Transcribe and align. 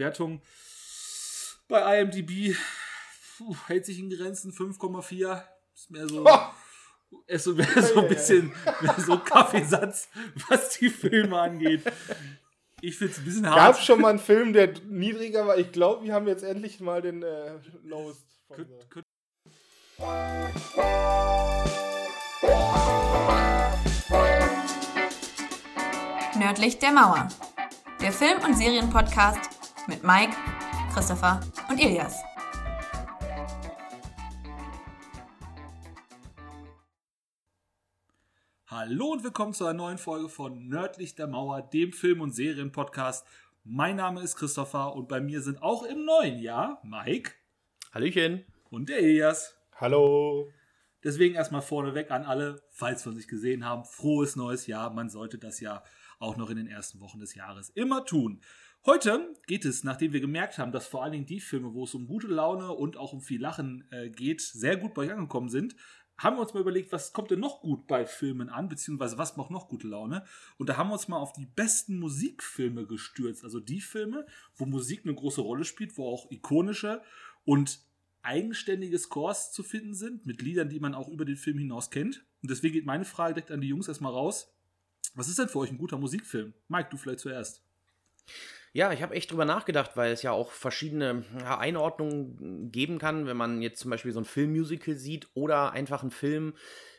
Wertung 0.00 0.42
bei 1.68 2.00
IMDb 2.00 2.56
puh, 3.38 3.56
hält 3.66 3.86
sich 3.86 3.98
in 3.98 4.10
Grenzen 4.10 4.52
5,4. 4.52 5.42
Ist 5.74 5.90
mehr 5.90 6.08
so. 6.08 6.26
Ist 7.26 7.44
so, 7.44 7.54
mehr 7.54 7.82
so 7.82 8.00
ein 8.00 8.08
bisschen 8.08 8.52
mehr 8.80 8.94
so 8.98 9.18
Kaffeesatz, 9.18 10.08
was 10.48 10.78
die 10.78 10.90
Filme 10.90 11.40
angeht. 11.40 11.82
Ich 12.82 12.96
finde 12.96 13.12
es 13.12 13.18
ein 13.18 13.24
bisschen 13.24 13.46
hart. 13.46 13.56
Gab 13.56 13.74
es 13.76 13.84
schon 13.84 14.00
mal 14.00 14.10
einen 14.10 14.18
Film, 14.18 14.52
der 14.52 14.74
niedriger 14.86 15.46
war? 15.46 15.58
Ich 15.58 15.72
glaube, 15.72 16.04
wir 16.04 16.14
haben 16.14 16.28
jetzt 16.28 16.44
endlich 16.44 16.80
mal 16.80 17.02
den 17.02 17.22
äh, 17.22 17.58
Lowest. 17.82 18.24
Von 18.46 18.66
Nördlich 26.38 26.78
der 26.78 26.92
Mauer. 26.92 27.28
Der 28.00 28.12
Film- 28.12 28.42
und 28.42 28.54
Serienpodcast 28.56 29.59
mit 29.90 30.04
Mike, 30.04 30.36
Christopher 30.94 31.40
und 31.68 31.80
Ilias. 31.80 32.22
Hallo 38.68 39.06
und 39.06 39.24
willkommen 39.24 39.52
zu 39.52 39.64
einer 39.64 39.74
neuen 39.74 39.98
Folge 39.98 40.28
von 40.28 40.68
Nördlich 40.68 41.16
der 41.16 41.26
Mauer, 41.26 41.62
dem 41.62 41.92
Film- 41.92 42.20
und 42.20 42.30
Serienpodcast. 42.30 43.26
Mein 43.64 43.96
Name 43.96 44.22
ist 44.22 44.36
Christopher 44.36 44.94
und 44.94 45.08
bei 45.08 45.20
mir 45.20 45.42
sind 45.42 45.60
auch 45.60 45.82
im 45.82 46.04
neuen 46.04 46.38
Jahr 46.38 46.80
Mike 46.84 47.32
Hallöchen. 47.92 48.44
und 48.70 48.90
der 48.90 48.98
Elias. 48.98 49.56
Hallo. 49.74 50.52
Deswegen 51.02 51.34
erstmal 51.34 51.62
vorneweg 51.62 52.12
an 52.12 52.22
alle, 52.22 52.62
falls 52.70 53.04
wir 53.04 53.08
uns 53.08 53.16
nicht 53.16 53.28
gesehen 53.28 53.64
haben, 53.64 53.84
frohes 53.84 54.36
neues 54.36 54.68
Jahr. 54.68 54.90
Man 54.90 55.10
sollte 55.10 55.38
das 55.38 55.58
ja 55.58 55.82
auch 56.20 56.36
noch 56.36 56.50
in 56.50 56.58
den 56.58 56.68
ersten 56.68 57.00
Wochen 57.00 57.18
des 57.18 57.34
Jahres 57.34 57.70
immer 57.70 58.04
tun. 58.04 58.40
Heute 58.86 59.34
geht 59.46 59.66
es, 59.66 59.84
nachdem 59.84 60.14
wir 60.14 60.20
gemerkt 60.20 60.56
haben, 60.56 60.72
dass 60.72 60.86
vor 60.86 61.02
allen 61.02 61.12
Dingen 61.12 61.26
die 61.26 61.40
Filme, 61.40 61.74
wo 61.74 61.84
es 61.84 61.94
um 61.94 62.06
gute 62.06 62.28
Laune 62.28 62.72
und 62.72 62.96
auch 62.96 63.12
um 63.12 63.20
viel 63.20 63.40
Lachen 63.40 63.86
äh, 63.90 64.08
geht, 64.08 64.40
sehr 64.40 64.78
gut 64.78 64.94
bei 64.94 65.02
euch 65.02 65.12
angekommen 65.12 65.50
sind, 65.50 65.76
haben 66.16 66.36
wir 66.36 66.42
uns 66.42 66.54
mal 66.54 66.60
überlegt, 66.60 66.90
was 66.90 67.12
kommt 67.12 67.30
denn 67.30 67.40
noch 67.40 67.60
gut 67.60 67.86
bei 67.86 68.06
Filmen 68.06 68.48
an, 68.48 68.68
beziehungsweise 68.68 69.18
was 69.18 69.36
macht 69.36 69.50
noch 69.50 69.68
gute 69.68 69.86
Laune. 69.86 70.24
Und 70.56 70.68
da 70.68 70.78
haben 70.78 70.88
wir 70.88 70.94
uns 70.94 71.08
mal 71.08 71.18
auf 71.18 71.34
die 71.34 71.44
besten 71.46 71.98
Musikfilme 71.98 72.86
gestürzt. 72.86 73.44
Also 73.44 73.60
die 73.60 73.82
Filme, 73.82 74.26
wo 74.56 74.64
Musik 74.64 75.02
eine 75.04 75.14
große 75.14 75.42
Rolle 75.42 75.64
spielt, 75.64 75.98
wo 75.98 76.06
auch 76.08 76.30
ikonische 76.30 77.02
und 77.44 77.80
eigenständige 78.22 78.98
Scores 78.98 79.52
zu 79.52 79.62
finden 79.62 79.94
sind, 79.94 80.24
mit 80.24 80.40
Liedern, 80.40 80.70
die 80.70 80.80
man 80.80 80.94
auch 80.94 81.08
über 81.08 81.24
den 81.26 81.36
Film 81.36 81.58
hinaus 81.58 81.90
kennt. 81.90 82.24
Und 82.42 82.50
deswegen 82.50 82.74
geht 82.74 82.86
meine 82.86 83.04
Frage 83.04 83.34
direkt 83.34 83.50
an 83.50 83.60
die 83.60 83.68
Jungs 83.68 83.88
erstmal 83.88 84.12
raus. 84.12 84.54
Was 85.14 85.28
ist 85.28 85.38
denn 85.38 85.48
für 85.48 85.58
euch 85.58 85.70
ein 85.70 85.78
guter 85.78 85.98
Musikfilm? 85.98 86.54
Mike, 86.68 86.88
du 86.90 86.96
vielleicht 86.96 87.20
zuerst. 87.20 87.62
Ja, 88.72 88.92
ich 88.92 89.02
habe 89.02 89.14
echt 89.14 89.32
drüber 89.32 89.44
nachgedacht, 89.44 89.92
weil 89.96 90.12
es 90.12 90.22
ja 90.22 90.30
auch 90.30 90.52
verschiedene 90.52 91.24
Einordnungen 91.44 92.70
geben 92.70 92.98
kann, 92.98 93.26
wenn 93.26 93.36
man 93.36 93.62
jetzt 93.62 93.80
zum 93.80 93.90
Beispiel 93.90 94.12
so 94.12 94.20
ein 94.20 94.24
Filmmusical 94.24 94.94
sieht 94.94 95.28
oder 95.34 95.72
einfach 95.72 96.02
einen 96.02 96.12
Film, 96.12 96.54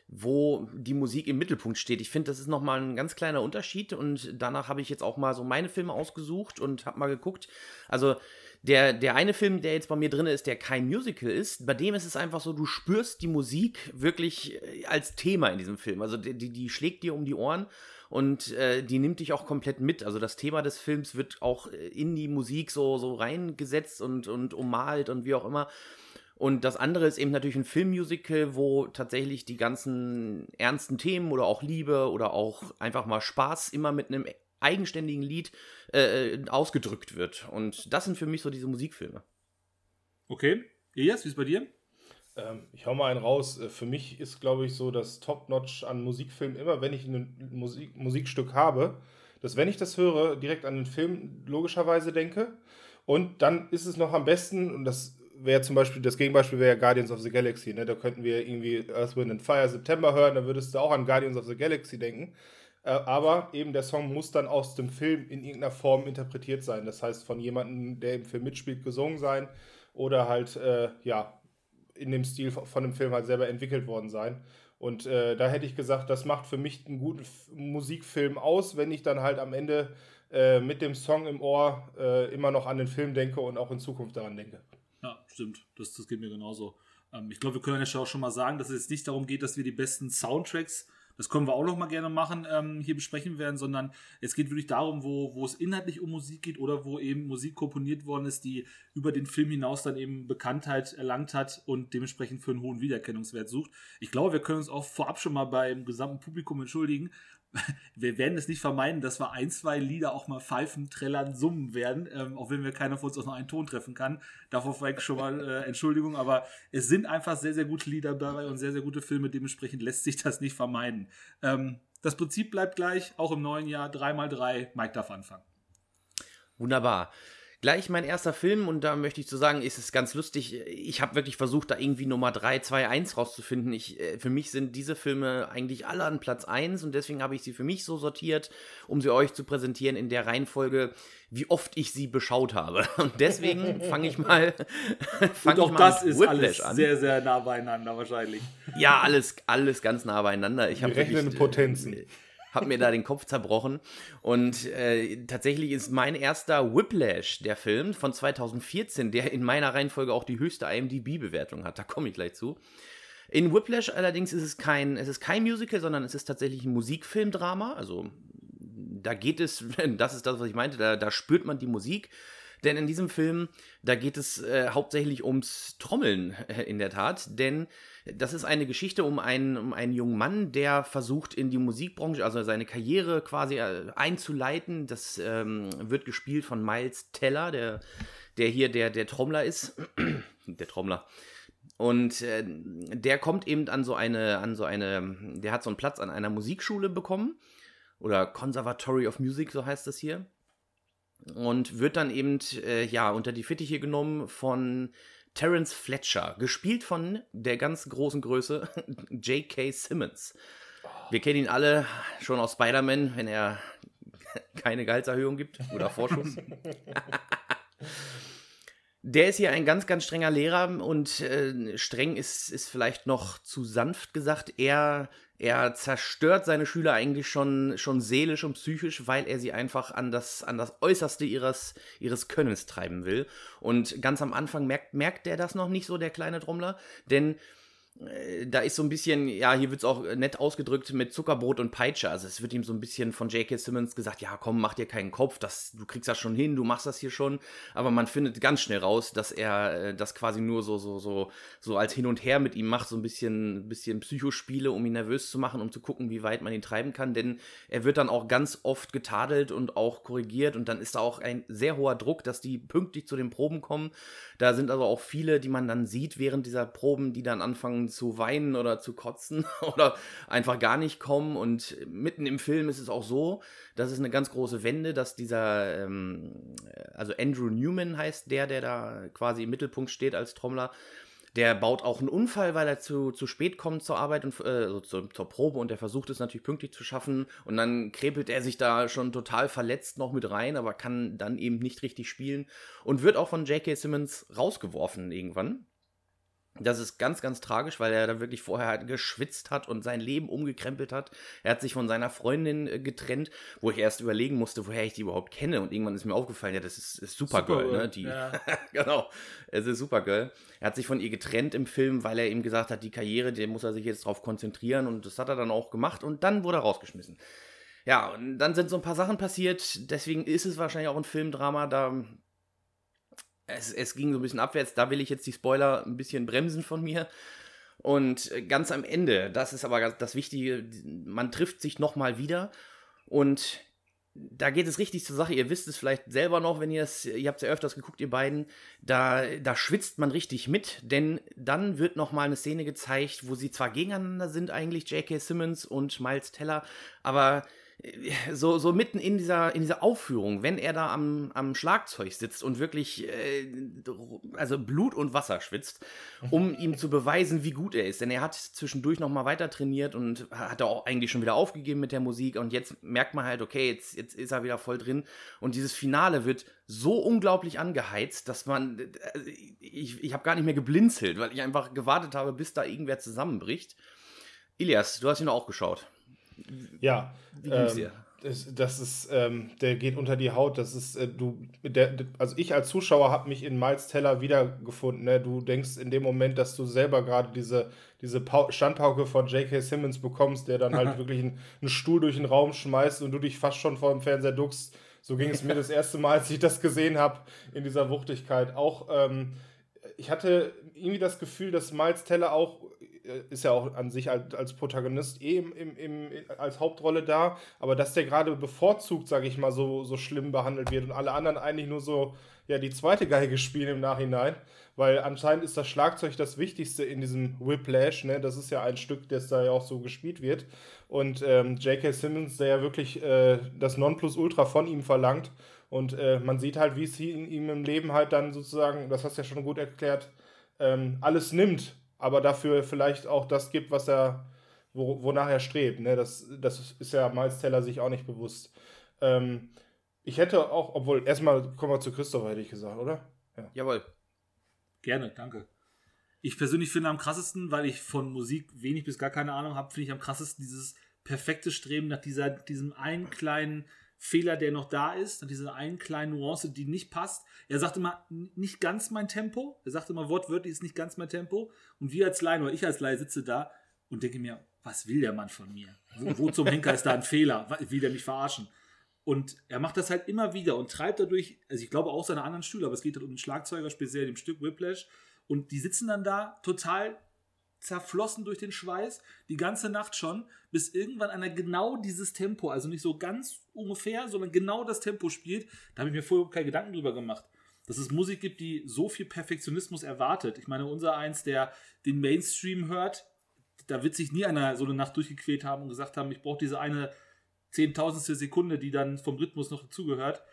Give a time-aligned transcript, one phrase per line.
[0.09, 2.01] wo die Musik im Mittelpunkt steht.
[2.01, 5.15] Ich finde, das ist nochmal ein ganz kleiner Unterschied und danach habe ich jetzt auch
[5.15, 7.47] mal so meine Filme ausgesucht und habe mal geguckt.
[7.87, 8.17] Also
[8.63, 11.73] der, der eine Film, der jetzt bei mir drin ist, der kein Musical ist, bei
[11.73, 15.77] dem ist es einfach so, du spürst die Musik wirklich äh, als Thema in diesem
[15.77, 16.01] Film.
[16.01, 17.67] Also die, die schlägt dir um die Ohren
[18.11, 20.03] und äh, die nimmt dich auch komplett mit.
[20.03, 24.27] Also das Thema des Films wird auch äh, in die Musik so, so reingesetzt und,
[24.27, 25.69] und ummalt und wie auch immer.
[26.35, 31.45] Und das andere ist eben natürlich ein Filmmusical, wo tatsächlich die ganzen ernsten Themen oder
[31.45, 34.25] auch Liebe oder auch einfach mal Spaß immer mit einem
[34.59, 35.53] eigenständigen Lied
[35.93, 37.47] äh, äh, ausgedrückt wird.
[37.49, 39.23] Und das sind für mich so diese Musikfilme.
[40.27, 40.65] Okay.
[40.95, 41.65] Elias, wie ist bei dir?
[42.35, 43.59] Ähm, ich hau mal einen raus.
[43.59, 47.49] Äh, Für mich ist, glaube ich, so das Top-Notch an Musikfilmen immer, wenn ich ein
[47.51, 48.97] Musik Musikstück habe,
[49.41, 52.53] dass wenn ich das höre, direkt an den Film logischerweise denke.
[53.05, 56.77] Und dann ist es noch am besten, und das wäre zum Beispiel, das Gegenbeispiel wäre
[56.77, 57.85] Guardians of the Galaxy, ne?
[57.85, 61.05] Da könnten wir irgendwie Earth, Wind and Fire September hören, dann würdest du auch an
[61.05, 62.33] Guardians of the Galaxy denken.
[62.83, 66.85] Äh, aber eben der Song muss dann aus dem Film in irgendeiner Form interpretiert sein.
[66.85, 69.49] Das heißt, von jemandem, der im Film mitspielt, gesungen sein
[69.93, 71.40] oder halt, äh, ja,
[72.01, 74.41] in dem Stil von dem Film halt selber entwickelt worden sein.
[74.77, 78.77] Und äh, da hätte ich gesagt, das macht für mich einen guten F Musikfilm aus,
[78.77, 79.95] wenn ich dann halt am Ende
[80.31, 83.69] äh, mit dem Song im Ohr äh, immer noch an den Film denke und auch
[83.69, 84.63] in Zukunft daran denke.
[85.03, 85.59] Ja, stimmt.
[85.75, 86.77] Das, das geht mir genauso.
[87.13, 89.27] Ähm, ich glaube, wir können ja auch schon mal sagen, dass es jetzt nicht darum
[89.27, 90.87] geht, dass wir die besten Soundtracks,
[91.21, 94.49] das können wir auch noch mal gerne machen, ähm, hier besprechen werden, sondern es geht
[94.49, 98.25] wirklich darum, wo, wo es inhaltlich um Musik geht oder wo eben Musik komponiert worden
[98.25, 98.65] ist, die
[98.95, 103.49] über den Film hinaus dann eben Bekanntheit erlangt hat und dementsprechend für einen hohen Wiedererkennungswert
[103.49, 103.69] sucht.
[103.99, 107.11] Ich glaube, wir können uns auch vorab schon mal beim gesamten Publikum entschuldigen.
[107.95, 111.73] Wir werden es nicht vermeiden, dass wir ein, zwei Lieder auch mal pfeifen, trällern, summen
[111.73, 114.21] werden, ähm, auch wenn wir keiner von uns auch noch einen Ton treffen kann.
[114.49, 118.45] Davor vielleicht schon mal äh, Entschuldigung, aber es sind einfach sehr, sehr gute Lieder dabei
[118.47, 119.29] und sehr, sehr gute Filme.
[119.29, 121.09] Dementsprechend lässt sich das nicht vermeiden.
[121.41, 124.69] Ähm, das Prinzip bleibt gleich, auch im neuen Jahr 3x3.
[124.73, 125.43] Mike darf anfangen.
[126.57, 127.11] Wunderbar.
[127.61, 130.65] Gleich mein erster Film und da möchte ich zu sagen, ist es ganz lustig.
[130.65, 133.71] Ich habe wirklich versucht, da irgendwie Nummer 3, 2, 1 rauszufinden.
[133.71, 137.35] Ich, äh, für mich sind diese Filme eigentlich alle an Platz 1 und deswegen habe
[137.35, 138.49] ich sie für mich so sortiert,
[138.87, 140.91] um sie euch zu präsentieren in der Reihenfolge,
[141.29, 142.87] wie oft ich sie beschaut habe.
[142.97, 144.55] Und deswegen fange ich mal,
[145.33, 146.75] fang Und auch ich mal das mit ist Whiplash alles an.
[146.75, 148.41] sehr, sehr nah beieinander wahrscheinlich.
[148.75, 150.71] Ja, alles, alles ganz nah beieinander.
[150.71, 151.95] Ich Die habe rechnenden wirklich, Potenzen.
[152.51, 153.79] Äh, hab mir da den Kopf zerbrochen.
[154.21, 160.13] Und äh, tatsächlich ist mein erster Whiplash, der Film von 2014, der in meiner Reihenfolge
[160.13, 161.79] auch die höchste IMDb-Bewertung hat.
[161.79, 162.57] Da komme ich gleich zu.
[163.29, 166.73] In Whiplash allerdings ist es kein, es ist kein Musical, sondern es ist tatsächlich ein
[166.73, 167.73] Musikfilmdrama.
[167.73, 168.11] Also
[168.59, 169.63] da geht es,
[169.97, 172.09] das ist das, was ich meinte, da, da spürt man die Musik.
[172.63, 173.49] Denn in diesem Film,
[173.81, 177.39] da geht es äh, hauptsächlich ums Trommeln äh, in der Tat.
[177.39, 177.67] Denn
[178.05, 182.23] das ist eine Geschichte um einen, um einen jungen Mann, der versucht in die Musikbranche,
[182.23, 184.87] also seine Karriere quasi äh, einzuleiten.
[184.87, 187.79] Das ähm, wird gespielt von Miles Teller, der,
[188.37, 189.79] der hier der, der Trommler ist.
[190.47, 191.05] der Trommler.
[191.77, 195.77] Und äh, der kommt eben an so eine, an so eine, der hat so einen
[195.77, 197.39] Platz an einer Musikschule bekommen.
[197.99, 200.25] Oder Conservatory of Music, so heißt das hier.
[201.35, 204.91] und wird dann eben äh, ja unter die Fittiche genommen von
[205.33, 208.69] Terence Fletcher, gespielt von der ganz großen Größe
[209.09, 209.71] J.K.
[209.71, 210.33] Simmons.
[211.09, 211.85] Wir kennen ihn alle
[212.21, 213.59] schon aus Spider-Man, wenn er
[214.55, 216.35] keine Gehaltserhöhung gibt oder Vorschuss.
[219.03, 223.39] Der ist hier ein ganz, ganz strenger Lehrer und äh, streng ist, ist vielleicht noch
[223.39, 224.53] zu sanft gesagt.
[224.59, 225.09] Er,
[225.41, 230.11] er zerstört seine Schüler eigentlich schon, schon seelisch und psychisch, weil er sie einfach an
[230.11, 233.25] das, an das Äußerste ihres, ihres Könnens treiben will.
[233.59, 236.77] Und ganz am Anfang merkt, merkt er das noch nicht so, der kleine Trommler,
[237.09, 237.39] denn
[238.47, 241.71] da ist so ein bisschen, ja, hier wird es auch nett ausgedrückt mit Zuckerbrot und
[241.71, 242.09] Peitsche.
[242.09, 243.57] Also es wird ihm so ein bisschen von J.K.
[243.57, 246.63] Simmons gesagt, ja, komm, mach dir keinen Kopf, das, du kriegst das schon hin, du
[246.63, 247.39] machst das hier schon.
[247.75, 251.31] Aber man findet ganz schnell raus, dass er äh, das quasi nur so, so, so,
[251.59, 254.93] so als Hin und Her mit ihm macht, so ein bisschen, bisschen Psychospiele, um ihn
[254.93, 257.13] nervös zu machen, um zu gucken, wie weit man ihn treiben kann.
[257.13, 260.99] Denn er wird dann auch ganz oft getadelt und auch korrigiert und dann ist da
[260.99, 263.91] auch ein sehr hoher Druck, dass die pünktlich zu den Proben kommen.
[264.39, 267.80] Da sind also auch viele, die man dann sieht während dieser Proben, die dann anfangen
[267.89, 269.95] zu weinen oder zu kotzen oder
[270.27, 271.35] einfach gar nicht kommen.
[271.35, 273.41] Und mitten im Film ist es auch so,
[273.75, 276.55] das ist eine ganz große Wende, dass dieser, ähm,
[276.93, 280.71] also Andrew Newman heißt der, der da quasi im Mittelpunkt steht als Trommler,
[281.35, 284.49] der baut auch einen Unfall, weil er zu, zu spät kommt zur Arbeit und äh,
[284.49, 287.25] also zur, zur Probe und der versucht es natürlich pünktlich zu schaffen.
[287.45, 291.37] Und dann krepelt er sich da schon total verletzt noch mit rein, aber kann dann
[291.37, 292.47] eben nicht richtig spielen
[292.83, 293.75] und wird auch von J.K.
[293.75, 295.65] Simmons rausgeworfen irgendwann.
[296.63, 299.99] Das ist ganz, ganz tragisch, weil er da wirklich vorher halt geschwitzt hat und sein
[299.99, 301.11] Leben umgekrempelt hat.
[301.43, 304.93] Er hat sich von seiner Freundin äh, getrennt, wo ich erst überlegen musste, woher ich
[304.93, 305.61] die überhaupt kenne.
[305.61, 307.89] Und irgendwann ist mir aufgefallen, ja, das ist, ist Supergirl, Supergirl, ne?
[307.89, 308.31] Die, ja.
[308.73, 309.09] genau,
[309.47, 310.31] es ist Supergirl.
[310.59, 313.33] Er hat sich von ihr getrennt im Film, weil er ihm gesagt hat, die Karriere,
[313.33, 314.87] der muss er sich jetzt drauf konzentrieren.
[314.87, 316.03] Und das hat er dann auch gemacht.
[316.03, 317.17] Und dann wurde er rausgeschmissen.
[317.85, 319.89] Ja, und dann sind so ein paar Sachen passiert.
[319.89, 321.67] Deswegen ist es wahrscheinlich auch ein Filmdrama.
[321.67, 322.03] Da
[323.47, 324.73] es, es ging so ein bisschen abwärts.
[324.73, 327.07] Da will ich jetzt die Spoiler ein bisschen bremsen von mir.
[327.77, 330.65] Und ganz am Ende, das ist aber das Wichtige,
[331.05, 332.51] man trifft sich nochmal wieder
[333.07, 333.59] und
[334.13, 335.33] da geht es richtig zur Sache.
[335.33, 338.01] Ihr wisst es vielleicht selber noch, wenn ihr es, ihr habt es ja öfters geguckt,
[338.01, 338.45] ihr beiden,
[338.81, 343.51] da, da schwitzt man richtig mit, denn dann wird nochmal eine Szene gezeigt, wo sie
[343.51, 345.17] zwar gegeneinander sind eigentlich, J.K.
[345.17, 346.63] Simmons und Miles Teller,
[347.03, 347.47] aber
[348.31, 352.43] so, so mitten in dieser, in dieser Aufführung, wenn er da am, am Schlagzeug sitzt
[352.43, 353.47] und wirklich äh,
[354.33, 355.83] also Blut und Wasser schwitzt,
[356.29, 358.01] um ihm zu beweisen, wie gut er ist.
[358.01, 361.91] Denn er hat zwischendurch nochmal weiter trainiert und hat auch eigentlich schon wieder aufgegeben mit
[361.91, 362.37] der Musik.
[362.37, 365.03] Und jetzt merkt man halt, okay, jetzt, jetzt ist er wieder voll drin.
[365.39, 368.91] Und dieses Finale wird so unglaublich angeheizt, dass man, äh,
[369.59, 372.99] ich, ich habe gar nicht mehr geblinzelt, weil ich einfach gewartet habe, bis da irgendwer
[372.99, 373.75] zusammenbricht.
[374.57, 375.87] Ilias, du hast ihn auch geschaut.
[376.79, 377.13] Ja.
[377.41, 377.91] Wie ging's ähm, dir?
[378.23, 380.59] Das, das ist, ähm, der geht unter die Haut.
[380.59, 385.05] Das ist, äh, du, der, also ich als Zuschauer habe mich in Miles Teller wiedergefunden.
[385.05, 385.19] Ne?
[385.19, 389.61] Du denkst in dem Moment, dass du selber gerade diese, diese Standpauke von J.K.
[389.61, 393.17] Simmons bekommst, der dann halt wirklich einen, einen, Stuhl durch den Raum schmeißt und du
[393.17, 394.77] dich fast schon vor dem Fernseher duckst.
[395.01, 397.21] So ging es mir das erste Mal, als ich das gesehen habe
[397.53, 398.55] in dieser Wuchtigkeit.
[398.55, 399.33] Auch ähm,
[399.97, 402.59] ich hatte irgendwie das Gefühl, dass Miles Teller auch
[403.29, 407.37] ist ja auch an sich als, als Protagonist eh im, im, im, als Hauptrolle da,
[407.59, 411.11] aber dass der gerade bevorzugt, sage ich mal, so, so schlimm behandelt wird und alle
[411.11, 412.15] anderen eigentlich nur so,
[412.47, 414.35] ja, die zweite Geige spielen im Nachhinein,
[414.75, 418.19] weil anscheinend ist das Schlagzeug das Wichtigste in diesem Whiplash, ne?
[418.19, 420.45] das ist ja ein Stück, das da ja auch so gespielt wird
[420.87, 421.91] und ähm, J.K.
[421.91, 425.31] Simmons, der ja wirklich äh, das Nonplusultra von ihm verlangt
[425.69, 429.17] und äh, man sieht halt, wie es ihm im Leben halt dann sozusagen, das hast
[429.17, 430.09] du ja schon gut erklärt,
[430.59, 434.25] ähm, alles nimmt aber dafür vielleicht auch das gibt, was er,
[434.73, 435.79] wo, wonach er strebt.
[435.79, 435.95] Ne?
[435.95, 438.51] Das, das ist ja Miles Teller sich auch nicht bewusst.
[439.01, 439.49] Ähm,
[440.03, 443.07] ich hätte auch, obwohl, erstmal kommen wir zu Christopher, hätte ich gesagt, oder?
[443.37, 443.51] Ja.
[443.53, 443.85] Jawohl.
[444.81, 445.47] Gerne, danke.
[446.21, 449.71] Ich persönlich finde am krassesten, weil ich von Musik wenig bis gar keine Ahnung habe,
[449.71, 453.65] finde ich am krassesten dieses perfekte Streben nach dieser, diesem einen kleinen
[454.03, 457.23] Fehler, der noch da ist, diese einen kleinen Nuance, die nicht passt.
[457.47, 459.61] Er sagt immer, nicht ganz mein Tempo.
[459.63, 461.51] Er sagt immer wortwörtlich, ist nicht ganz mein Tempo.
[461.79, 463.51] Und wir als Laien oder ich als Laie sitze da
[463.89, 465.77] und denke mir, was will der Mann von mir?
[465.97, 467.47] Wo, wo zum Henker ist da ein Fehler?
[467.69, 468.47] Will der mich verarschen?
[469.03, 472.23] Und er macht das halt immer wieder und treibt dadurch, also ich glaube auch seine
[472.23, 474.87] anderen Stühle, aber es geht halt um den Schlagzeuger, speziell dem Stück Whiplash.
[475.27, 476.97] Und die sitzen dann da total
[477.61, 482.67] zerflossen durch den Schweiß, die ganze Nacht schon, bis irgendwann einer genau dieses Tempo, also
[482.67, 485.47] nicht so ganz ungefähr, sondern genau das Tempo spielt.
[485.75, 487.23] Da habe ich mir vorher keine Gedanken drüber gemacht.
[487.67, 490.39] Dass es Musik gibt, die so viel Perfektionismus erwartet.
[490.39, 491.53] Ich meine, unser eins, der
[491.85, 493.05] den Mainstream hört,
[493.67, 496.39] da wird sich nie einer so eine Nacht durchgequält haben und gesagt haben, ich brauche
[496.39, 496.91] diese eine
[497.51, 500.23] Zehntausendstel Sekunde, die dann vom Rhythmus noch dazugehört.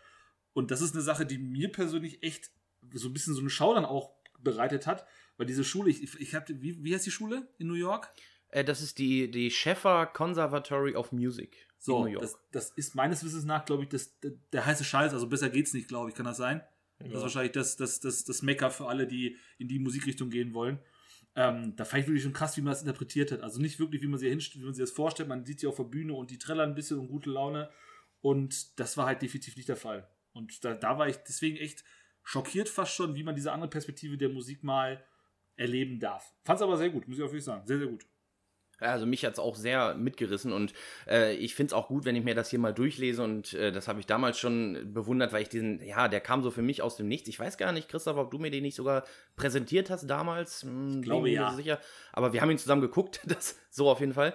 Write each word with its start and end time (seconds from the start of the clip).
Und 0.53 0.71
das 0.71 0.81
ist 0.81 0.95
eine 0.95 1.03
Sache, 1.03 1.27
die 1.27 1.37
mir 1.37 1.71
persönlich 1.71 2.23
echt 2.23 2.49
so 2.93 3.07
ein 3.07 3.13
bisschen 3.13 3.35
so 3.35 3.41
eine 3.41 3.49
Schau 3.49 3.73
dann 3.75 3.85
auch 3.85 4.11
bereitet 4.39 4.87
hat, 4.87 5.05
weil 5.39 5.45
diese 5.45 5.63
Schule, 5.63 5.89
ich, 5.89 6.19
ich 6.19 6.35
hatte, 6.35 6.61
wie, 6.61 6.83
wie 6.83 6.93
heißt 6.93 7.05
die 7.05 7.11
Schule 7.11 7.47
in 7.57 7.67
New 7.67 7.75
York? 7.75 8.13
Äh, 8.49 8.65
das 8.65 8.81
ist 8.81 8.97
die, 8.97 9.31
die 9.31 9.49
Sheffer 9.49 10.05
Conservatory 10.05 10.95
of 10.95 11.13
Music 11.13 11.65
so, 11.79 11.99
in 11.99 12.03
New 12.03 12.09
York. 12.09 12.23
Das, 12.23 12.37
das 12.51 12.69
ist 12.71 12.93
meines 12.93 13.23
Wissens 13.23 13.45
nach, 13.45 13.63
glaube 13.63 13.83
ich, 13.83 13.89
das, 13.89 14.19
der, 14.19 14.31
der 14.51 14.65
heiße 14.65 14.83
Scheiß, 14.83 15.13
also 15.13 15.29
besser 15.29 15.49
geht's 15.49 15.73
nicht, 15.73 15.87
glaube 15.87 16.09
ich, 16.09 16.15
kann 16.15 16.25
das 16.25 16.35
sein? 16.35 16.61
Ja. 16.99 17.07
Das 17.07 17.15
ist 17.15 17.21
wahrscheinlich 17.21 17.53
das, 17.53 17.77
das, 17.77 18.01
das, 18.01 18.25
das 18.25 18.41
Mecker 18.41 18.69
für 18.69 18.87
alle, 18.87 19.07
die 19.07 19.37
in 19.57 19.69
die 19.69 19.79
Musikrichtung 19.79 20.29
gehen 20.29 20.53
wollen. 20.53 20.79
Ähm, 21.35 21.73
da 21.77 21.85
fand 21.85 22.01
ich 22.01 22.07
wirklich 22.07 22.23
schon 22.23 22.33
krass, 22.33 22.57
wie 22.57 22.61
man 22.61 22.71
das 22.73 22.81
interpretiert 22.81 23.31
hat. 23.31 23.39
Also 23.39 23.61
nicht 23.61 23.79
wirklich, 23.79 24.01
wie 24.01 24.07
man, 24.07 24.19
sie 24.19 24.27
wie 24.27 24.65
man 24.65 24.73
sich 24.73 24.83
das 24.83 24.91
vorstellt. 24.91 25.29
Man 25.29 25.45
sieht 25.45 25.61
sie 25.61 25.67
auf 25.67 25.77
der 25.77 25.83
Bühne 25.85 26.15
und 26.15 26.31
die 26.31 26.37
trällern 26.37 26.71
ein 26.71 26.75
bisschen 26.75 26.99
und 26.99 27.07
gute 27.07 27.29
Laune. 27.29 27.69
Und 28.19 28.77
das 28.77 28.97
war 28.97 29.05
halt 29.05 29.21
definitiv 29.21 29.55
nicht 29.55 29.69
der 29.69 29.77
Fall. 29.77 30.09
Und 30.33 30.65
da, 30.65 30.73
da 30.73 30.97
war 30.97 31.07
ich 31.07 31.15
deswegen 31.15 31.55
echt 31.55 31.85
schockiert 32.23 32.67
fast 32.67 32.93
schon, 32.93 33.15
wie 33.15 33.23
man 33.23 33.35
diese 33.35 33.53
andere 33.53 33.69
Perspektive 33.69 34.17
der 34.17 34.29
Musik 34.29 34.63
mal 34.63 35.01
erleben 35.59 35.99
darf. 35.99 36.33
Fand 36.43 36.57
es 36.57 36.63
aber 36.63 36.77
sehr 36.77 36.89
gut, 36.89 37.07
muss 37.07 37.17
ich 37.17 37.23
auch 37.23 37.27
wirklich 37.27 37.43
sagen. 37.43 37.65
Sehr, 37.67 37.77
sehr 37.77 37.87
gut. 37.87 38.05
Also 38.79 39.05
mich 39.05 39.25
hat 39.25 39.33
es 39.33 39.39
auch 39.39 39.55
sehr 39.55 39.95
mitgerissen 39.95 40.53
und 40.53 40.73
äh, 41.05 41.35
ich 41.35 41.53
finde 41.53 41.71
es 41.71 41.73
auch 41.73 41.89
gut, 41.89 42.05
wenn 42.05 42.15
ich 42.15 42.23
mir 42.23 42.33
das 42.33 42.49
hier 42.49 42.59
mal 42.59 42.73
durchlese 42.73 43.21
und 43.23 43.53
äh, 43.53 43.73
das 43.73 43.89
habe 43.89 43.99
ich 43.99 44.05
damals 44.05 44.39
schon 44.39 44.93
bewundert, 44.93 45.33
weil 45.33 45.41
ich 45.41 45.49
diesen, 45.49 45.83
ja, 45.83 46.07
der 46.07 46.21
kam 46.21 46.43
so 46.43 46.49
für 46.49 46.61
mich 46.61 46.81
aus 46.81 46.95
dem 46.95 47.09
Nichts. 47.09 47.27
Ich 47.27 47.37
weiß 47.37 47.57
gar 47.57 47.73
nicht, 47.73 47.89
Christoph, 47.89 48.15
ob 48.15 48.31
du 48.31 48.39
mir 48.39 48.51
den 48.51 48.63
nicht 48.63 48.75
sogar 48.75 49.03
präsentiert 49.35 49.89
hast 49.89 50.07
damals. 50.07 50.63
Hm, 50.63 50.99
ich 50.99 51.01
glaube 51.01 51.29
ja. 51.29 51.53
Sicher. 51.53 51.79
Aber 52.13 52.31
wir 52.31 52.41
haben 52.41 52.51
ihn 52.51 52.57
zusammen 52.57 52.81
geguckt, 52.81 53.19
das 53.27 53.59
so 53.69 53.89
auf 53.89 53.99
jeden 53.99 54.13
Fall. 54.13 54.33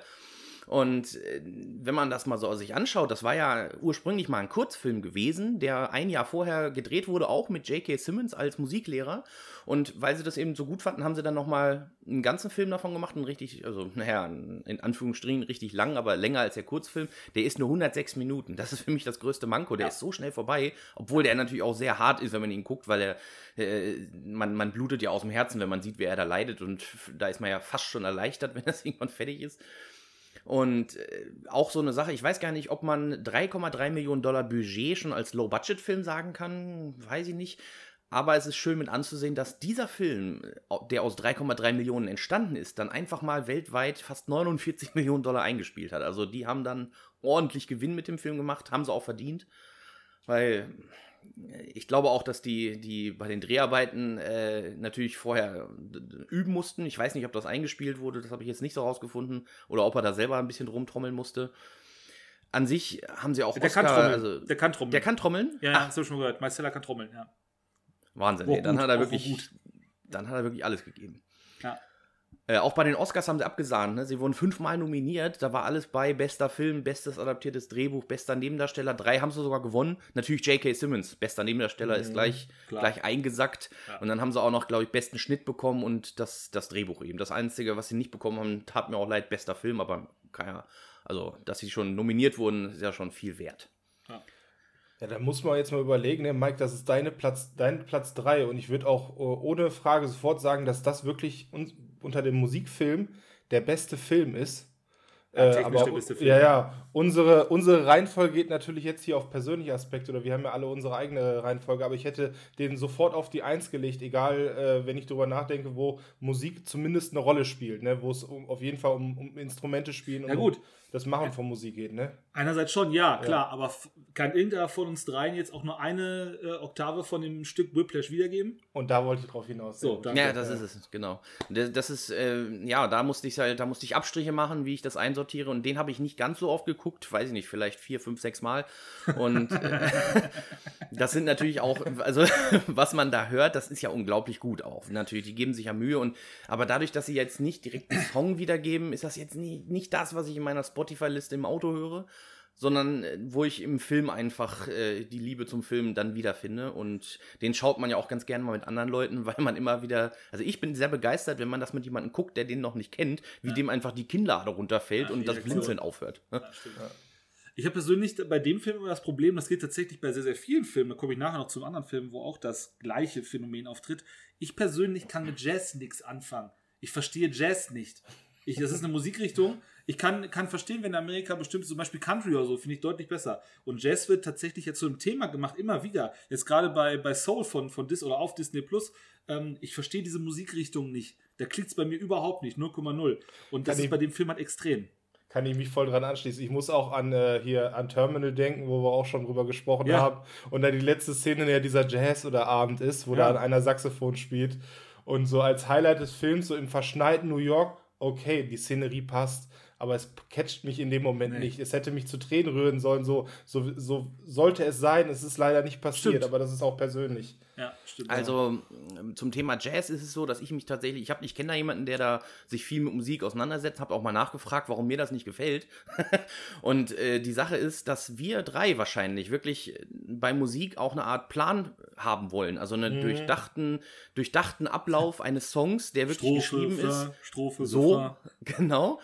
Und 0.66 1.16
äh, 1.16 1.40
wenn 1.44 1.94
man 1.94 2.11
das 2.11 2.26
mal 2.26 2.38
so 2.38 2.54
sich 2.54 2.75
anschaut, 2.75 3.11
das 3.11 3.23
war 3.23 3.35
ja 3.35 3.68
ursprünglich 3.80 4.28
mal 4.28 4.38
ein 4.38 4.49
Kurzfilm 4.49 5.02
gewesen, 5.02 5.59
der 5.59 5.92
ein 5.92 6.11
Jahr 6.11 6.25
vorher 6.25 6.71
gedreht 6.71 7.09
wurde, 7.09 7.28
auch 7.28 7.49
mit 7.49 7.68
J.K. 7.68 7.97
Simmons 7.97 8.35
als 8.35 8.59
Musiklehrer. 8.59 9.25
Und 9.66 10.00
weil 10.00 10.16
sie 10.16 10.23
das 10.23 10.37
eben 10.37 10.54
so 10.54 10.66
gut 10.66 10.83
fanden, 10.83 11.04
haben 11.04 11.14
sie 11.14 11.23
dann 11.23 11.35
nochmal 11.35 11.90
einen 12.06 12.23
ganzen 12.23 12.50
Film 12.50 12.71
davon 12.71 12.92
gemacht, 12.92 13.16
einen 13.16 13.25
richtig, 13.25 13.64
also 13.64 13.90
naja, 13.94 14.26
in 14.26 14.80
Anführungsstrichen 14.80 15.42
richtig 15.42 15.73
lang, 15.73 15.97
aber 15.97 16.16
länger 16.16 16.40
als 16.40 16.54
der 16.54 16.62
Kurzfilm. 16.62 17.09
Der 17.35 17.44
ist 17.44 17.59
nur 17.59 17.68
106 17.68 18.16
Minuten. 18.16 18.56
Das 18.56 18.73
ist 18.73 18.83
für 18.83 18.90
mich 18.90 19.04
das 19.04 19.21
größte 19.21 19.47
Manko. 19.47 19.76
Der 19.76 19.87
ja. 19.87 19.88
ist 19.88 19.99
so 19.99 20.12
schnell 20.12 20.33
vorbei, 20.33 20.73
obwohl 20.94 21.23
der 21.23 21.35
natürlich 21.35 21.62
auch 21.62 21.75
sehr 21.75 21.99
hart 21.99 22.21
ist, 22.21 22.33
wenn 22.33 22.42
man 22.42 22.50
ihn 22.50 22.64
guckt, 22.64 22.88
weil 22.88 23.00
er, 23.00 23.16
äh, 23.56 23.97
man, 24.25 24.54
man 24.54 24.73
blutet 24.73 25.02
ja 25.02 25.11
aus 25.11 25.23
dem 25.23 25.30
Herzen, 25.30 25.61
wenn 25.61 25.68
man 25.68 25.83
sieht, 25.83 25.99
wie 25.99 26.04
er 26.04 26.16
da 26.16 26.25
leidet. 26.25 26.61
Und 26.61 26.85
da 27.16 27.28
ist 27.28 27.40
man 27.40 27.50
ja 27.50 27.61
fast 27.61 27.85
schon 27.85 28.04
erleichtert, 28.04 28.54
wenn 28.54 28.64
das 28.64 28.85
irgendwann 28.85 29.09
fertig 29.09 29.40
ist. 29.40 29.61
Und 30.45 30.97
äh, 30.97 31.27
auch 31.49 31.71
so 31.71 31.81
eine 31.81 31.93
Sache, 31.93 32.13
ich 32.13 32.23
weiß 32.23 32.39
gar 32.39 32.53
nicht, 32.53 32.71
ob 32.71 32.83
man 32.83 33.25
3,3 33.25 33.91
Millionen 33.91 34.23
Dollar 34.23 34.45
Budget 34.45 34.99
schon 34.99 35.13
als 35.13 35.33
Low-Budget-Film 35.33 36.03
sagen 36.03 36.33
kann, 36.35 36.95
weiß 37.09 37.29
ich 37.29 37.35
nicht. 37.35 37.61
Aber 38.11 38.37
es 38.37 38.47
ist 38.47 38.57
schön 38.57 38.79
mit 38.79 38.89
anzusehen, 38.89 39.35
dass 39.35 39.59
dieser 39.59 39.89
Film, 39.89 40.43
der 40.91 41.03
aus 41.03 41.17
3,3 41.17 41.73
Millionen 41.73 42.07
entstanden 42.07 42.55
ist, 42.55 42.79
dann 42.79 42.91
einfach 42.91 43.23
mal 43.23 43.47
weltweit 43.47 43.99
fast 43.99 44.29
49 44.29 44.95
Millionen 44.95 45.23
Dollar 45.23 45.43
eingespielt 45.43 45.93
hat. 45.93 46.03
Also 46.03 46.27
die 46.27 46.47
haben 46.47 46.63
dann 46.63 46.93
ordentlich 47.23 47.67
Gewinn 47.67 47.95
mit 47.95 48.07
dem 48.07 48.19
Film 48.19 48.37
gemacht, 48.37 48.71
haben 48.71 48.85
sie 48.85 48.93
auch 48.93 49.03
verdient. 49.03 49.47
Weil 50.27 50.73
ich 51.75 51.88
glaube 51.88 52.11
auch, 52.11 52.23
dass 52.23 52.43
die, 52.43 52.81
die 52.81 53.11
bei 53.11 53.28
den 53.28 53.40
Dreharbeiten 53.40 54.19
äh, 54.19 54.75
natürlich 54.76 55.16
vorher 55.16 55.69
üben 56.31 56.52
mussten. 56.52 56.87
Ich 56.87 56.99
weiß 56.99 57.14
nicht, 57.14 57.26
ob 57.26 57.33
das 57.33 57.47
eingespielt 57.47 57.99
wurde, 57.99 58.21
das 58.21 58.31
habe 58.31 58.43
ich 58.43 58.49
jetzt 58.49 58.62
nicht 58.62 58.75
so 58.75 58.83
rausgefunden. 58.83 59.49
Oder 59.69 59.85
ob 59.85 59.95
er 59.95 60.02
da 60.02 60.12
selber 60.12 60.38
ein 60.38 60.47
bisschen 60.47 60.69
rumtrommeln 60.69 61.14
musste. 61.14 61.52
An 62.52 62.66
sich 62.66 63.02
haben 63.09 63.35
sie 63.35 63.43
auch 63.43 63.54
der 63.54 63.64
Oscar, 63.64 63.83
kann 63.83 63.93
trommeln. 63.93 64.12
Also, 64.12 64.40
der 64.40 64.57
kann 64.57 64.73
trommeln. 64.73 64.90
Der 64.93 65.00
kann 65.00 65.16
trommeln? 65.16 65.59
Ja, 65.61 65.73
ja, 65.73 65.87
hast 65.87 65.99
du 65.99 66.04
schon 66.04 66.19
gehört. 66.19 66.40
Marcella 66.40 66.71
kann 66.71 66.83
trommeln, 66.83 67.11
ja. 67.12 67.33
Wahnsinn, 68.14 68.49
oh, 68.49 68.54
ey, 68.54 68.62
dann 68.62 68.76
gut, 68.76 68.83
hat 68.83 68.90
er 68.90 69.00
wirklich 69.00 69.50
dann 70.14 70.28
hat 70.28 70.37
er 70.37 70.45
wirklich 70.45 70.64
alles 70.64 70.85
gegeben. 70.85 71.23
Ja. 71.62 71.78
Äh, 72.47 72.59
auch 72.59 72.75
bei 72.75 72.85
den 72.85 72.95
Oscars 72.95 73.27
haben 73.27 73.39
sie 73.39 73.47
abgesahnt. 73.47 73.95
Ne? 73.95 74.05
Sie 74.05 74.21
wurden 74.21 74.35
fünfmal 74.35 74.77
nominiert. 74.77 75.41
Da 75.41 75.55
war 75.55 75.65
alles 75.65 75.87
bei: 75.87 76.13
bester 76.13 76.51
Film, 76.51 76.85
bestes 76.85 77.19
adaptiertes 77.19 77.69
Drehbuch, 77.69 78.05
bester 78.05 78.37
Nebendarsteller. 78.37 78.93
Drei 78.93 79.21
haben 79.21 79.31
sie 79.31 79.43
sogar 79.43 79.63
gewonnen. 79.63 79.97
Natürlich 80.13 80.45
J.K. 80.47 80.75
Simmons, 80.75 81.17
bester 81.17 81.43
Nebendarsteller, 81.43 81.95
mhm, 81.95 82.03
ist 82.03 82.13
gleich, 82.13 82.49
gleich 82.69 83.03
eingesackt. 83.03 83.71
Ja. 83.89 83.99
Und 83.99 84.09
dann 84.09 84.21
haben 84.21 84.33
sie 84.33 84.41
auch 84.41 84.51
noch, 84.51 84.69
glaube 84.69 84.85
ich, 84.85 84.91
besten 84.91 85.19
Schnitt 85.19 85.47
bekommen 85.47 85.83
und 85.83 86.21
das, 86.21 86.51
das 86.51 86.69
Drehbuch 86.69 87.03
eben. 87.03 87.19
Das 87.19 87.31
Einzige, 87.31 87.79
was 87.79 87.89
sie 87.89 87.97
nicht 87.97 88.11
bekommen 88.11 88.39
haben, 88.39 88.67
tat 88.67 88.91
mir 88.91 88.99
auch 88.99 89.09
leid, 89.09 89.31
bester 89.31 89.55
Film, 89.55 89.81
aber 89.81 90.09
keiner. 90.33 90.67
Also, 91.05 91.39
dass 91.47 91.61
sie 91.61 91.71
schon 91.71 91.95
nominiert 91.95 92.37
wurden, 92.37 92.73
ist 92.73 92.83
ja 92.83 92.93
schon 92.93 93.11
viel 93.11 93.39
wert. 93.39 93.71
Ja. 94.09 94.23
Ja, 95.01 95.09
da 95.09 95.19
muss 95.19 95.43
man 95.43 95.57
jetzt 95.57 95.73
mal 95.73 95.81
überlegen, 95.81 96.23
ne, 96.23 96.33
Mike, 96.33 96.57
das 96.57 96.73
ist 96.73 96.89
deine 96.89 97.11
Platz, 97.11 97.55
dein 97.57 97.85
Platz 97.85 98.15
3 98.15 98.47
und 98.47 98.57
ich 98.57 98.69
würde 98.69 98.87
auch 98.87 99.17
uh, 99.17 99.41
ohne 99.43 99.71
Frage 99.71 100.07
sofort 100.07 100.41
sagen, 100.41 100.65
dass 100.65 100.83
das 100.83 101.05
wirklich 101.05 101.49
unter 102.05 102.23
dem 102.23 102.37
Musikfilm 102.37 103.09
der 103.51 103.61
beste 103.61 103.97
Film 103.97 104.35
ist. 104.35 104.69
Ja, 105.35 105.53
äh, 105.53 105.65
aber, 105.65 106.01
ja, 106.21 106.39
ja. 106.39 106.75
Unsere, 106.93 107.47
unsere 107.49 107.87
Reihenfolge 107.87 108.35
geht 108.35 108.51
natürlich 108.51 108.85
jetzt 108.85 109.03
hier 109.03 109.17
auf 109.17 109.31
persönliche 109.31 109.75
Aspekte 109.75 110.13
oder 110.13 110.23
wir 110.23 110.33
haben 110.33 110.45
ja 110.45 110.53
alle 110.53 110.67
unsere 110.67 110.97
eigene 110.97 111.43
Reihenfolge, 111.43 111.85
aber 111.85 111.95
ich 111.95 112.05
hätte 112.05 112.33
den 112.61 112.77
sofort 112.77 113.15
auf 113.15 113.31
die 113.31 113.43
Eins 113.43 113.73
gelegt, 113.73 114.01
egal, 114.03 114.39
äh, 114.39 114.87
wenn 114.87 114.97
ich 114.97 115.07
darüber 115.07 115.27
nachdenke, 115.27 115.75
wo 115.75 115.99
Musik 116.21 116.69
zumindest 116.69 117.13
eine 117.13 117.21
Rolle 117.21 117.45
spielt, 117.45 117.83
ne? 117.83 118.01
wo 118.01 118.13
es 118.13 118.23
um, 118.23 118.49
auf 118.49 118.63
jeden 118.63 118.79
Fall 118.79 118.93
um, 118.93 119.19
um 119.19 119.37
Instrumente 119.37 119.93
spielen 119.93 120.23
und 120.23 120.31
ja, 120.31 120.37
gut. 120.37 120.57
Um, 120.57 120.63
das 120.95 121.07
Machen 121.07 121.33
von 121.33 121.47
Musik 121.47 121.75
geht, 121.75 121.93
ne? 121.93 122.13
Einerseits 122.35 122.71
schon, 122.71 122.93
ja, 122.93 123.17
klar, 123.17 123.47
ja. 123.47 123.51
aber 123.51 123.75
kann 124.15 124.33
irgendeiner 124.33 124.69
von 124.69 124.87
uns 124.87 125.05
dreien 125.05 125.35
jetzt 125.35 125.53
auch 125.53 125.65
nur 125.65 125.81
eine 125.81 126.39
äh, 126.41 126.53
Oktave 126.63 127.03
von 127.03 127.21
dem 127.21 127.45
Stück 127.45 127.75
Whiplash 127.75 128.13
wiedergeben? 128.13 128.61
Und 128.73 128.93
da 128.93 129.05
wollte 129.05 129.23
ich 129.23 129.29
drauf 129.29 129.49
hinaus. 129.49 129.81
So, 129.81 129.97
danke. 129.97 130.21
Ja, 130.21 130.33
das 130.33 130.51
ist 130.51 130.61
es, 130.61 130.89
genau. 130.93 131.21
Das 131.51 131.91
ist, 131.91 132.11
äh, 132.11 132.45
ja, 132.65 132.87
da 132.87 133.03
musste 133.03 133.27
ich 133.27 133.37
halt, 133.41 133.59
da 133.59 133.67
musste 133.67 133.87
ich 133.87 133.97
Abstriche 133.97 134.31
machen, 134.31 134.67
wie 134.67 134.75
ich 134.75 134.83
das 134.83 134.97
einsortiere 134.97 135.51
und 135.51 135.67
den 135.67 135.79
habe 135.79 135.91
ich 135.91 135.99
nicht 135.99 136.17
ganz 136.17 136.39
so 136.39 136.49
oft 136.49 136.65
geguckt, 136.65 137.11
weiß 137.11 137.27
ich 137.27 137.33
nicht, 137.33 137.49
vielleicht 137.49 137.81
vier, 137.81 137.99
fünf, 137.99 138.21
sechs 138.21 138.41
Mal. 138.41 138.65
Und 139.17 139.51
äh, 139.51 139.91
das 140.93 141.11
sind 141.11 141.25
natürlich 141.25 141.61
auch, 141.61 141.85
also 141.99 142.25
was 142.69 142.95
man 142.95 143.11
da 143.11 143.31
hört, 143.31 143.57
das 143.57 143.69
ist 143.69 143.83
ja 143.83 143.91
unglaublich 143.91 144.39
gut 144.39 144.63
auch. 144.63 144.89
Natürlich, 144.91 145.25
die 145.25 145.35
geben 145.35 145.55
sich 145.55 145.67
ja 145.67 145.73
Mühe 145.73 145.99
und 145.99 146.17
aber 146.47 146.67
dadurch, 146.67 146.93
dass 146.93 147.07
sie 147.07 147.15
jetzt 147.15 147.41
nicht 147.41 147.65
direkt 147.65 147.91
einen 147.91 148.03
Song 148.03 148.39
wiedergeben, 148.39 148.93
ist 148.93 149.03
das 149.03 149.17
jetzt 149.17 149.35
nie, 149.35 149.65
nicht 149.67 149.93
das, 149.93 150.15
was 150.15 150.29
ich 150.29 150.37
in 150.37 150.45
meiner 150.45 150.63
Spotify 150.63 150.84
Spotify-Liste 150.85 151.35
im 151.35 151.47
Auto 151.47 151.73
höre, 151.73 152.07
sondern 152.55 153.03
äh, 153.03 153.19
wo 153.21 153.45
ich 153.45 153.62
im 153.62 153.81
Film 153.81 154.11
einfach 154.11 154.69
äh, 154.69 155.05
die 155.05 155.19
Liebe 155.19 155.47
zum 155.47 155.62
Film 155.62 155.95
dann 155.95 156.14
wiederfinde. 156.14 156.73
Und 156.73 157.19
den 157.43 157.55
schaut 157.55 157.79
man 157.79 157.91
ja 157.91 157.97
auch 157.97 158.09
ganz 158.09 158.26
gerne 158.26 158.45
mal 158.45 158.53
mit 158.53 158.69
anderen 158.69 158.88
Leuten, 158.88 159.26
weil 159.26 159.37
man 159.38 159.57
immer 159.57 159.83
wieder, 159.83 160.12
also 160.31 160.45
ich 160.45 160.61
bin 160.61 160.75
sehr 160.75 160.88
begeistert, 160.88 161.38
wenn 161.38 161.49
man 161.49 161.61
das 161.61 161.73
mit 161.73 161.85
jemandem 161.85 162.12
guckt, 162.12 162.37
der 162.37 162.45
den 162.45 162.61
noch 162.61 162.75
nicht 162.75 162.93
kennt, 162.93 163.23
wie 163.43 163.49
ja. 163.49 163.55
dem 163.55 163.71
einfach 163.71 163.93
die 163.93 164.07
Kinnlade 164.07 164.50
runterfällt 164.50 165.09
ja, 165.09 165.14
und 165.14 165.26
das 165.26 165.41
Blinzeln 165.41 165.79
so. 165.79 165.85
aufhört. 165.85 166.23
Ja, 166.31 166.43
ich 167.57 167.67
habe 167.67 167.75
persönlich 167.75 168.17
bei 168.29 168.41
dem 168.41 168.59
Film 168.61 168.79
immer 168.79 168.88
das 168.88 169.03
Problem, 169.03 169.37
das 169.37 169.49
geht 169.49 169.61
tatsächlich 169.61 170.00
bei 170.00 170.11
sehr, 170.11 170.25
sehr 170.25 170.35
vielen 170.35 170.64
Filmen, 170.64 170.91
da 170.91 170.97
komme 170.97 171.12
ich 171.12 171.19
nachher 171.21 171.38
noch 171.38 171.47
zu 171.47 171.61
einem 171.61 171.69
anderen 171.69 171.88
Film, 171.88 172.11
wo 172.11 172.21
auch 172.21 172.37
das 172.37 172.76
gleiche 172.81 173.23
Phänomen 173.23 173.69
auftritt. 173.69 174.05
Ich 174.41 174.57
persönlich 174.57 175.07
kann 175.07 175.25
mit 175.25 175.41
Jazz 175.41 175.76
nichts 175.76 176.03
anfangen. 176.03 176.50
Ich 176.81 176.91
verstehe 176.91 177.31
Jazz 177.31 177.71
nicht. 177.71 178.03
Ich, 178.45 178.57
das 178.57 178.73
ist 178.73 178.83
eine 178.83 178.93
Musikrichtung, 178.93 179.62
ich 179.87 179.99
kann, 179.99 180.31
kann 180.31 180.49
verstehen, 180.49 180.83
wenn 180.83 180.93
in 180.93 180.97
Amerika 180.97 181.35
bestimmt 181.35 181.67
zum 181.67 181.76
Beispiel 181.76 182.00
Country 182.00 182.35
oder 182.35 182.47
so, 182.47 182.57
finde 182.57 182.75
ich 182.75 182.81
deutlich 182.81 183.09
besser. 183.09 183.43
Und 183.64 183.83
Jazz 183.83 184.09
wird 184.09 184.25
tatsächlich 184.25 184.64
jetzt 184.64 184.81
so 184.81 184.87
ein 184.87 184.99
Thema 184.99 185.26
gemacht, 185.26 185.57
immer 185.59 185.83
wieder. 185.83 186.12
Jetzt 186.31 186.47
gerade 186.47 186.71
bei, 186.71 186.97
bei 186.97 187.14
Soul 187.14 187.45
von, 187.45 187.69
von 187.71 187.87
Dis 187.87 188.03
oder 188.03 188.19
auf 188.19 188.35
Disney 188.35 188.62
Plus. 188.62 188.93
Ähm, 189.29 189.59
ich 189.61 189.75
verstehe 189.75 190.03
diese 190.03 190.19
Musikrichtung 190.19 190.91
nicht. 190.91 191.19
Da 191.37 191.47
klickt 191.47 191.69
es 191.69 191.75
bei 191.75 191.85
mir 191.85 191.99
überhaupt 191.99 192.43
nicht, 192.43 192.57
0,0. 192.57 193.19
Und 193.50 193.69
das 193.69 193.76
kann 193.76 193.85
ist 193.85 193.91
bei 193.91 193.99
dem 193.99 194.12
Film 194.12 194.29
halt 194.29 194.38
extrem 194.38 194.88
kann 195.31 195.47
ich 195.47 195.57
mich 195.57 195.69
voll 195.69 195.87
dran 195.87 196.05
anschließen. 196.05 196.45
Ich 196.45 196.50
muss 196.50 196.71
auch 196.71 196.93
an 196.93 197.12
äh, 197.12 197.41
hier 197.43 197.75
an 197.75 197.88
Terminal 197.88 198.33
denken, 198.33 198.69
wo 198.69 198.85
wir 198.85 198.93
auch 198.93 199.05
schon 199.05 199.25
drüber 199.25 199.45
gesprochen 199.45 199.88
ja. 199.88 200.00
haben. 200.00 200.21
Und 200.50 200.62
da 200.62 200.71
die 200.71 200.79
letzte 200.79 201.12
Szene 201.12 201.50
ja 201.50 201.59
dieser 201.59 201.88
Jazz 201.88 202.25
oder 202.25 202.47
Abend 202.47 202.81
ist, 202.81 203.09
wo 203.09 203.17
ja. 203.17 203.33
da 203.33 203.41
einer 203.41 203.61
Saxophon 203.61 204.17
spielt. 204.17 204.59
Und 205.05 205.26
so 205.26 205.41
als 205.41 205.69
Highlight 205.69 205.99
des 205.99 206.12
Films, 206.12 206.47
so 206.47 206.55
im 206.55 206.69
verschneiten 206.69 207.29
New 207.29 207.38
York, 207.38 207.76
okay, 207.99 208.45
die 208.45 208.57
Szenerie 208.57 209.03
passt 209.03 209.50
aber 209.78 209.95
es 209.95 210.12
catcht 210.31 210.64
mich 210.64 210.78
in 210.81 210.90
dem 210.90 211.02
Moment 211.02 211.35
nee. 211.35 211.40
nicht. 211.40 211.59
Es 211.59 211.73
hätte 211.73 211.90
mich 211.90 212.07
zu 212.07 212.16
Tränen 212.16 212.54
rühren 212.54 212.81
sollen, 212.81 213.04
so, 213.04 213.28
so, 213.45 213.73
so 213.76 214.12
sollte 214.25 214.64
es 214.64 214.78
sein. 214.78 215.09
Es 215.09 215.23
ist 215.23 215.37
leider 215.38 215.62
nicht 215.62 215.81
passiert, 215.81 216.14
Stimmt. 216.14 216.25
aber 216.25 216.38
das 216.38 216.52
ist 216.52 216.62
auch 216.62 216.76
persönlich. 216.76 217.37
Ja, 217.57 217.73
stimmt. 217.87 218.11
Also 218.11 218.59
ähm, 218.99 219.14
zum 219.14 219.31
Thema 219.31 219.57
Jazz 219.61 219.88
ist 219.88 220.02
es 220.02 220.12
so, 220.12 220.26
dass 220.26 220.40
ich 220.40 220.50
mich 220.50 220.64
tatsächlich, 220.66 221.02
ich 221.02 221.11
habe, 221.11 221.25
ich 221.25 221.37
kenne 221.37 221.49
da 221.49 221.54
jemanden, 221.54 221.87
der 221.87 221.99
da 221.99 222.21
sich 222.49 222.64
viel 222.64 222.81
mit 222.81 222.95
Musik 222.95 223.23
auseinandersetzt, 223.23 223.78
habe 223.78 223.95
auch 223.95 224.02
mal 224.02 224.11
nachgefragt, 224.12 224.69
warum 224.69 224.88
mir 224.88 224.97
das 224.97 225.12
nicht 225.12 225.25
gefällt. 225.25 225.69
und 226.62 226.97
äh, 226.99 227.21
die 227.21 227.33
Sache 227.33 227.57
ist, 227.57 227.87
dass 227.87 228.19
wir 228.19 228.43
drei 228.43 228.76
wahrscheinlich 228.76 229.31
wirklich 229.31 229.78
äh, 229.78 229.87
bei 229.90 230.33
Musik 230.33 230.78
auch 230.78 230.93
eine 230.93 231.04
Art 231.04 231.28
Plan 231.28 231.71
haben 231.97 232.33
wollen, 232.33 232.59
also 232.59 232.75
einen 232.75 232.97
Mhm. 232.99 233.02
durchdachten, 233.02 233.81
durchdachten 234.14 234.66
Ablauf 234.66 235.21
eines 235.21 235.50
Songs, 235.52 235.93
der 235.93 236.09
wirklich 236.09 236.35
geschrieben 236.35 236.78
ist. 236.78 237.04
Fa, 237.04 237.14
Strophe, 237.23 237.66
So, 237.66 237.95
Fa. 237.95 238.16
genau. 238.43 239.00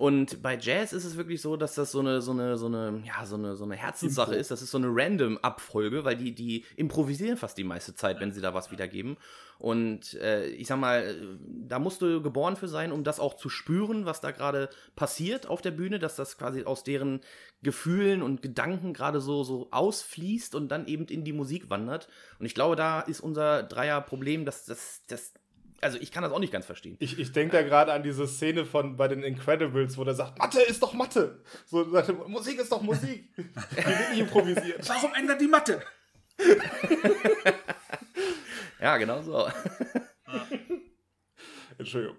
Und 0.00 0.40
bei 0.40 0.56
Jazz 0.56 0.94
ist 0.94 1.04
es 1.04 1.18
wirklich 1.18 1.42
so, 1.42 1.58
dass 1.58 1.74
das 1.74 1.92
so 1.92 2.00
eine, 2.00 2.22
so 2.22 2.30
eine, 2.30 2.56
so 2.56 2.64
eine, 2.64 3.02
ja, 3.04 3.26
so 3.26 3.36
eine, 3.36 3.54
so 3.54 3.64
eine 3.64 3.76
Herzenssache 3.76 4.30
Impro. 4.30 4.40
ist. 4.40 4.50
Das 4.50 4.62
ist 4.62 4.70
so 4.70 4.78
eine 4.78 4.86
random 4.88 5.36
Abfolge, 5.36 6.06
weil 6.06 6.16
die, 6.16 6.34
die 6.34 6.64
improvisieren 6.76 7.36
fast 7.36 7.58
die 7.58 7.64
meiste 7.64 7.94
Zeit, 7.94 8.18
wenn 8.18 8.32
sie 8.32 8.40
da 8.40 8.54
was 8.54 8.70
wiedergeben. 8.70 9.18
Und 9.58 10.14
äh, 10.14 10.46
ich 10.46 10.68
sag 10.68 10.78
mal, 10.78 11.38
da 11.44 11.78
musst 11.78 12.00
du 12.00 12.22
geboren 12.22 12.56
für 12.56 12.66
sein, 12.66 12.92
um 12.92 13.04
das 13.04 13.20
auch 13.20 13.34
zu 13.34 13.50
spüren, 13.50 14.06
was 14.06 14.22
da 14.22 14.30
gerade 14.30 14.70
passiert 14.96 15.46
auf 15.46 15.60
der 15.60 15.72
Bühne, 15.72 15.98
dass 15.98 16.16
das 16.16 16.38
quasi 16.38 16.64
aus 16.64 16.82
deren 16.82 17.20
Gefühlen 17.62 18.22
und 18.22 18.40
Gedanken 18.40 18.94
gerade 18.94 19.20
so, 19.20 19.44
so 19.44 19.68
ausfließt 19.70 20.54
und 20.54 20.70
dann 20.70 20.86
eben 20.86 21.04
in 21.08 21.24
die 21.24 21.34
Musik 21.34 21.68
wandert. 21.68 22.08
Und 22.38 22.46
ich 22.46 22.54
glaube, 22.54 22.74
da 22.74 23.00
ist 23.00 23.20
unser 23.20 23.64
Dreier-Problem, 23.64 24.46
dass 24.46 24.64
das, 24.64 25.02
das, 25.08 25.34
also 25.80 25.98
ich 25.98 26.10
kann 26.12 26.22
das 26.22 26.32
auch 26.32 26.38
nicht 26.38 26.52
ganz 26.52 26.66
verstehen. 26.66 26.96
Ich, 27.00 27.18
ich 27.18 27.32
denke 27.32 27.56
da 27.56 27.62
gerade 27.62 27.92
an 27.92 28.02
diese 28.02 28.26
Szene 28.26 28.64
von 28.64 28.96
bei 28.96 29.08
den 29.08 29.22
Incredibles, 29.22 29.96
wo 29.98 30.04
der 30.04 30.14
sagt, 30.14 30.38
Mathe 30.38 30.60
ist 30.60 30.82
doch 30.82 30.92
Mathe. 30.94 31.42
So 31.66 31.88
sagt 31.90 32.08
er, 32.08 32.14
Musik 32.28 32.58
ist 32.60 32.70
doch 32.72 32.82
Musik. 32.82 33.28
Die 33.36 33.44
wird 33.76 34.10
nicht 34.10 34.20
improvisiert. 34.20 34.88
Warum 34.88 35.12
ändert 35.14 35.40
die 35.40 35.48
Mathe? 35.48 35.82
Ja, 38.80 38.96
genau 38.96 39.20
so. 39.20 39.46
Entschuldigung. 41.78 42.16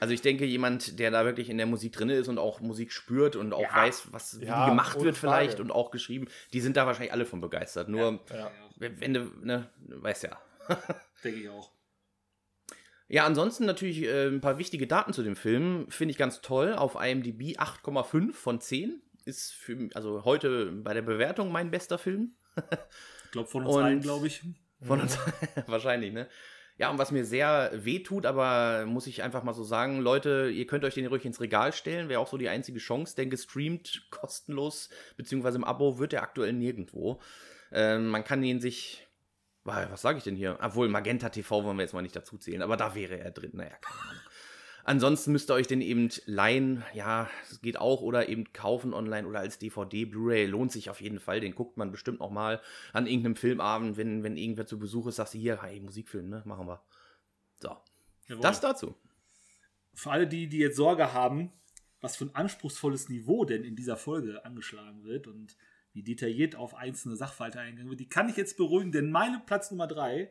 Also 0.00 0.14
ich 0.14 0.22
denke, 0.22 0.44
jemand, 0.44 1.00
der 1.00 1.10
da 1.10 1.24
wirklich 1.24 1.50
in 1.50 1.56
der 1.58 1.66
Musik 1.66 1.92
drin 1.92 2.08
ist 2.08 2.28
und 2.28 2.38
auch 2.38 2.60
Musik 2.60 2.92
spürt 2.92 3.34
und 3.34 3.52
auch 3.52 3.62
Ja. 3.62 3.74
weiß, 3.74 4.12
was 4.12 4.40
wie 4.40 4.44
Ja, 4.44 4.64
die 4.64 4.70
gemacht 4.70 5.00
wird 5.00 5.16
vielleicht 5.16 5.58
und 5.58 5.72
auch 5.72 5.90
geschrieben, 5.90 6.28
die 6.52 6.60
sind 6.60 6.76
da 6.76 6.86
wahrscheinlich 6.86 7.12
alle 7.12 7.26
von 7.26 7.40
begeistert. 7.40 7.88
Nur, 7.88 8.20
Ja. 8.32 8.50
wenn 8.76 9.00
wenn 9.00 9.14
du, 9.14 9.20
ne, 9.42 9.68
weißt 9.88 10.22
ja. 10.24 10.38
Denke 11.24 11.40
ich 11.40 11.48
auch. 11.48 11.72
Ja, 13.08 13.24
ansonsten 13.24 13.64
natürlich 13.64 14.02
äh, 14.02 14.26
ein 14.28 14.40
paar 14.40 14.58
wichtige 14.58 14.86
Daten 14.86 15.12
zu 15.12 15.22
dem 15.22 15.34
Film. 15.36 15.86
Finde 15.88 16.12
ich 16.12 16.18
ganz 16.18 16.40
toll. 16.42 16.74
Auf 16.74 16.94
IMDb 16.94 17.58
8,5 17.58 18.32
von 18.32 18.60
10. 18.60 19.00
Ist 19.24 19.52
für, 19.52 19.88
also 19.94 20.24
heute 20.24 20.66
bei 20.72 20.94
der 20.94 21.02
Bewertung 21.02 21.50
mein 21.50 21.70
bester 21.70 21.98
Film. 21.98 22.34
Ich 23.24 23.30
glaube, 23.32 23.48
von 23.48 23.64
uns 23.64 23.76
Und- 23.76 23.82
allen, 23.82 24.00
glaube 24.00 24.26
ich. 24.26 24.42
Von 24.82 25.00
uns 25.00 25.18
wahrscheinlich, 25.66 26.12
ne? 26.12 26.28
Ja, 26.76 26.90
und 26.90 26.98
was 26.98 27.10
mir 27.10 27.24
sehr 27.24 27.72
weh 27.74 27.98
tut, 27.98 28.24
aber 28.24 28.86
muss 28.86 29.08
ich 29.08 29.24
einfach 29.24 29.42
mal 29.42 29.52
so 29.52 29.64
sagen, 29.64 29.98
Leute, 30.00 30.48
ihr 30.54 30.64
könnt 30.68 30.84
euch 30.84 30.94
den 30.94 31.06
ruhig 31.06 31.24
ins 31.24 31.40
Regal 31.40 31.72
stellen, 31.72 32.08
wäre 32.08 32.20
auch 32.20 32.28
so 32.28 32.36
die 32.36 32.48
einzige 32.48 32.78
Chance, 32.78 33.16
denn 33.16 33.30
gestreamt 33.30 34.06
kostenlos, 34.10 34.88
beziehungsweise 35.16 35.56
im 35.58 35.64
Abo 35.64 35.98
wird 35.98 36.12
er 36.12 36.22
aktuell 36.22 36.52
nirgendwo. 36.52 37.20
Ähm, 37.72 38.06
man 38.06 38.22
kann 38.22 38.44
ihn 38.44 38.60
sich, 38.60 39.07
was 39.68 40.02
sage 40.02 40.18
ich 40.18 40.24
denn 40.24 40.36
hier? 40.36 40.58
Obwohl, 40.60 40.88
Magenta 40.88 41.28
TV 41.28 41.64
wollen 41.64 41.76
wir 41.76 41.82
jetzt 41.82 41.92
mal 41.92 42.02
nicht 42.02 42.16
dazu 42.16 42.38
zählen, 42.38 42.62
aber 42.62 42.76
da 42.76 42.94
wäre 42.94 43.18
er 43.18 43.30
drin, 43.30 43.52
naja, 43.54 43.76
keine 43.80 44.02
Ahnung. 44.02 44.22
Ansonsten 44.84 45.32
müsst 45.32 45.50
ihr 45.50 45.54
euch 45.54 45.66
den 45.66 45.82
eben 45.82 46.08
leihen, 46.24 46.82
ja, 46.94 47.28
das 47.50 47.60
geht 47.60 47.78
auch, 47.78 48.00
oder 48.00 48.30
eben 48.30 48.54
kaufen 48.54 48.94
online 48.94 49.28
oder 49.28 49.40
als 49.40 49.58
DVD, 49.58 50.06
Blu-ray, 50.06 50.46
lohnt 50.46 50.72
sich 50.72 50.88
auf 50.88 51.02
jeden 51.02 51.20
Fall, 51.20 51.40
den 51.40 51.54
guckt 51.54 51.76
man 51.76 51.90
bestimmt 51.90 52.22
auch 52.22 52.30
mal 52.30 52.62
an 52.94 53.06
irgendeinem 53.06 53.36
Filmabend, 53.36 53.98
wenn, 53.98 54.22
wenn 54.22 54.38
irgendwer 54.38 54.66
zu 54.66 54.78
Besuch 54.78 55.08
ist, 55.08 55.16
sagst 55.16 55.34
du 55.34 55.38
hier, 55.38 55.62
hey, 55.62 55.78
Musikfilm, 55.80 56.30
ne, 56.30 56.42
machen 56.46 56.66
wir. 56.66 56.82
So, 57.58 57.76
Jawohl. 58.28 58.42
das 58.42 58.60
dazu. 58.62 58.94
Für 59.92 60.10
alle 60.12 60.26
die, 60.26 60.48
die 60.48 60.58
jetzt 60.58 60.76
Sorge 60.76 61.12
haben, 61.12 61.52
was 62.00 62.16
für 62.16 62.24
ein 62.24 62.34
anspruchsvolles 62.34 63.10
Niveau 63.10 63.44
denn 63.44 63.64
in 63.64 63.76
dieser 63.76 63.98
Folge 63.98 64.42
angeschlagen 64.44 65.04
wird 65.04 65.26
und 65.26 65.54
wie 65.98 66.04
detailliert 66.04 66.54
auf 66.54 66.76
einzelne 66.76 67.16
Sachverhalte 67.16 67.58
eingegangen 67.58 67.90
wird, 67.90 67.98
die 67.98 68.08
kann 68.08 68.28
ich 68.28 68.36
jetzt 68.36 68.56
beruhigen, 68.56 68.92
denn 68.92 69.10
meine 69.10 69.42
Platz 69.44 69.72
Nummer 69.72 69.88
drei 69.88 70.30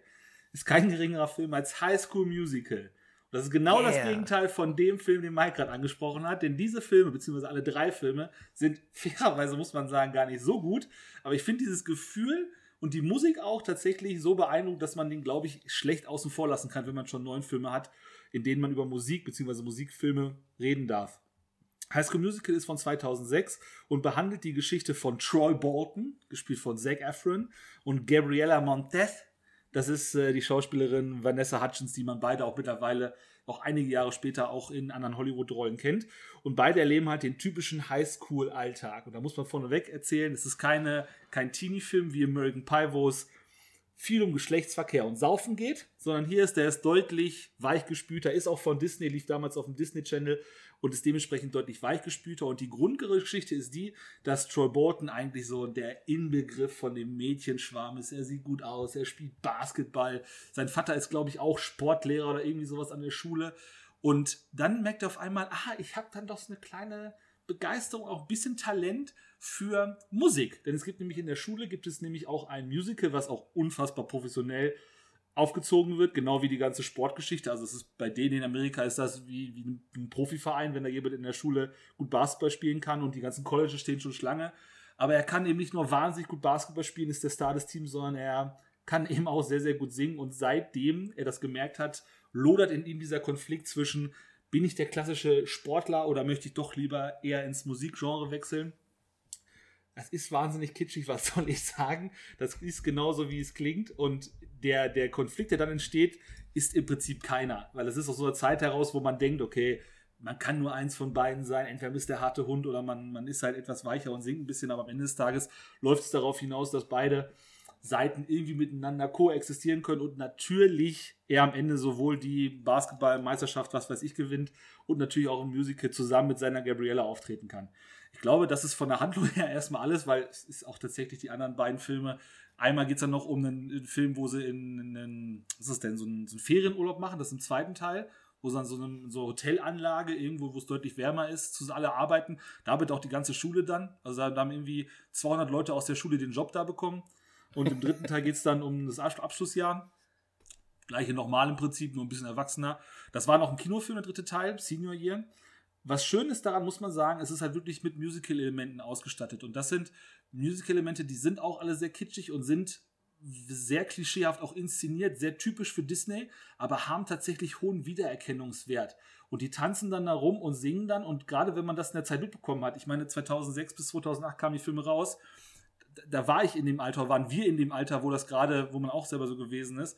ist 0.53 0.65
kein 0.65 0.89
geringerer 0.89 1.27
Film 1.27 1.53
als 1.53 1.81
High 1.81 1.99
School 1.99 2.25
Musical. 2.25 2.79
Und 2.79 3.33
das 3.33 3.43
ist 3.43 3.51
genau 3.51 3.81
das 3.81 3.95
Yeah. 3.95 4.07
Gegenteil 4.07 4.47
von 4.47 4.77
dem 4.77 4.97
Film, 4.97 5.21
den 5.21 5.33
Mike 5.33 5.57
gerade 5.57 5.71
angesprochen 5.71 6.25
hat, 6.25 6.41
denn 6.41 6.55
diese 6.55 6.79
Filme, 6.79 7.11
beziehungsweise 7.11 7.49
alle 7.49 7.61
drei 7.61 7.91
Filme, 7.91 8.31
sind 8.53 8.81
fairerweise, 8.93 9.57
muss 9.57 9.73
man 9.73 9.89
sagen, 9.89 10.13
gar 10.13 10.25
nicht 10.25 10.41
so 10.41 10.61
gut. 10.61 10.87
Aber 11.23 11.35
ich 11.35 11.43
finde 11.43 11.65
dieses 11.65 11.83
Gefühl 11.83 12.49
und 12.79 12.93
die 12.93 13.01
Musik 13.01 13.39
auch 13.39 13.61
tatsächlich 13.61 14.21
so 14.21 14.35
beeindruckend, 14.35 14.81
dass 14.81 14.95
man 14.95 15.09
den, 15.09 15.21
glaube 15.21 15.47
ich, 15.47 15.61
schlecht 15.65 16.07
außen 16.07 16.31
vor 16.31 16.47
lassen 16.47 16.69
kann, 16.69 16.87
wenn 16.87 16.95
man 16.95 17.07
schon 17.07 17.23
neun 17.23 17.43
Filme 17.43 17.73
hat, 17.73 17.91
in 18.31 18.43
denen 18.43 18.61
man 18.61 18.71
über 18.71 18.85
Musik 18.85 19.25
bzw. 19.25 19.61
Musikfilme 19.63 20.37
reden 20.59 20.87
darf. 20.87 21.19
High 21.93 22.05
School 22.05 22.21
Musical 22.21 22.55
ist 22.55 22.65
von 22.65 22.77
2006 22.77 23.59
und 23.87 24.01
behandelt 24.01 24.43
die 24.43 24.53
Geschichte 24.53 24.93
von 24.93 25.19
Troy 25.19 25.53
Bolton, 25.53 26.19
gespielt 26.29 26.59
von 26.59 26.77
Zac 26.77 27.01
Efron, 27.01 27.51
und 27.83 28.07
Gabriella 28.07 28.59
Montez, 28.61 29.23
das 29.71 29.89
ist 29.89 30.15
äh, 30.15 30.33
die 30.33 30.41
Schauspielerin 30.41 31.23
Vanessa 31.23 31.63
Hutchins, 31.63 31.93
die 31.93 32.03
man 32.03 32.19
beide 32.19 32.45
auch 32.45 32.57
mittlerweile 32.57 33.13
auch 33.45 33.61
einige 33.61 33.89
Jahre 33.89 34.11
später 34.11 34.49
auch 34.49 34.71
in 34.71 34.91
anderen 34.91 35.17
Hollywood-Rollen 35.17 35.77
kennt. 35.77 36.05
Und 36.43 36.55
beide 36.55 36.79
erleben 36.79 37.09
halt 37.09 37.23
den 37.23 37.37
typischen 37.37 37.89
Highschool-Alltag. 37.89 39.07
Und 39.07 39.13
da 39.13 39.21
muss 39.21 39.37
man 39.37 39.45
vorneweg 39.45 39.87
erzählen, 39.89 40.33
es 40.33 40.45
ist 40.45 40.57
keine, 40.57 41.07
kein 41.31 41.53
Teenie-Film 41.53 42.13
wie 42.13 42.25
American 42.25 42.65
Pie, 42.65 42.91
wo 42.91 43.07
es 43.07 43.27
viel 43.95 44.21
um 44.21 44.31
Geschlechtsverkehr 44.31 45.05
und 45.05 45.15
Saufen 45.15 45.55
geht, 45.55 45.87
sondern 45.97 46.25
hier 46.25 46.43
ist 46.43 46.55
der 46.55 46.67
ist 46.67 46.81
deutlich 46.81 47.51
weichgespülter, 47.57 48.31
ist 48.31 48.47
auch 48.47 48.59
von 48.59 48.77
Disney, 48.77 49.07
lief 49.07 49.25
damals 49.25 49.57
auf 49.57 49.65
dem 49.65 49.75
Disney 49.75 50.03
Channel 50.03 50.43
und 50.81 50.93
ist 50.93 51.05
dementsprechend 51.05 51.55
deutlich 51.55 51.81
weichgespülter. 51.81 52.45
Und 52.45 52.61
die 52.61 52.69
Grundgeschichte 52.69 53.55
ist 53.55 53.73
die, 53.73 53.95
dass 54.23 54.47
Troy 54.47 54.69
Bolton 54.69 55.09
eigentlich 55.09 55.47
so 55.47 55.67
der 55.67 56.07
Inbegriff 56.07 56.75
von 56.75 56.95
dem 56.95 57.15
Mädchenschwarm 57.17 57.97
ist. 57.97 58.11
Er 58.11 58.23
sieht 58.23 58.43
gut 58.43 58.63
aus, 58.63 58.95
er 58.95 59.05
spielt 59.05 59.41
Basketball. 59.41 60.23
Sein 60.51 60.69
Vater 60.69 60.95
ist, 60.95 61.09
glaube 61.09 61.29
ich, 61.29 61.39
auch 61.39 61.59
Sportlehrer 61.59 62.29
oder 62.29 62.45
irgendwie 62.45 62.65
sowas 62.65 62.91
an 62.91 63.01
der 63.01 63.11
Schule. 63.11 63.55
Und 64.01 64.39
dann 64.51 64.83
merkt 64.83 65.01
er 65.01 65.07
auf 65.07 65.17
einmal, 65.17 65.47
ah, 65.49 65.73
ich 65.79 65.95
habe 65.95 66.07
dann 66.13 66.27
doch 66.27 66.37
so 66.37 66.53
eine 66.53 66.59
kleine 66.59 67.15
Begeisterung, 67.47 68.07
auch 68.07 68.21
ein 68.21 68.27
bisschen 68.27 68.57
Talent 68.57 69.15
für 69.39 69.97
Musik. 70.11 70.63
Denn 70.63 70.75
es 70.75 70.85
gibt 70.85 70.99
nämlich 70.99 71.17
in 71.17 71.25
der 71.25 71.35
Schule, 71.35 71.67
gibt 71.67 71.87
es 71.87 72.01
nämlich 72.01 72.27
auch 72.27 72.49
ein 72.49 72.67
Musical, 72.67 73.13
was 73.13 73.29
auch 73.29 73.47
unfassbar 73.53 74.07
professionell 74.07 74.75
aufgezogen 75.37 75.97
wird, 75.97 76.13
genau 76.13 76.41
wie 76.41 76.49
die 76.49 76.57
ganze 76.57 76.83
Sportgeschichte. 76.83 77.51
Also 77.51 77.63
es 77.63 77.73
ist 77.73 77.97
bei 77.97 78.09
denen 78.09 78.37
in 78.37 78.43
Amerika 78.43 78.83
ist 78.83 78.97
das 78.97 79.27
wie, 79.27 79.53
wie 79.55 79.61
ein, 79.61 79.83
ein 79.95 80.09
Profiverein, 80.09 80.73
wenn 80.73 80.83
da 80.83 80.89
jemand 80.89 81.13
in 81.13 81.23
der 81.23 81.33
Schule 81.33 81.73
gut 81.97 82.09
Basketball 82.09 82.49
spielen 82.49 82.81
kann 82.81 83.03
und 83.03 83.15
die 83.15 83.21
ganzen 83.21 83.43
Colleges 83.43 83.79
stehen 83.79 83.99
schon 83.99 84.13
Schlange. 84.13 84.51
Aber 84.97 85.13
er 85.13 85.23
kann 85.23 85.45
eben 85.45 85.59
nicht 85.59 85.73
nur 85.73 85.91
wahnsinnig 85.91 86.27
gut 86.27 86.41
Basketball 86.41 86.83
spielen, 86.83 87.09
ist 87.09 87.23
der 87.23 87.29
Star 87.29 87.53
des 87.53 87.67
Teams, 87.67 87.91
sondern 87.91 88.15
er 88.15 88.59
kann 88.87 89.05
eben 89.05 89.27
auch 89.27 89.43
sehr, 89.43 89.59
sehr 89.59 89.75
gut 89.75 89.93
singen. 89.93 90.17
Und 90.17 90.33
seitdem 90.33 91.13
er 91.15 91.25
das 91.25 91.39
gemerkt 91.39 91.77
hat, 91.77 92.03
lodert 92.31 92.71
in 92.71 92.85
ihm 92.85 92.99
dieser 92.99 93.19
Konflikt 93.19 93.67
zwischen, 93.67 94.13
bin 94.49 94.65
ich 94.65 94.73
der 94.73 94.87
klassische 94.87 95.45
Sportler 95.45 96.07
oder 96.07 96.23
möchte 96.23 96.47
ich 96.47 96.55
doch 96.55 96.75
lieber 96.75 97.13
eher 97.23 97.45
ins 97.45 97.65
Musikgenre 97.65 98.31
wechseln? 98.31 98.73
Das 99.97 100.09
ist 100.09 100.31
wahnsinnig 100.31 100.75
kitschig, 100.75 101.07
was 101.07 101.25
soll 101.25 101.49
ich 101.49 101.65
sagen? 101.65 102.11
Das 102.37 102.53
ist 102.61 102.83
genauso, 102.83 103.31
wie 103.31 103.39
es 103.39 103.55
klingt. 103.55 103.89
Und 103.89 104.29
der, 104.63 104.89
der 104.89 105.09
Konflikt, 105.09 105.49
der 105.49 105.57
dann 105.57 105.71
entsteht, 105.71 106.19
ist 106.53 106.75
im 106.75 106.85
Prinzip 106.85 107.23
keiner. 107.23 107.71
Weil 107.73 107.87
es 107.87 107.97
ist 107.97 108.07
aus 108.07 108.17
so 108.17 108.25
einer 108.25 108.35
Zeit 108.35 108.61
heraus, 108.61 108.93
wo 108.93 108.99
man 108.99 109.17
denkt, 109.17 109.41
okay, 109.41 109.81
man 110.19 110.37
kann 110.37 110.59
nur 110.59 110.71
eins 110.71 110.95
von 110.95 111.13
beiden 111.13 111.43
sein. 111.43 111.65
Entweder 111.65 111.89
man 111.89 111.97
ist 111.97 112.09
der 112.09 112.21
harte 112.21 112.45
Hund 112.45 112.67
oder 112.67 112.83
man, 112.83 113.11
man 113.11 113.27
ist 113.27 113.41
halt 113.41 113.57
etwas 113.57 113.85
weicher 113.85 114.11
und 114.11 114.21
singt 114.21 114.39
ein 114.39 114.45
bisschen. 114.45 114.69
Aber 114.69 114.83
am 114.83 114.89
Ende 114.89 115.01
des 115.01 115.15
Tages 115.15 115.49
läuft 115.81 116.03
es 116.03 116.11
darauf 116.11 116.39
hinaus, 116.39 116.69
dass 116.69 116.87
beide 116.87 117.33
Seiten 117.81 118.23
irgendwie 118.27 118.53
miteinander 118.53 119.07
koexistieren 119.07 119.81
können 119.81 120.01
und 120.01 120.17
natürlich 120.17 121.15
er 121.27 121.41
am 121.41 121.53
Ende 121.53 121.75
sowohl 121.77 122.19
die 122.19 122.49
Basketballmeisterschaft, 122.49 123.73
was 123.73 123.89
weiß 123.89 124.03
ich, 124.03 124.13
gewinnt 124.13 124.51
und 124.85 124.99
natürlich 124.99 125.29
auch 125.29 125.43
im 125.43 125.55
Musical 125.55 125.89
zusammen 125.89 126.27
mit 126.27 126.39
seiner 126.39 126.61
Gabriella 126.61 127.01
auftreten 127.01 127.47
kann. 127.47 127.69
Ich 128.17 128.21
glaube, 128.21 128.47
das 128.47 128.63
ist 128.63 128.73
von 128.73 128.89
der 128.89 128.99
Handlung 128.99 129.25
her 129.35 129.47
erstmal 129.47 129.83
alles, 129.83 130.07
weil 130.07 130.23
es 130.23 130.43
ist 130.43 130.65
auch 130.65 130.79
tatsächlich 130.79 131.19
die 131.19 131.29
anderen 131.29 131.55
beiden 131.55 131.77
Filme. 131.77 132.17
Einmal 132.57 132.87
geht 132.87 132.97
es 132.97 133.01
dann 133.01 133.11
noch 133.11 133.27
um 133.27 133.45
einen, 133.45 133.69
einen 133.69 133.85
Film, 133.85 134.17
wo 134.17 134.27
sie 134.27 134.43
in, 134.43 134.79
in, 134.79 134.95
in 134.95 135.45
was 135.59 135.67
ist 135.67 135.83
denn, 135.83 135.97
so 135.97 136.05
einen, 136.05 136.25
so 136.27 136.33
einen 136.33 136.39
Ferienurlaub 136.39 136.99
machen, 136.99 137.19
das 137.19 137.27
ist 137.27 137.33
im 137.33 137.39
zweiten 137.39 137.75
Teil, 137.75 138.09
wo 138.41 138.49
sie 138.49 138.55
dann 138.55 138.65
so 138.65 138.83
eine 138.83 139.11
so 139.11 139.27
Hotelanlage, 139.27 140.15
irgendwo, 140.15 140.51
wo 140.51 140.57
es 140.57 140.65
deutlich 140.65 140.97
wärmer 140.97 141.29
ist, 141.29 141.53
zu 141.53 141.71
alle 141.71 141.93
arbeiten. 141.93 142.39
Da 142.63 142.71
arbeitet 142.71 142.91
auch 142.91 142.99
die 142.99 143.07
ganze 143.07 143.35
Schule 143.35 143.63
dann. 143.63 143.95
Also 144.03 144.27
da 144.27 144.41
haben 144.41 144.49
irgendwie 144.49 144.89
200 145.11 145.51
Leute 145.51 145.75
aus 145.75 145.85
der 145.85 145.93
Schule 145.93 146.17
den 146.17 146.31
Job 146.31 146.51
da 146.51 146.63
bekommen. 146.63 147.03
Und 147.53 147.71
im 147.71 147.79
dritten 147.79 148.05
Teil 148.05 148.23
geht 148.23 148.33
es 148.33 148.41
dann 148.41 148.63
um 148.63 148.87
das 148.87 148.97
Abschlussjahr. 148.97 149.91
Gleiche 150.87 151.13
nochmal 151.13 151.49
im 151.49 151.55
Prinzip, 151.55 151.93
nur 151.93 152.03
ein 152.03 152.09
bisschen 152.09 152.25
erwachsener. 152.25 152.79
Das 153.11 153.27
war 153.27 153.37
noch 153.37 153.51
ein 153.51 153.57
Kinofilm, 153.57 153.97
der 153.97 154.05
dritte 154.05 154.25
Teil, 154.25 154.57
Senior 154.57 154.93
Year. 154.93 155.23
Was 155.87 156.05
schön 156.05 156.29
ist 156.29 156.45
daran, 156.45 156.65
muss 156.65 156.81
man 156.81 156.91
sagen, 156.91 157.21
es 157.21 157.31
ist 157.31 157.41
halt 157.41 157.53
wirklich 157.53 157.81
mit 157.81 157.97
Musical-Elementen 157.97 158.81
ausgestattet. 158.81 159.45
Und 159.45 159.55
das 159.55 159.69
sind 159.69 159.91
Musical-Elemente, 160.33 161.05
die 161.05 161.15
sind 161.15 161.39
auch 161.39 161.61
alle 161.61 161.75
sehr 161.75 161.89
kitschig 161.89 162.31
und 162.31 162.43
sind 162.43 162.81
sehr 163.21 163.85
klischeehaft 163.85 164.41
auch 164.41 164.53
inszeniert, 164.53 165.17
sehr 165.17 165.37
typisch 165.37 165.71
für 165.73 165.83
Disney, 165.83 166.29
aber 166.57 166.89
haben 166.89 167.05
tatsächlich 167.05 167.61
hohen 167.61 167.85
Wiedererkennungswert. 167.85 168.97
Und 169.29 169.41
die 169.41 169.49
tanzen 169.49 169.89
dann 169.89 170.05
da 170.05 170.13
rum 170.13 170.41
und 170.41 170.55
singen 170.55 170.89
dann. 170.89 171.05
Und 171.05 171.25
gerade 171.25 171.55
wenn 171.55 171.65
man 171.65 171.77
das 171.77 171.91
in 171.91 171.95
der 171.97 172.03
Zeit 172.03 172.19
mitbekommen 172.19 172.65
hat, 172.65 172.75
ich 172.75 172.85
meine, 172.85 173.07
2006 173.07 173.75
bis 173.75 173.87
2008 173.87 174.37
kamen 174.37 174.53
die 174.53 174.63
Filme 174.63 174.83
raus, 174.83 175.17
da 176.09 176.27
war 176.27 176.43
ich 176.43 176.57
in 176.57 176.65
dem 176.65 176.81
Alter, 176.81 177.07
waren 177.07 177.31
wir 177.31 177.45
in 177.45 177.55
dem 177.55 177.71
Alter, 177.71 178.03
wo 178.03 178.11
das 178.11 178.27
gerade, 178.27 178.73
wo 178.73 178.79
man 178.79 178.91
auch 178.91 179.05
selber 179.05 179.25
so 179.25 179.37
gewesen 179.37 179.79
ist. 179.79 179.97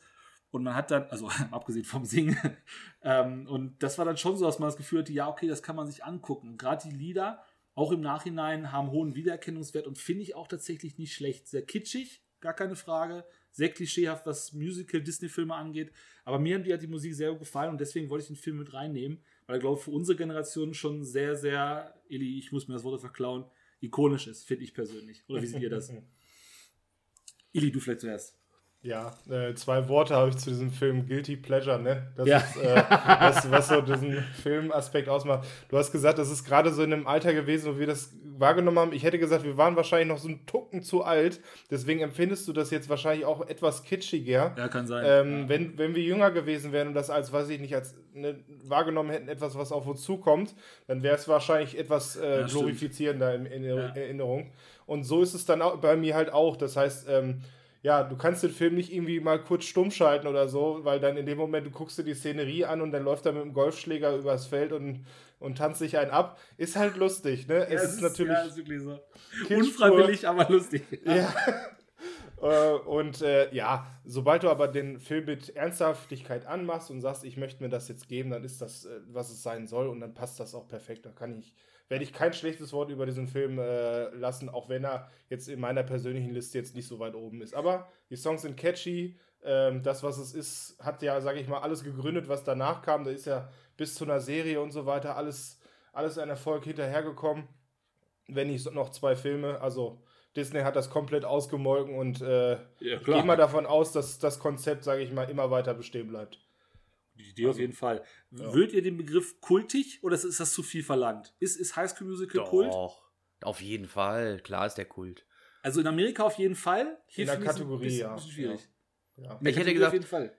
Und 0.50 0.64
man 0.64 0.74
hat 0.74 0.90
dann, 0.90 1.04
also 1.04 1.28
abgesehen 1.50 1.84
vom 1.84 2.04
Singen, 2.04 2.36
ähm, 3.02 3.46
und 3.46 3.82
das 3.82 3.98
war 3.98 4.04
dann 4.04 4.16
schon 4.16 4.36
so, 4.36 4.44
dass 4.44 4.58
man 4.58 4.68
das 4.68 4.76
Gefühl 4.76 5.00
hatte, 5.00 5.12
ja, 5.12 5.28
okay, 5.28 5.46
das 5.46 5.62
kann 5.62 5.76
man 5.76 5.86
sich 5.86 6.04
angucken. 6.04 6.56
Gerade 6.56 6.88
die 6.88 6.94
Lieder, 6.94 7.42
auch 7.74 7.92
im 7.92 8.00
Nachhinein, 8.00 8.72
haben 8.72 8.90
hohen 8.90 9.14
Wiedererkennungswert 9.14 9.86
und 9.86 9.98
finde 9.98 10.22
ich 10.22 10.34
auch 10.34 10.48
tatsächlich 10.48 10.98
nicht 10.98 11.14
schlecht. 11.14 11.48
Sehr 11.48 11.62
kitschig, 11.62 12.22
gar 12.40 12.54
keine 12.54 12.76
Frage. 12.76 13.24
Sehr 13.52 13.70
klischeehaft, 13.70 14.26
was 14.26 14.52
Musical-Disney-Filme 14.52 15.54
angeht. 15.54 15.92
Aber 16.24 16.38
mir 16.38 16.58
hat 16.58 16.66
die, 16.66 16.72
hat 16.72 16.82
die 16.82 16.86
Musik 16.86 17.14
sehr 17.14 17.30
gut 17.30 17.40
gefallen 17.40 17.70
und 17.70 17.80
deswegen 17.80 18.08
wollte 18.10 18.22
ich 18.22 18.28
den 18.28 18.36
Film 18.36 18.58
mit 18.58 18.72
reinnehmen, 18.72 19.18
weil 19.46 19.56
er, 19.56 19.60
glaube 19.60 19.78
ich, 19.78 19.84
für 19.84 19.90
unsere 19.90 20.16
Generation 20.16 20.72
schon 20.72 21.04
sehr, 21.04 21.36
sehr, 21.36 22.00
Eli, 22.08 22.38
ich 22.38 22.52
muss 22.52 22.68
mir 22.68 22.74
das 22.74 22.84
Wort 22.84 23.00
verklauen, 23.00 23.44
ikonisch 23.80 24.26
ist, 24.28 24.46
finde 24.46 24.64
ich 24.64 24.74
persönlich. 24.74 25.24
Oder 25.28 25.42
wie 25.42 25.46
seht 25.46 25.62
ihr 25.62 25.70
das? 25.70 25.92
Ili, 27.52 27.72
du 27.72 27.80
vielleicht 27.80 28.00
zuerst. 28.00 28.39
Ja, 28.82 29.12
äh, 29.28 29.52
zwei 29.54 29.88
Worte 29.88 30.14
habe 30.14 30.30
ich 30.30 30.38
zu 30.38 30.48
diesem 30.48 30.70
Film 30.70 31.06
Guilty 31.06 31.36
Pleasure, 31.36 31.78
ne? 31.78 32.06
Das 32.16 32.26
Ja. 32.26 32.38
ist, 32.38 32.56
äh, 32.56 32.82
das, 33.20 33.50
was 33.50 33.68
so 33.68 33.82
diesen 33.82 34.24
Filmaspekt 34.42 35.06
ausmacht. 35.10 35.46
Du 35.68 35.76
hast 35.76 35.92
gesagt, 35.92 36.18
das 36.18 36.30
ist 36.30 36.44
gerade 36.44 36.72
so 36.72 36.82
in 36.82 36.90
einem 36.92 37.06
Alter 37.06 37.34
gewesen, 37.34 37.74
wo 37.74 37.78
wir 37.78 37.86
das 37.86 38.14
wahrgenommen 38.38 38.78
haben. 38.78 38.92
Ich 38.94 39.02
hätte 39.02 39.18
gesagt, 39.18 39.44
wir 39.44 39.58
waren 39.58 39.76
wahrscheinlich 39.76 40.08
noch 40.08 40.16
so 40.16 40.28
einen 40.28 40.46
Tucken 40.46 40.82
zu 40.82 41.04
alt. 41.04 41.40
Deswegen 41.70 42.00
empfindest 42.00 42.48
du 42.48 42.54
das 42.54 42.70
jetzt 42.70 42.88
wahrscheinlich 42.88 43.26
auch 43.26 43.46
etwas 43.46 43.82
kitschiger. 43.84 44.54
Ja, 44.56 44.68
kann 44.68 44.86
sein. 44.86 45.04
Ähm, 45.06 45.48
wenn, 45.50 45.76
wenn 45.76 45.94
wir 45.94 46.02
jünger 46.02 46.30
gewesen 46.30 46.72
wären 46.72 46.88
und 46.88 46.94
das 46.94 47.10
als, 47.10 47.34
weiß 47.34 47.50
ich 47.50 47.60
nicht, 47.60 47.74
als 47.74 47.94
ne, 48.14 48.36
wahrgenommen 48.64 49.10
hätten, 49.10 49.28
etwas, 49.28 49.58
was 49.58 49.72
auf 49.72 49.86
uns 49.86 50.00
zukommt, 50.00 50.54
dann 50.86 51.02
wäre 51.02 51.16
es 51.16 51.28
wahrscheinlich 51.28 51.78
etwas 51.78 52.16
äh, 52.16 52.40
Ja, 52.40 52.46
glorifizierender 52.46 53.34
in, 53.34 53.44
in 53.44 53.62
Ja. 53.64 53.76
Erinnerung. 53.94 54.52
Und 54.86 55.04
so 55.04 55.20
ist 55.22 55.34
es 55.34 55.44
dann 55.44 55.60
auch 55.60 55.76
bei 55.76 55.96
mir 55.96 56.14
halt 56.14 56.32
auch. 56.32 56.56
Das 56.56 56.76
heißt, 56.78 57.08
ähm, 57.10 57.42
ja, 57.82 58.02
du 58.02 58.16
kannst 58.16 58.42
den 58.42 58.50
Film 58.50 58.74
nicht 58.74 58.92
irgendwie 58.92 59.20
mal 59.20 59.42
kurz 59.42 59.64
stumm 59.64 59.90
schalten 59.90 60.26
oder 60.26 60.48
so, 60.48 60.80
weil 60.82 61.00
dann 61.00 61.16
in 61.16 61.24
dem 61.24 61.38
Moment, 61.38 61.66
du 61.66 61.70
guckst 61.70 61.98
dir 61.98 62.04
die 62.04 62.14
Szenerie 62.14 62.66
an 62.66 62.82
und 62.82 62.92
dann 62.92 63.04
läuft 63.04 63.24
er 63.24 63.32
mit 63.32 63.42
dem 63.42 63.54
Golfschläger 63.54 64.16
übers 64.16 64.46
Feld 64.46 64.72
und, 64.72 65.06
und 65.38 65.56
tanzt 65.56 65.78
sich 65.78 65.96
einen 65.96 66.10
ab. 66.10 66.38
Ist 66.58 66.76
halt 66.76 66.96
lustig, 66.96 67.48
ne? 67.48 67.60
Ja, 67.60 67.64
es 67.64 67.94
ist 67.94 68.02
natürlich. 68.02 68.32
Ja, 68.32 68.42
ist 68.42 68.56
wirklich 68.56 68.82
so. 68.82 69.00
Unfreiwillig, 69.54 70.28
aber 70.28 70.46
lustig. 70.50 70.82
ja. 71.04 71.32
Äh, 72.42 72.72
und 72.72 73.22
äh, 73.22 73.52
ja, 73.54 73.86
sobald 74.04 74.42
du 74.42 74.50
aber 74.50 74.68
den 74.68 74.98
Film 74.98 75.26
mit 75.26 75.56
Ernsthaftigkeit 75.56 76.46
anmachst 76.46 76.90
und 76.90 77.00
sagst, 77.00 77.24
ich 77.24 77.36
möchte 77.36 77.62
mir 77.62 77.68
das 77.68 77.88
jetzt 77.88 78.08
geben, 78.08 78.30
dann 78.30 78.44
ist 78.44 78.60
das, 78.60 78.86
äh, 78.86 79.00
was 79.08 79.30
es 79.30 79.42
sein 79.42 79.66
soll 79.66 79.88
und 79.88 80.00
dann 80.00 80.14
passt 80.14 80.40
das 80.40 80.54
auch 80.54 80.68
perfekt. 80.68 81.04
Da 81.06 81.10
kann 81.10 81.38
ich, 81.38 81.54
werde 81.90 82.04
ich 82.04 82.12
kein 82.12 82.32
schlechtes 82.32 82.72
Wort 82.72 82.88
über 82.90 83.04
diesen 83.04 83.26
Film 83.26 83.58
äh, 83.58 84.08
lassen, 84.10 84.48
auch 84.48 84.68
wenn 84.68 84.84
er 84.84 85.10
jetzt 85.28 85.48
in 85.48 85.58
meiner 85.58 85.82
persönlichen 85.82 86.30
Liste 86.30 86.56
jetzt 86.56 86.76
nicht 86.76 86.86
so 86.86 87.00
weit 87.00 87.16
oben 87.16 87.42
ist. 87.42 87.52
Aber 87.52 87.88
die 88.08 88.16
Songs 88.16 88.42
sind 88.42 88.56
catchy. 88.56 89.18
Ähm, 89.42 89.82
das, 89.82 90.04
was 90.04 90.16
es 90.18 90.32
ist, 90.32 90.76
hat 90.80 91.02
ja, 91.02 91.20
sage 91.20 91.40
ich 91.40 91.48
mal, 91.48 91.58
alles 91.58 91.82
gegründet, 91.82 92.28
was 92.28 92.44
danach 92.44 92.82
kam. 92.82 93.04
Da 93.04 93.10
ist 93.10 93.26
ja 93.26 93.50
bis 93.76 93.96
zu 93.96 94.04
einer 94.04 94.20
Serie 94.20 94.60
und 94.60 94.70
so 94.70 94.86
weiter 94.86 95.16
alles, 95.16 95.58
alles 95.92 96.16
ein 96.16 96.28
Erfolg 96.28 96.64
hinterhergekommen. 96.64 97.48
Wenn 98.28 98.46
nicht 98.46 98.72
noch 98.72 98.90
zwei 98.90 99.16
Filme, 99.16 99.60
also 99.60 100.00
Disney 100.36 100.60
hat 100.60 100.76
das 100.76 100.90
komplett 100.90 101.24
ausgemolken 101.24 101.96
und 101.96 102.20
äh, 102.20 102.52
Ja, 102.52 102.60
ich 102.78 103.02
gehe 103.02 103.24
mal 103.24 103.36
davon 103.36 103.66
aus, 103.66 103.90
dass 103.90 104.20
das 104.20 104.38
Konzept, 104.38 104.84
sage 104.84 105.02
ich 105.02 105.10
mal, 105.10 105.28
immer 105.28 105.50
weiter 105.50 105.74
bestehen 105.74 106.06
bleibt. 106.06 106.38
Die 107.22 107.30
Idee 107.30 107.46
auf 107.48 107.58
jeden 107.58 107.72
Fall. 107.72 108.02
Würdet 108.30 108.72
ihr 108.72 108.82
den 108.82 108.96
Begriff 108.96 109.40
kultig 109.40 110.00
oder 110.02 110.14
ist 110.14 110.40
das 110.40 110.52
zu 110.52 110.62
viel 110.62 110.82
verlangt? 110.82 111.34
Ist, 111.38 111.56
ist 111.56 111.76
High 111.76 111.90
School 111.90 112.08
Musical 112.08 112.44
Kult? 112.44 112.72
Doch, 112.72 113.02
auf 113.42 113.60
jeden 113.60 113.86
Fall. 113.86 114.40
Klar 114.40 114.66
ist 114.66 114.74
der 114.74 114.86
Kult. 114.86 115.26
Also 115.62 115.80
in 115.80 115.86
Amerika 115.86 116.22
auf 116.24 116.38
jeden 116.38 116.54
Fall. 116.56 116.98
In 117.14 117.26
der 117.26 117.38
Kategorie, 117.38 117.84
ein 117.84 117.88
bisschen, 117.88 118.00
ja. 118.00 118.14
bisschen 118.14 118.30
schwierig. 118.30 118.68
Ja. 119.16 119.34
Der 119.34 119.50
Ich 119.52 119.58
hätte 119.58 119.72
gesagt- 119.74 119.88
auf 119.88 119.92
jeden 119.94 120.06
Fall. 120.06 120.34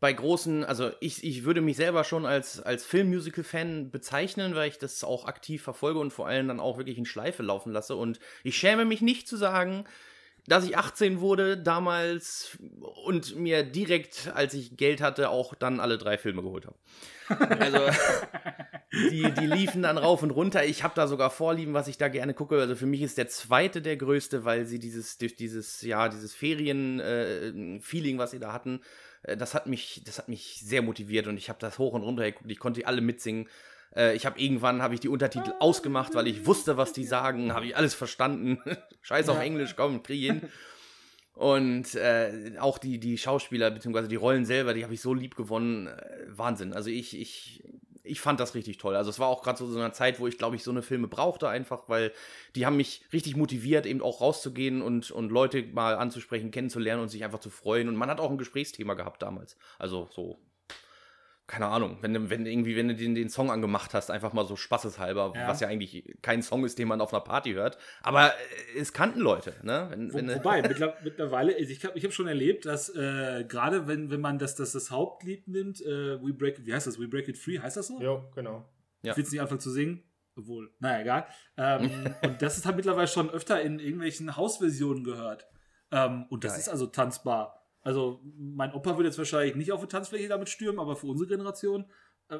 bei 0.00 0.12
großen, 0.12 0.64
also 0.64 0.90
ich, 1.00 1.22
ich 1.24 1.44
würde 1.44 1.60
mich 1.60 1.76
selber 1.76 2.04
schon 2.04 2.26
als, 2.26 2.60
als 2.60 2.84
Film-Musical-Fan 2.84 3.90
bezeichnen, 3.90 4.54
weil 4.54 4.68
ich 4.68 4.78
das 4.78 5.02
auch 5.04 5.26
aktiv 5.26 5.62
verfolge 5.62 5.98
und 5.98 6.12
vor 6.12 6.26
allem 6.26 6.48
dann 6.48 6.60
auch 6.60 6.78
wirklich 6.78 6.98
in 6.98 7.06
Schleife 7.06 7.42
laufen 7.42 7.72
lasse. 7.72 7.96
Und 7.96 8.18
ich 8.42 8.56
schäme 8.56 8.84
mich 8.84 9.00
nicht 9.02 9.28
zu 9.28 9.36
sagen, 9.36 9.84
dass 10.46 10.64
ich 10.64 10.76
18 10.76 11.20
wurde 11.20 11.56
damals 11.56 12.58
und 13.04 13.36
mir 13.36 13.62
direkt, 13.62 14.30
als 14.34 14.52
ich 14.54 14.76
Geld 14.76 15.00
hatte, 15.00 15.30
auch 15.30 15.54
dann 15.54 15.80
alle 15.80 15.96
drei 15.96 16.18
Filme 16.18 16.42
geholt 16.42 16.66
habe. 16.66 16.76
Also 17.58 17.78
die, 19.10 19.32
die 19.32 19.46
liefen 19.46 19.82
dann 19.82 19.96
rauf 19.96 20.22
und 20.22 20.30
runter. 20.30 20.64
Ich 20.64 20.82
habe 20.82 20.94
da 20.94 21.08
sogar 21.08 21.30
Vorlieben, 21.30 21.72
was 21.72 21.88
ich 21.88 21.96
da 21.96 22.08
gerne 22.08 22.34
gucke. 22.34 22.60
Also 22.60 22.76
für 22.76 22.86
mich 22.86 23.00
ist 23.00 23.16
der 23.16 23.28
zweite 23.28 23.80
der 23.80 23.96
größte, 23.96 24.44
weil 24.44 24.66
sie 24.66 24.78
dieses, 24.78 25.16
durch 25.16 25.34
dieses, 25.34 25.80
ja, 25.80 26.10
dieses 26.10 26.34
Ferien-Feeling, 26.34 28.18
was 28.18 28.32
sie 28.32 28.38
da 28.38 28.52
hatten, 28.52 28.80
äh, 29.22 29.36
das 29.36 29.54
hat 29.54 29.66
mich, 29.66 30.02
das 30.04 30.18
hat 30.18 30.28
mich 30.28 30.60
sehr 30.62 30.82
motiviert 30.82 31.26
und 31.26 31.38
ich 31.38 31.48
habe 31.48 31.58
das 31.58 31.78
hoch 31.78 31.94
und 31.94 32.02
runter 32.02 32.24
geguckt. 32.24 32.50
Ich 32.50 32.58
konnte 32.58 32.86
alle 32.86 33.00
mitsingen. 33.00 33.48
Äh, 33.96 34.14
Ich 34.16 34.26
habe 34.26 34.40
irgendwann 34.40 34.82
habe 34.82 34.94
ich 34.94 35.00
die 35.00 35.08
Untertitel 35.08 35.52
ausgemacht, 35.60 36.14
weil 36.14 36.26
ich 36.26 36.46
wusste, 36.46 36.76
was 36.76 36.92
die 36.92 37.04
sagen. 37.04 37.52
Habe 37.52 37.66
ich 37.66 37.76
alles 37.76 37.94
verstanden. 37.94 38.58
Scheiß 39.02 39.28
auf 39.28 39.40
Englisch, 39.40 39.74
komm, 39.76 40.02
krieg 40.02 40.20
ich 40.20 40.26
hin. 40.26 40.42
Und 41.34 41.96
äh, 41.96 42.52
auch 42.60 42.78
die, 42.78 42.98
die 43.00 43.18
Schauspieler, 43.18 43.70
beziehungsweise 43.72 44.06
die 44.08 44.14
Rollen 44.14 44.44
selber, 44.44 44.72
die 44.72 44.84
habe 44.84 44.94
ich 44.94 45.00
so 45.00 45.14
lieb 45.14 45.34
gewonnen. 45.36 45.88
Äh, 45.88 46.26
Wahnsinn. 46.28 46.72
Also 46.72 46.90
ich, 46.90 47.18
ich, 47.18 47.64
ich 48.04 48.20
fand 48.20 48.38
das 48.38 48.54
richtig 48.54 48.78
toll. 48.78 48.94
Also 48.94 49.10
es 49.10 49.18
war 49.18 49.26
auch 49.26 49.42
gerade 49.42 49.58
so 49.58 49.66
so 49.66 49.80
eine 49.80 49.90
Zeit, 49.90 50.20
wo 50.20 50.28
ich, 50.28 50.38
glaube 50.38 50.54
ich, 50.54 50.62
so 50.62 50.70
eine 50.70 50.82
Filme 50.82 51.08
brauchte, 51.08 51.48
einfach, 51.48 51.88
weil 51.88 52.12
die 52.54 52.66
haben 52.66 52.76
mich 52.76 53.02
richtig 53.12 53.34
motiviert, 53.34 53.84
eben 53.86 54.00
auch 54.00 54.20
rauszugehen 54.20 54.80
und, 54.80 55.10
und 55.10 55.32
Leute 55.32 55.64
mal 55.64 55.96
anzusprechen, 55.96 56.52
kennenzulernen 56.52 57.02
und 57.02 57.08
sich 57.08 57.24
einfach 57.24 57.40
zu 57.40 57.50
freuen. 57.50 57.88
Und 57.88 57.96
man 57.96 58.10
hat 58.10 58.20
auch 58.20 58.30
ein 58.30 58.38
Gesprächsthema 58.38 58.94
gehabt 58.94 59.22
damals. 59.22 59.56
Also 59.78 60.08
so, 60.12 60.38
keine 61.46 61.66
Ahnung, 61.66 61.98
wenn, 62.00 62.14
du- 62.14 62.30
wenn 62.30 62.46
irgendwie, 62.46 62.74
wenn 62.76 62.88
du 62.88 62.94
den, 62.94 63.14
den 63.14 63.28
Song 63.28 63.50
angemacht 63.50 63.92
hast, 63.92 64.10
einfach 64.10 64.32
mal 64.32 64.46
so 64.46 64.56
spaßeshalber, 64.56 65.32
Ja. 65.36 65.48
was 65.48 65.60
ja 65.60 65.68
eigentlich 65.68 66.14
kein 66.22 66.42
Song 66.42 66.64
ist, 66.64 66.78
den 66.78 66.88
man 66.88 67.00
auf 67.02 67.12
einer 67.12 67.20
Party 67.22 67.52
hört. 67.52 67.76
Aber 68.02 68.28
äh, 68.28 68.78
es 68.78 68.92
kannten 68.94 69.20
Leute, 69.20 69.54
ne? 69.62 69.88
Wenn, 69.90 70.12
Wo, 70.12 70.16
wenn, 70.18 70.34
wobei, 70.34 70.62
mittler, 70.68 70.96
mittlerweile, 71.04 71.54
also 71.54 71.70
ich 71.70 71.84
habe 71.84 71.98
ich 71.98 72.04
hab 72.04 72.12
schon 72.12 72.26
erlebt, 72.28 72.64
dass 72.64 72.88
äh, 72.88 73.44
gerade 73.46 73.86
wenn, 73.86 74.10
wenn 74.10 74.20
man 74.20 74.38
das, 74.38 74.54
das, 74.54 74.72
das 74.72 74.90
Hauptlied 74.90 75.46
nimmt, 75.48 75.80
äh, 75.82 76.22
We 76.22 76.32
Break 76.32 76.60
It, 76.60 76.66
wie 76.66 76.72
heißt 76.74 76.86
das? 76.86 76.98
We 76.98 77.08
Break 77.08 77.28
It 77.28 77.36
Free, 77.36 77.58
heißt 77.58 77.76
das 77.76 77.88
so? 77.88 78.00
Jo, 78.00 78.24
genau. 78.34 78.64
Ja. 79.02 79.10
Ich 79.12 79.16
will 79.18 79.24
jetzt 79.24 79.32
nicht 79.32 79.40
anfangen 79.42 79.60
zu 79.60 79.70
singen. 79.70 80.02
Obwohl, 80.36 80.70
naja, 80.80 81.00
egal. 81.02 81.26
Ähm, 81.56 81.90
und 82.22 82.42
das 82.42 82.56
ist 82.56 82.66
halt 82.66 82.74
mittlerweile 82.76 83.06
schon 83.06 83.30
öfter 83.30 83.60
in 83.60 83.78
irgendwelchen 83.78 84.36
Hausversionen 84.36 85.04
gehört. 85.04 85.46
Ähm, 85.92 86.24
und 86.30 86.42
das 86.42 86.52
Geil. 86.54 86.60
ist 86.60 86.68
also 86.70 86.86
tanzbar. 86.86 87.63
Also, 87.84 88.20
mein 88.36 88.72
Opa 88.72 88.96
würde 88.96 89.08
jetzt 89.08 89.18
wahrscheinlich 89.18 89.54
nicht 89.54 89.70
auf 89.70 89.80
eine 89.80 89.88
Tanzfläche 89.88 90.26
damit 90.26 90.48
stürmen, 90.48 90.80
aber 90.80 90.96
für 90.96 91.06
unsere 91.06 91.28
Generation 91.28 91.84
äh, 92.28 92.38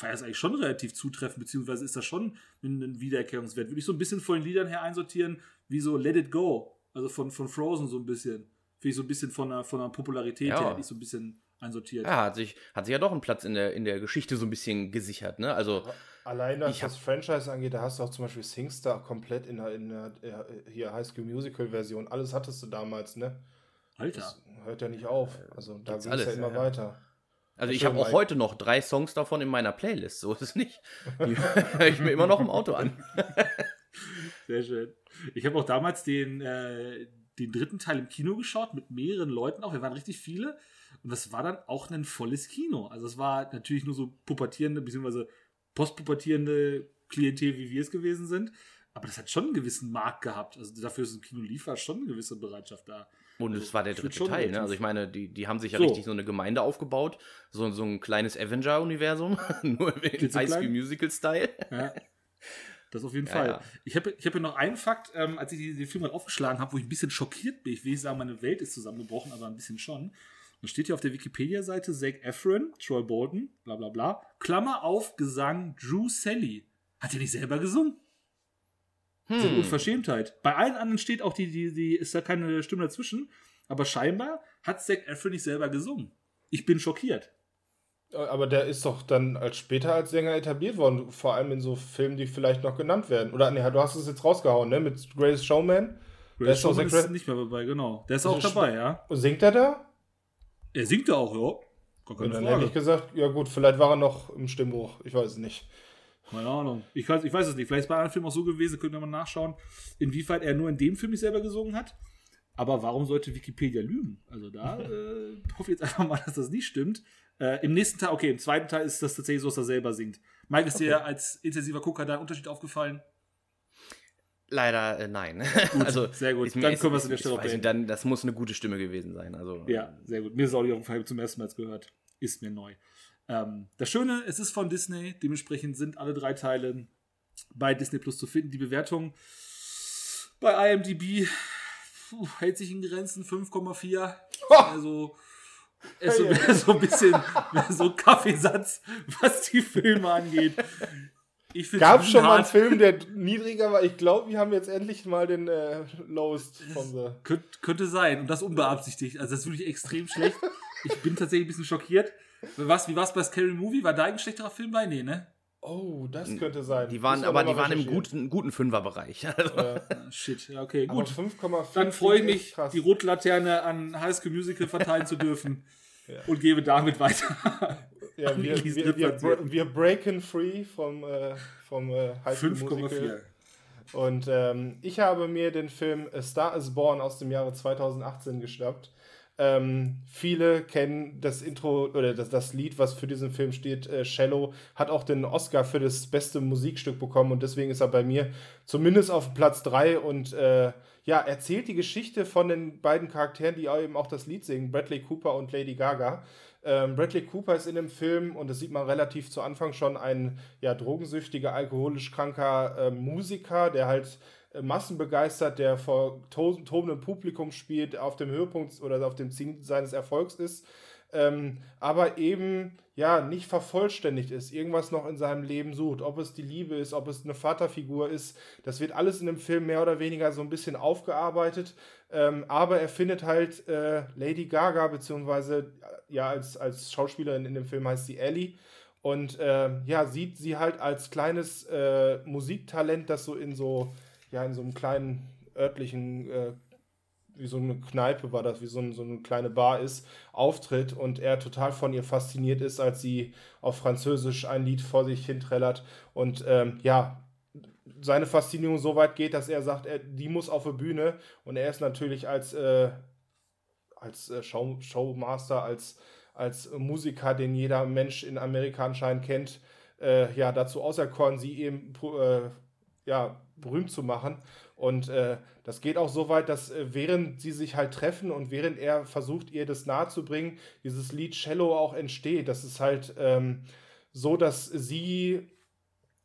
war 0.00 0.10
das 0.10 0.22
eigentlich 0.22 0.38
schon 0.38 0.54
relativ 0.54 0.94
zutreffend, 0.94 1.40
beziehungsweise 1.40 1.84
ist 1.84 1.94
das 1.94 2.04
schon 2.04 2.36
ein, 2.62 2.82
ein 2.82 3.00
Wiedererkennungswert. 3.00 3.68
Würde 3.68 3.78
ich 3.78 3.84
so 3.84 3.92
ein 3.92 3.98
bisschen 3.98 4.20
von 4.20 4.36
den 4.36 4.44
Liedern 4.44 4.66
her 4.66 4.82
einsortieren, 4.82 5.40
wie 5.68 5.80
so 5.80 5.96
Let 5.96 6.16
It 6.16 6.30
Go, 6.30 6.80
also 6.94 7.08
von, 7.08 7.30
von 7.30 7.48
Frozen 7.48 7.86
so 7.86 7.98
ein 7.98 8.06
bisschen. 8.06 8.50
Finde 8.78 8.90
ich 8.90 8.96
so 8.96 9.02
ein 9.02 9.06
bisschen 9.08 9.30
von 9.30 9.50
der, 9.50 9.62
von 9.62 9.78
der 9.78 9.90
Popularität 9.90 10.48
Ja. 10.48 10.58
her, 10.58 10.70
hätte 10.70 10.80
ich 10.80 10.86
so 10.86 10.94
ein 10.94 10.98
bisschen 10.98 11.40
einsortiert. 11.60 12.04
ja, 12.06 12.24
hat 12.24 12.34
sich, 12.34 12.56
hat 12.74 12.86
sich 12.86 12.92
ja 12.92 12.98
doch 12.98 13.12
einen 13.12 13.20
Platz 13.20 13.44
in 13.44 13.54
der, 13.54 13.74
in 13.74 13.84
der 13.84 14.00
Geschichte 14.00 14.36
so 14.36 14.46
ein 14.46 14.50
bisschen 14.50 14.90
gesichert, 14.90 15.38
ne? 15.38 15.54
Also, 15.54 15.84
Allein 16.24 16.60
was 16.60 16.78
das 16.78 16.96
Franchise 16.96 17.50
angeht, 17.50 17.74
da 17.74 17.82
hast 17.82 17.98
du 17.98 18.04
auch 18.04 18.10
zum 18.10 18.24
Beispiel 18.24 18.42
Singstar 18.44 19.02
komplett 19.02 19.46
in 19.46 19.56
der, 19.56 19.74
in 19.74 19.88
der 19.88 20.12
äh, 20.22 20.70
hier 20.70 20.92
High 20.92 21.06
School 21.06 21.24
Musical 21.24 21.68
Version. 21.68 22.08
Alles 22.08 22.32
hattest 22.32 22.62
du 22.62 22.66
damals, 22.66 23.16
ne? 23.16 23.40
Alter. 23.98 24.20
Das 24.20 24.42
hört 24.64 24.82
ja 24.82 24.88
nicht 24.88 25.06
auf. 25.06 25.38
Also 25.54 25.78
da 25.78 25.96
ging 25.98 26.12
es 26.12 26.24
ja 26.24 26.32
immer 26.32 26.48
ja, 26.48 26.54
ja. 26.54 26.60
weiter. 26.60 27.00
also 27.56 27.72
ich 27.72 27.84
habe 27.84 27.98
auch 27.98 28.12
heute 28.12 28.36
noch 28.36 28.54
drei 28.54 28.80
Songs 28.80 29.14
davon 29.14 29.40
in 29.40 29.48
meiner 29.48 29.72
Playlist, 29.72 30.20
so 30.20 30.32
ist 30.32 30.42
es 30.42 30.54
nicht. 30.54 30.80
Die 31.20 31.36
höre 31.78 31.86
ich 31.86 32.00
mir 32.00 32.10
immer 32.10 32.26
noch 32.26 32.40
im 32.40 32.50
Auto 32.50 32.74
an. 32.74 33.02
Sehr 34.46 34.62
schön. 34.62 34.92
Ich 35.34 35.46
habe 35.46 35.58
auch 35.58 35.64
damals 35.64 36.04
den, 36.04 36.40
äh, 36.40 37.06
den 37.38 37.52
dritten 37.52 37.78
Teil 37.78 37.98
im 37.98 38.08
Kino 38.08 38.36
geschaut, 38.36 38.74
mit 38.74 38.90
mehreren 38.90 39.28
Leuten 39.28 39.62
auch. 39.64 39.72
Wir 39.72 39.82
waren 39.82 39.92
richtig 39.92 40.18
viele. 40.18 40.56
Und 41.02 41.10
das 41.10 41.32
war 41.32 41.42
dann 41.42 41.58
auch 41.66 41.90
ein 41.90 42.04
volles 42.04 42.48
Kino. 42.48 42.86
Also 42.86 43.06
es 43.06 43.18
war 43.18 43.52
natürlich 43.52 43.84
nur 43.84 43.94
so 43.94 44.18
pubertierende, 44.26 44.80
beziehungsweise 44.80 45.28
postpubertierende 45.74 46.90
Klientel, 47.08 47.56
wie 47.56 47.70
wir 47.70 47.80
es 47.80 47.90
gewesen 47.90 48.26
sind. 48.26 48.52
Aber 48.94 49.06
das 49.06 49.18
hat 49.18 49.30
schon 49.30 49.44
einen 49.44 49.54
gewissen 49.54 49.90
Markt 49.90 50.22
gehabt. 50.22 50.58
Also 50.58 50.80
dafür 50.80 51.04
ist 51.04 51.14
ein 51.14 51.22
Kino 51.22 51.40
lief, 51.42 51.66
war 51.66 51.76
schon 51.76 51.98
eine 51.98 52.06
gewisse 52.06 52.36
Bereitschaft 52.38 52.88
da. 52.88 53.08
Und 53.38 53.54
es 53.54 53.72
war 53.74 53.82
der 53.82 53.94
dritte 53.94 54.24
Teil, 54.26 54.50
ne? 54.50 54.60
Also 54.60 54.74
ich 54.74 54.80
meine, 54.80 55.08
die, 55.08 55.28
die 55.32 55.48
haben 55.48 55.58
sich 55.58 55.72
ja 55.72 55.78
So. 55.78 55.84
richtig 55.86 56.04
so 56.04 56.10
eine 56.12 56.24
Gemeinde 56.24 56.62
aufgebaut. 56.62 57.18
So, 57.50 57.70
so 57.70 57.82
ein 57.82 58.00
kleines 58.00 58.36
Avenger-Universum, 58.38 59.38
nur 59.62 60.02
in. 60.04 60.32
High 60.34 60.48
School 60.48 60.68
Musical-Style. 60.68 61.48
Ja. 61.70 61.92
Das 62.90 63.04
auf 63.04 63.14
jeden 63.14 63.26
Ja, 63.28 63.32
Fall. 63.32 63.46
ja. 63.48 63.60
Ich 63.84 63.96
habe 63.96 64.14
ich 64.16 64.26
hab 64.26 64.32
hier 64.32 64.40
noch 64.42 64.56
einen 64.56 64.76
Fakt, 64.76 65.10
ähm, 65.14 65.38
als 65.38 65.52
ich 65.52 65.58
die- 65.58 65.74
den 65.74 65.86
Film 65.86 66.02
mal 66.02 66.10
aufgeschlagen 66.10 66.60
habe, 66.60 66.72
wo 66.72 66.78
ich 66.78 66.84
ein 66.84 66.88
bisschen 66.88 67.10
schockiert 67.10 67.62
bin. 67.64 67.72
Ich 67.72 67.84
will 67.84 67.92
nicht 67.92 68.00
sagen, 68.02 68.18
meine 68.18 68.40
Welt 68.42 68.60
ist 68.60 68.74
zusammengebrochen, 68.74 69.32
aber 69.32 69.46
ein 69.46 69.56
bisschen 69.56 69.78
schon. 69.78 70.14
Da 70.60 70.68
steht 70.68 70.86
hier 70.86 70.94
auf 70.94 71.00
der 71.00 71.12
Wikipedia-Seite 71.12 71.92
Zac 71.92 72.22
Efron, 72.22 72.72
Troy 72.78 73.02
Bolton, 73.02 73.48
bla 73.64 73.74
bla 73.76 73.88
bla. 73.88 74.22
Klammer 74.38 74.84
auf, 74.84 75.16
Gesang 75.16 75.74
Drew 75.80 76.08
Sally. 76.08 76.68
Hat 77.00 77.12
er 77.14 77.18
nicht 77.18 77.32
selber 77.32 77.58
gesungen? 77.58 77.96
Das 79.28 79.38
ist 79.38 79.44
eine 79.44 79.52
Hm. 79.52 79.58
Unverschämtheit. 79.58 80.42
Bei 80.42 80.54
allen 80.56 80.74
anderen 80.74 80.98
steht 80.98 81.22
auch 81.22 81.32
die, 81.32 81.50
die, 81.50 81.72
die, 81.72 81.96
ist 81.96 82.14
da 82.14 82.20
keine 82.20 82.62
Stimme 82.62 82.82
dazwischen. 82.82 83.30
Aber 83.68 83.84
scheinbar 83.84 84.40
hat 84.62 84.82
Zac 84.82 85.06
Efron 85.08 85.32
nicht 85.32 85.44
selber 85.44 85.68
gesungen. 85.68 86.12
Ich 86.50 86.66
bin 86.66 86.78
schockiert. 86.78 87.32
Aber 88.12 88.46
der 88.46 88.66
ist 88.66 88.84
doch 88.84 89.00
dann 89.02 89.38
als 89.38 89.56
später 89.56 89.94
als 89.94 90.10
Sänger 90.10 90.34
etabliert 90.34 90.76
worden, 90.76 91.10
vor 91.10 91.34
allem 91.34 91.50
in 91.52 91.60
so 91.62 91.76
Filmen, 91.76 92.18
die 92.18 92.26
vielleicht 92.26 92.62
noch 92.62 92.76
genannt 92.76 93.08
werden. 93.08 93.32
Oder 93.32 93.50
nee, 93.50 93.62
du 93.70 93.80
hast 93.80 93.94
es 93.94 94.06
jetzt 94.06 94.22
rausgehauen, 94.22 94.68
ne? 94.68 94.80
Mit 94.80 95.08
Greatest 95.16 95.46
Showman. 95.46 95.98
Doch 96.38 96.54
Showman 96.56 96.86
ist 96.88 97.10
nicht 97.10 97.26
mehr 97.26 97.36
dabei, 97.36 97.64
genau. 97.64 98.04
Der 98.10 98.16
ist 98.16 98.26
Also 98.26 98.36
auch 98.36 98.42
dabei, 98.54 98.74
ja. 98.74 99.06
Singt 99.10 99.42
er 99.42 99.52
da? 99.52 99.86
Er 100.74 100.84
singt 100.86 101.08
ja 101.08 101.14
auch, 101.14 101.34
ja. 101.34 101.40
Gar 102.04 102.16
Und 102.16 102.16
keine 102.18 102.28
dann 102.34 102.42
Frage. 102.42 102.56
hätte 102.56 102.66
ich 102.66 102.72
gesagt, 102.74 103.14
ja 103.16 103.28
gut, 103.28 103.48
vielleicht 103.48 103.78
war 103.78 103.90
er 103.90 103.96
noch 103.96 104.28
im 104.30 104.48
Stimmbruch. 104.48 105.00
Ich 105.04 105.14
weiß 105.14 105.30
es 105.30 105.36
nicht. 105.38 105.66
Keine 106.30 106.48
Ahnung. 106.48 106.82
Ich 106.94 107.08
weiß, 107.08 107.24
ich 107.24 107.32
weiß 107.32 107.48
es 107.48 107.56
nicht. 107.56 107.68
Vielleicht 107.68 107.84
ist 107.84 107.88
bei 107.88 107.96
anderen 107.96 108.12
Filmen 108.12 108.26
auch 108.26 108.32
so 108.32 108.44
gewesen, 108.44 108.78
könnt 108.78 108.94
ihr 108.94 109.00
mal 109.00 109.06
nachschauen, 109.06 109.54
inwieweit 109.98 110.42
er 110.42 110.54
nur 110.54 110.68
in 110.68 110.78
dem 110.78 110.96
Film 110.96 111.10
nicht 111.10 111.20
selber 111.20 111.40
gesungen 111.40 111.76
hat. 111.76 111.94
Aber 112.54 112.82
warum 112.82 113.06
sollte 113.06 113.34
Wikipedia 113.34 113.82
lügen? 113.82 114.22
Also 114.30 114.50
da 114.50 114.80
äh, 114.80 115.36
hoffe 115.58 115.72
ich 115.72 115.80
jetzt 115.80 115.82
einfach 115.82 116.06
mal, 116.06 116.20
dass 116.24 116.34
das 116.34 116.50
nicht 116.50 116.66
stimmt. 116.66 117.02
Äh, 117.38 117.64
Im 117.64 117.74
nächsten 117.74 117.98
Teil, 117.98 118.10
okay, 118.10 118.30
im 118.30 118.38
zweiten 118.38 118.68
Teil 118.68 118.84
ist 118.84 119.02
das 119.02 119.14
tatsächlich 119.14 119.42
so, 119.42 119.48
dass 119.48 119.56
er 119.56 119.64
selber 119.64 119.92
singt. 119.92 120.20
Mike, 120.48 120.68
ist 120.68 120.78
dir 120.78 121.04
als 121.04 121.36
intensiver 121.36 121.80
Gucker 121.80 122.04
da 122.04 122.14
ein 122.14 122.20
Unterschied 122.20 122.46
aufgefallen? 122.46 123.00
Leider 124.48 124.98
äh, 124.98 125.08
nein. 125.08 125.42
also, 125.84 126.12
sehr 126.12 126.34
gut. 126.34 126.54
Dann 126.54 126.76
können 126.78 126.92
wir 126.92 126.98
es 126.98 127.04
an 127.04 127.10
der 127.10 127.16
Stelle 127.16 127.34
auch 127.36 127.42
nicht, 127.42 127.64
dann, 127.64 127.86
Das 127.86 128.04
muss 128.04 128.22
eine 128.22 128.34
gute 128.34 128.52
Stimme 128.52 128.76
gewesen 128.76 129.14
sein. 129.14 129.34
Also, 129.34 129.64
Ja, 129.66 129.98
sehr 130.04 130.20
gut. 130.20 130.36
Mir 130.36 130.44
ist 130.44 130.54
auch 130.54 130.62
die 130.62 131.04
zum 131.04 131.18
ersten 131.18 131.40
Mal 131.40 131.46
jetzt 131.46 131.56
gehört. 131.56 131.92
Ist 132.20 132.42
mir 132.42 132.50
neu. 132.50 132.74
Ähm, 133.32 133.68
das 133.78 133.88
Schöne, 133.88 134.22
es 134.26 134.38
ist 134.38 134.50
von 134.50 134.68
Disney, 134.68 135.14
dementsprechend 135.22 135.76
sind 135.76 135.96
alle 135.98 136.12
drei 136.12 136.34
Teile 136.34 136.86
bei 137.54 137.74
Disney 137.74 137.98
Plus 137.98 138.18
zu 138.18 138.26
finden. 138.26 138.50
Die 138.50 138.58
Bewertung 138.58 139.14
bei 140.40 140.72
IMDb 140.72 141.28
puh, 142.10 142.28
hält 142.38 142.58
sich 142.58 142.70
in 142.70 142.82
Grenzen 142.82 143.24
5,4. 143.24 144.14
Also 144.50 145.16
so, 146.00 146.24
Hey. 146.28 146.54
so 146.54 146.72
ein 146.74 146.80
bisschen 146.80 147.14
so 147.70 147.84
ein 147.84 147.96
Kaffeesatz, 147.96 148.82
was 149.20 149.50
die 149.50 149.62
Filme 149.62 150.12
angeht. 150.12 150.54
Gab 151.78 152.02
es 152.02 152.10
schon 152.10 152.22
mal 152.22 152.36
einen. 152.36 152.44
Film, 152.44 152.78
der 152.78 152.98
niedriger 153.14 153.72
war? 153.72 153.82
Ich 153.82 153.96
glaube, 153.96 154.30
wir 154.30 154.38
haben 154.38 154.52
jetzt 154.52 154.68
endlich 154.68 155.04
mal 155.06 155.26
den 155.26 155.48
äh, 155.48 155.84
Lowest 156.06 156.62
von 156.72 156.86
the. 156.92 157.08
Könnt, 157.24 157.62
könnte 157.62 157.86
sein. 157.86 158.20
Und 158.20 158.26
das 158.28 158.42
unbeabsichtigt. 158.42 159.18
Also, 159.18 159.32
das 159.32 159.40
ist 159.40 159.46
wirklich 159.46 159.66
extrem 159.66 160.06
schlecht. 160.08 160.36
Ich 160.84 160.96
bin 161.02 161.14
tatsächlich 161.16 161.46
ein 161.46 161.48
bisschen 161.48 161.64
schockiert. 161.64 162.12
Was, 162.56 162.88
wie 162.88 162.96
war 162.96 163.04
es 163.04 163.12
bei 163.12 163.22
Scary 163.22 163.52
Movie? 163.54 163.84
War 163.84 163.94
da 163.94 164.04
ein 164.04 164.18
schlechterer 164.18 164.50
Film 164.50 164.70
bei? 164.70 164.86
Nee, 164.86 165.02
ne? 165.02 165.26
Oh, 165.60 166.08
das 166.10 166.36
könnte 166.38 166.64
sein. 166.64 166.88
Die 166.88 167.02
waren, 167.04 167.24
aber 167.24 167.44
die 167.44 167.54
waren 167.54 167.70
im 167.70 167.86
guten, 167.86 168.28
guten 168.30 168.50
Fünferbereich. 168.50 169.28
Also, 169.36 169.54
Ah, 169.56 169.80
shit, 170.10 170.48
ja, 170.48 170.60
okay, 170.60 170.88
Aber 170.88 171.04
gut. 171.04 171.08
5,4. 171.08 171.66
Dann 171.74 171.92
freue 171.92 172.18
ich 172.18 172.24
mich, 172.24 172.52
krass. 172.52 172.72
die 172.72 172.80
rote 172.80 173.06
Laterne 173.06 173.62
an 173.62 173.98
High 174.00 174.16
School 174.16 174.32
Musical 174.32 174.66
verteilen 174.66 175.06
zu 175.06 175.16
dürfen. 175.16 175.64
Ja. 176.08 176.18
Und 176.26 176.40
gebe 176.40 176.64
damit 176.64 176.98
weiter. 176.98 177.78
Ja, 178.16 178.36
wir, 178.42 178.62
wir, 178.64 178.96
wir, 178.96 179.52
wir 179.52 179.64
breaken 179.64 180.20
free 180.20 180.64
vom, 180.64 181.04
äh, 181.04 181.36
vom 181.68 181.90
äh, 181.90 182.12
High 182.24 182.36
School 182.36 182.50
Musical. 182.50 183.22
5,4. 183.92 183.96
Und 183.96 184.26
ähm, 184.28 184.78
ich 184.82 184.98
habe 184.98 185.28
mir 185.28 185.52
den 185.52 185.68
Film 185.68 186.08
A 186.12 186.20
Star 186.20 186.56
is 186.56 186.74
Born 186.74 187.00
aus 187.00 187.20
dem 187.20 187.30
Jahre 187.30 187.52
2018 187.52 188.40
geschnappt. 188.40 188.90
Ähm, 189.38 189.98
viele 190.06 190.62
kennen 190.62 191.20
das 191.20 191.40
Intro 191.40 191.86
oder 191.86 192.14
das, 192.14 192.28
das 192.28 192.52
Lied, 192.52 192.78
was 192.78 192.92
für 192.94 193.06
diesen 193.06 193.30
Film 193.30 193.52
steht, 193.52 193.86
äh, 193.86 194.04
Shallow, 194.04 194.52
hat 194.74 194.90
auch 194.90 195.04
den 195.04 195.24
Oscar 195.24 195.64
für 195.64 195.80
das 195.80 196.06
beste 196.06 196.40
Musikstück 196.40 196.98
bekommen 196.98 197.32
und 197.32 197.42
deswegen 197.42 197.70
ist 197.70 197.80
er 197.80 197.88
bei 197.88 198.02
mir 198.02 198.30
zumindest 198.66 199.10
auf 199.10 199.32
Platz 199.32 199.62
3 199.62 199.98
und 200.00 200.34
äh, 200.34 200.72
ja, 201.04 201.18
erzählt 201.18 201.66
die 201.66 201.74
Geschichte 201.74 202.24
von 202.26 202.48
den 202.48 202.80
beiden 202.80 203.08
Charakteren, 203.08 203.56
die 203.56 203.66
eben 203.66 203.96
auch 203.96 204.06
das 204.06 204.26
Lied 204.26 204.44
singen, 204.44 204.70
Bradley 204.70 205.00
Cooper 205.00 205.34
und 205.34 205.50
Lady 205.50 205.74
Gaga. 205.74 206.22
Ähm, 206.64 206.94
Bradley 206.94 207.22
Cooper 207.22 207.56
ist 207.56 207.66
in 207.66 207.74
dem 207.74 207.88
Film, 207.88 208.36
und 208.36 208.48
das 208.48 208.60
sieht 208.60 208.70
man 208.70 208.86
relativ 208.86 209.30
zu 209.30 209.40
Anfang 209.42 209.72
schon, 209.72 209.96
ein 209.96 210.38
ja, 210.60 210.74
drogensüchtiger, 210.74 211.52
alkoholisch 211.54 212.12
kranker 212.12 212.76
äh, 212.78 212.90
Musiker, 212.92 213.70
der 213.70 213.86
halt 213.86 214.18
massenbegeistert, 214.60 215.58
der 215.58 215.78
vor 215.78 216.20
to 216.30 216.56
tobendem 216.64 217.00
Publikum 217.00 217.52
spielt, 217.52 217.96
auf 217.96 218.16
dem 218.16 218.30
Höhepunkt 218.30 218.80
oder 218.82 219.04
auf 219.06 219.14
dem 219.14 219.30
Ziel 219.30 219.56
seines 219.62 219.92
Erfolgs 219.92 220.34
ist, 220.34 220.66
ähm, 221.12 221.58
aber 221.80 222.18
eben 222.18 222.76
ja 222.94 223.22
nicht 223.22 223.46
vervollständigt 223.46 224.30
ist, 224.30 224.52
irgendwas 224.52 224.90
noch 224.90 225.06
in 225.06 225.16
seinem 225.16 225.42
Leben 225.42 225.72
sucht, 225.74 226.02
ob 226.02 226.18
es 226.18 226.34
die 226.34 226.42
Liebe 226.42 226.74
ist, 226.74 226.92
ob 226.92 227.08
es 227.08 227.24
eine 227.24 227.34
Vaterfigur 227.34 228.10
ist, 228.10 228.36
das 228.64 228.80
wird 228.80 228.92
alles 228.92 229.20
in 229.20 229.26
dem 229.26 229.38
Film 229.38 229.66
mehr 229.66 229.80
oder 229.80 229.98
weniger 229.98 230.32
so 230.32 230.42
ein 230.42 230.50
bisschen 230.50 230.76
aufgearbeitet, 230.76 231.74
ähm, 232.10 232.44
aber 232.48 232.80
er 232.80 232.88
findet 232.88 233.22
halt 233.22 233.66
äh, 233.68 234.04
Lady 234.16 234.46
Gaga, 234.46 234.88
beziehungsweise 234.88 235.72
äh, 235.80 236.14
ja 236.14 236.28
als, 236.28 236.56
als 236.56 236.92
Schauspielerin 236.92 237.46
in 237.46 237.54
dem 237.54 237.64
Film 237.64 237.88
heißt 237.88 238.06
sie 238.06 238.18
Ellie, 238.18 238.54
und 239.02 239.40
äh, 239.40 239.80
ja, 239.84 240.06
sieht 240.06 240.38
sie 240.38 240.56
halt 240.56 240.80
als 240.80 241.10
kleines 241.10 241.64
äh, 241.64 242.18
Musiktalent, 242.24 243.10
das 243.10 243.24
so 243.24 243.34
in 243.34 243.54
so, 243.54 243.92
ja, 244.32 244.44
in 244.44 244.54
so 244.54 244.62
einem 244.62 244.74
kleinen 244.74 245.28
örtlichen, 245.54 246.30
äh, 246.30 246.52
wie 247.36 247.46
so 247.46 247.58
eine 247.58 247.76
Kneipe 247.80 248.32
war 248.32 248.42
das, 248.42 248.60
wie 248.60 248.66
so, 248.66 248.80
ein, 248.80 248.92
so 248.92 249.02
eine 249.02 249.18
kleine 249.18 249.50
Bar 249.50 249.80
ist, 249.80 250.06
auftritt 250.32 250.92
und 250.92 251.18
er 251.18 251.38
total 251.38 251.72
von 251.72 251.92
ihr 251.92 252.02
fasziniert 252.02 252.60
ist, 252.60 252.80
als 252.80 253.00
sie 253.00 253.34
auf 253.60 253.76
Französisch 253.76 254.46
ein 254.46 254.64
Lied 254.64 254.80
vor 254.80 255.04
sich 255.04 255.24
hinträllert. 255.24 255.84
Und 256.14 256.44
ähm, 256.46 256.80
ja, 256.82 257.22
seine 258.00 258.26
Faszinierung 258.26 258.78
so 258.78 258.96
weit 258.96 259.16
geht, 259.16 259.34
dass 259.34 259.48
er 259.48 259.62
sagt, 259.62 259.86
er, 259.86 259.98
die 259.98 260.28
muss 260.28 260.48
auf 260.48 260.64
die 260.64 260.72
Bühne 260.72 261.18
und 261.44 261.56
er 261.56 261.70
ist 261.70 261.80
natürlich 261.80 262.28
als, 262.28 262.52
äh, 262.54 262.90
als 263.96 264.30
äh, 264.30 264.42
Show, 264.42 264.76
Showmaster, 264.80 265.62
als, 265.62 265.98
als 266.34 266.70
Musiker, 266.72 267.34
den 267.34 267.54
jeder 267.54 267.84
Mensch 267.86 268.24
in 268.24 268.38
Amerika 268.38 268.84
anscheinend 268.84 269.24
kennt, 269.24 269.60
äh, 270.00 270.32
ja, 270.34 270.52
dazu 270.52 270.82
auserkoren, 270.82 271.38
sie 271.38 271.58
eben 271.60 271.92
äh, 272.02 272.50
ja, 273.04 273.40
berühmt 273.62 273.90
zu 273.90 274.02
machen. 274.02 274.36
Und 274.76 275.08
äh, 275.08 275.38
das 275.64 275.80
geht 275.80 275.96
auch 275.96 276.10
so 276.10 276.28
weit, 276.28 276.48
dass 276.50 276.70
äh, 276.70 276.92
während 276.92 277.40
sie 277.40 277.52
sich 277.52 277.76
halt 277.76 277.94
treffen 277.94 278.30
und 278.30 278.50
während 278.50 278.78
er 278.78 279.06
versucht, 279.06 279.50
ihr 279.50 279.64
das 279.64 279.86
nahezubringen, 279.86 280.58
dieses 280.84 281.12
Lied 281.12 281.32
Cello 281.34 281.76
auch 281.76 281.94
entsteht. 281.94 282.48
Das 282.48 282.64
ist 282.64 282.80
halt 282.80 283.14
ähm, 283.18 283.62
so, 284.12 284.36
dass 284.36 284.66
sie 284.66 285.48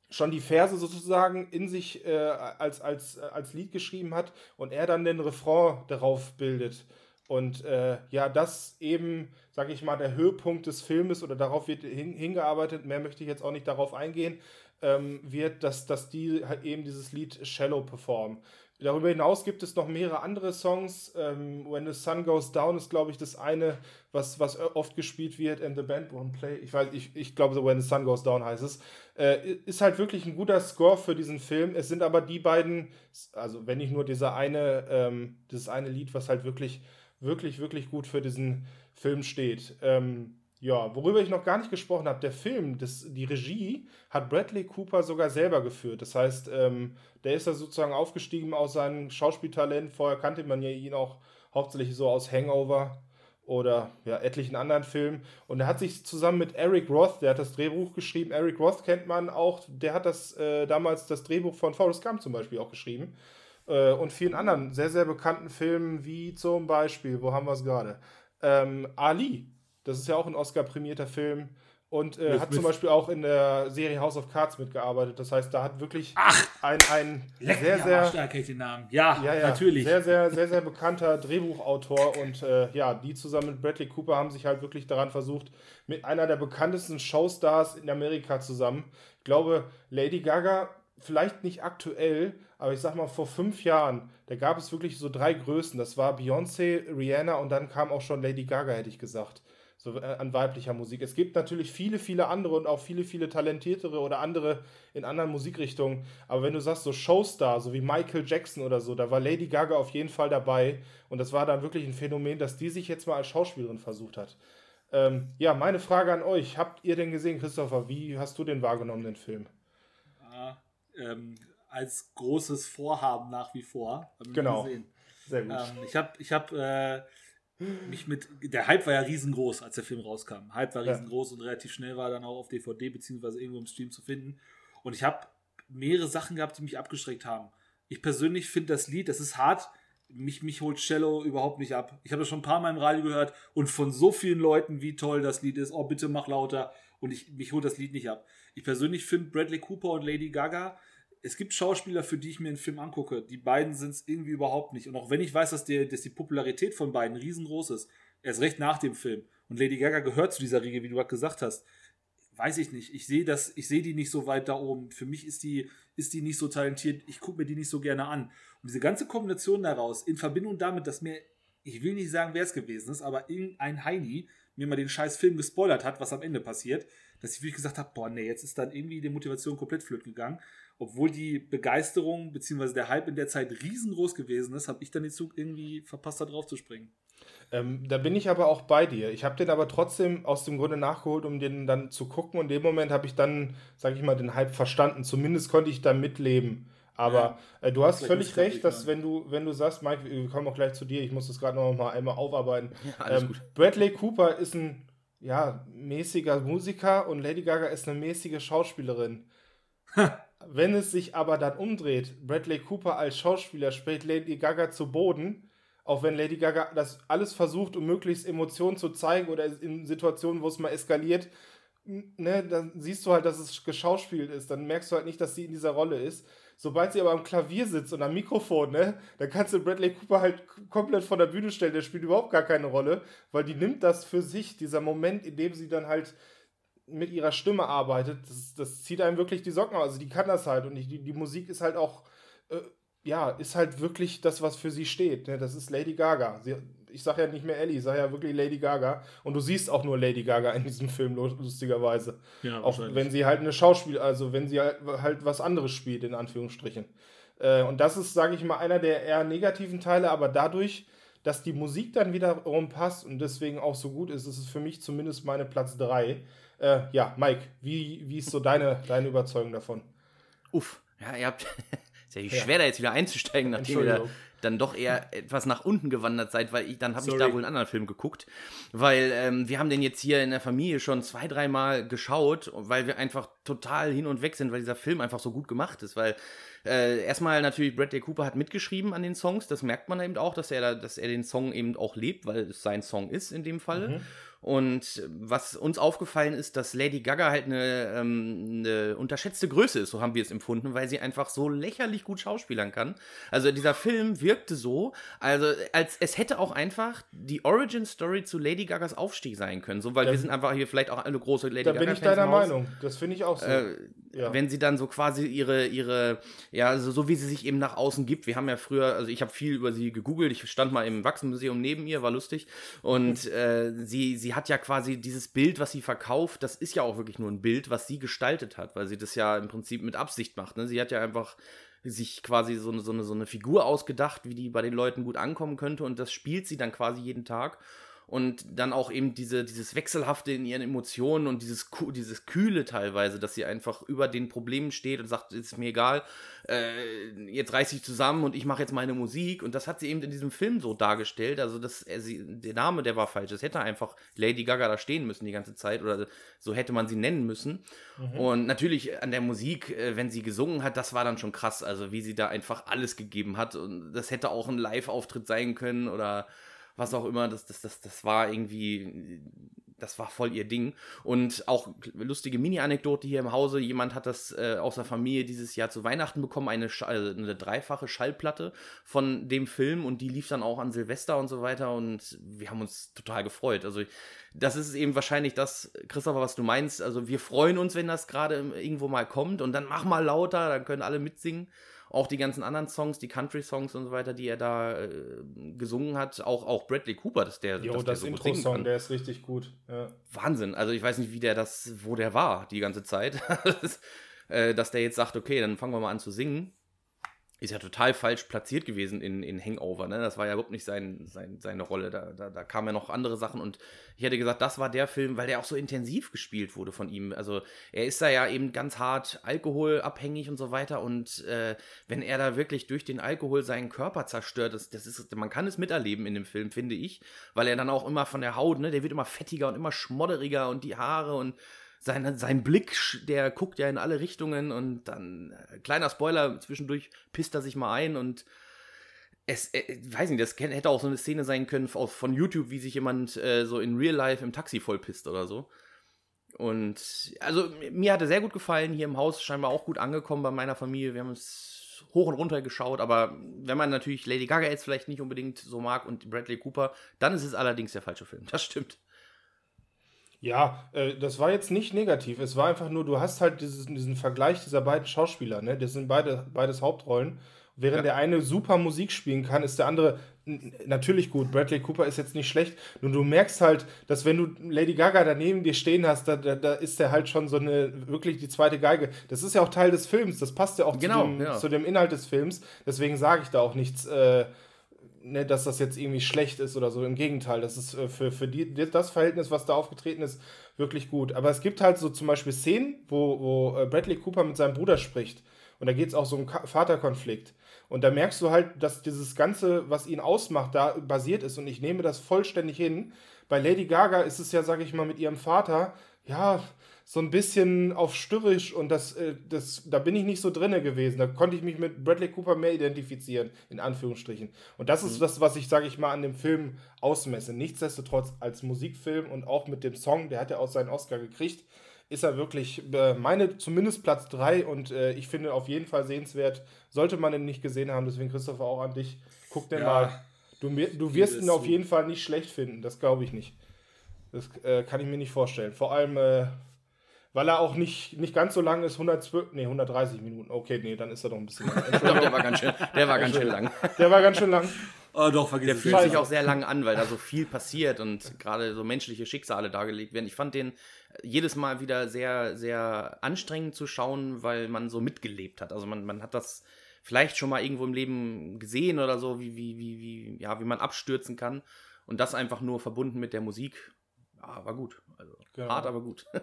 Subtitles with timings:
[0.10, 4.88] schon die Verse sozusagen in sich äh, als, als, als Lied geschrieben hat und er
[4.88, 6.86] dann den Refrain darauf bildet.
[7.28, 11.84] Und äh, ja, das eben, sage ich mal, der Höhepunkt des Filmes oder darauf wird
[11.84, 14.40] hin, hingearbeitet, mehr möchte ich jetzt auch nicht darauf eingehen,
[14.82, 18.40] ähm, wird, dass, dass die halt eben dieses Lied Shallow performen.
[18.80, 21.12] Darüber hinaus gibt es noch mehrere andere Songs.
[21.18, 23.80] Ähm, When the Sun Goes Down ist, glaube ich, das eine,
[24.12, 25.64] was, was oft gespielt wird.
[25.64, 26.58] And the Band Won't Play.
[26.58, 28.80] Ich weiß, ich, ich glaube, so When the Sun Goes Down heißt es.
[29.16, 31.76] Äh, ist halt wirklich ein guter Score für diesen Film.
[31.76, 32.90] Es sind aber die beiden,
[33.34, 36.82] also wenn nicht nur dieser eine, ähm, dieses eine Lied, was halt wirklich,
[37.20, 39.76] wirklich, wirklich gut für diesen Film steht.
[39.82, 44.30] Ähm, ja, worüber ich noch gar nicht gesprochen habe, der Film, das, die Regie hat
[44.30, 46.02] Bradley Cooper sogar selber geführt.
[46.02, 49.92] Das heißt, ähm, der ist da sozusagen aufgestiegen aus seinem Schauspieltalent.
[49.94, 51.18] Vorher kannte man ja ihn auch
[51.54, 53.04] hauptsächlich so aus Hangover
[53.46, 55.22] oder ja, etlichen anderen Filmen.
[55.46, 58.32] Und er hat sich zusammen mit Eric Roth, der hat das Drehbuch geschrieben.
[58.32, 62.22] Eric Roth kennt man auch, der hat das äh, damals das Drehbuch von Forrest Gump
[62.22, 63.16] zum Beispiel auch geschrieben.
[63.68, 67.64] Äh, und vielen anderen sehr, sehr bekannten Filmen, wie zum Beispiel, wo haben wir es
[67.64, 68.00] gerade?
[68.42, 69.48] Ähm, Ali,
[69.88, 71.50] das ist ja auch ein Oscar-prämierter Film.
[71.90, 75.18] und äh, hat zum Beispiel auch in der Serie House of Cards mitgearbeitet.
[75.20, 78.88] Das heißt, da hat wirklich Ach, ein, ein leck, sehr, sehr, stark den Namen.
[78.92, 79.86] Ja, ja, ja, natürlich.
[79.86, 84.32] sehr, sehr, sehr, sehr bekannter Drehbuchautor und äh, ja, die zusammen mit Bradley Cooper haben
[84.32, 85.50] sich halt wirklich daran versucht,
[85.86, 88.84] mit einer der bekanntesten Showstars in Amerika zusammen.
[89.20, 90.70] Ich glaube, Lady Gaga,
[91.00, 95.08] vielleicht nicht aktuell, aber ich sag mal vor fünf Jahren, da gab es wirklich so
[95.08, 95.80] drei Größen.
[95.80, 99.42] Das war Beyoncé, Rihanna und dann kam auch schon Lady Gaga, hätte ich gesagt
[99.88, 101.02] so äh, an weiblicher Musik.
[101.02, 105.32] Es gibt natürlich viele, viele andere und auch viele, viele talentiertere oder andere in anderen
[105.32, 106.06] Musikrichtungen.
[106.28, 109.48] Aber wenn du sagst, so Showstar, so wie Michael Jackson oder so, da war Lady
[109.48, 110.80] Gaga auf jeden Fall dabei.
[111.10, 114.18] Und das war dann wirklich ein Phänomen, dass die sich jetzt mal als Schauspielerin versucht
[114.18, 114.36] hat.
[114.92, 116.58] Ähm, ja, meine Frage an euch.
[116.58, 117.88] Habt ihr denn gesehen, Christopher?
[117.88, 119.46] Wie hast du den wahrgenommen, den Film?
[120.32, 120.58] Ja,
[120.98, 121.36] ähm,
[121.70, 124.12] als großes Vorhaben nach wie vor.
[124.34, 124.68] Genau.
[125.28, 125.52] Sehr gut.
[125.52, 127.02] Ähm, ich habe ich hab, äh,
[127.60, 128.28] mich mit.
[128.44, 130.54] Der Hype war ja riesengroß, als der Film rauskam.
[130.54, 131.36] Hype war riesengroß ja.
[131.36, 134.40] und relativ schnell war er dann auch auf DVD beziehungsweise irgendwo im Stream zu finden.
[134.84, 135.28] Und ich habe
[135.70, 137.50] mehrere Sachen gehabt, die mich abgeschreckt haben.
[137.90, 139.70] Ich persönlich finde das Lied, das ist hart.
[140.10, 142.00] Mich, mich holt Cello überhaupt nicht ab.
[142.04, 144.82] Ich habe das schon ein paar Mal im Radio gehört und von so vielen Leuten,
[144.82, 145.72] wie toll das Lied ist.
[145.72, 146.72] Oh, bitte mach lauter.
[147.00, 148.26] Und ich, mich holt das Lied nicht ab.
[148.56, 150.80] Ich persönlich finde Bradley Cooper und Lady Gaga
[151.24, 153.22] es gibt Schauspieler, für die ich mir einen Film angucke.
[153.22, 154.88] Die beiden sind es irgendwie überhaupt nicht.
[154.88, 157.90] Und auch wenn ich weiß, dass, die, dass die Popularität von beiden riesengroß ist,
[158.22, 161.10] erst recht nach dem Film, und Lady Gaga gehört zu dieser Riege, wie du gerade
[161.10, 161.66] gesagt hast,
[162.36, 162.94] weiß ich nicht.
[162.94, 164.92] Ich sehe das, ich sehe die nicht so weit da oben.
[164.92, 167.04] Für mich ist die, ist die nicht so talentiert.
[167.08, 168.26] Ich gucke mir die nicht so gerne an.
[168.62, 171.20] Und diese ganze Kombination daraus, in Verbindung damit, dass mir,
[171.64, 175.18] ich will nicht sagen, wer es gewesen ist, aber irgendein Heini mir mal den scheiß
[175.18, 176.88] Film gespoilert hat, was am Ende passiert,
[177.22, 180.14] dass ich wirklich gesagt habe, boah, nee, jetzt ist dann irgendwie die Motivation komplett flöten
[180.14, 180.40] gegangen
[180.80, 182.74] obwohl die Begeisterung bzw.
[182.74, 186.22] der Hype in der Zeit riesengroß gewesen ist, habe ich dann den Zug irgendwie verpasst,
[186.22, 186.92] da drauf zu springen.
[187.52, 189.12] Ähm, da bin ich aber auch bei dir.
[189.12, 192.40] Ich habe den aber trotzdem aus dem Grunde nachgeholt, um den dann zu gucken.
[192.40, 195.04] Und in dem Moment habe ich dann, sage ich mal, den Hype verstanden.
[195.04, 196.70] Zumindest konnte ich da mitleben.
[196.94, 200.48] Aber äh, du hast völlig recht, dass wenn du, wenn du sagst, Mike, wir kommen
[200.48, 202.72] auch gleich zu dir, ich muss das gerade noch mal einmal aufarbeiten.
[203.00, 204.88] Ja, ähm, Bradley Cooper ist ein
[205.20, 209.30] ja, mäßiger Musiker und Lady Gaga ist eine mäßige Schauspielerin.
[210.46, 215.50] Wenn es sich aber dann umdreht, Bradley Cooper als Schauspieler spricht Lady Gaga zu Boden,
[215.84, 220.42] auch wenn Lady Gaga das alles versucht, um möglichst Emotionen zu zeigen oder in Situationen,
[220.42, 221.30] wo es mal eskaliert,
[221.86, 224.52] ne, dann siehst du halt, dass es geschauspielt ist.
[224.52, 226.28] Dann merkst du halt nicht, dass sie in dieser Rolle ist.
[226.58, 230.22] Sobald sie aber am Klavier sitzt und am Mikrofon, ne, dann kannst du Bradley Cooper
[230.22, 231.74] halt komplett von der Bühne stellen.
[231.74, 235.36] Der spielt überhaupt gar keine Rolle, weil die nimmt das für sich, dieser Moment, in
[235.36, 236.16] dem sie dann halt
[236.88, 239.90] mit ihrer Stimme arbeitet, das, das zieht einem wirklich die Socken aus.
[239.90, 242.04] Also die kann das halt und die, die Musik ist halt auch,
[242.50, 242.58] äh,
[243.04, 245.28] ja, ist halt wirklich das, was für sie steht.
[245.28, 245.38] Ne?
[245.38, 246.40] Das ist Lady Gaga.
[246.44, 246.56] Sie,
[246.92, 249.04] ich sage ja nicht mehr Ellie, ich sage ja wirklich Lady Gaga.
[249.24, 252.20] Und du siehst auch nur Lady Gaga in diesem Film, lustigerweise.
[252.44, 256.04] Ja, auch wenn sie halt eine Schauspiel, also wenn sie halt, halt was anderes spielt,
[256.04, 256.86] in Anführungsstrichen.
[257.40, 260.88] Äh, und das ist, sage ich mal, einer der eher negativen Teile, aber dadurch,
[261.24, 264.60] dass die Musik dann wiederum passt und deswegen auch so gut ist, ist es für
[264.62, 266.22] mich zumindest meine Platz 3.
[266.60, 269.82] Äh, ja, Mike, wie, wie ist so deine, deine Überzeugung davon?
[270.52, 271.46] Uff, ja, ihr habt.
[272.16, 274.06] ist ja, schwer, da jetzt wieder einzusteigen, nachdem ihr da
[274.42, 277.38] dann doch eher etwas nach unten gewandert seid, weil ich dann habe ich da wohl
[277.38, 278.28] einen anderen Film geguckt,
[278.72, 282.88] weil ähm, wir haben den jetzt hier in der Familie schon zwei, dreimal geschaut, weil
[282.88, 285.96] wir einfach total hin und weg sind, weil dieser Film einfach so gut gemacht ist,
[285.96, 286.16] weil
[286.66, 290.34] äh, erstmal natürlich Bradley Cooper hat mitgeschrieben an den Songs, das merkt man eben auch,
[290.34, 293.44] dass er, dass er den Song eben auch lebt, weil es sein Song ist in
[293.44, 293.90] dem Fall.
[293.90, 294.02] Mhm.
[294.42, 299.90] Und was uns aufgefallen ist, dass Lady Gaga halt eine, ähm, eine, unterschätzte Größe ist,
[299.90, 302.96] so haben wir es empfunden, weil sie einfach so lächerlich gut schauspielern kann.
[303.32, 308.38] Also dieser Film wirkte so, also als es hätte auch einfach die Origin Story zu
[308.38, 311.20] Lady Gagas Aufstieg sein können, so weil da, wir sind einfach hier vielleicht auch eine
[311.20, 311.80] große Lady Gaga.
[311.80, 312.68] Da bin ich deiner Meinung.
[312.82, 313.46] Das finde ich auch so.
[313.46, 313.76] Äh,
[314.14, 314.34] ja.
[314.34, 316.20] Wenn sie dann so quasi ihre ihre
[316.52, 318.26] ja so, so wie sie sich eben nach außen gibt.
[318.26, 320.32] Wir haben ja früher, also ich habe viel über sie gegoogelt.
[320.32, 322.48] Ich stand mal im Wachsenmuseum neben ihr, war lustig
[322.82, 326.76] und äh, sie sie sie hat ja quasi dieses Bild, was sie verkauft, das ist
[326.76, 329.48] ja auch wirklich nur ein Bild, was sie gestaltet hat, weil sie das ja im
[329.48, 330.58] Prinzip mit Absicht macht.
[330.58, 330.68] Ne?
[330.68, 331.38] Sie hat ja einfach
[331.82, 335.06] sich quasi so eine, so, eine, so eine Figur ausgedacht, wie die bei den Leuten
[335.06, 337.58] gut ankommen könnte und das spielt sie dann quasi jeden Tag
[338.08, 343.20] und dann auch eben diese, dieses Wechselhafte in ihren Emotionen und dieses, dieses Kühle teilweise,
[343.20, 346.04] dass sie einfach über den Problemen steht und sagt, ist mir egal,
[346.48, 349.44] äh, jetzt reiß ich zusammen und ich mache jetzt meine Musik.
[349.44, 352.54] Und das hat sie eben in diesem Film so dargestellt, also das, äh, sie, der
[352.54, 355.82] Name, der war falsch, es hätte einfach Lady Gaga da stehen müssen die ganze Zeit
[355.82, 356.08] oder
[356.40, 357.66] so hätte man sie nennen müssen.
[357.98, 358.20] Mhm.
[358.20, 361.62] und natürlich an der Musik, äh, wenn sie gesungen hat, das war dann schon krass,
[361.62, 363.56] also wie sie da einfach alles gegeben hat.
[363.56, 366.28] Und das hätte auch ein Live-Auftritt sein können oder
[366.78, 369.20] was auch immer, das, das, das, das war irgendwie,
[369.80, 370.74] das war voll ihr Ding.
[371.04, 373.60] Und auch lustige Mini-Anekdote hier im Hause.
[373.60, 377.36] Jemand hat das äh, aus der Familie dieses Jahr zu Weihnachten bekommen, eine, also eine
[377.36, 378.54] dreifache Schallplatte
[378.84, 382.50] von dem Film und die lief dann auch an Silvester und so weiter und wir
[382.52, 383.66] haben uns total gefreut.
[383.66, 383.82] Also
[384.34, 386.82] das ist eben wahrscheinlich das, Christopher, was du meinst.
[386.82, 390.50] Also wir freuen uns, wenn das gerade irgendwo mal kommt und dann mach mal lauter,
[390.50, 391.48] dann können alle mitsingen
[391.90, 394.90] auch die ganzen anderen Songs, die Country-Songs und so weiter, die er da äh,
[395.58, 398.76] gesungen hat, auch, auch Bradley Cooper, dass der, jo, dass das der so Intro-Song, der
[398.76, 399.54] ist richtig gut.
[399.68, 399.90] Ja.
[400.14, 400.56] Wahnsinn.
[400.56, 403.22] Also ich weiß nicht, wie der das, wo der war die ganze Zeit.
[404.30, 406.52] Äh, dass der jetzt sagt, okay, dann fangen wir mal an zu singen
[407.40, 409.88] ist ja total falsch platziert gewesen in, in Hangover.
[409.88, 410.00] Ne?
[410.00, 411.92] Das war ja überhaupt nicht sein, sein, seine Rolle.
[411.92, 413.40] Da, da, da kamen ja noch andere Sachen.
[413.40, 413.60] Und
[413.96, 416.90] ich hätte gesagt, das war der Film, weil der auch so intensiv gespielt wurde von
[416.90, 417.14] ihm.
[417.14, 420.82] Also er ist da ja eben ganz hart alkoholabhängig und so weiter.
[420.82, 421.56] Und äh,
[421.88, 425.46] wenn er da wirklich durch den Alkohol seinen Körper zerstört, das, das ist, man kann
[425.46, 427.02] es miterleben in dem Film, finde ich.
[427.36, 429.72] Weil er dann auch immer von der Haut, ne, der wird immer fettiger und immer
[429.72, 431.36] schmodderiger und die Haare und
[431.80, 432.76] sein, sein Blick,
[433.08, 437.56] der guckt ja in alle Richtungen und dann, äh, kleiner Spoiler, zwischendurch pisst er sich
[437.56, 438.26] mal ein und
[439.26, 442.60] es, äh, weiß nicht, das hätte auch so eine Szene sein können von YouTube, wie
[442.60, 445.50] sich jemand äh, so in Real Life im Taxi vollpisst oder so.
[446.38, 450.24] Und also mir hat er sehr gut gefallen, hier im Haus scheinbar auch gut angekommen
[450.24, 450.94] bei meiner Familie.
[450.94, 454.88] Wir haben es hoch und runter geschaut, aber wenn man natürlich Lady Gaga jetzt vielleicht
[454.88, 458.26] nicht unbedingt so mag und Bradley Cooper, dann ist es allerdings der falsche Film.
[458.30, 458.78] Das stimmt.
[460.20, 462.20] Ja, äh, das war jetzt nicht negativ.
[462.20, 465.58] Es war einfach nur, du hast halt dieses, diesen Vergleich dieser beiden Schauspieler, ne?
[465.58, 467.20] Das sind beide beides Hauptrollen.
[467.56, 467.84] Während ja.
[467.84, 470.00] der eine super Musik spielen kann, ist der andere
[470.66, 471.32] natürlich gut.
[471.32, 472.58] Bradley Cooper ist jetzt nicht schlecht.
[472.82, 476.36] Nur du merkst halt, dass wenn du Lady Gaga daneben dir stehen hast, da, da,
[476.36, 478.90] da ist der halt schon so eine, wirklich die zweite Geige.
[479.08, 480.20] Das ist ja auch Teil des Films.
[480.20, 481.38] Das passt ja auch genau, zu, dem, ja.
[481.38, 482.42] zu dem Inhalt des Films.
[482.66, 483.86] Deswegen sage ich da auch nichts.
[483.86, 484.26] Äh,
[485.12, 486.84] ne, dass das jetzt irgendwie schlecht ist oder so.
[486.84, 490.22] Im Gegenteil, das ist äh, für, für die, das Verhältnis, was da aufgetreten ist,
[490.58, 491.14] wirklich gut.
[491.14, 494.54] Aber es gibt halt so zum Beispiel Szenen, wo, wo äh, Bradley Cooper mit seinem
[494.54, 495.24] Bruder spricht.
[495.60, 497.34] Und da geht es auch so um Vaterkonflikt.
[497.70, 501.38] Und da merkst du halt, dass dieses Ganze, was ihn ausmacht, da basiert ist.
[501.38, 502.94] Und ich nehme das vollständig hin.
[503.28, 505.74] Bei Lady Gaga ist es ja, sag ich mal, mit ihrem Vater,
[506.06, 506.44] ja,
[506.90, 510.62] so ein bisschen auf störrisch und das, äh, das, da bin ich nicht so drinne
[510.62, 511.00] gewesen.
[511.00, 514.30] Da konnte ich mich mit Bradley Cooper mehr identifizieren, in Anführungsstrichen.
[514.58, 515.02] Und das ist mhm.
[515.02, 517.34] das, was ich, sage ich mal, an dem Film ausmesse.
[517.34, 521.44] Nichtsdestotrotz als Musikfilm und auch mit dem Song, der hat ja auch seinen Oscar gekriegt,
[521.90, 525.86] ist er wirklich, äh, meine zumindest Platz 3 und äh, ich finde auf jeden Fall
[525.86, 526.42] sehenswert.
[526.70, 528.98] Sollte man ihn nicht gesehen haben, deswegen Christopher auch an dich.
[529.30, 530.02] Guck den ja, mal.
[530.40, 533.34] Du, du wirst ihn auf jeden Fall nicht schlecht finden, das glaube ich nicht.
[534.14, 535.52] Das äh, kann ich mir nicht vorstellen.
[535.52, 535.98] Vor allem,
[537.18, 540.30] weil er auch nicht, nicht ganz so lang ist, 112, nee, 130 Minuten.
[540.30, 541.48] Okay, nee, dann ist er doch ein bisschen
[541.82, 541.82] lang.
[541.82, 543.52] der war ganz schön, der war ganz schön lang.
[543.80, 544.48] Der war ganz schön lang.
[544.94, 545.90] Oh, doch, vergiss Der fühlt Scheiße.
[545.90, 549.50] sich auch sehr lang an, weil da so viel passiert und gerade so menschliche Schicksale
[549.50, 550.06] dargelegt werden.
[550.06, 550.54] Ich fand den
[551.02, 555.52] jedes Mal wieder sehr, sehr anstrengend zu schauen, weil man so mitgelebt hat.
[555.52, 556.44] Also man, man hat das
[556.84, 560.46] vielleicht schon mal irgendwo im Leben gesehen oder so, wie, wie, wie, wie, ja, wie
[560.46, 561.42] man abstürzen kann.
[561.88, 563.74] Und das einfach nur verbunden mit der Musik.
[564.22, 564.84] Ja, war gut.
[565.00, 565.50] Also genau.
[565.50, 566.06] hart, aber gut.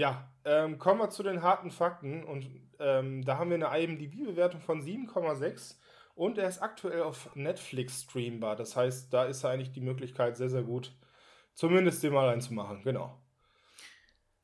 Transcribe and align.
Ja, 0.00 0.32
ähm, 0.46 0.78
kommen 0.78 0.98
wir 0.98 1.10
zu 1.10 1.22
den 1.22 1.42
harten 1.42 1.70
Fakten. 1.70 2.24
Und 2.24 2.46
ähm, 2.78 3.22
da 3.22 3.36
haben 3.36 3.50
wir 3.50 3.56
eine 3.56 3.84
IMDb-Bewertung 3.84 4.62
von 4.62 4.80
7,6 4.80 5.74
und 6.14 6.38
er 6.38 6.48
ist 6.48 6.62
aktuell 6.62 7.02
auf 7.02 7.28
Netflix 7.34 8.04
streambar. 8.04 8.56
Das 8.56 8.76
heißt, 8.76 9.12
da 9.12 9.24
ist 9.24 9.44
eigentlich 9.44 9.72
die 9.72 9.82
Möglichkeit 9.82 10.38
sehr, 10.38 10.48
sehr 10.48 10.62
gut, 10.62 10.94
zumindest 11.52 12.02
den 12.02 12.14
mal 12.14 12.28
reinzumachen. 12.28 12.82
Genau. 12.82 13.20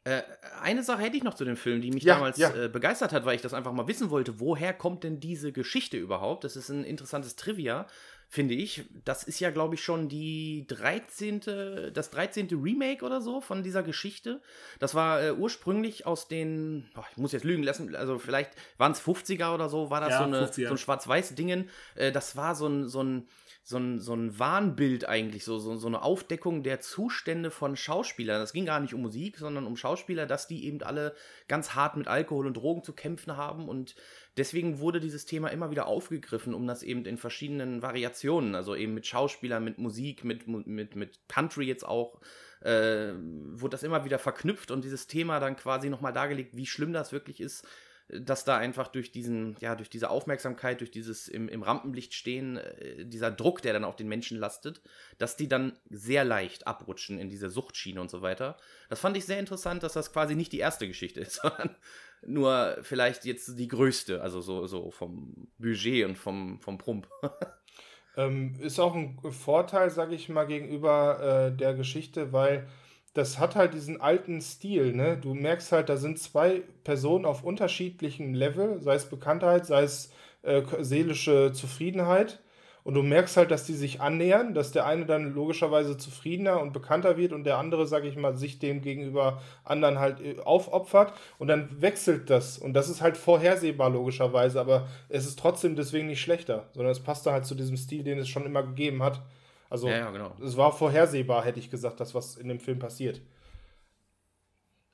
Äh, 0.05 0.21
eine 0.61 0.83
Sache 0.83 1.01
hätte 1.01 1.17
ich 1.17 1.25
noch 1.25 1.33
zu 1.33 1.47
dem 1.47 1.57
Film, 1.57 1.81
die 1.81 1.91
mich 1.91 2.05
ja, 2.05 2.17
damals 2.17 2.37
ja. 2.37 2.55
Äh, 2.55 2.69
begeistert 2.69 3.13
hat, 3.13 3.25
weil 3.25 3.37
ich 3.37 3.43
das 3.43 3.55
einfach 3.55 3.73
mal 3.73 3.89
wissen 3.89 4.11
wollte. 4.11 4.39
Woher 4.39 4.75
kommt 4.75 5.05
denn 5.05 5.21
diese 5.21 5.53
Geschichte 5.53 5.97
überhaupt? 5.97 6.45
Das 6.45 6.57
ist 6.57 6.69
ein 6.69 6.85
interessantes 6.85 7.35
Trivia 7.35 7.87
finde 8.29 8.55
ich. 8.55 8.85
Das 9.05 9.25
ist 9.25 9.41
ja, 9.41 9.51
glaube 9.51 9.77
ich, 9.77 9.83
schon 9.83 10.09
die 10.09 10.67
13., 10.69 11.93
das 11.93 12.11
13. 12.11 12.49
Remake 12.63 13.05
oder 13.05 13.21
so 13.21 13.41
von 13.41 13.63
dieser 13.63 13.83
Geschichte. 13.83 14.41
Das 14.79 14.95
war 14.95 15.23
äh, 15.23 15.33
ursprünglich 15.33 16.07
aus 16.07 16.29
den, 16.29 16.89
boah, 16.95 17.07
ich 17.11 17.17
muss 17.17 17.33
jetzt 17.33 17.45
lügen 17.45 17.63
lassen, 17.63 17.95
also 17.95 18.19
vielleicht 18.19 18.51
waren 18.79 18.93
es 18.93 19.01
50er 19.01 19.55
oder 19.55 19.69
so, 19.69 19.91
war 19.91 20.01
das 20.01 20.11
ja, 20.11 20.19
so, 20.19 20.25
eine, 20.25 20.53
so 20.53 20.75
ein 20.75 20.79
schwarz-weiß-Dingen. 20.79 21.71
Äh, 21.95 22.13
das 22.13 22.37
war 22.37 22.55
so 22.55 22.67
ein, 22.67 22.89
so 22.89 23.03
ein 23.03 23.29
so 23.69 23.79
ein, 23.79 23.99
so 23.99 24.15
ein 24.15 24.39
Wahnbild 24.39 25.09
eigentlich, 25.09 25.45
so, 25.45 25.59
so, 25.59 25.77
so 25.77 25.89
eine 25.89 26.03
Aufdeckung 26.03 26.63
der 26.63 26.81
Zustände 26.81 27.51
von 27.51 27.75
Schauspielern. 27.75 28.41
Das 28.41 28.53
ging 28.53 28.65
gar 28.65 28.79
nicht 28.79 28.95
um 28.95 29.03
Musik, 29.03 29.39
sondern 29.39 29.67
um 29.67 29.77
Schauspieler, 29.77 30.25
dass 30.25 30.47
die 30.47 30.67
eben 30.67 30.81
alle 30.83 31.17
ganz 31.49 31.75
hart 31.75 31.97
mit 31.97 32.07
Alkohol 32.07 32.47
und 32.47 32.57
Drogen 32.57 32.85
zu 32.85 32.93
kämpfen 32.93 33.37
haben 33.37 33.69
und 33.69 33.97
deswegen 34.37 34.79
wurde 34.79 35.01
dieses 35.01 35.27
Thema 35.27 35.49
immer 35.49 35.71
wieder 35.71 35.87
aufgegriffen, 35.87 36.55
um 36.55 36.67
das 36.67 36.83
eben 36.83 37.05
in 37.05 37.17
verschiedenen 37.17 37.83
Variationen, 37.83 38.55
also 38.55 38.75
eben 38.75 38.95
mit 38.95 39.07
Schauspielern, 39.07 39.65
mit 39.65 39.79
Musik, 39.79 40.25
mit, 40.25 40.47
mit, 40.47 40.97
mit 40.97 41.19
Country 41.29 41.65
jetzt 41.65 41.87
auch, 41.87 42.21
äh, 42.61 43.13
wurde 43.53 43.73
das 43.73 43.83
immer 43.83 44.05
wieder 44.05 44.19
verknüpft 44.19 44.71
und 44.71 44.85
dieses 44.85 45.07
Thema 45.07 45.41
dann 45.41 45.57
quasi 45.57 45.89
nochmal 45.89 46.13
dargelegt, 46.13 46.57
wie 46.57 46.67
schlimm 46.67 46.93
das 46.93 47.13
wirklich 47.13 47.41
ist, 47.41 47.67
dass 48.09 48.45
da 48.45 48.57
einfach 48.57 48.89
durch 48.89 49.11
diesen, 49.11 49.57
ja, 49.61 49.75
durch 49.75 49.91
diese 49.91 50.11
Aufmerksamkeit, 50.11 50.81
durch 50.81 50.91
dieses 50.91 51.27
im, 51.27 51.49
im 51.49 51.63
Rampenlicht 51.63 52.15
stehen, 52.15 52.57
äh, 52.57 53.05
dieser 53.05 53.31
Druck, 53.31 53.63
der 53.63 53.73
dann 53.73 53.85
auf 53.85 53.97
den 53.97 54.09
Menschen 54.09 54.39
lastet, 54.39 54.81
dass 55.19 55.37
die 55.37 55.49
dann 55.49 55.79
sehr 55.91 56.25
leicht 56.25 56.67
abrutschen 56.67 57.19
in 57.19 57.31
diese 57.31 57.51
Suchtschiene 57.51 58.01
und 58.01 58.11
so 58.11 58.23
weiter. 58.23 58.57
Das 58.89 59.01
fand 59.01 59.17
ich 59.17 59.25
sehr 59.25 59.41
interessant, 59.41 59.83
dass 59.83 59.95
das 59.95 60.13
quasi 60.13 60.37
nicht 60.37 60.53
die 60.53 60.61
erste 60.61 60.87
Geschichte 60.87 61.21
ist, 61.21 61.35
sondern 61.43 61.75
nur 62.25 62.79
vielleicht 62.83 63.25
jetzt 63.25 63.59
die 63.59 63.69
größte, 63.69 64.23
also 64.23 64.41
so, 64.41 64.67
so 64.67 64.91
vom 64.91 65.49
Budget 65.59 66.07
und 66.07 66.17
vom, 66.17 66.61
vom 66.61 66.79
Prump. 66.79 67.09
ähm, 68.17 68.55
ist 68.61 68.79
auch 68.79 68.95
ein 68.95 69.19
Vorteil, 69.33 69.91
sage 69.91 70.15
ich 70.15 70.29
mal, 70.29 70.47
gegenüber 70.47 71.51
äh, 71.51 71.57
der 71.57 71.75
Geschichte, 71.75 72.33
weil 72.33 72.69
das 73.17 73.39
hat 73.39 73.57
halt 73.57 73.73
diesen 73.75 74.01
alten 74.01 74.41
Stil, 74.41 74.93
ne? 74.93 75.17
Du 75.17 75.35
merkst 75.35 75.73
halt, 75.73 75.89
da 75.89 75.97
sind 75.97 76.19
zwei 76.19 76.63
Personen 76.85 77.25
auf 77.25 77.45
unterschiedlichem 77.45 78.35
Level, 78.35 78.83
sei 78.83 78.95
es 78.95 79.07
Bekanntheit, 79.07 79.65
sei 79.67 79.83
es 79.85 80.13
äh, 80.43 80.63
seelische 80.81 81.53
Zufriedenheit. 81.53 82.41
Und 82.85 82.95
du 82.95 83.03
merkst 83.03 83.37
halt, 83.37 83.51
dass 83.51 83.65
die 83.65 83.75
sich 83.75 84.01
annähern, 84.01 84.55
dass 84.55 84.71
der 84.71 84.87
eine 84.87 85.07
dann 85.07 85.35
logischerweise 85.35 85.97
zufriedener 85.97 86.61
und 86.61 86.73
bekannter 86.73 87.17
wird 87.17 87.33
und 87.33 87.43
der 87.43 87.59
andere, 87.59 87.85
sag 87.87 88.05
ich 88.05 88.17
mal, 88.17 88.37
sich 88.37 88.61
dem 88.61 88.81
gegenüber 88.81 89.43
anderen 89.65 89.99
halt 89.99 90.21
äh, 90.21 90.39
aufopfert. 90.45 91.13
Und 91.39 91.49
dann 91.49 91.81
wechselt 91.81 92.31
das. 92.31 92.59
Und 92.59 92.75
das 92.75 92.89
ist 92.89 93.01
halt 93.01 93.17
vorhersehbar, 93.17 93.91
logischerweise. 93.91 94.61
Aber 94.61 94.87
es 95.09 95.27
ist 95.27 95.39
trotzdem 95.39 95.75
deswegen 95.75 96.07
nicht 96.07 96.21
schlechter, 96.21 96.69
sondern 96.75 96.93
es 96.93 97.01
passt 97.01 97.27
da 97.27 97.33
halt 97.33 97.47
zu 97.47 97.55
diesem 97.55 97.77
Stil, 97.77 98.05
den 98.05 98.19
es 98.19 98.29
schon 98.29 98.47
immer 98.47 98.63
gegeben 98.63 99.03
hat. 99.03 99.23
Also, 99.69 99.89
Ja, 99.89 99.99
ja, 99.99 100.11
genau. 100.11 100.37
es 100.43 100.57
war 100.57 100.73
vorhersehbar, 100.73 101.45
hätte 101.45 101.59
ich 101.59 101.71
gesagt, 101.71 102.01
das, 102.01 102.15
was 102.15 102.37
in 102.37 102.49
dem 102.49 102.61
Film 102.61 102.79
passiert. 102.79 103.21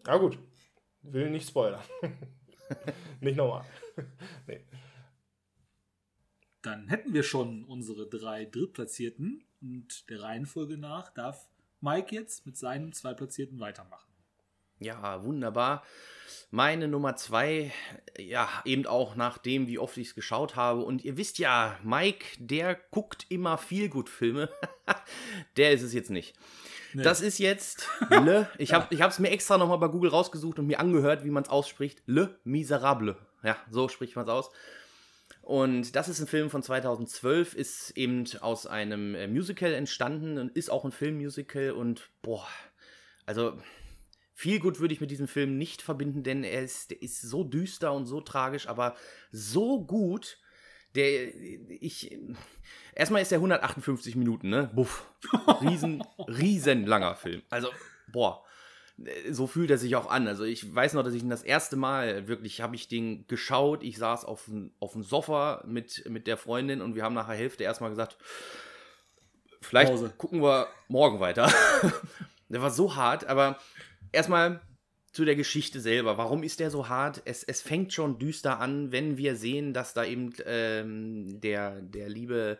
Ja, 0.06 0.16
gut. 0.16 0.38
Will 1.02 1.30
nicht 1.30 1.48
spoilern. 1.48 1.82
nicht 3.20 3.36
nochmal. 3.36 3.64
nee. 4.46 4.64
Dann 6.62 6.88
hätten 6.88 7.12
wir 7.12 7.24
schon 7.24 7.64
unsere 7.64 8.08
drei 8.08 8.44
Drittplatzierten 8.44 9.44
und 9.60 10.08
der 10.08 10.22
Reihenfolge 10.22 10.78
nach 10.78 11.12
darf 11.12 11.48
Mike 11.80 12.14
jetzt 12.14 12.46
mit 12.46 12.56
seinen 12.56 12.92
zwei 12.92 13.14
Platzierten 13.14 13.58
weitermachen. 13.58 14.11
Ja, 14.82 15.24
wunderbar. 15.24 15.84
Meine 16.50 16.86
Nummer 16.86 17.16
zwei, 17.16 17.72
ja, 18.18 18.48
eben 18.64 18.86
auch 18.86 19.16
nach 19.16 19.38
dem, 19.38 19.68
wie 19.68 19.78
oft 19.78 19.96
ich 19.96 20.08
es 20.08 20.14
geschaut 20.14 20.54
habe. 20.56 20.82
Und 20.82 21.04
ihr 21.04 21.16
wisst 21.16 21.38
ja, 21.38 21.78
Mike, 21.82 22.26
der 22.38 22.74
guckt 22.90 23.26
immer 23.30 23.56
viel 23.56 23.88
gut 23.88 24.10
Filme. 24.10 24.50
der 25.56 25.72
ist 25.72 25.82
es 25.82 25.94
jetzt 25.94 26.10
nicht. 26.10 26.34
Nee. 26.92 27.02
Das 27.02 27.20
ist 27.22 27.38
jetzt 27.38 27.88
Le. 28.10 28.50
Ich 28.58 28.74
habe 28.74 28.94
es 28.94 29.18
mir 29.18 29.30
extra 29.30 29.56
nochmal 29.56 29.78
bei 29.78 29.88
Google 29.88 30.10
rausgesucht 30.10 30.58
und 30.58 30.66
mir 30.66 30.78
angehört, 30.78 31.24
wie 31.24 31.30
man 31.30 31.44
es 31.44 31.48
ausspricht. 31.48 32.02
Le 32.06 32.38
Miserable. 32.44 33.16
Ja, 33.42 33.56
so 33.70 33.88
spricht 33.88 34.16
man 34.16 34.26
es 34.26 34.30
aus. 34.30 34.50
Und 35.40 35.96
das 35.96 36.08
ist 36.08 36.20
ein 36.20 36.28
Film 36.28 36.50
von 36.50 36.62
2012, 36.62 37.54
ist 37.54 37.90
eben 37.96 38.24
aus 38.40 38.66
einem 38.66 39.14
äh, 39.14 39.26
Musical 39.26 39.72
entstanden 39.72 40.38
und 40.38 40.56
ist 40.56 40.70
auch 40.70 40.84
ein 40.84 40.92
Filmmusical. 40.92 41.72
Und 41.72 42.10
boah, 42.22 42.46
also 43.26 43.58
viel 44.34 44.60
gut 44.60 44.80
würde 44.80 44.94
ich 44.94 45.00
mit 45.00 45.10
diesem 45.10 45.28
Film 45.28 45.58
nicht 45.58 45.82
verbinden, 45.82 46.22
denn 46.22 46.44
er 46.44 46.62
ist, 46.62 46.92
ist 46.92 47.22
so 47.22 47.44
düster 47.44 47.92
und 47.92 48.06
so 48.06 48.20
tragisch, 48.20 48.68
aber 48.68 48.96
so 49.30 49.84
gut. 49.84 50.38
Der, 50.94 51.34
ich, 51.68 52.18
erstmal 52.94 53.22
ist 53.22 53.32
er 53.32 53.38
158 53.38 54.14
Minuten, 54.14 54.50
ne? 54.50 54.70
Buff. 54.74 55.10
Riesen, 55.62 56.04
riesen 56.28 56.86
langer 56.86 57.14
Film. 57.14 57.42
Also, 57.48 57.68
boah, 58.12 58.44
so 59.30 59.46
fühlt 59.46 59.70
er 59.70 59.78
sich 59.78 59.96
auch 59.96 60.10
an. 60.10 60.28
Also 60.28 60.44
ich 60.44 60.74
weiß 60.74 60.94
noch, 60.94 61.02
dass 61.02 61.14
ich 61.14 61.22
ihn 61.22 61.30
das 61.30 61.42
erste 61.42 61.76
Mal 61.76 62.28
wirklich 62.28 62.60
habe 62.60 62.76
ich 62.76 62.88
den 62.88 63.26
geschaut. 63.26 63.82
Ich 63.82 63.98
saß 63.98 64.24
auf 64.24 64.44
dem, 64.46 64.72
auf 64.80 64.92
dem 64.92 65.02
Sofa 65.02 65.62
mit, 65.66 66.08
mit 66.08 66.26
der 66.26 66.36
Freundin 66.36 66.80
und 66.80 66.94
wir 66.94 67.02
haben 67.02 67.14
nach 67.14 67.26
der 67.26 67.36
Hälfte 67.36 67.64
erstmal 67.64 67.90
gesagt, 67.90 68.16
vielleicht 69.60 69.90
Pause. 69.90 70.12
gucken 70.16 70.42
wir 70.42 70.68
morgen 70.88 71.20
weiter. 71.20 71.52
der 72.48 72.62
war 72.62 72.70
so 72.70 72.94
hart, 72.94 73.26
aber 73.26 73.58
erstmal 74.12 74.60
zu 75.12 75.26
der 75.26 75.36
Geschichte 75.36 75.80
selber. 75.80 76.16
Warum 76.16 76.42
ist 76.42 76.58
der 76.58 76.70
so 76.70 76.88
hart? 76.88 77.20
Es, 77.26 77.44
es 77.44 77.60
fängt 77.60 77.92
schon 77.92 78.18
düster 78.18 78.60
an, 78.60 78.92
wenn 78.92 79.18
wir 79.18 79.36
sehen, 79.36 79.74
dass 79.74 79.92
da 79.92 80.04
eben 80.04 80.32
ähm, 80.46 81.40
der, 81.40 81.82
der 81.82 82.08
liebe 82.08 82.58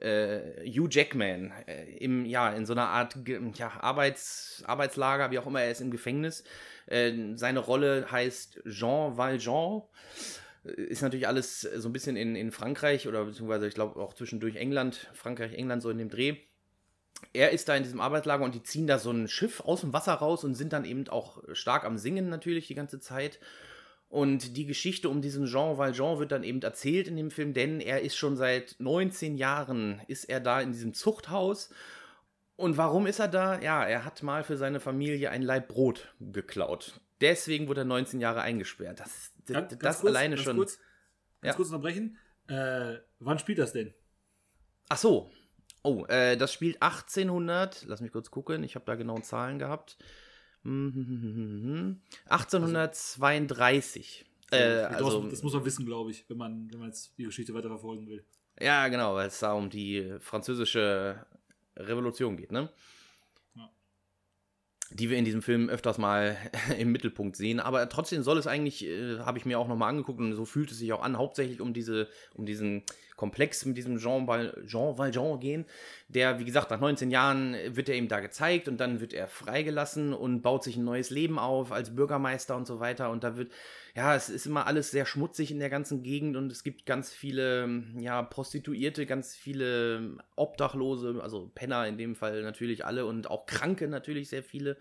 äh, 0.00 0.68
Hugh 0.68 0.88
Jackman 0.90 1.52
äh, 1.66 1.84
im, 1.98 2.24
ja, 2.24 2.50
in 2.50 2.66
so 2.66 2.72
einer 2.72 2.88
Art 2.88 3.16
ja, 3.54 3.70
Arbeits, 3.80 4.64
Arbeitslager, 4.66 5.30
wie 5.30 5.38
auch 5.38 5.46
immer, 5.46 5.62
er 5.62 5.70
ist 5.70 5.80
im 5.80 5.92
Gefängnis. 5.92 6.42
Äh, 6.86 7.12
seine 7.36 7.60
Rolle 7.60 8.10
heißt 8.10 8.62
Jean 8.68 9.16
Valjean. 9.16 9.82
Äh, 10.64 10.82
Ist 10.82 11.02
natürlich 11.02 11.28
alles 11.28 11.60
so 11.60 11.88
ein 11.88 11.92
bisschen 11.92 12.16
in, 12.16 12.34
in 12.34 12.50
Frankreich 12.50 13.06
oder 13.06 13.24
beziehungsweise 13.24 13.68
ich 13.68 13.74
glaube 13.74 14.00
auch 14.00 14.14
zwischendurch 14.14 14.56
England, 14.56 15.08
Frankreich, 15.14 15.52
England 15.52 15.82
so 15.82 15.90
in 15.90 15.98
dem 15.98 16.08
Dreh 16.08 16.36
er 17.32 17.50
ist 17.50 17.68
da 17.68 17.76
in 17.76 17.82
diesem 17.82 18.00
Arbeitslager 18.00 18.44
und 18.44 18.54
die 18.54 18.62
ziehen 18.62 18.86
da 18.86 18.98
so 18.98 19.10
ein 19.10 19.28
Schiff 19.28 19.60
aus 19.60 19.80
dem 19.82 19.92
Wasser 19.92 20.14
raus 20.14 20.44
und 20.44 20.54
sind 20.54 20.72
dann 20.72 20.84
eben 20.84 21.08
auch 21.08 21.42
stark 21.52 21.84
am 21.84 21.98
Singen 21.98 22.28
natürlich 22.28 22.66
die 22.66 22.74
ganze 22.74 23.00
Zeit. 23.00 23.38
Und 24.08 24.56
die 24.58 24.66
Geschichte 24.66 25.08
um 25.08 25.22
diesen 25.22 25.46
Jean 25.46 25.78
Valjean 25.78 26.18
wird 26.18 26.32
dann 26.32 26.44
eben 26.44 26.60
erzählt 26.60 27.08
in 27.08 27.16
dem 27.16 27.30
Film, 27.30 27.54
denn 27.54 27.80
er 27.80 28.02
ist 28.02 28.16
schon 28.16 28.36
seit 28.36 28.76
19 28.78 29.38
Jahren, 29.38 30.02
ist 30.06 30.24
er 30.24 30.40
da 30.40 30.60
in 30.60 30.72
diesem 30.72 30.92
Zuchthaus. 30.92 31.70
Und 32.56 32.76
warum 32.76 33.06
ist 33.06 33.18
er 33.20 33.28
da? 33.28 33.58
Ja, 33.60 33.84
er 33.84 34.04
hat 34.04 34.22
mal 34.22 34.44
für 34.44 34.58
seine 34.58 34.80
Familie 34.80 35.30
ein 35.30 35.40
Laib 35.40 35.68
Brot 35.68 36.14
geklaut. 36.20 37.00
Deswegen 37.22 37.68
wurde 37.68 37.80
er 37.82 37.84
19 37.86 38.20
Jahre 38.20 38.42
eingesperrt. 38.42 39.00
Das, 39.00 39.32
das, 39.46 39.54
Ganz- 39.54 39.70
ganz 39.70 39.80
das 39.82 40.00
kurz, 40.00 40.10
alleine 40.14 40.34
ganz 40.34 40.44
schon. 40.44 40.56
Kurz, 40.58 40.76
ganz 41.40 41.52
Ja. 41.52 41.54
kurz 41.54 41.68
unterbrechen. 41.68 42.18
Äh, 42.48 42.96
wann 43.20 43.38
spielt 43.38 43.58
das 43.58 43.72
denn? 43.72 43.94
Ach 44.90 44.98
so. 44.98 45.30
Oh, 45.82 46.04
äh, 46.06 46.36
das 46.36 46.52
spielt 46.52 46.80
1800. 46.80 47.84
Lass 47.88 48.00
mich 48.00 48.12
kurz 48.12 48.30
gucken. 48.30 48.62
Ich 48.62 48.74
habe 48.76 48.84
da 48.84 48.94
genaue 48.94 49.22
Zahlen 49.22 49.58
gehabt. 49.58 49.96
Mhm. 50.62 52.00
1832. 52.26 54.24
Äh, 54.50 54.58
das, 54.58 54.92
also, 54.94 55.28
das 55.28 55.42
muss 55.42 55.54
man 55.54 55.64
wissen, 55.64 55.86
glaube 55.86 56.10
ich, 56.10 56.28
wenn 56.28 56.36
man, 56.36 56.70
wenn 56.70 56.78
man 56.78 56.88
jetzt 56.88 57.16
die 57.18 57.24
Geschichte 57.24 57.54
weiter 57.54 57.68
verfolgen 57.68 58.06
will. 58.06 58.24
ja, 58.60 58.86
genau, 58.88 59.14
weil 59.14 59.28
es 59.28 59.38
da 59.38 59.54
um 59.54 59.70
die 59.70 60.14
französische 60.20 61.24
Revolution 61.76 62.36
geht, 62.36 62.52
ne? 62.52 62.68
Ja. 63.56 63.70
Die 64.90 65.08
wir 65.08 65.16
in 65.16 65.24
diesem 65.24 65.40
Film 65.40 65.70
öfters 65.70 65.96
mal 65.96 66.36
im 66.78 66.92
Mittelpunkt 66.92 67.34
sehen. 67.34 67.60
Aber 67.60 67.88
trotzdem 67.88 68.22
soll 68.22 68.36
es 68.36 68.46
eigentlich, 68.46 68.84
äh, 68.84 69.20
habe 69.20 69.38
ich 69.38 69.46
mir 69.46 69.58
auch 69.58 69.68
nochmal 69.68 69.88
angeguckt 69.88 70.20
und 70.20 70.34
so 70.34 70.44
fühlt 70.44 70.70
es 70.70 70.78
sich 70.78 70.92
auch 70.92 71.02
an, 71.02 71.16
hauptsächlich 71.16 71.62
um, 71.62 71.72
diese, 71.72 72.08
um 72.34 72.44
diesen 72.44 72.82
Komplex 73.22 73.64
mit 73.66 73.76
diesem 73.76 73.98
Jean, 73.98 74.26
Val, 74.26 74.52
Jean 74.66 74.98
Valjean 74.98 75.38
gehen, 75.38 75.64
der, 76.08 76.40
wie 76.40 76.44
gesagt, 76.44 76.72
nach 76.72 76.80
19 76.80 77.12
Jahren 77.12 77.54
wird 77.68 77.88
er 77.88 77.94
ihm 77.94 78.08
da 78.08 78.18
gezeigt 78.18 78.66
und 78.66 78.80
dann 78.80 79.00
wird 79.00 79.14
er 79.14 79.28
freigelassen 79.28 80.12
und 80.12 80.42
baut 80.42 80.64
sich 80.64 80.76
ein 80.76 80.82
neues 80.82 81.10
Leben 81.10 81.38
auf 81.38 81.70
als 81.70 81.94
Bürgermeister 81.94 82.56
und 82.56 82.66
so 82.66 82.80
weiter. 82.80 83.10
Und 83.10 83.22
da 83.22 83.36
wird, 83.36 83.52
ja, 83.94 84.16
es 84.16 84.28
ist 84.28 84.46
immer 84.46 84.66
alles 84.66 84.90
sehr 84.90 85.06
schmutzig 85.06 85.52
in 85.52 85.60
der 85.60 85.70
ganzen 85.70 86.02
Gegend 86.02 86.36
und 86.36 86.50
es 86.50 86.64
gibt 86.64 86.84
ganz 86.84 87.12
viele, 87.12 87.84
ja, 87.96 88.22
Prostituierte, 88.22 89.06
ganz 89.06 89.36
viele 89.36 90.16
Obdachlose, 90.34 91.20
also 91.22 91.48
Penner 91.54 91.86
in 91.86 91.98
dem 91.98 92.16
Fall 92.16 92.42
natürlich 92.42 92.84
alle 92.84 93.06
und 93.06 93.30
auch 93.30 93.46
Kranke 93.46 93.86
natürlich 93.86 94.30
sehr 94.30 94.42
viele. 94.42 94.76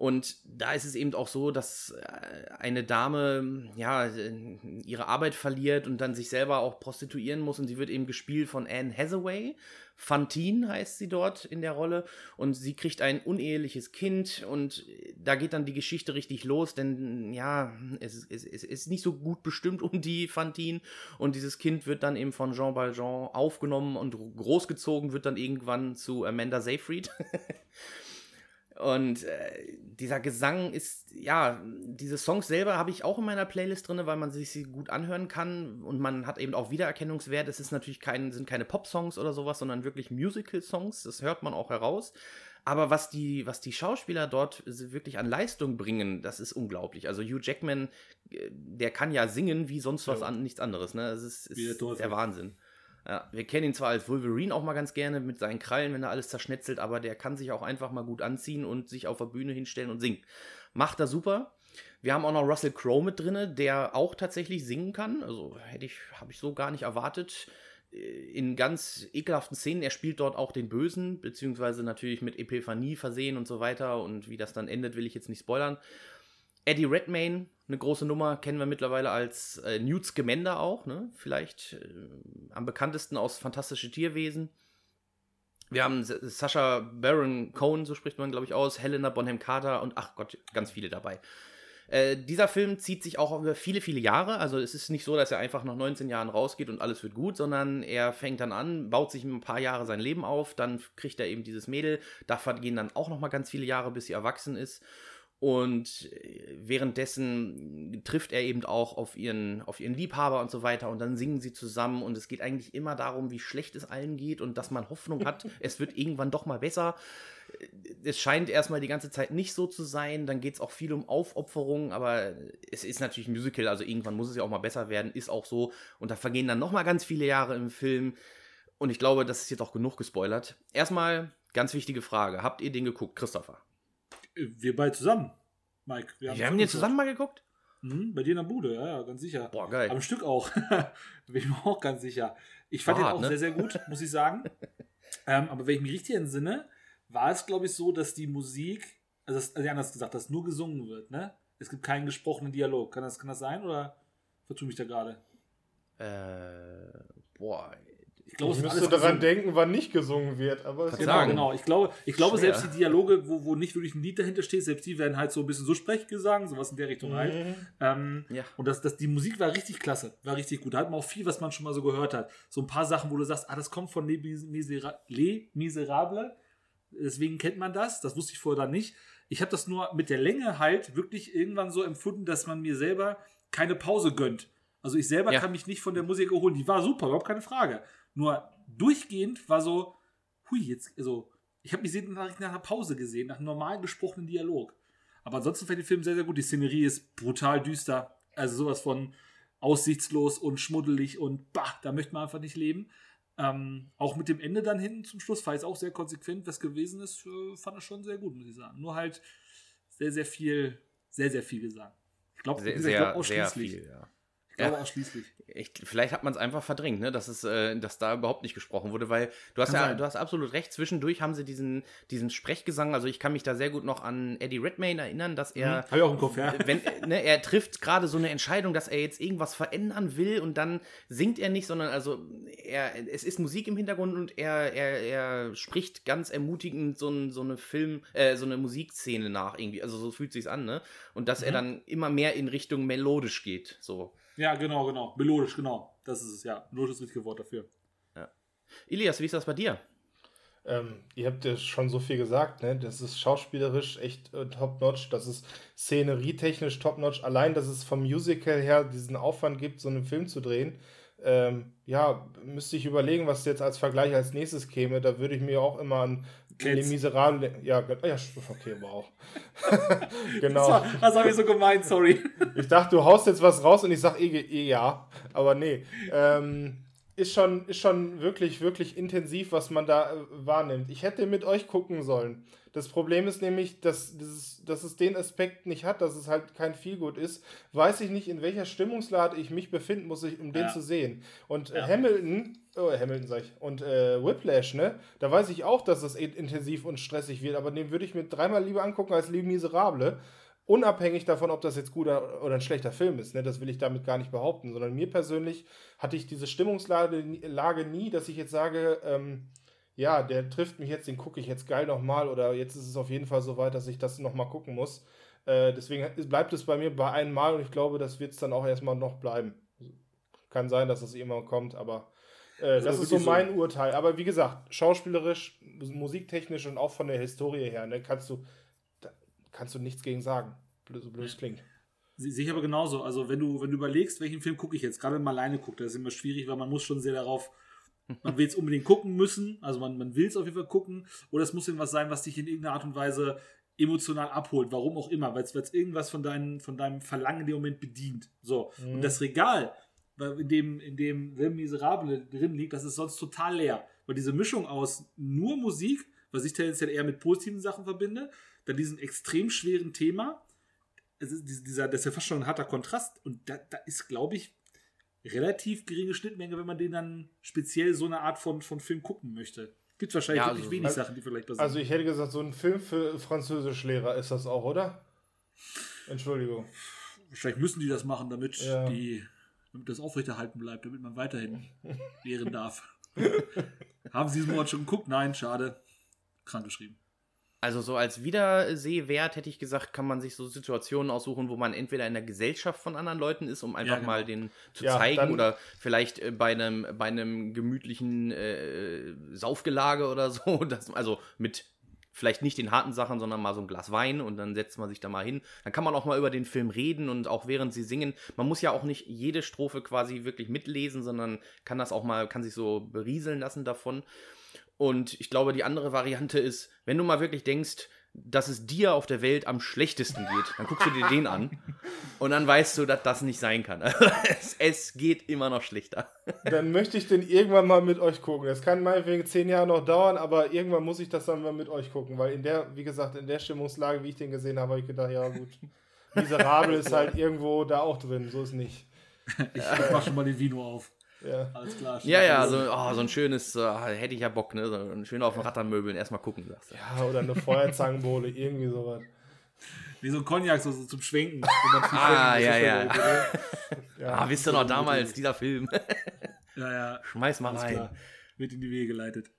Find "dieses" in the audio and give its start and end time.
21.34-21.58, 101.44-101.68, 284.16-284.64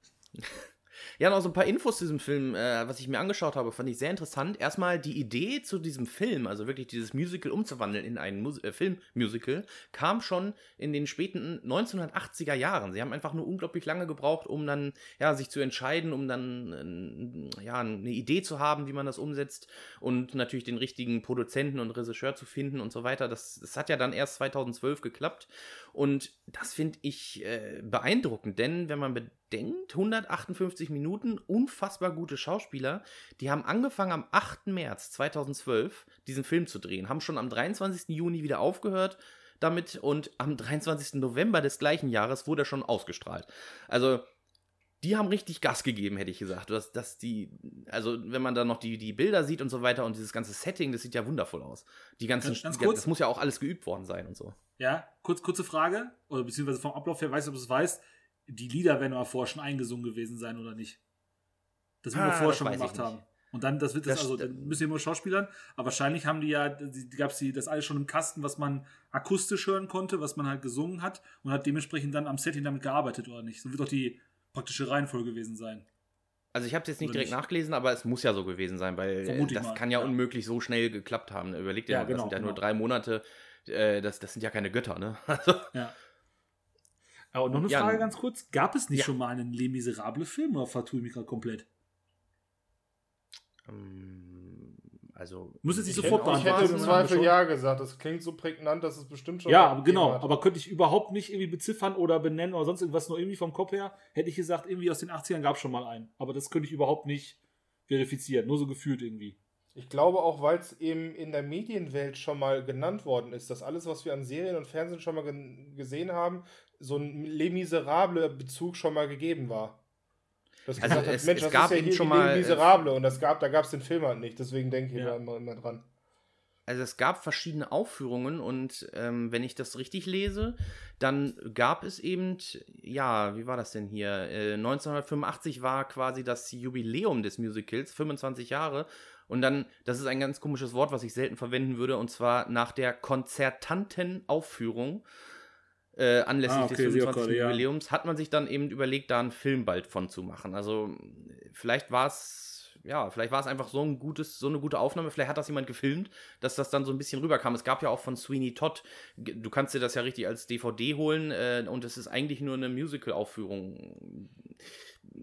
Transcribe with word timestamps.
Ja, 1.19 1.29
noch 1.29 1.41
so 1.41 1.49
ein 1.49 1.53
paar 1.53 1.65
Infos 1.65 1.97
zu 1.97 2.05
diesem 2.05 2.19
Film, 2.19 2.55
äh, 2.55 2.87
was 2.87 2.99
ich 2.99 3.07
mir 3.07 3.19
angeschaut 3.19 3.55
habe, 3.55 3.71
fand 3.71 3.89
ich 3.89 3.97
sehr 3.97 4.09
interessant. 4.09 4.59
Erstmal 4.59 4.99
die 4.99 5.19
Idee 5.19 5.61
zu 5.61 5.79
diesem 5.79 6.05
Film, 6.05 6.47
also 6.47 6.67
wirklich 6.67 6.87
dieses 6.87 7.13
Musical 7.13 7.51
umzuwandeln 7.51 8.05
in 8.05 8.17
ein 8.17 8.45
äh, 8.63 8.71
Filmmusical, 8.71 9.65
kam 9.91 10.21
schon 10.21 10.53
in 10.77 10.93
den 10.93 11.07
späten 11.07 11.59
1980er 11.65 12.53
Jahren. 12.53 12.93
Sie 12.93 13.01
haben 13.01 13.13
einfach 13.13 13.33
nur 13.33 13.47
unglaublich 13.47 13.85
lange 13.85 14.07
gebraucht, 14.07 14.47
um 14.47 14.65
dann 14.65 14.93
ja, 15.19 15.35
sich 15.35 15.49
zu 15.49 15.59
entscheiden, 15.59 16.13
um 16.13 16.27
dann 16.27 17.51
äh, 17.57 17.63
ja, 17.63 17.79
eine 17.79 18.09
Idee 18.09 18.41
zu 18.41 18.59
haben, 18.59 18.87
wie 18.87 18.93
man 18.93 19.05
das 19.05 19.19
umsetzt 19.19 19.67
und 19.99 20.35
natürlich 20.35 20.65
den 20.65 20.77
richtigen 20.77 21.21
Produzenten 21.21 21.79
und 21.79 21.91
Regisseur 21.91 22.35
zu 22.35 22.45
finden 22.45 22.79
und 22.79 22.91
so 22.91 23.03
weiter. 23.03 23.27
Das, 23.27 23.59
das 23.61 23.77
hat 23.77 23.89
ja 23.89 23.97
dann 23.97 24.13
erst 24.13 24.35
2012 24.35 25.01
geklappt 25.01 25.47
und 25.93 26.31
das 26.47 26.73
finde 26.73 26.99
ich 27.01 27.43
äh, 27.45 27.81
beeindruckend, 27.83 28.59
denn 28.59 28.89
wenn 28.89 28.99
man 28.99 29.13
bedenkt, 29.13 29.40
158 29.59 30.89
Minuten, 30.89 31.37
unfassbar 31.47 32.11
gute 32.11 32.37
Schauspieler, 32.37 33.03
die 33.39 33.51
haben 33.51 33.63
angefangen 33.65 34.11
am 34.11 34.25
8. 34.31 34.67
März 34.67 35.11
2012 35.11 36.05
diesen 36.27 36.43
Film 36.43 36.67
zu 36.67 36.79
drehen, 36.79 37.09
haben 37.09 37.21
schon 37.21 37.37
am 37.37 37.49
23. 37.49 38.09
Juni 38.15 38.43
wieder 38.43 38.59
aufgehört 38.59 39.17
damit 39.59 39.97
und 39.97 40.31
am 40.39 40.57
23. 40.57 41.21
November 41.21 41.61
des 41.61 41.77
gleichen 41.79 42.09
Jahres 42.09 42.47
wurde 42.47 42.63
er 42.63 42.65
schon 42.65 42.81
ausgestrahlt. 42.83 43.45
Also 43.87 44.21
die 45.03 45.17
haben 45.17 45.27
richtig 45.29 45.61
Gas 45.61 45.83
gegeben, 45.83 46.17
hätte 46.17 46.29
ich 46.29 46.37
gesagt. 46.39 46.69
Dass, 46.69 46.91
dass 46.91 47.17
die, 47.17 47.49
also 47.89 48.17
wenn 48.31 48.41
man 48.41 48.53
dann 48.53 48.67
noch 48.67 48.77
die, 48.77 48.97
die 48.97 49.13
Bilder 49.13 49.43
sieht 49.43 49.61
und 49.61 49.69
so 49.69 49.81
weiter 49.81 50.05
und 50.05 50.15
dieses 50.15 50.31
ganze 50.31 50.53
Setting, 50.53 50.91
das 50.91 51.01
sieht 51.01 51.15
ja 51.15 51.25
wundervoll 51.25 51.63
aus. 51.63 51.85
Die 52.19 52.27
ganzen, 52.27 52.49
Ganz- 52.49 52.61
ganz 52.61 52.79
kurz. 52.79 52.95
das 52.99 53.07
muss 53.07 53.19
ja 53.19 53.27
auch 53.27 53.39
alles 53.39 53.59
geübt 53.59 53.85
worden 53.87 54.05
sein 54.05 54.27
und 54.27 54.37
so. 54.37 54.53
Ja, 54.77 55.07
kurz, 55.23 55.41
kurze 55.41 55.63
Frage, 55.63 56.11
oder 56.27 56.43
beziehungsweise 56.43 56.79
vom 56.79 56.91
Ablauf 56.93 57.21
her, 57.21 57.31
weißt 57.31 57.47
du, 57.47 57.51
ob 57.51 57.55
du 57.55 57.61
es 57.61 57.69
weißt, 57.69 58.01
die 58.55 58.67
Lieder 58.67 58.99
werden 58.99 59.13
aber 59.13 59.25
vorher 59.25 59.47
schon 59.51 59.61
eingesungen 59.61 60.03
gewesen 60.03 60.37
sein 60.37 60.57
oder 60.57 60.75
nicht? 60.75 60.99
Das 62.03 62.15
wir 62.15 62.21
Ah, 62.21 62.31
vorher 62.31 62.47
das 62.49 62.57
schon 62.57 62.71
gemacht 62.71 62.99
haben. 62.99 63.19
Und 63.51 63.63
dann, 63.65 63.79
das 63.79 63.93
wird 63.95 64.07
das, 64.07 64.13
Das 64.13 64.21
also, 64.21 64.37
dann 64.37 64.65
müssen 64.65 64.81
wir 64.81 64.87
immer 64.87 64.99
Schauspielern, 64.99 65.47
aber 65.75 65.85
wahrscheinlich 65.85 66.25
haben 66.25 66.39
die 66.39 66.47
ja, 66.47 66.69
gab's 67.17 67.37
die, 67.37 67.51
das 67.51 67.67
alles 67.67 67.83
schon 67.83 67.97
im 67.97 68.07
Kasten, 68.07 68.43
was 68.43 68.57
man 68.57 68.85
akustisch 69.11 69.67
hören 69.67 69.89
konnte, 69.89 70.21
was 70.21 70.37
man 70.37 70.47
halt 70.47 70.61
gesungen 70.61 71.01
hat 71.01 71.21
und 71.43 71.51
hat 71.51 71.65
dementsprechend 71.65 72.15
dann 72.15 72.27
am 72.27 72.37
Setting 72.37 72.63
damit 72.63 72.81
gearbeitet 72.81 73.27
oder 73.27 73.43
nicht. 73.43 73.61
So 73.61 73.69
wird 73.69 73.81
doch 73.81 73.89
die 73.89 74.21
praktische 74.53 74.89
Reihenfolge 74.89 75.31
gewesen 75.31 75.57
sein. 75.57 75.85
Also 76.53 76.67
ich 76.67 76.75
habe 76.75 76.83
es 76.83 76.89
jetzt 76.89 76.99
nicht 77.01 77.09
Oder 77.09 77.13
direkt 77.13 77.31
nicht? 77.31 77.37
nachgelesen, 77.39 77.73
aber 77.73 77.91
es 77.93 78.03
muss 78.05 78.23
ja 78.23 78.33
so 78.33 78.43
gewesen 78.45 78.77
sein, 78.77 78.97
weil 78.97 79.09
äh, 79.21 79.25
Vermute 79.25 79.53
ich 79.53 79.59
das 79.59 79.67
mal, 79.67 79.73
kann 79.73 79.91
ja, 79.91 79.99
ja. 79.99 80.05
unmöglich 80.05 80.45
so 80.45 80.59
schnell 80.61 80.89
geklappt 80.89 81.31
haben. 81.31 81.53
Überleg 81.53 81.85
dir 81.85 81.93
Ja, 81.93 81.99
mal, 81.99 82.05
genau, 82.05 82.17
das 82.17 82.21
sind 82.23 82.31
ja 82.33 82.39
nur 82.39 82.49
genau. 82.51 82.59
drei 82.59 82.73
Monate. 82.73 83.23
Äh, 83.67 84.01
das, 84.01 84.19
das 84.19 84.33
sind 84.33 84.41
ja 84.43 84.49
keine 84.49 84.71
Götter, 84.71 84.97
ne? 84.99 85.17
Also, 85.27 85.53
Ja. 85.73 85.93
Aber 87.33 87.49
noch 87.49 87.59
eine 87.59 87.69
Ja, 87.69 87.79
Frage 87.81 87.97
ganz 87.97 88.17
kurz. 88.17 88.51
Gab 88.51 88.75
es 88.75 88.89
nicht 88.89 88.99
ja. 88.99 89.05
schon 89.05 89.17
mal 89.17 89.27
einen 89.27 89.53
Les 89.53 89.69
Miserables 89.69 90.29
Film 90.29 90.55
oder 90.55 90.67
vertue 90.67 90.99
ich 90.99 91.03
mich 91.03 91.13
gerade 91.13 91.25
komplett? 91.25 91.65
ähm, 93.69 94.75
also 95.13 95.53
Muss 95.61 95.77
jetzt 95.77 95.85
nicht 95.85 95.97
Ich 95.97 96.03
sofort 96.03 96.25
hätte, 96.25 96.37
ich 96.39 96.43
hätte 96.45 96.55
beantworten, 96.55 96.73
im 96.73 96.79
Zweifel 96.83 97.23
ja 97.23 97.43
gesagt. 97.43 97.79
Das 97.79 97.99
klingt 97.99 98.23
so 98.23 98.35
prägnant, 98.35 98.83
dass 98.83 98.97
es 98.97 99.07
bestimmt 99.07 99.43
schon. 99.43 99.51
Ja, 99.51 99.79
genau. 99.81 100.13
hat. 100.13 100.23
Aber 100.23 100.39
könnte 100.39 100.57
ich 100.57 100.67
überhaupt 100.67 101.11
nicht 101.11 101.29
irgendwie 101.29 101.47
beziffern 101.47 101.95
oder 101.95 102.19
benennen 102.19 102.55
oder 102.55 102.65
sonst 102.65 102.81
irgendwas, 102.81 103.07
nur 103.07 103.19
irgendwie 103.19 103.35
vom 103.35 103.53
Kopf 103.53 103.71
her, 103.71 103.93
hätte 104.13 104.29
ich 104.29 104.35
gesagt, 104.35 104.65
irgendwie 104.67 104.89
aus 104.89 104.99
den 104.99 105.11
80ern 105.11 105.41
gab 105.41 105.55
es 105.55 105.61
schon 105.61 105.71
mal 105.71 105.85
einen. 105.85 106.11
Aber 106.17 106.33
das 106.33 106.49
könnte 106.49 106.67
ich 106.67 106.73
überhaupt 106.73 107.05
nicht 107.05 107.39
verifizieren. 107.85 108.47
Nur 108.47 108.57
so 108.57 108.65
gefühlt 108.65 109.01
irgendwie. 109.01 109.37
Ich 109.73 109.87
glaube 109.87 110.19
auch, 110.19 110.41
weil 110.41 110.57
es 110.57 110.79
eben 110.81 111.15
in 111.15 111.31
der 111.31 111.43
Medienwelt 111.43 112.17
schon 112.17 112.37
mal 112.39 112.63
genannt 112.63 113.05
worden 113.05 113.31
ist, 113.31 113.49
dass 113.49 113.63
alles, 113.63 113.85
was 113.85 114.03
wir 114.03 114.11
an 114.13 114.23
Serien 114.25 114.57
und 114.57 114.67
Fernsehen 114.67 114.99
schon 114.99 115.15
mal 115.15 115.23
gesehen 115.77 116.11
haben, 116.11 116.43
so 116.79 116.97
ein 116.97 117.23
Les 117.23 117.51
Miserables 117.51 118.37
Bezug 118.37 118.75
schon 118.75 118.93
mal 118.93 119.07
gegeben 119.07 119.47
war. 119.49 119.79
Das 120.65 120.81
Also 120.81 120.95
hat, 120.95 121.07
es- 121.07 121.23
Mensch, 121.25 121.37
es 121.39 121.45
das 121.45 121.53
gab 121.53 121.65
ist 121.65 121.71
ja 121.71 121.77
eben 121.77 121.87
hier 121.87 121.95
schon 121.95 122.09
mal, 122.09 122.35
Miserables 122.37 122.93
und 122.93 123.03
das 123.03 123.19
gab, 123.19 123.39
da 123.39 123.47
gab 123.47 123.63
es 123.65 123.71
den 123.71 123.81
Film 123.81 124.05
halt 124.05 124.19
nicht. 124.19 124.37
Deswegen 124.39 124.71
denke 124.71 124.93
ich 124.93 124.99
Ja. 124.99 125.05
da 125.11 125.15
immer, 125.15 125.37
immer 125.37 125.55
dran. 125.55 125.83
Also 126.65 126.83
es 126.83 126.95
gab 126.97 127.23
verschiedene 127.23 127.71
Aufführungen 127.71 128.39
und 128.39 128.89
ähm, 128.93 129.31
wenn 129.31 129.43
ich 129.43 129.55
das 129.55 129.77
richtig 129.77 130.05
lese, 130.05 130.55
dann 130.99 131.33
gab 131.53 131.83
es 131.83 131.97
eben, 131.99 132.37
ja, 132.81 133.35
wie 133.35 133.47
war 133.47 133.57
das 133.57 133.71
denn 133.71 133.87
hier? 133.87 134.09
Äh, 134.29 134.53
1985 134.53 135.61
war 135.61 135.87
quasi 135.87 136.23
das 136.23 136.51
Jubiläum 136.51 137.23
des 137.23 137.39
Musicals, 137.39 137.93
25 137.93 138.49
Jahre. 138.51 138.85
Und 139.31 139.41
dann, 139.41 139.65
das 139.85 139.97
ist 139.97 140.07
ein 140.07 140.19
ganz 140.19 140.41
komisches 140.41 140.73
Wort, 140.73 140.91
was 140.91 141.03
ich 141.03 141.13
selten 141.13 141.37
verwenden 141.37 141.77
würde, 141.77 141.95
und 141.95 142.11
zwar 142.11 142.49
nach 142.49 142.73
der 142.73 142.91
konzertanten 142.91 144.25
Aufführung 144.27 145.05
äh, 145.95 146.19
anlässlich 146.23 146.59
Ah, 146.59 146.65
okay, 146.65 146.83
des 146.83 146.93
sehe 146.93 147.03
auch 147.03 147.13
25. 147.13 147.23
gerade, 147.23 147.37
ja. 147.37 147.45
Jubiläums 147.45 147.91
hat 147.91 148.03
man 148.03 148.17
sich 148.17 148.29
dann 148.29 148.49
eben 148.49 148.69
überlegt, 148.69 149.09
da 149.09 149.21
einen 149.21 149.31
Film 149.31 149.63
bald 149.63 149.87
von 149.87 150.09
zu 150.09 150.21
machen. 150.21 150.53
Also 150.53 150.97
vielleicht 151.53 151.91
war 151.91 152.07
es, 152.07 152.71
ja, 152.83 153.09
vielleicht 153.09 153.31
war 153.31 153.39
es 153.39 153.47
einfach 153.47 153.69
so 153.69 153.81
ein 153.81 153.99
gutes, 153.99 154.37
so 154.37 154.49
eine 154.49 154.59
gute 154.59 154.79
Aufnahme. 154.79 155.11
Vielleicht 155.11 155.29
hat 155.29 155.37
das 155.37 155.47
jemand 155.47 155.65
gefilmt, 155.65 156.09
dass 156.41 156.55
das 156.55 156.69
dann 156.69 156.83
so 156.83 156.91
ein 156.91 156.97
bisschen 156.97 157.21
rüberkam. 157.21 157.55
Es 157.55 157.63
gab 157.63 157.81
ja 157.83 157.87
auch 157.87 157.99
von 157.99 158.17
Sweeney 158.17 158.53
Todd, 158.53 158.83
du 159.15 159.49
kannst 159.49 159.73
dir 159.73 159.79
das 159.79 159.95
ja 159.95 160.01
richtig 160.01 160.27
als 160.27 160.45
DVD 160.45 160.95
holen 160.95 161.31
äh, 161.31 161.63
und 161.69 161.85
es 161.85 161.95
ist 161.95 162.09
eigentlich 162.09 162.41
nur 162.41 162.55
eine 162.55 162.67
Musical-Aufführung. 162.67 163.95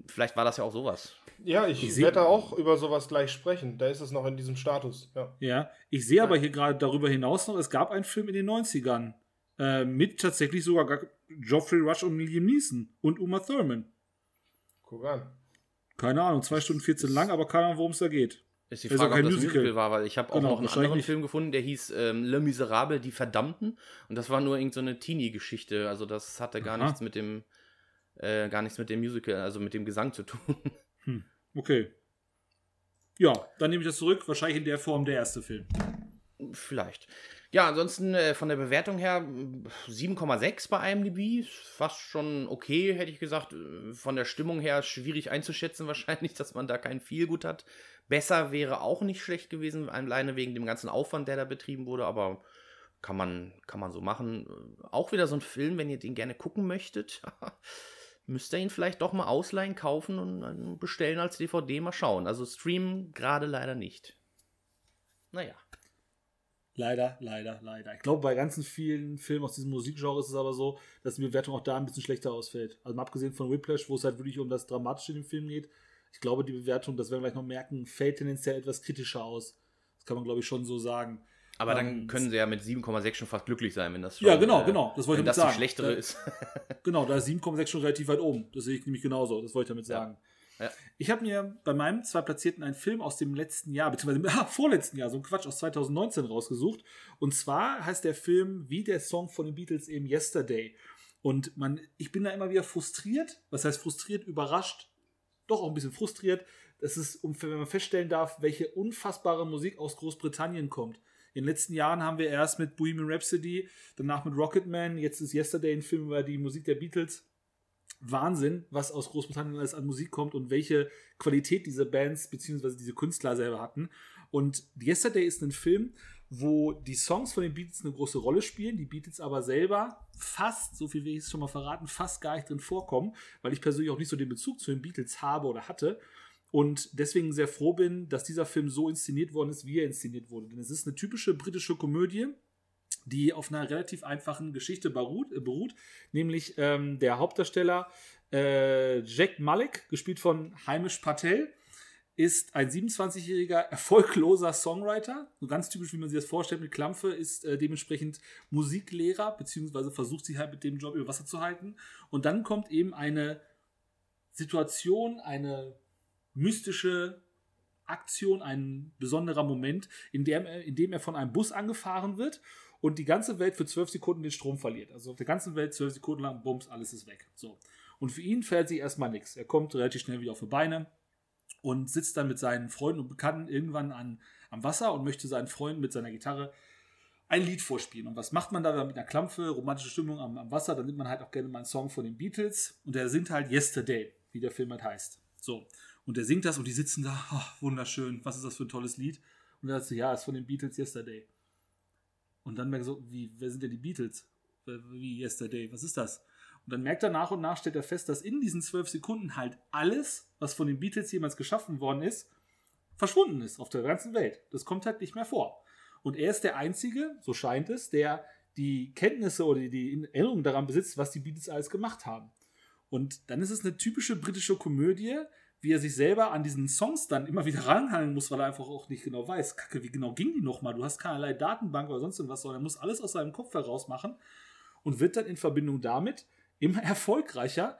Vielleicht 0.06 0.36
war 0.36 0.44
das 0.44 0.56
ja 0.58 0.64
auch 0.64 0.72
sowas. 0.72 1.14
Ja, 1.44 1.66
ich, 1.66 1.82
Ich 1.84 1.96
werde 1.98 2.16
da 2.16 2.24
auch 2.24 2.52
über 2.52 2.76
sowas 2.76 3.08
gleich 3.08 3.30
sprechen. 3.30 3.78
Da 3.78 3.86
ist 3.88 4.00
es 4.00 4.10
noch 4.10 4.26
in 4.26 4.36
diesem 4.36 4.56
Status. 4.56 5.10
Ja. 5.14 5.36
Ja. 5.40 5.70
Ich 5.90 6.06
sehe 6.06 6.22
aber 6.22 6.36
hier 6.36 6.50
gerade 6.50 6.78
darüber 6.78 7.08
hinaus 7.08 7.46
noch, 7.48 7.56
es 7.56 7.70
gab 7.70 7.90
einen 7.90 8.04
Film 8.04 8.28
in 8.28 8.34
den 8.34 8.46
90ern. 8.50 9.14
Äh, 9.58 9.84
mit 9.84 10.20
tatsächlich 10.20 10.62
sogar 10.64 10.86
gar- 10.86 11.06
Geoffrey 11.28 11.80
Rush 11.80 12.02
und 12.04 12.18
Liam 12.18 12.44
Neeson 12.46 12.88
und 13.00 13.18
Uma 13.18 13.40
Thurman. 13.40 13.90
Guck 14.82 15.04
an. 15.04 15.30
Keine 15.96 16.22
Ahnung, 16.22 16.42
2 16.42 16.60
Stunden 16.60 16.80
14 16.82 17.10
lang, 17.10 17.30
aber 17.30 17.46
keine 17.46 17.66
Ahnung, 17.66 17.78
worum 17.78 17.90
es 17.92 17.98
da 17.98 18.08
geht. 18.08 18.44
Ist 18.70 18.84
die 18.84 18.88
Ist 18.88 18.96
Frage, 18.96 19.14
kein 19.14 19.24
ob 19.24 19.30
das 19.30 19.34
Musical. 19.40 19.62
Musical 19.62 19.74
war, 19.76 19.90
weil 19.90 20.06
ich 20.06 20.16
habe 20.18 20.30
auch 20.30 20.36
Genau, 20.36 20.50
noch 20.50 20.58
einen 20.60 20.68
anderen 20.68 20.96
nicht. 20.98 21.06
Film 21.06 21.22
gefunden, 21.22 21.52
der 21.52 21.60
hieß 21.62 21.90
ähm, 21.96 22.22
Le 22.24 22.38
Miserable, 22.40 23.00
die 23.00 23.10
Verdammten. 23.10 23.78
Und 24.08 24.14
das 24.14 24.28
war 24.30 24.40
nur 24.40 24.56
irgendeine 24.58 24.72
so 24.74 24.90
eine 24.90 24.98
Teenie-Geschichte. 24.98 25.88
Also 25.88 26.06
das 26.06 26.40
hatte 26.40 26.60
gar 26.62 26.78
Aha. 26.78 26.84
nichts 26.84 27.00
mit 27.00 27.14
dem, 27.14 27.42
äh, 28.18 28.48
gar 28.48 28.62
nichts 28.62 28.78
mit 28.78 28.90
dem 28.90 29.00
Musical, 29.00 29.36
also 29.36 29.60
mit 29.60 29.74
dem 29.74 29.84
Gesang 29.84 30.12
zu 30.12 30.22
tun. 30.24 30.56
Okay. 31.54 31.90
Ja, 33.18 33.32
dann 33.58 33.70
nehme 33.70 33.82
ich 33.82 33.88
das 33.88 33.96
zurück. 33.96 34.28
Wahrscheinlich 34.28 34.58
in 34.58 34.64
der 34.64 34.78
Form 34.78 35.04
der 35.04 35.16
erste 35.16 35.42
Film. 35.42 35.66
Vielleicht. 36.52 37.08
Ja, 37.50 37.68
ansonsten 37.68 38.14
äh, 38.14 38.34
von 38.34 38.48
der 38.48 38.56
Bewertung 38.56 38.98
her 38.98 39.20
mh, 39.20 39.68
7,6 39.88 40.68
bei 40.68 40.92
IMDb. 40.92 41.44
Fast 41.48 42.00
schon 42.00 42.46
okay, 42.46 42.94
hätte 42.94 43.10
ich 43.10 43.18
gesagt. 43.18 43.54
Von 43.94 44.14
der 44.14 44.24
Stimmung 44.24 44.60
her 44.60 44.82
schwierig 44.82 45.30
einzuschätzen 45.30 45.86
wahrscheinlich, 45.88 46.34
dass 46.34 46.54
man 46.54 46.68
da 46.68 46.78
kein 46.78 47.00
Feelgood 47.00 47.44
hat. 47.44 47.64
Besser 48.08 48.52
wäre 48.52 48.80
auch 48.80 49.02
nicht 49.02 49.20
schlecht 49.22 49.50
gewesen, 49.50 49.88
alleine 49.88 50.36
wegen 50.36 50.54
dem 50.54 50.64
ganzen 50.64 50.88
Aufwand, 50.88 51.28
der 51.28 51.36
da 51.36 51.44
betrieben 51.44 51.86
wurde, 51.86 52.06
aber 52.06 52.42
kann 53.02 53.16
man, 53.16 53.52
kann 53.66 53.80
man 53.80 53.92
so 53.92 54.00
machen. 54.00 54.76
Auch 54.90 55.12
wieder 55.12 55.26
so 55.26 55.34
ein 55.34 55.40
Film, 55.40 55.76
wenn 55.76 55.90
ihr 55.90 55.98
den 55.98 56.14
gerne 56.14 56.34
gucken 56.34 56.66
möchtet. 56.66 57.22
müsst 58.28 58.52
ihr 58.52 58.58
ihn 58.58 58.70
vielleicht 58.70 59.00
doch 59.00 59.12
mal 59.12 59.26
ausleihen, 59.26 59.74
kaufen 59.74 60.18
und 60.18 60.78
bestellen 60.78 61.18
als 61.18 61.38
DVD 61.38 61.80
mal 61.80 61.92
schauen. 61.92 62.26
Also 62.26 62.44
streamen 62.44 63.12
gerade 63.14 63.46
leider 63.46 63.74
nicht. 63.74 64.16
Naja. 65.32 65.54
Leider, 66.74 67.16
leider, 67.18 67.58
leider. 67.60 67.94
Ich 67.94 68.02
glaube, 68.02 68.20
bei 68.20 68.36
ganzen 68.36 68.62
vielen 68.62 69.18
Filmen 69.18 69.44
aus 69.44 69.56
diesem 69.56 69.70
Musikgenre 69.70 70.20
ist 70.20 70.28
es 70.28 70.34
aber 70.36 70.52
so, 70.52 70.78
dass 71.02 71.16
die 71.16 71.22
Bewertung 71.22 71.56
auch 71.56 71.62
da 71.62 71.76
ein 71.76 71.86
bisschen 71.86 72.04
schlechter 72.04 72.32
ausfällt. 72.32 72.78
Also 72.84 72.94
mal 72.94 73.02
abgesehen 73.02 73.32
von 73.32 73.50
Whiplash, 73.50 73.88
wo 73.88 73.96
es 73.96 74.04
halt 74.04 74.18
wirklich 74.18 74.38
um 74.38 74.48
das 74.48 74.68
Dramatische 74.68 75.12
in 75.12 75.22
dem 75.22 75.24
Film 75.24 75.48
geht. 75.48 75.68
Ich 76.12 76.20
glaube, 76.20 76.44
die 76.44 76.52
Bewertung, 76.52 76.96
das 76.96 77.10
werden 77.10 77.22
wir 77.22 77.30
gleich 77.30 77.34
noch 77.34 77.46
merken, 77.46 77.86
fällt 77.86 78.18
tendenziell 78.18 78.58
etwas 78.58 78.82
kritischer 78.82 79.24
aus. 79.24 79.58
Das 79.96 80.06
kann 80.06 80.14
man, 80.14 80.24
glaube 80.24 80.38
ich, 80.38 80.46
schon 80.46 80.64
so 80.64 80.78
sagen. 80.78 81.24
Aber 81.58 81.74
dann 81.74 81.86
ähm, 81.86 82.06
können 82.06 82.30
sie 82.30 82.36
ja 82.36 82.46
mit 82.46 82.62
7,6 82.62 83.14
schon 83.14 83.28
fast 83.28 83.46
glücklich 83.46 83.74
sein, 83.74 83.92
wenn 83.92 84.02
das 84.02 84.18
schon, 84.18 84.28
Ja, 84.28 84.36
genau, 84.36 84.62
äh, 84.62 84.66
genau. 84.66 84.92
Das 84.96 85.06
wollte 85.08 85.22
ich 85.22 85.26
damit 85.26 85.34
sagen. 85.34 85.48
das 85.48 85.54
die 85.54 85.58
schlechtere 85.58 85.92
da, 85.92 85.98
ist. 85.98 86.16
genau, 86.84 87.04
da 87.04 87.16
ist 87.16 87.26
7,6 87.26 87.66
schon 87.66 87.80
relativ 87.82 88.08
weit 88.08 88.20
oben. 88.20 88.50
Das 88.52 88.64
sehe 88.64 88.76
ich 88.78 88.86
nämlich 88.86 89.02
genauso. 89.02 89.42
Das 89.42 89.54
wollte 89.54 89.66
ich 89.66 89.74
damit 89.74 89.86
sagen. 89.86 90.12
Ja. 90.12 90.20
Ja. 90.58 90.72
Ich 90.98 91.10
habe 91.10 91.22
mir 91.22 91.56
bei 91.64 91.72
meinem 91.72 92.02
zwei 92.02 92.22
Platzierten 92.22 92.64
einen 92.64 92.74
Film 92.74 93.00
aus 93.00 93.16
dem 93.16 93.34
letzten 93.34 93.72
Jahr, 93.72 93.90
beziehungsweise 93.90 94.38
ah, 94.40 94.44
vorletzten 94.44 94.98
Jahr, 94.98 95.10
so 95.10 95.16
ein 95.16 95.22
Quatsch 95.22 95.46
aus 95.46 95.58
2019 95.58 96.24
rausgesucht. 96.24 96.82
Und 97.18 97.34
zwar 97.34 97.84
heißt 97.84 98.04
der 98.04 98.14
Film 98.14 98.64
wie 98.68 98.84
der 98.84 99.00
Song 99.00 99.28
von 99.28 99.46
den 99.46 99.54
Beatles 99.54 99.88
eben 99.88 100.06
Yesterday. 100.06 100.76
Und 101.22 101.56
man, 101.56 101.80
ich 101.96 102.12
bin 102.12 102.24
da 102.24 102.30
immer 102.30 102.50
wieder 102.50 102.62
frustriert. 102.62 103.40
Was 103.50 103.64
heißt 103.64 103.80
frustriert? 103.80 104.24
Überrascht. 104.24 104.90
Doch 105.46 105.62
auch 105.62 105.68
ein 105.68 105.74
bisschen 105.74 105.92
frustriert. 105.92 106.44
Das 106.80 106.96
ist, 106.96 107.20
wenn 107.22 107.58
man 107.58 107.66
feststellen 107.66 108.08
darf, 108.08 108.40
welche 108.40 108.68
unfassbare 108.68 109.46
Musik 109.46 109.78
aus 109.78 109.96
Großbritannien 109.96 110.70
kommt. 110.70 111.00
In 111.34 111.42
den 111.42 111.48
letzten 111.48 111.74
Jahren 111.74 112.02
haben 112.02 112.18
wir 112.18 112.28
erst 112.28 112.58
mit 112.58 112.76
Bohemian 112.76 113.10
Rhapsody, 113.10 113.68
danach 113.96 114.24
mit 114.24 114.34
Rocketman, 114.36 114.98
jetzt 114.98 115.20
ist 115.20 115.34
Yesterday 115.34 115.72
ein 115.72 115.82
Film 115.82 116.06
über 116.06 116.22
die 116.22 116.38
Musik 116.38 116.64
der 116.64 116.74
Beatles. 116.76 117.24
Wahnsinn, 118.00 118.64
was 118.70 118.92
aus 118.92 119.10
Großbritannien 119.10 119.56
alles 119.56 119.74
an 119.74 119.86
Musik 119.86 120.10
kommt 120.10 120.34
und 120.34 120.50
welche 120.50 120.88
Qualität 121.18 121.66
diese 121.66 121.84
Bands 121.84 122.30
bzw. 122.30 122.76
diese 122.76 122.94
Künstler 122.94 123.34
selber 123.34 123.60
hatten. 123.60 123.90
Und 124.30 124.62
Yesterday 124.80 125.24
ist 125.24 125.42
ein 125.42 125.50
Film, 125.50 125.94
wo 126.30 126.72
die 126.72 126.94
Songs 126.94 127.32
von 127.32 127.42
den 127.42 127.54
Beatles 127.54 127.82
eine 127.82 127.92
große 127.92 128.18
Rolle 128.18 128.42
spielen, 128.42 128.76
die 128.76 128.84
Beatles 128.84 129.20
aber 129.20 129.42
selber 129.42 130.06
fast, 130.16 130.76
so 130.76 130.86
viel 130.86 131.04
will 131.04 131.12
ich 131.12 131.24
es 131.24 131.30
schon 131.30 131.40
mal 131.40 131.48
verraten, 131.48 131.86
fast 131.86 132.20
gar 132.20 132.36
nicht 132.36 132.48
drin 132.48 132.60
vorkommen, 132.60 133.14
weil 133.42 133.52
ich 133.52 133.60
persönlich 133.60 133.90
auch 133.90 133.98
nicht 133.98 134.08
so 134.08 134.16
den 134.16 134.28
Bezug 134.28 134.60
zu 134.60 134.70
den 134.70 134.82
Beatles 134.82 135.22
habe 135.22 135.46
oder 135.46 135.68
hatte 135.68 135.98
und 136.50 136.98
deswegen 136.98 137.32
sehr 137.32 137.48
froh 137.48 137.74
bin, 137.74 138.08
dass 138.08 138.24
dieser 138.24 138.46
Film 138.46 138.68
so 138.68 138.88
inszeniert 138.88 139.34
worden 139.34 139.50
ist, 139.50 139.66
wie 139.66 139.80
er 139.80 139.86
inszeniert 139.86 140.30
wurde. 140.30 140.48
Denn 140.48 140.58
es 140.58 140.70
ist 140.70 140.86
eine 140.86 140.94
typische 140.94 141.34
britische 141.34 141.76
Komödie, 141.76 142.28
die 143.04 143.32
auf 143.32 143.52
einer 143.52 143.68
relativ 143.68 144.04
einfachen 144.04 144.52
Geschichte 144.52 144.90
beruht, 144.90 145.32
äh, 145.32 145.40
beruht 145.40 145.74
nämlich 146.12 146.54
ähm, 146.56 146.98
der 146.98 147.18
Hauptdarsteller 147.18 147.88
äh, 148.32 149.00
Jack 149.00 149.38
Malik, 149.38 149.88
gespielt 149.88 150.20
von 150.20 150.54
Heimisch 150.66 150.98
Patel, 150.98 151.52
ist 152.16 152.56
ein 152.56 152.68
27-jähriger 152.68 153.60
erfolgloser 153.70 154.52
Songwriter, 154.52 155.30
so 155.38 155.46
ganz 155.46 155.68
typisch, 155.68 155.92
wie 155.92 155.98
man 155.98 156.08
sich 156.08 156.18
das 156.18 156.28
vorstellt 156.28 156.60
mit 156.60 156.72
Klampfe, 156.72 157.12
ist 157.12 157.44
äh, 157.44 157.56
dementsprechend 157.56 158.20
Musiklehrer, 158.50 159.36
beziehungsweise 159.36 159.92
versucht 159.92 160.26
sich 160.26 160.36
halt 160.36 160.50
mit 160.50 160.64
dem 160.64 160.78
Job 160.78 160.96
über 160.96 161.06
Wasser 161.06 161.26
zu 161.26 161.40
halten. 161.40 161.76
Und 162.10 162.24
dann 162.24 162.42
kommt 162.42 162.70
eben 162.70 162.92
eine 162.92 163.40
Situation, 164.32 165.20
eine 165.20 165.76
mystische 166.34 167.22
Aktion, 167.84 168.42
ein 168.42 168.92
besonderer 168.98 169.44
Moment, 169.44 169.88
in 170.12 170.24
dem, 170.24 170.46
er, 170.46 170.62
in 170.62 170.74
dem 170.74 170.92
er 170.92 171.00
von 171.00 171.16
einem 171.16 171.32
Bus 171.32 171.52
angefahren 171.52 172.18
wird 172.18 172.40
und 172.80 172.98
die 172.98 173.04
ganze 173.04 173.38
Welt 173.38 173.56
für 173.56 173.66
zwölf 173.66 173.88
Sekunden 173.88 174.22
den 174.22 174.32
Strom 174.32 174.58
verliert. 174.58 174.92
Also 174.92 175.10
auf 175.10 175.16
der 175.16 175.26
ganzen 175.26 175.54
Welt 175.54 175.74
zwölf 175.74 175.92
Sekunden 175.92 176.22
lang, 176.22 176.42
bums, 176.42 176.68
alles 176.68 176.92
ist 176.92 177.06
weg. 177.06 177.28
So. 177.34 177.58
Und 177.98 178.10
für 178.10 178.22
ihn 178.22 178.42
fällt 178.42 178.68
sich 178.68 178.78
erstmal 178.78 179.10
nichts. 179.10 179.36
Er 179.36 179.44
kommt 179.44 179.74
relativ 179.74 180.02
schnell 180.02 180.20
wieder 180.20 180.32
auf 180.32 180.40
die 180.40 180.46
Beine 180.46 180.86
und 181.62 181.90
sitzt 181.90 182.16
dann 182.16 182.28
mit 182.28 182.38
seinen 182.38 182.68
Freunden 182.68 183.00
und 183.00 183.08
Bekannten 183.08 183.48
irgendwann 183.48 183.90
an, 183.90 184.20
am 184.50 184.62
Wasser 184.62 184.92
und 184.92 185.04
möchte 185.04 185.26
seinen 185.26 185.48
Freunden 185.48 185.80
mit 185.80 185.92
seiner 185.92 186.10
Gitarre 186.10 186.52
ein 187.28 187.42
Lied 187.42 187.60
vorspielen. 187.60 188.06
Und 188.06 188.16
was 188.16 188.32
macht 188.32 188.52
man 188.52 188.62
da 188.62 188.84
mit 188.84 188.96
einer 188.96 189.06
Klampfe, 189.06 189.50
romantische 189.50 189.90
Stimmung 189.90 190.18
am, 190.18 190.38
am 190.38 190.50
Wasser? 190.50 190.74
Dann 190.74 190.86
nimmt 190.86 190.98
man 190.98 191.08
halt 191.08 191.20
auch 191.20 191.30
gerne 191.30 191.48
mal 191.48 191.58
einen 191.58 191.66
Song 191.66 191.90
von 191.90 192.04
den 192.04 192.16
Beatles 192.16 192.80
und 192.86 192.94
der 192.94 193.08
singt 193.08 193.30
halt 193.30 193.50
Yesterday, 193.50 194.12
wie 194.32 194.40
der 194.40 194.50
Film 194.50 194.70
halt 194.70 194.82
heißt. 194.82 195.20
So. 195.40 195.66
Und 196.08 196.16
der 196.16 196.24
singt 196.24 196.46
das 196.46 196.56
und 196.56 196.66
die 196.66 196.72
sitzen 196.72 197.02
da, 197.02 197.22
oh, 197.30 197.62
wunderschön, 197.66 198.24
was 198.24 198.36
ist 198.36 198.42
das 198.42 198.56
für 198.56 198.62
ein 198.62 198.70
tolles 198.70 198.96
Lied? 198.96 199.20
Und 199.60 199.68
er 199.68 199.78
sagt 199.78 199.90
so, 199.90 199.94
ja, 199.94 200.14
ist 200.14 200.24
von 200.24 200.32
den 200.32 200.46
Beatles 200.46 200.78
Yesterday. 200.78 201.28
Und 202.44 202.56
dann 202.56 202.70
merkt 202.70 202.84
er 202.84 202.86
so, 202.86 203.04
wie, 203.10 203.30
wer 203.36 203.50
sind 203.50 203.62
denn 203.62 203.72
die 203.72 203.76
Beatles? 203.76 204.26
Wie 204.64 205.22
Yesterday, 205.22 205.70
was 205.70 205.82
ist 205.82 205.98
das? 205.98 206.24
Und 206.64 206.72
dann 206.72 206.82
merkt 206.82 207.02
er 207.02 207.10
nach 207.10 207.30
und 207.30 207.42
nach, 207.42 207.58
stellt 207.58 207.76
er 207.76 207.82
fest, 207.82 208.08
dass 208.08 208.22
in 208.22 208.40
diesen 208.40 208.62
zwölf 208.62 208.88
Sekunden 208.88 209.36
halt 209.36 209.58
alles, 209.70 210.30
was 210.38 210.54
von 210.54 210.66
den 210.66 210.80
Beatles 210.80 211.12
jemals 211.12 211.36
geschaffen 211.36 211.78
worden 211.78 212.00
ist, 212.00 212.30
verschwunden 212.96 213.42
ist 213.42 213.60
auf 213.60 213.68
der 213.68 213.82
ganzen 213.82 214.14
Welt. 214.14 214.40
Das 214.50 214.64
kommt 214.64 214.86
halt 214.86 215.02
nicht 215.02 215.14
mehr 215.14 215.26
vor. 215.26 215.62
Und 216.02 216.16
er 216.16 216.30
ist 216.30 216.40
der 216.40 216.56
Einzige, 216.56 217.18
so 217.20 217.34
scheint 217.34 217.68
es, 217.68 217.90
der 217.90 218.24
die 218.56 218.94
Kenntnisse 218.94 219.44
oder 219.44 219.60
die 219.60 220.08
Erinnerung 220.14 220.42
daran 220.42 220.66
besitzt, 220.66 220.96
was 220.96 221.10
die 221.10 221.20
Beatles 221.20 221.50
alles 221.50 221.68
gemacht 221.68 222.06
haben. 222.06 222.30
Und 222.88 223.28
dann 223.28 223.42
ist 223.42 223.50
es 223.50 223.62
eine 223.62 223.76
typische 223.76 224.16
britische 224.16 224.56
Komödie, 224.56 225.18
wie 225.60 225.72
er 225.72 225.80
sich 225.80 225.94
selber 225.94 226.30
an 226.30 226.42
diesen 226.42 226.68
Songs 226.68 227.08
dann 227.08 227.26
immer 227.26 227.44
wieder 227.44 227.66
ranhangeln 227.66 228.14
muss, 228.14 228.30
weil 228.30 228.40
er 228.40 228.46
einfach 228.46 228.68
auch 228.68 228.88
nicht 228.88 229.02
genau 229.02 229.26
weiß, 229.26 229.56
kacke, 229.56 229.82
wie 229.82 229.90
genau 229.90 230.14
ging 230.14 230.32
die 230.34 230.40
nochmal? 230.40 230.74
Du 230.74 230.84
hast 230.84 230.98
keinerlei 230.98 231.32
Datenbank 231.32 231.90
oder 231.90 232.00
sonst 232.00 232.18
irgendwas, 232.18 232.42
sondern 232.42 232.60
er 232.60 232.62
muss 232.62 232.76
alles 232.76 233.00
aus 233.00 233.12
seinem 233.12 233.32
Kopf 233.32 233.54
heraus 233.54 233.88
machen 233.88 234.16
und 234.84 235.00
wird 235.00 235.16
dann 235.16 235.26
in 235.26 235.36
Verbindung 235.36 235.80
damit 235.80 236.26
immer 236.60 236.82
erfolgreicher 236.82 237.78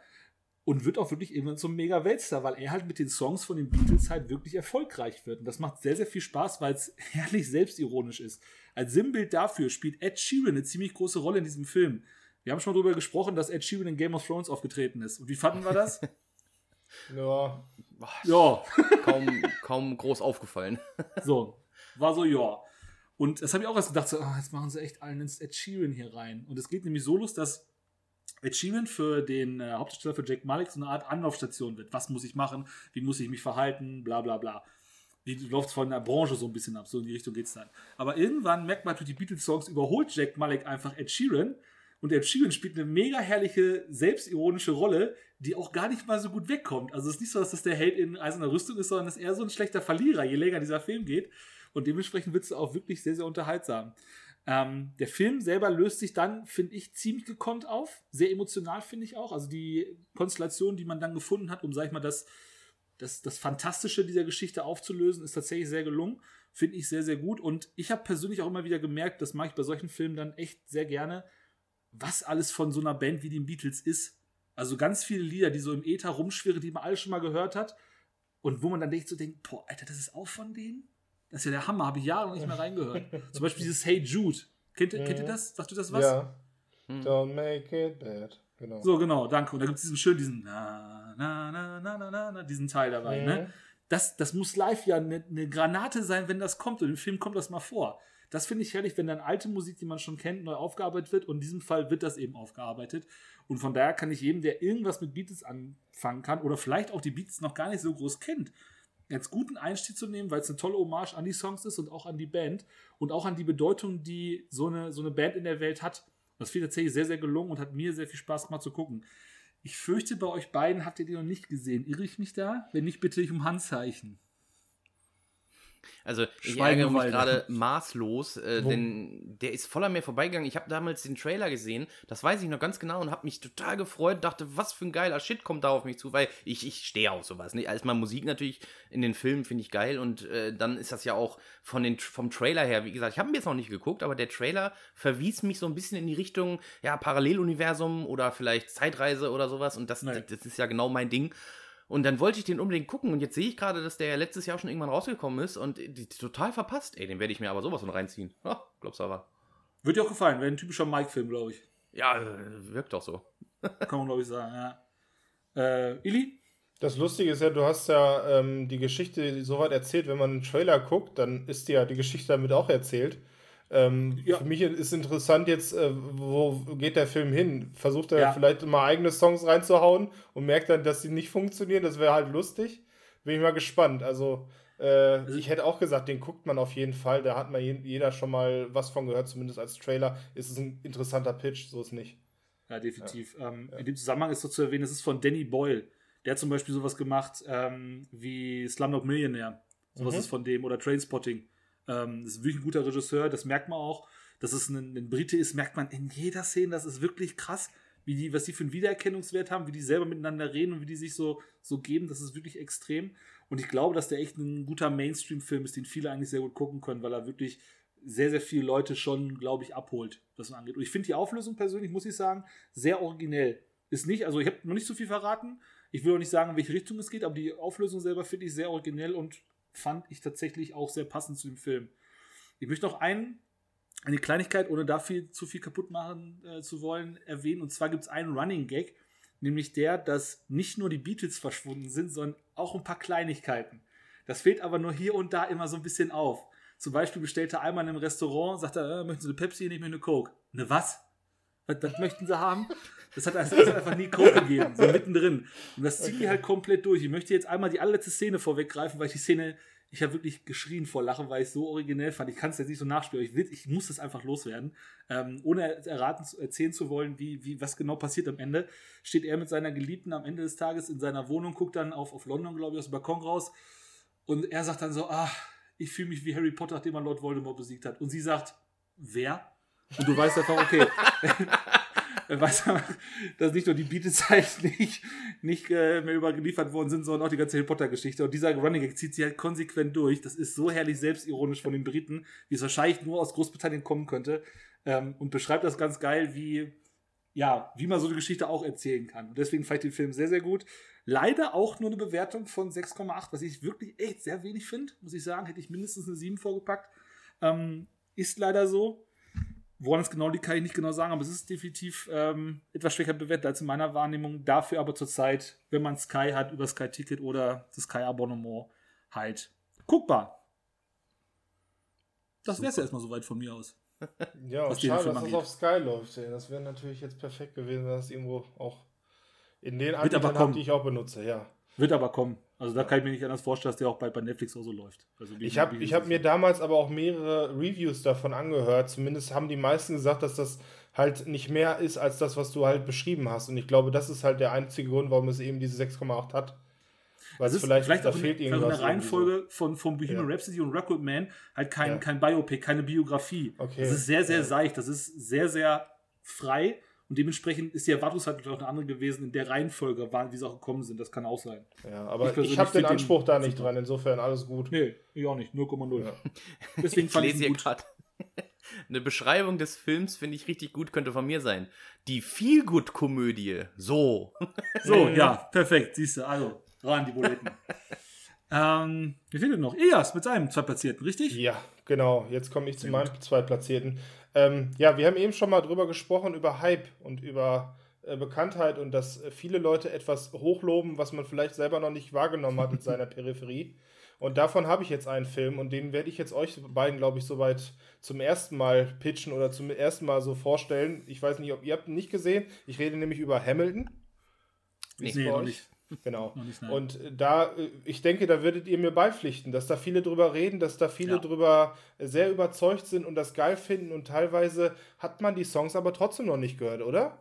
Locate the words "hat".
61.51-61.65, 77.57-77.77, 115.83-116.05, 117.59-117.75, 187.37-187.51, 196.33-196.39, 253.27-253.35, 253.53-253.77, 277.87-278.01, 316.35-316.51, 346.33-346.59, 392.61-392.73, 414.99-415.21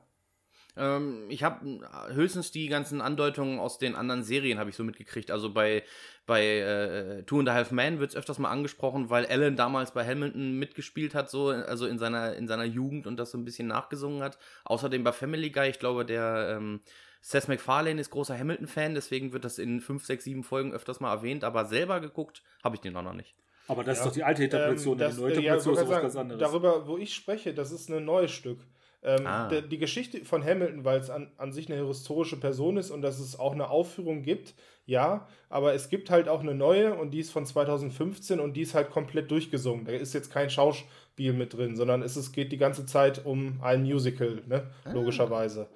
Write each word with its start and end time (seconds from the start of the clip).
Ähm, 0.77 1.25
ich 1.29 1.43
habe 1.43 1.79
höchstens 2.13 2.51
die 2.51 2.67
ganzen 2.67 3.01
Andeutungen 3.01 3.59
aus 3.59 3.77
den 3.79 3.95
anderen 3.95 4.23
Serien 4.23 4.59
habe 4.59 4.69
ich 4.69 4.75
so 4.75 4.83
mitgekriegt. 4.83 5.31
Also 5.31 5.51
bei, 5.51 5.83
bei 6.25 6.43
äh, 6.59 7.23
Two 7.23 7.39
and 7.39 7.49
a 7.49 7.53
Half 7.53 7.71
Men 7.71 7.99
wird 7.99 8.11
es 8.11 8.15
öfters 8.15 8.37
mal 8.37 8.51
angesprochen, 8.51 9.09
weil 9.09 9.25
Alan 9.25 9.55
damals 9.55 9.91
bei 9.91 10.05
Hamilton 10.05 10.59
mitgespielt 10.59 11.15
hat, 11.15 11.29
so, 11.29 11.47
also 11.47 11.87
in 11.87 11.97
seiner, 11.97 12.35
in 12.35 12.47
seiner 12.47 12.65
Jugend 12.65 13.07
und 13.07 13.17
das 13.17 13.31
so 13.31 13.37
ein 13.37 13.45
bisschen 13.45 13.67
nachgesungen 13.67 14.21
hat. 14.21 14.37
Außerdem 14.65 15.03
bei 15.03 15.11
Family 15.11 15.49
Guy, 15.49 15.69
ich 15.69 15.79
glaube, 15.79 16.05
der 16.05 16.57
ähm, 16.57 16.81
Seth 17.21 17.47
MacFarlane 17.47 17.99
ist 17.99 18.09
großer 18.09 18.37
Hamilton-Fan, 18.37 18.95
deswegen 18.95 19.33
wird 19.33 19.45
das 19.45 19.59
in 19.59 19.81
5, 19.81 20.05
6, 20.05 20.23
7 20.23 20.43
Folgen 20.43 20.73
öfters 20.73 20.99
mal 20.99 21.13
erwähnt, 21.13 21.43
aber 21.43 21.65
selber 21.65 21.99
geguckt 21.99 22.43
habe 22.63 22.75
ich 22.75 22.81
den 22.81 22.95
auch 22.95 23.03
noch 23.03 23.13
nicht. 23.13 23.35
Aber 23.67 23.83
das 23.83 23.97
ja. 23.97 24.03
ist 24.03 24.07
doch 24.07 24.13
die 24.13 24.23
alte 24.23 24.43
Interpretation, 24.45 24.93
ähm, 24.93 24.99
das, 24.99 25.15
die 25.15 25.21
neue 25.21 25.31
Interpretation 25.31 25.75
ja, 25.75 25.81
ist 25.81 25.89
was 25.89 26.01
ganz 26.01 26.15
anderes. 26.15 26.39
Darüber, 26.39 26.87
wo 26.87 26.97
ich 26.97 27.13
spreche, 27.13 27.53
das 27.53 27.71
ist 27.71 27.89
ein 27.89 28.05
neues 28.05 28.31
Stück. 28.31 28.59
Ähm, 29.03 29.27
ah. 29.27 29.47
der, 29.47 29.61
die 29.61 29.77
Geschichte 29.77 30.25
von 30.25 30.43
Hamilton, 30.43 30.83
weil 30.83 30.99
es 30.99 31.09
an, 31.09 31.31
an 31.37 31.51
sich 31.53 31.71
eine 31.71 31.85
historische 31.85 32.37
Person 32.37 32.77
ist 32.77 32.89
und 32.89 33.03
dass 33.03 33.19
es 33.19 33.37
auch 33.37 33.53
eine 33.53 33.69
Aufführung 33.69 34.23
gibt, 34.23 34.55
ja, 34.87 35.27
aber 35.49 35.73
es 35.73 35.89
gibt 35.89 36.09
halt 36.09 36.27
auch 36.29 36.39
eine 36.39 36.55
neue 36.55 36.95
und 36.95 37.11
die 37.11 37.19
ist 37.19 37.31
von 37.31 37.45
2015 37.45 38.39
und 38.39 38.53
die 38.53 38.61
ist 38.61 38.73
halt 38.73 38.89
komplett 38.89 39.29
durchgesungen. 39.29 39.85
Da 39.85 39.91
ist 39.91 40.13
jetzt 40.13 40.31
kein 40.31 40.49
Schauspiel 40.49 41.33
mit 41.33 41.53
drin, 41.53 41.75
sondern 41.75 42.01
es, 42.01 42.15
es 42.15 42.31
geht 42.31 42.51
die 42.51 42.57
ganze 42.57 42.85
Zeit 42.85 43.23
um 43.25 43.59
ein 43.61 43.83
Musical, 43.83 44.41
ne? 44.47 44.71
Ah. 44.85 44.93
logischerweise. 44.93 45.67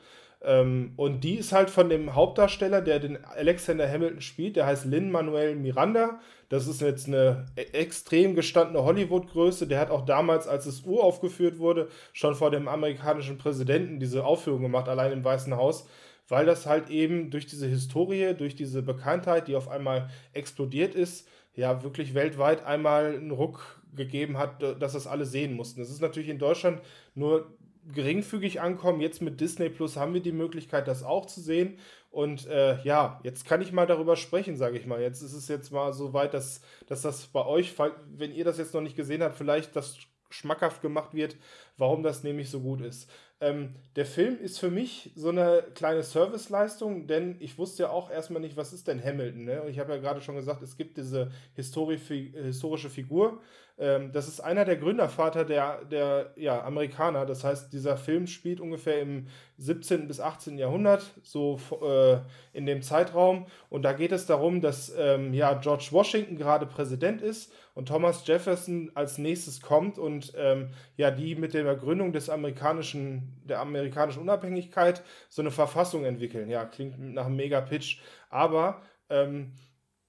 Ähm, 0.44 0.94
und 0.96 1.24
die 1.24 1.36
ist 1.36 1.52
halt 1.52 1.70
von 1.70 1.90
dem 1.90 2.16
Hauptdarsteller, 2.16 2.82
der 2.82 3.00
den 3.00 3.24
Alexander 3.24 3.88
Hamilton 3.88 4.22
spielt, 4.22 4.56
der 4.56 4.66
heißt 4.66 4.86
Lin 4.86 5.12
Manuel 5.12 5.56
Miranda. 5.56 6.20
Das 6.50 6.68
ist 6.68 6.82
jetzt 6.82 7.08
eine 7.08 7.46
e-, 7.56 7.62
extrem 7.62 8.34
gestandene 8.34 8.84
Hollywood-Größe. 8.84 9.68
Der 9.68 9.80
hat 9.80 9.92
auch 9.92 10.04
damals, 10.04 10.48
als 10.48 10.66
es 10.66 10.82
uraufgeführt 10.82 11.60
wurde, 11.60 11.90
schon 12.12 12.34
vor 12.34 12.50
dem 12.50 12.68
amerikanischen 12.68 13.38
Präsidenten 13.38 14.00
diese 14.00 14.26
Aufführung 14.26 14.64
gemacht, 14.64 14.90
allein 14.90 15.12
im 15.12 15.24
Weißen 15.24 15.56
Haus, 15.56 15.88
weil 16.28 16.46
das 16.48 16.66
halt 16.66 16.90
eben 16.90 17.30
durch 17.30 17.46
diese 17.46 17.68
Historie, 17.68 18.34
durch 18.36 18.56
diese 18.56 18.82
Bekanntheit, 18.82 19.48
die 19.48 19.56
auf 19.56 19.70
einmal 19.70 20.10
explodiert 20.34 20.96
ist, 20.96 21.28
ja 21.54 21.84
wirklich 21.84 22.16
weltweit 22.16 22.66
einmal 22.66 23.14
einen 23.14 23.32
Ruck 23.32 23.82
gegeben 23.96 24.38
hat, 24.38 24.62
dass 24.62 24.94
das 24.94 25.06
alle 25.06 25.26
sehen 25.26 25.54
mussten. 25.54 25.82
Das 25.82 25.90
ist 25.90 26.02
natürlich 26.02 26.30
in 26.30 26.40
Deutschland 26.40 26.82
nur 27.14 27.54
geringfügig 27.94 28.62
ankommen. 28.62 29.02
Jetzt 29.02 29.22
mit 29.22 29.40
Disney 29.40 29.70
Plus 29.70 29.98
haben 29.98 30.14
wir 30.14 30.22
die 30.22 30.32
Möglichkeit, 30.32 30.88
das 30.88 31.04
auch 31.04 31.26
zu 31.26 31.42
sehen. 31.42 31.78
Und 32.10 32.46
äh, 32.48 32.82
ja, 32.84 33.20
jetzt 33.24 33.46
kann 33.46 33.62
ich 33.62 33.72
mal 33.72 33.88
darüber 33.88 34.16
sprechen, 34.16 34.58
sage 34.58 34.78
ich 34.78 34.86
mal. 34.86 35.02
Jetzt 35.02 35.22
ist 35.22 35.34
es 35.34 35.48
jetzt 35.48 35.72
mal 35.72 35.94
so 35.94 36.14
weit, 36.14 36.34
dass, 36.34 36.62
dass 36.88 37.02
das 37.02 37.28
bei 37.28 37.46
euch, 37.46 37.74
wenn 38.18 38.34
ihr 38.34 38.44
das 38.44 38.58
jetzt 38.58 38.74
noch 38.74 38.82
nicht 38.82 38.98
gesehen 38.98 39.24
habt, 39.24 39.36
vielleicht 39.36 39.76
das 39.76 39.98
schmackhaft 40.30 40.82
gemacht 40.82 41.14
wird, 41.14 41.36
warum 41.78 42.04
das 42.04 42.24
nämlich 42.24 42.50
so 42.50 42.62
gut 42.62 42.82
ist. 42.82 43.10
Ähm, 43.40 43.76
der 43.96 44.06
Film 44.06 44.40
ist 44.40 44.60
für 44.60 44.70
mich 44.70 45.12
so 45.16 45.30
eine 45.30 45.64
kleine 45.74 46.04
Serviceleistung, 46.04 47.08
denn 47.08 47.38
ich 47.40 47.58
wusste 47.58 47.84
ja 47.84 47.90
auch 47.90 48.12
erstmal 48.12 48.42
nicht, 48.42 48.56
was 48.56 48.72
ist 48.72 48.88
denn 48.88 49.04
Hamilton. 49.04 49.46
Ne? 49.46 49.64
Ich 49.68 49.80
habe 49.80 49.94
ja 49.94 49.98
gerade 49.98 50.22
schon 50.22 50.36
gesagt, 50.36 50.62
es 50.62 50.78
gibt 50.78 50.98
diese 50.98 51.32
Histori 51.56 51.98
historische 51.98 52.90
Figur 52.90 53.42
ähm, 53.78 54.12
das 54.12 54.28
ist 54.28 54.40
einer 54.40 54.66
der 54.66 54.78
Gründervater 54.78 55.46
der, 55.46 55.84
der 55.86 56.34
ja, 56.36 56.64
Amerikaner. 56.64 57.26
Das 57.26 57.44
heißt, 57.44 57.74
dieser 57.74 57.98
Film 57.98 58.28
spielt 58.28 58.60
ungefähr 58.60 59.02
im 59.02 59.28
17. 59.58 60.08
bis 60.08 60.20
18. 60.20 60.58
Jahrhundert, 60.58 61.12
so 61.24 61.60
äh, 61.82 62.18
in 62.54 62.66
dem 62.66 62.82
Zeitraum. 62.82 63.48
Und 63.70 63.84
da 63.84 63.94
geht 63.94 64.12
es 64.12 64.26
darum, 64.26 64.62
dass 64.62 64.94
ähm, 64.98 65.34
ja, 65.34 65.54
George 65.56 65.88
Washington 65.92 66.38
gerade 66.38 66.66
Präsident 66.66 67.22
ist 67.22 67.52
und 67.74 67.88
Thomas 67.88 68.26
Jefferson 68.28 68.92
als 68.96 69.18
nächstes 69.18 69.62
kommt 69.62 69.98
und 69.98 70.34
ähm, 70.38 70.70
ja, 70.98 71.12
die 71.12 71.36
mit 71.36 71.54
der 71.54 71.76
Gründung 71.76 72.14
des 72.14 72.30
amerikanischen, 72.30 73.42
der 73.46 73.60
amerikanischen 73.60 74.22
Unabhängigkeit 74.22 75.04
so 75.30 75.42
eine 75.42 75.52
Verfassung 75.52 76.06
entwickeln. 76.06 76.50
Ja, 76.50 76.66
klingt 76.66 77.00
nach 77.00 77.26
einem 77.26 77.36
Mega-Pitch. 77.36 78.00
Aber 78.30 78.82
ähm, 79.10 79.54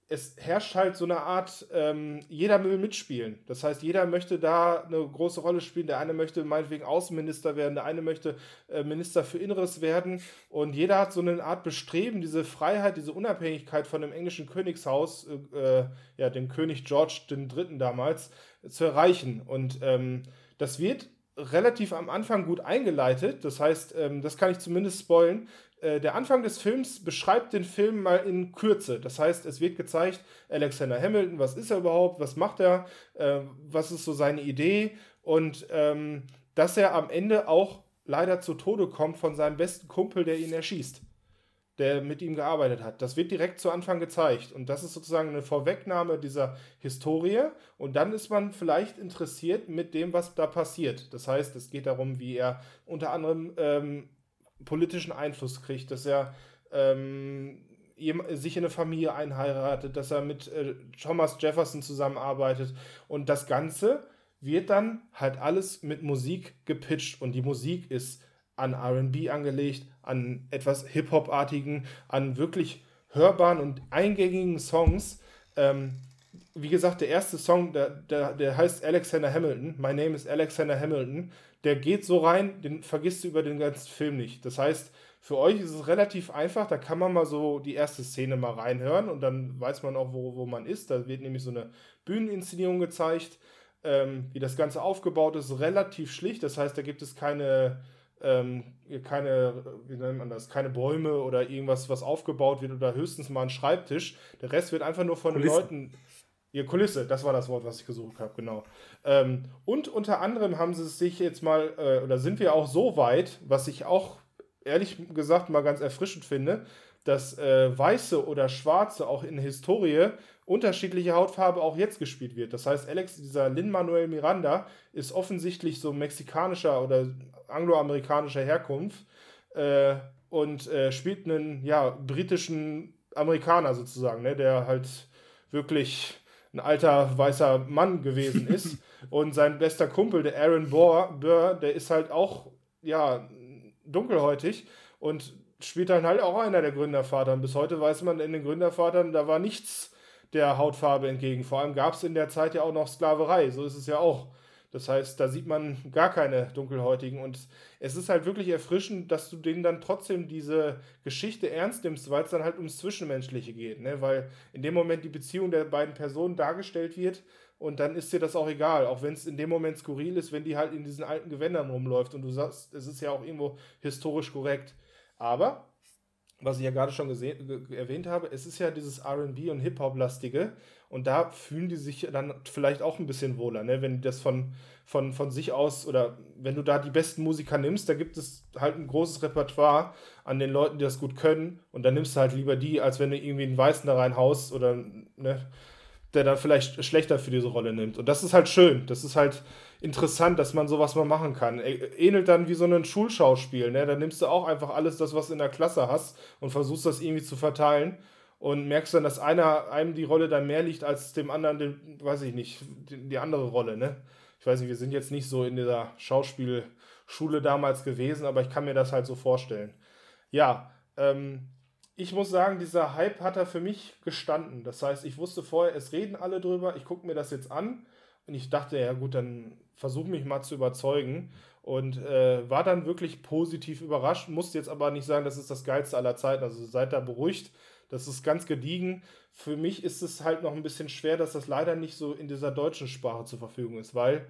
es 0.09 0.35
herrscht 0.37 0.75
halt 0.75 0.95
so 0.95 1.05
eine 1.05 1.21
Art, 1.21 1.65
ähm, 1.73 2.19
jeder 2.27 2.63
will 2.63 2.77
mitspielen. 2.77 3.39
Das 3.47 3.63
heißt, 3.63 3.81
jeder 3.83 4.05
möchte 4.05 4.37
da 4.37 4.81
eine 4.81 4.97
große 4.97 5.41
Rolle 5.41 5.61
spielen. 5.61 5.87
Der 5.87 5.99
eine 5.99 6.13
möchte 6.13 6.43
meinetwegen 6.43 6.83
Außenminister 6.83 7.55
werden, 7.55 7.75
der 7.75 7.85
eine 7.85 8.01
möchte 8.01 8.35
äh, 8.69 8.83
Minister 8.83 9.23
für 9.23 9.37
Inneres 9.37 9.81
werden. 9.81 10.21
Und 10.49 10.75
jeder 10.75 10.99
hat 10.99 11.13
so 11.13 11.21
eine 11.21 11.43
Art 11.43 11.63
Bestreben, 11.63 12.21
diese 12.21 12.43
Freiheit, 12.43 12.97
diese 12.97 13.13
Unabhängigkeit 13.13 13.87
von 13.87 14.01
dem 14.01 14.11
englischen 14.11 14.45
Königshaus, 14.45 15.27
äh, 15.53 15.57
äh 15.57 15.85
ja, 16.17 16.29
dem 16.29 16.47
König 16.47 16.85
George 16.85 17.21
III. 17.29 17.77
damals, 17.77 18.29
zu 18.67 18.85
erreichen. 18.85 19.41
Und 19.45 19.79
ähm, 19.81 20.23
das 20.57 20.79
wird 20.79 21.09
relativ 21.37 21.93
am 21.93 22.09
Anfang 22.09 22.45
gut 22.45 22.59
eingeleitet. 22.59 23.43
Das 23.43 23.59
heißt, 23.59 23.95
ähm, 23.97 24.21
das 24.21 24.37
kann 24.37 24.51
ich 24.51 24.59
zumindest 24.59 24.99
spoilen. 24.99 25.47
Äh, 25.83 25.99
der 25.99 26.15
Anfang 26.15 26.43
des 26.43 26.59
Films 26.59 27.03
beschreibt 27.03 27.51
den 27.51 27.65
Film 27.65 28.01
mal 28.01 28.17
in 28.17 28.53
Kürze. 28.53 28.99
Das 28.99 29.19
heißt, 29.19 29.45
es 29.45 29.59
wird 29.59 29.75
gezeigt, 29.75 30.23
Alexander 30.49 30.99
Hamilton, 30.99 31.39
was 31.39 31.57
ist 31.57 31.71
er 31.71 31.77
überhaupt, 31.77 32.21
was 32.21 32.37
macht 32.37 32.61
er, 32.61 32.85
äh, 33.15 33.41
was 33.67 33.91
ist 33.91 34.05
so 34.05 34.13
seine 34.13 34.41
Idee 34.41 34.95
und 35.21 35.67
ähm, 35.71 36.23
dass 36.55 36.77
er 36.77 36.95
am 36.95 37.09
Ende 37.09 37.49
auch 37.49 37.83
leider 38.05 38.39
zu 38.39 38.53
Tode 38.53 38.87
kommt 38.87 39.17
von 39.17 39.35
seinem 39.35 39.57
besten 39.57 39.87
Kumpel, 39.89 40.23
der 40.23 40.37
ihn 40.37 40.53
erschießt, 40.53 41.01
der 41.79 42.01
mit 42.01 42.21
ihm 42.21 42.35
gearbeitet 42.35 42.81
hat. 42.81 43.01
Das 43.01 43.17
wird 43.17 43.31
direkt 43.31 43.59
zu 43.59 43.69
Anfang 43.69 43.99
gezeigt 43.99 44.53
und 44.53 44.67
das 44.67 44.83
ist 44.83 44.93
sozusagen 44.93 45.29
eine 45.29 45.41
Vorwegnahme 45.41 46.17
dieser 46.17 46.55
Historie 46.79 47.43
und 47.77 47.97
dann 47.97 48.13
ist 48.13 48.29
man 48.29 48.53
vielleicht 48.53 48.99
interessiert 48.99 49.67
mit 49.67 49.93
dem, 49.93 50.13
was 50.13 50.33
da 50.33 50.47
passiert. 50.47 51.13
Das 51.13 51.27
heißt, 51.27 51.57
es 51.57 51.71
geht 51.71 51.87
darum, 51.87 52.19
wie 52.19 52.37
er 52.37 52.61
unter 52.85 53.11
anderem 53.11 53.53
ähm, 53.57 54.09
politischen 54.65 55.11
Einfluss 55.11 55.61
kriegt, 55.61 55.91
dass 55.91 56.05
er 56.05 56.33
ähm, 56.71 57.59
sich 58.31 58.57
in 58.57 58.63
eine 58.63 58.69
Familie 58.69 59.13
einheiratet, 59.13 59.95
dass 59.95 60.11
er 60.11 60.21
mit 60.21 60.47
äh, 60.47 60.75
Thomas 61.01 61.37
Jefferson 61.39 61.81
zusammenarbeitet 61.81 62.73
und 63.07 63.29
das 63.29 63.47
Ganze 63.47 64.07
wird 64.41 64.69
dann 64.69 65.03
halt 65.13 65.37
alles 65.39 65.83
mit 65.83 66.03
Musik 66.03 66.55
gepitcht 66.65 67.21
und 67.21 67.31
die 67.31 67.41
Musik 67.41 67.89
ist 67.89 68.21
an 68.55 68.73
RB 68.73 69.29
angelegt, 69.29 69.85
an 70.01 70.47
etwas 70.51 70.85
Hip-Hop-artigen, 70.87 71.85
an 72.07 72.37
wirklich 72.37 72.83
hörbaren 73.09 73.59
und 73.59 73.81
eingängigen 73.89 74.59
Songs. 74.59 75.19
Ähm, 75.55 75.93
wie 76.55 76.69
gesagt, 76.69 77.01
der 77.01 77.07
erste 77.07 77.37
Song, 77.37 77.73
der, 77.73 77.89
der, 77.89 78.33
der 78.33 78.57
heißt 78.57 78.83
Alexander 78.83 79.33
Hamilton. 79.33 79.75
My 79.77 79.93
name 79.93 80.13
is 80.13 80.27
Alexander 80.27 80.79
Hamilton 80.79 81.31
der 81.63 81.75
geht 81.77 82.05
so 82.05 82.19
rein, 82.19 82.61
den 82.61 82.83
vergisst 82.83 83.23
du 83.23 83.29
über 83.29 83.43
den 83.43 83.59
ganzen 83.59 83.87
Film 83.87 84.17
nicht. 84.17 84.45
Das 84.45 84.57
heißt, 84.57 84.91
für 85.21 85.37
euch 85.37 85.61
ist 85.61 85.71
es 85.71 85.87
relativ 85.87 86.31
einfach, 86.31 86.67
da 86.67 86.77
kann 86.77 86.99
man 86.99 87.13
mal 87.13 87.25
so 87.25 87.59
die 87.59 87.75
erste 87.75 88.03
Szene 88.03 88.35
mal 88.35 88.51
reinhören 88.51 89.07
und 89.07 89.21
dann 89.21 89.57
weiß 89.59 89.81
man 89.83 89.95
auch, 89.95 90.11
wo, 90.11 90.35
wo 90.35 90.45
man 90.45 90.65
ist. 90.65 90.91
Da 90.91 91.07
wird 91.07 91.21
nämlich 91.21 91.43
so 91.43 91.51
eine 91.51 91.69
Bühneninszenierung 92.03 92.79
gezeigt, 92.79 93.39
ähm, 93.85 94.29
wie 94.33 94.39
das 94.39 94.57
Ganze 94.57 94.81
aufgebaut 94.81 95.37
ist, 95.37 95.59
relativ 95.59 96.11
schlicht. 96.11 96.43
Das 96.43 96.57
heißt, 96.57 96.77
da 96.77 96.81
gibt 96.81 97.01
es 97.01 97.15
keine, 97.15 97.79
ähm, 98.21 98.63
keine, 99.05 99.63
wie 99.87 99.95
nennt 99.95 100.17
man 100.17 100.29
das, 100.29 100.49
keine 100.49 100.69
Bäume 100.69 101.13
oder 101.13 101.49
irgendwas, 101.49 101.87
was 101.87 102.03
aufgebaut 102.03 102.61
wird 102.61 102.73
oder 102.73 102.93
höchstens 102.93 103.29
mal 103.29 103.43
ein 103.43 103.49
Schreibtisch. 103.49 104.17
Der 104.41 104.51
Rest 104.51 104.73
wird 104.73 104.81
einfach 104.81 105.05
nur 105.05 105.15
von 105.15 105.35
den 105.35 105.43
Leuten 105.43 105.93
Ihr 106.53 106.67
Kulisse, 106.67 107.07
das 107.07 107.23
war 107.23 107.33
das 107.33 107.49
Wort, 107.49 107.65
was 107.65 107.79
ich 107.79 107.87
gesucht 107.87 108.19
habe, 108.19 108.31
genau. 108.35 108.63
Ähm, 109.03 109.45
und 109.65 109.87
unter 109.87 110.21
anderem 110.21 110.59
haben 110.59 110.75
sie 110.75 110.87
sich 110.87 111.17
jetzt 111.17 111.41
mal, 111.41 111.73
äh, 111.79 112.03
oder 112.03 112.19
sind 112.19 112.39
wir 112.39 112.53
auch 112.53 112.67
so 112.67 112.95
weit, 112.95 113.39
was 113.43 113.67
ich 113.67 113.85
auch 113.85 114.17
ehrlich 114.63 114.97
gesagt 115.15 115.49
mal 115.49 115.61
ganz 115.61 115.81
erfrischend 115.81 116.25
finde, 116.25 116.65
dass 117.05 117.39
äh, 117.39 117.75
Weiße 117.75 118.27
oder 118.27 118.49
Schwarze 118.49 119.07
auch 119.07 119.23
in 119.23 119.39
Historie 119.39 120.11
unterschiedliche 120.45 121.13
Hautfarbe 121.13 121.59
auch 121.59 121.75
jetzt 121.75 121.97
gespielt 121.97 122.35
wird. 122.35 122.53
Das 122.53 122.67
heißt, 122.67 122.87
Alex, 122.87 123.15
dieser 123.15 123.49
Lin-Manuel 123.49 124.07
Miranda 124.07 124.67
ist 124.91 125.11
offensichtlich 125.11 125.81
so 125.81 125.91
mexikanischer 125.91 126.83
oder 126.83 127.07
angloamerikanischer 127.47 128.43
Herkunft 128.43 129.05
äh, 129.55 129.95
und 130.29 130.67
äh, 130.67 130.91
spielt 130.91 131.25
einen 131.25 131.65
ja, 131.65 131.89
britischen 131.89 132.93
Amerikaner 133.15 133.73
sozusagen, 133.73 134.21
ne, 134.21 134.35
der 134.35 134.67
halt 134.67 134.87
wirklich 135.51 136.22
ein 136.53 136.59
alter 136.59 137.17
weißer 137.17 137.59
Mann 137.67 138.03
gewesen 138.03 138.47
ist. 138.47 138.77
und 139.09 139.33
sein 139.33 139.59
bester 139.59 139.87
Kumpel, 139.87 140.23
der 140.23 140.39
Aaron 140.39 140.69
Burr, 140.69 141.57
der 141.61 141.73
ist 141.73 141.89
halt 141.89 142.11
auch, 142.11 142.51
ja, 142.81 143.27
dunkelhäutig 143.85 144.67
und 144.99 145.33
spielt 145.59 145.89
dann 145.89 146.05
halt 146.05 146.21
auch 146.21 146.37
einer 146.37 146.61
der 146.61 146.71
Gründervater. 146.71 147.33
Und 147.33 147.41
bis 147.41 147.55
heute 147.55 147.79
weiß 147.79 148.03
man 148.03 148.19
in 148.19 148.33
den 148.33 148.43
Gründervatern, 148.43 149.11
da 149.11 149.27
war 149.27 149.39
nichts 149.39 149.91
der 150.33 150.57
Hautfarbe 150.57 151.07
entgegen. 151.07 151.43
Vor 151.43 151.59
allem 151.59 151.73
gab 151.73 151.93
es 151.93 152.03
in 152.03 152.13
der 152.13 152.29
Zeit 152.29 152.55
ja 152.55 152.63
auch 152.63 152.73
noch 152.73 152.87
Sklaverei. 152.87 153.49
So 153.49 153.63
ist 153.65 153.75
es 153.75 153.87
ja 153.87 153.97
auch. 153.97 154.27
Das 154.73 154.89
heißt, 154.89 155.19
da 155.19 155.27
sieht 155.27 155.45
man 155.45 155.77
gar 155.91 156.11
keine 156.11 156.47
Dunkelhäutigen. 156.55 157.21
Und 157.21 157.47
es 157.79 157.95
ist 157.95 158.09
halt 158.09 158.25
wirklich 158.25 158.49
erfrischend, 158.49 159.11
dass 159.11 159.29
du 159.29 159.37
denen 159.37 159.61
dann 159.61 159.81
trotzdem 159.81 160.27
diese 160.27 160.79
Geschichte 161.03 161.51
ernst 161.51 161.83
nimmst, 161.83 162.09
weil 162.09 162.23
es 162.23 162.31
dann 162.31 162.43
halt 162.43 162.57
ums 162.57 162.77
Zwischenmenschliche 162.79 163.53
geht. 163.53 163.79
Ne? 163.79 164.01
Weil 164.01 164.31
in 164.51 164.63
dem 164.63 164.73
Moment 164.73 165.03
die 165.03 165.09
Beziehung 165.09 165.51
der 165.51 165.65
beiden 165.65 165.93
Personen 165.93 166.35
dargestellt 166.35 166.97
wird 166.97 167.21
und 167.59 167.79
dann 167.79 167.95
ist 167.95 168.11
dir 168.11 168.19
das 168.19 168.35
auch 168.35 168.49
egal. 168.49 168.87
Auch 168.87 169.03
wenn 169.03 169.13
es 169.13 169.27
in 169.27 169.37
dem 169.37 169.49
Moment 169.49 169.77
skurril 169.77 170.17
ist, 170.17 170.31
wenn 170.31 170.43
die 170.43 170.57
halt 170.57 170.73
in 170.73 170.83
diesen 170.83 171.03
alten 171.03 171.29
Gewändern 171.29 171.69
rumläuft 171.69 172.15
und 172.15 172.23
du 172.23 172.31
sagst, 172.31 172.73
es 172.73 172.87
ist 172.87 172.99
ja 172.99 173.11
auch 173.11 173.23
irgendwo 173.23 173.59
historisch 173.79 174.33
korrekt. 174.33 174.73
Aber, 175.17 175.71
was 176.41 176.57
ich 176.57 176.63
ja 176.63 176.71
gerade 176.71 176.91
schon 176.91 177.09
erwähnt 177.09 178.07
habe, 178.07 178.27
es 178.31 178.47
ist 178.47 178.57
ja 178.57 178.71
dieses 178.71 179.05
RB 179.05 179.51
und 179.51 179.59
Hip-Hop-lastige 179.59 180.53
und 180.93 181.07
da 181.07 181.31
fühlen 181.31 181.69
die 181.69 181.75
sich 181.75 182.07
dann 182.13 182.35
vielleicht 182.43 182.83
auch 182.83 182.99
ein 182.99 183.07
bisschen 183.07 183.39
wohler, 183.39 183.63
ne? 183.63 183.81
wenn 183.81 184.01
das 184.01 184.19
von, 184.19 184.53
von, 184.85 185.11
von 185.11 185.31
sich 185.31 185.51
aus 185.51 185.87
oder 185.87 186.19
wenn 186.37 186.53
du 186.53 186.61
da 186.61 186.77
die 186.77 186.91
besten 186.91 187.23
Musiker 187.23 187.57
nimmst, 187.57 187.89
da 187.89 187.95
gibt 187.95 188.15
es 188.15 188.45
halt 188.55 188.75
ein 188.75 188.85
großes 188.85 189.23
Repertoire 189.23 189.95
an 190.23 190.37
den 190.37 190.51
Leuten, 190.51 190.77
die 190.77 190.83
das 190.83 190.99
gut 190.99 191.15
können 191.15 191.59
und 191.71 191.81
dann 191.81 191.95
nimmst 191.95 192.15
du 192.15 192.19
halt 192.19 192.33
lieber 192.33 192.55
die, 192.55 192.79
als 192.79 192.99
wenn 192.99 193.09
du 193.09 193.17
irgendwie 193.17 193.41
einen 193.41 193.57
Weißen 193.57 193.87
da 193.87 193.95
reinhaust 193.95 194.53
oder 194.53 194.75
ne, 195.17 195.43
der 196.13 196.23
dann 196.23 196.37
vielleicht 196.37 196.85
schlechter 196.85 197.17
für 197.17 197.31
diese 197.31 197.47
Rolle 197.47 197.73
nimmt. 197.73 197.97
Und 197.97 198.07
das 198.07 198.23
ist 198.23 198.35
halt 198.35 198.47
schön, 198.47 198.85
das 198.85 199.03
ist 199.03 199.15
halt 199.15 199.41
interessant, 199.81 200.37
dass 200.37 200.53
man 200.53 200.67
sowas 200.67 200.93
mal 200.93 201.05
machen 201.05 201.33
kann. 201.33 201.59
Ähnelt 201.59 202.27
dann 202.27 202.47
wie 202.47 202.53
so 202.53 202.65
ein 202.65 202.85
Schulschauspiel, 202.85 203.71
ne? 203.71 203.87
Da 203.87 203.95
nimmst 203.95 204.21
du 204.21 204.27
auch 204.27 204.47
einfach 204.47 204.69
alles 204.69 204.97
das, 204.97 205.15
was 205.15 205.27
du 205.27 205.33
in 205.33 205.39
der 205.39 205.49
Klasse 205.49 205.87
hast 205.87 206.19
und 206.39 206.51
versuchst 206.51 206.85
das 206.85 207.01
irgendwie 207.01 207.23
zu 207.23 207.35
verteilen 207.35 207.97
und 208.43 208.67
merkst 208.67 208.93
dann, 208.93 209.03
dass 209.03 209.19
einer 209.19 209.71
einem 209.71 209.93
die 209.93 210.03
Rolle 210.03 210.27
dann 210.27 210.47
mehr 210.47 210.63
liegt 210.63 210.83
als 210.83 211.13
dem 211.13 211.31
anderen, 211.31 211.59
den, 211.59 211.97
weiß 212.03 212.23
ich 212.23 212.33
nicht, 212.33 212.59
die, 212.89 213.07
die 213.07 213.17
andere 213.17 213.47
Rolle, 213.47 213.77
ne? 213.77 213.95
Ich 214.41 214.45
weiß 214.45 214.59
nicht, 214.59 214.67
wir 214.67 214.75
sind 214.75 214.91
jetzt 214.91 215.11
nicht 215.11 215.29
so 215.29 215.45
in 215.45 215.55
dieser 215.55 215.93
Schauspielschule 215.95 217.41
damals 217.41 217.85
gewesen, 217.85 218.25
aber 218.25 218.41
ich 218.41 218.49
kann 218.49 218.65
mir 218.65 218.73
das 218.73 218.91
halt 218.91 219.05
so 219.05 219.15
vorstellen. 219.15 219.73
Ja, 220.29 220.73
ähm, 220.97 221.47
ich 221.95 222.11
muss 222.11 222.29
sagen, 222.31 222.59
dieser 222.59 222.95
Hype 222.95 223.21
hat 223.21 223.37
er 223.37 223.45
für 223.45 223.61
mich 223.61 223.93
gestanden. 224.03 224.65
Das 224.65 224.83
heißt, 224.83 225.05
ich 225.05 225.17
wusste 225.17 225.41
vorher, 225.41 225.73
es 225.73 225.93
reden 225.93 226.17
alle 226.17 226.41
drüber, 226.41 226.75
ich 226.75 226.83
gucke 226.83 227.07
mir 227.07 227.15
das 227.15 227.31
jetzt 227.31 227.49
an 227.49 227.85
und 228.27 228.33
ich 228.33 228.49
dachte, 228.49 228.77
ja 228.77 228.91
gut, 228.91 229.15
dann 229.15 229.53
versuche 229.77 230.09
mich 230.09 230.25
mal 230.25 230.41
zu 230.41 230.55
überzeugen 230.55 231.31
und 231.61 231.95
äh, 231.95 232.49
war 232.49 232.65
dann 232.65 232.85
wirklich 232.85 233.23
positiv 233.23 233.79
überrascht. 233.79 234.27
Musste 234.27 234.57
jetzt 234.57 234.67
aber 234.67 234.91
nicht 234.91 235.05
sagen, 235.05 235.23
das 235.23 235.37
ist 235.37 235.49
das 235.49 235.63
Geilste 235.63 235.95
aller 235.95 236.17
Zeiten. 236.17 236.43
Also 236.43 236.65
seid 236.65 236.91
da 236.91 236.99
beruhigt, 236.99 237.49
das 237.93 238.07
ist 238.07 238.23
ganz 238.23 238.47
gediegen. 238.47 239.03
Für 239.31 239.55
mich 239.55 239.83
ist 239.83 240.01
es 240.01 240.23
halt 240.23 240.41
noch 240.41 240.53
ein 240.53 240.63
bisschen 240.63 240.89
schwer, 240.89 241.15
dass 241.15 241.33
das 241.33 241.47
leider 241.47 241.75
nicht 241.75 241.95
so 241.95 242.13
in 242.13 242.27
dieser 242.27 242.49
deutschen 242.49 242.87
Sprache 242.87 243.25
zur 243.25 243.37
Verfügung 243.37 243.77
ist, 243.77 243.93
weil 243.93 244.27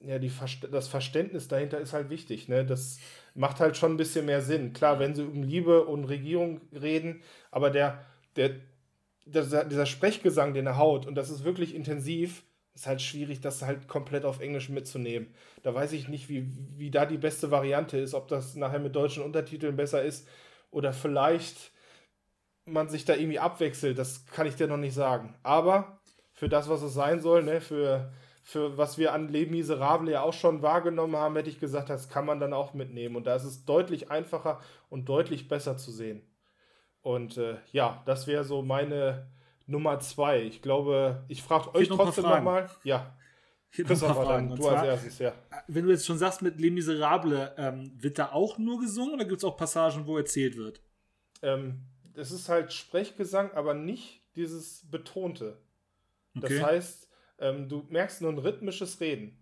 ja, 0.00 0.18
die, 0.18 0.30
das 0.70 0.88
Verständnis 0.88 1.46
dahinter 1.46 1.78
ist 1.78 1.92
halt 1.92 2.08
wichtig. 2.08 2.48
Ne? 2.48 2.64
Das 2.64 2.98
macht 3.34 3.60
halt 3.60 3.76
schon 3.76 3.92
ein 3.92 3.96
bisschen 3.98 4.24
mehr 4.24 4.40
Sinn. 4.40 4.72
Klar, 4.72 4.98
wenn 4.98 5.14
sie 5.14 5.24
um 5.24 5.42
Liebe 5.42 5.84
und 5.84 6.04
Regierung 6.04 6.62
reden, 6.72 7.22
aber 7.50 7.70
der, 7.70 8.04
der, 8.36 8.56
der, 9.26 9.64
dieser 9.64 9.86
Sprechgesang, 9.86 10.54
den 10.54 10.66
er 10.66 10.78
haut, 10.78 11.06
und 11.06 11.16
das 11.16 11.30
ist 11.30 11.44
wirklich 11.44 11.74
intensiv, 11.74 12.44
ist 12.74 12.86
halt 12.86 13.02
schwierig, 13.02 13.40
das 13.42 13.60
halt 13.60 13.88
komplett 13.88 14.24
auf 14.24 14.40
Englisch 14.40 14.70
mitzunehmen. 14.70 15.34
Da 15.62 15.74
weiß 15.74 15.92
ich 15.92 16.08
nicht, 16.08 16.30
wie, 16.30 16.46
wie 16.76 16.90
da 16.90 17.04
die 17.04 17.18
beste 17.18 17.50
Variante 17.50 17.98
ist, 17.98 18.14
ob 18.14 18.28
das 18.28 18.54
nachher 18.56 18.80
mit 18.80 18.96
deutschen 18.96 19.22
Untertiteln 19.22 19.76
besser 19.76 20.02
ist 20.02 20.26
oder 20.70 20.92
vielleicht 20.92 21.72
man 22.66 22.88
sich 22.88 23.04
da 23.04 23.14
irgendwie 23.14 23.38
abwechselt, 23.38 23.98
das 23.98 24.26
kann 24.26 24.46
ich 24.46 24.56
dir 24.56 24.66
noch 24.66 24.76
nicht 24.76 24.94
sagen. 24.94 25.34
Aber 25.42 26.00
für 26.32 26.48
das, 26.48 26.68
was 26.68 26.82
es 26.82 26.94
sein 26.94 27.20
soll, 27.20 27.42
ne, 27.42 27.60
für 27.60 28.10
für 28.48 28.78
was 28.78 28.96
wir 28.96 29.12
an 29.12 29.28
Les 29.28 29.50
Miserables 29.50 30.12
ja 30.12 30.22
auch 30.22 30.32
schon 30.32 30.62
wahrgenommen 30.62 31.16
haben, 31.16 31.34
hätte 31.34 31.50
ich 31.50 31.58
gesagt, 31.58 31.90
das 31.90 32.08
kann 32.08 32.24
man 32.24 32.38
dann 32.38 32.52
auch 32.52 32.74
mitnehmen. 32.74 33.16
Und 33.16 33.26
da 33.26 33.34
ist 33.34 33.42
es 33.42 33.64
deutlich 33.64 34.12
einfacher 34.12 34.60
und 34.88 35.08
deutlich 35.08 35.48
besser 35.48 35.76
zu 35.76 35.90
sehen. 35.90 36.22
Und 37.02 37.38
äh, 37.38 37.56
ja, 37.72 38.04
das 38.06 38.28
wäre 38.28 38.44
so 38.44 38.62
meine 38.62 39.26
Nummer 39.66 39.98
zwei. 39.98 40.42
Ich 40.42 40.62
glaube, 40.62 41.24
ich 41.26 41.42
frage 41.42 41.74
euch 41.74 41.88
trotzdem 41.88 42.22
nochmal. 42.22 42.70
Ja. 42.84 43.16
Christopher, 43.72 44.24
dann 44.26 44.50
du 44.50 44.62
zwar, 44.62 44.78
als 44.78 44.86
erstes, 44.86 45.18
ja. 45.18 45.32
Wenn 45.66 45.84
du 45.84 45.90
jetzt 45.90 46.06
schon 46.06 46.18
sagst, 46.18 46.40
mit 46.40 46.60
Les 46.60 46.70
Miserables, 46.70 47.50
ähm, 47.56 47.90
wird 47.96 48.16
da 48.16 48.30
auch 48.30 48.58
nur 48.58 48.80
gesungen 48.80 49.14
oder 49.14 49.24
gibt 49.24 49.38
es 49.38 49.44
auch 49.44 49.56
Passagen, 49.56 50.06
wo 50.06 50.16
erzählt 50.16 50.56
wird? 50.56 50.80
Ähm, 51.42 51.82
es 52.16 52.30
ist 52.30 52.48
halt 52.48 52.72
Sprechgesang, 52.72 53.52
aber 53.52 53.74
nicht 53.74 54.22
dieses 54.36 54.88
Betonte. 54.90 55.58
Okay. 56.36 56.58
Das 56.58 56.66
heißt, 56.66 57.08
ähm, 57.38 57.68
du 57.68 57.86
merkst 57.88 58.22
nur 58.22 58.32
ein 58.32 58.38
rhythmisches 58.38 59.00
Reden. 59.00 59.38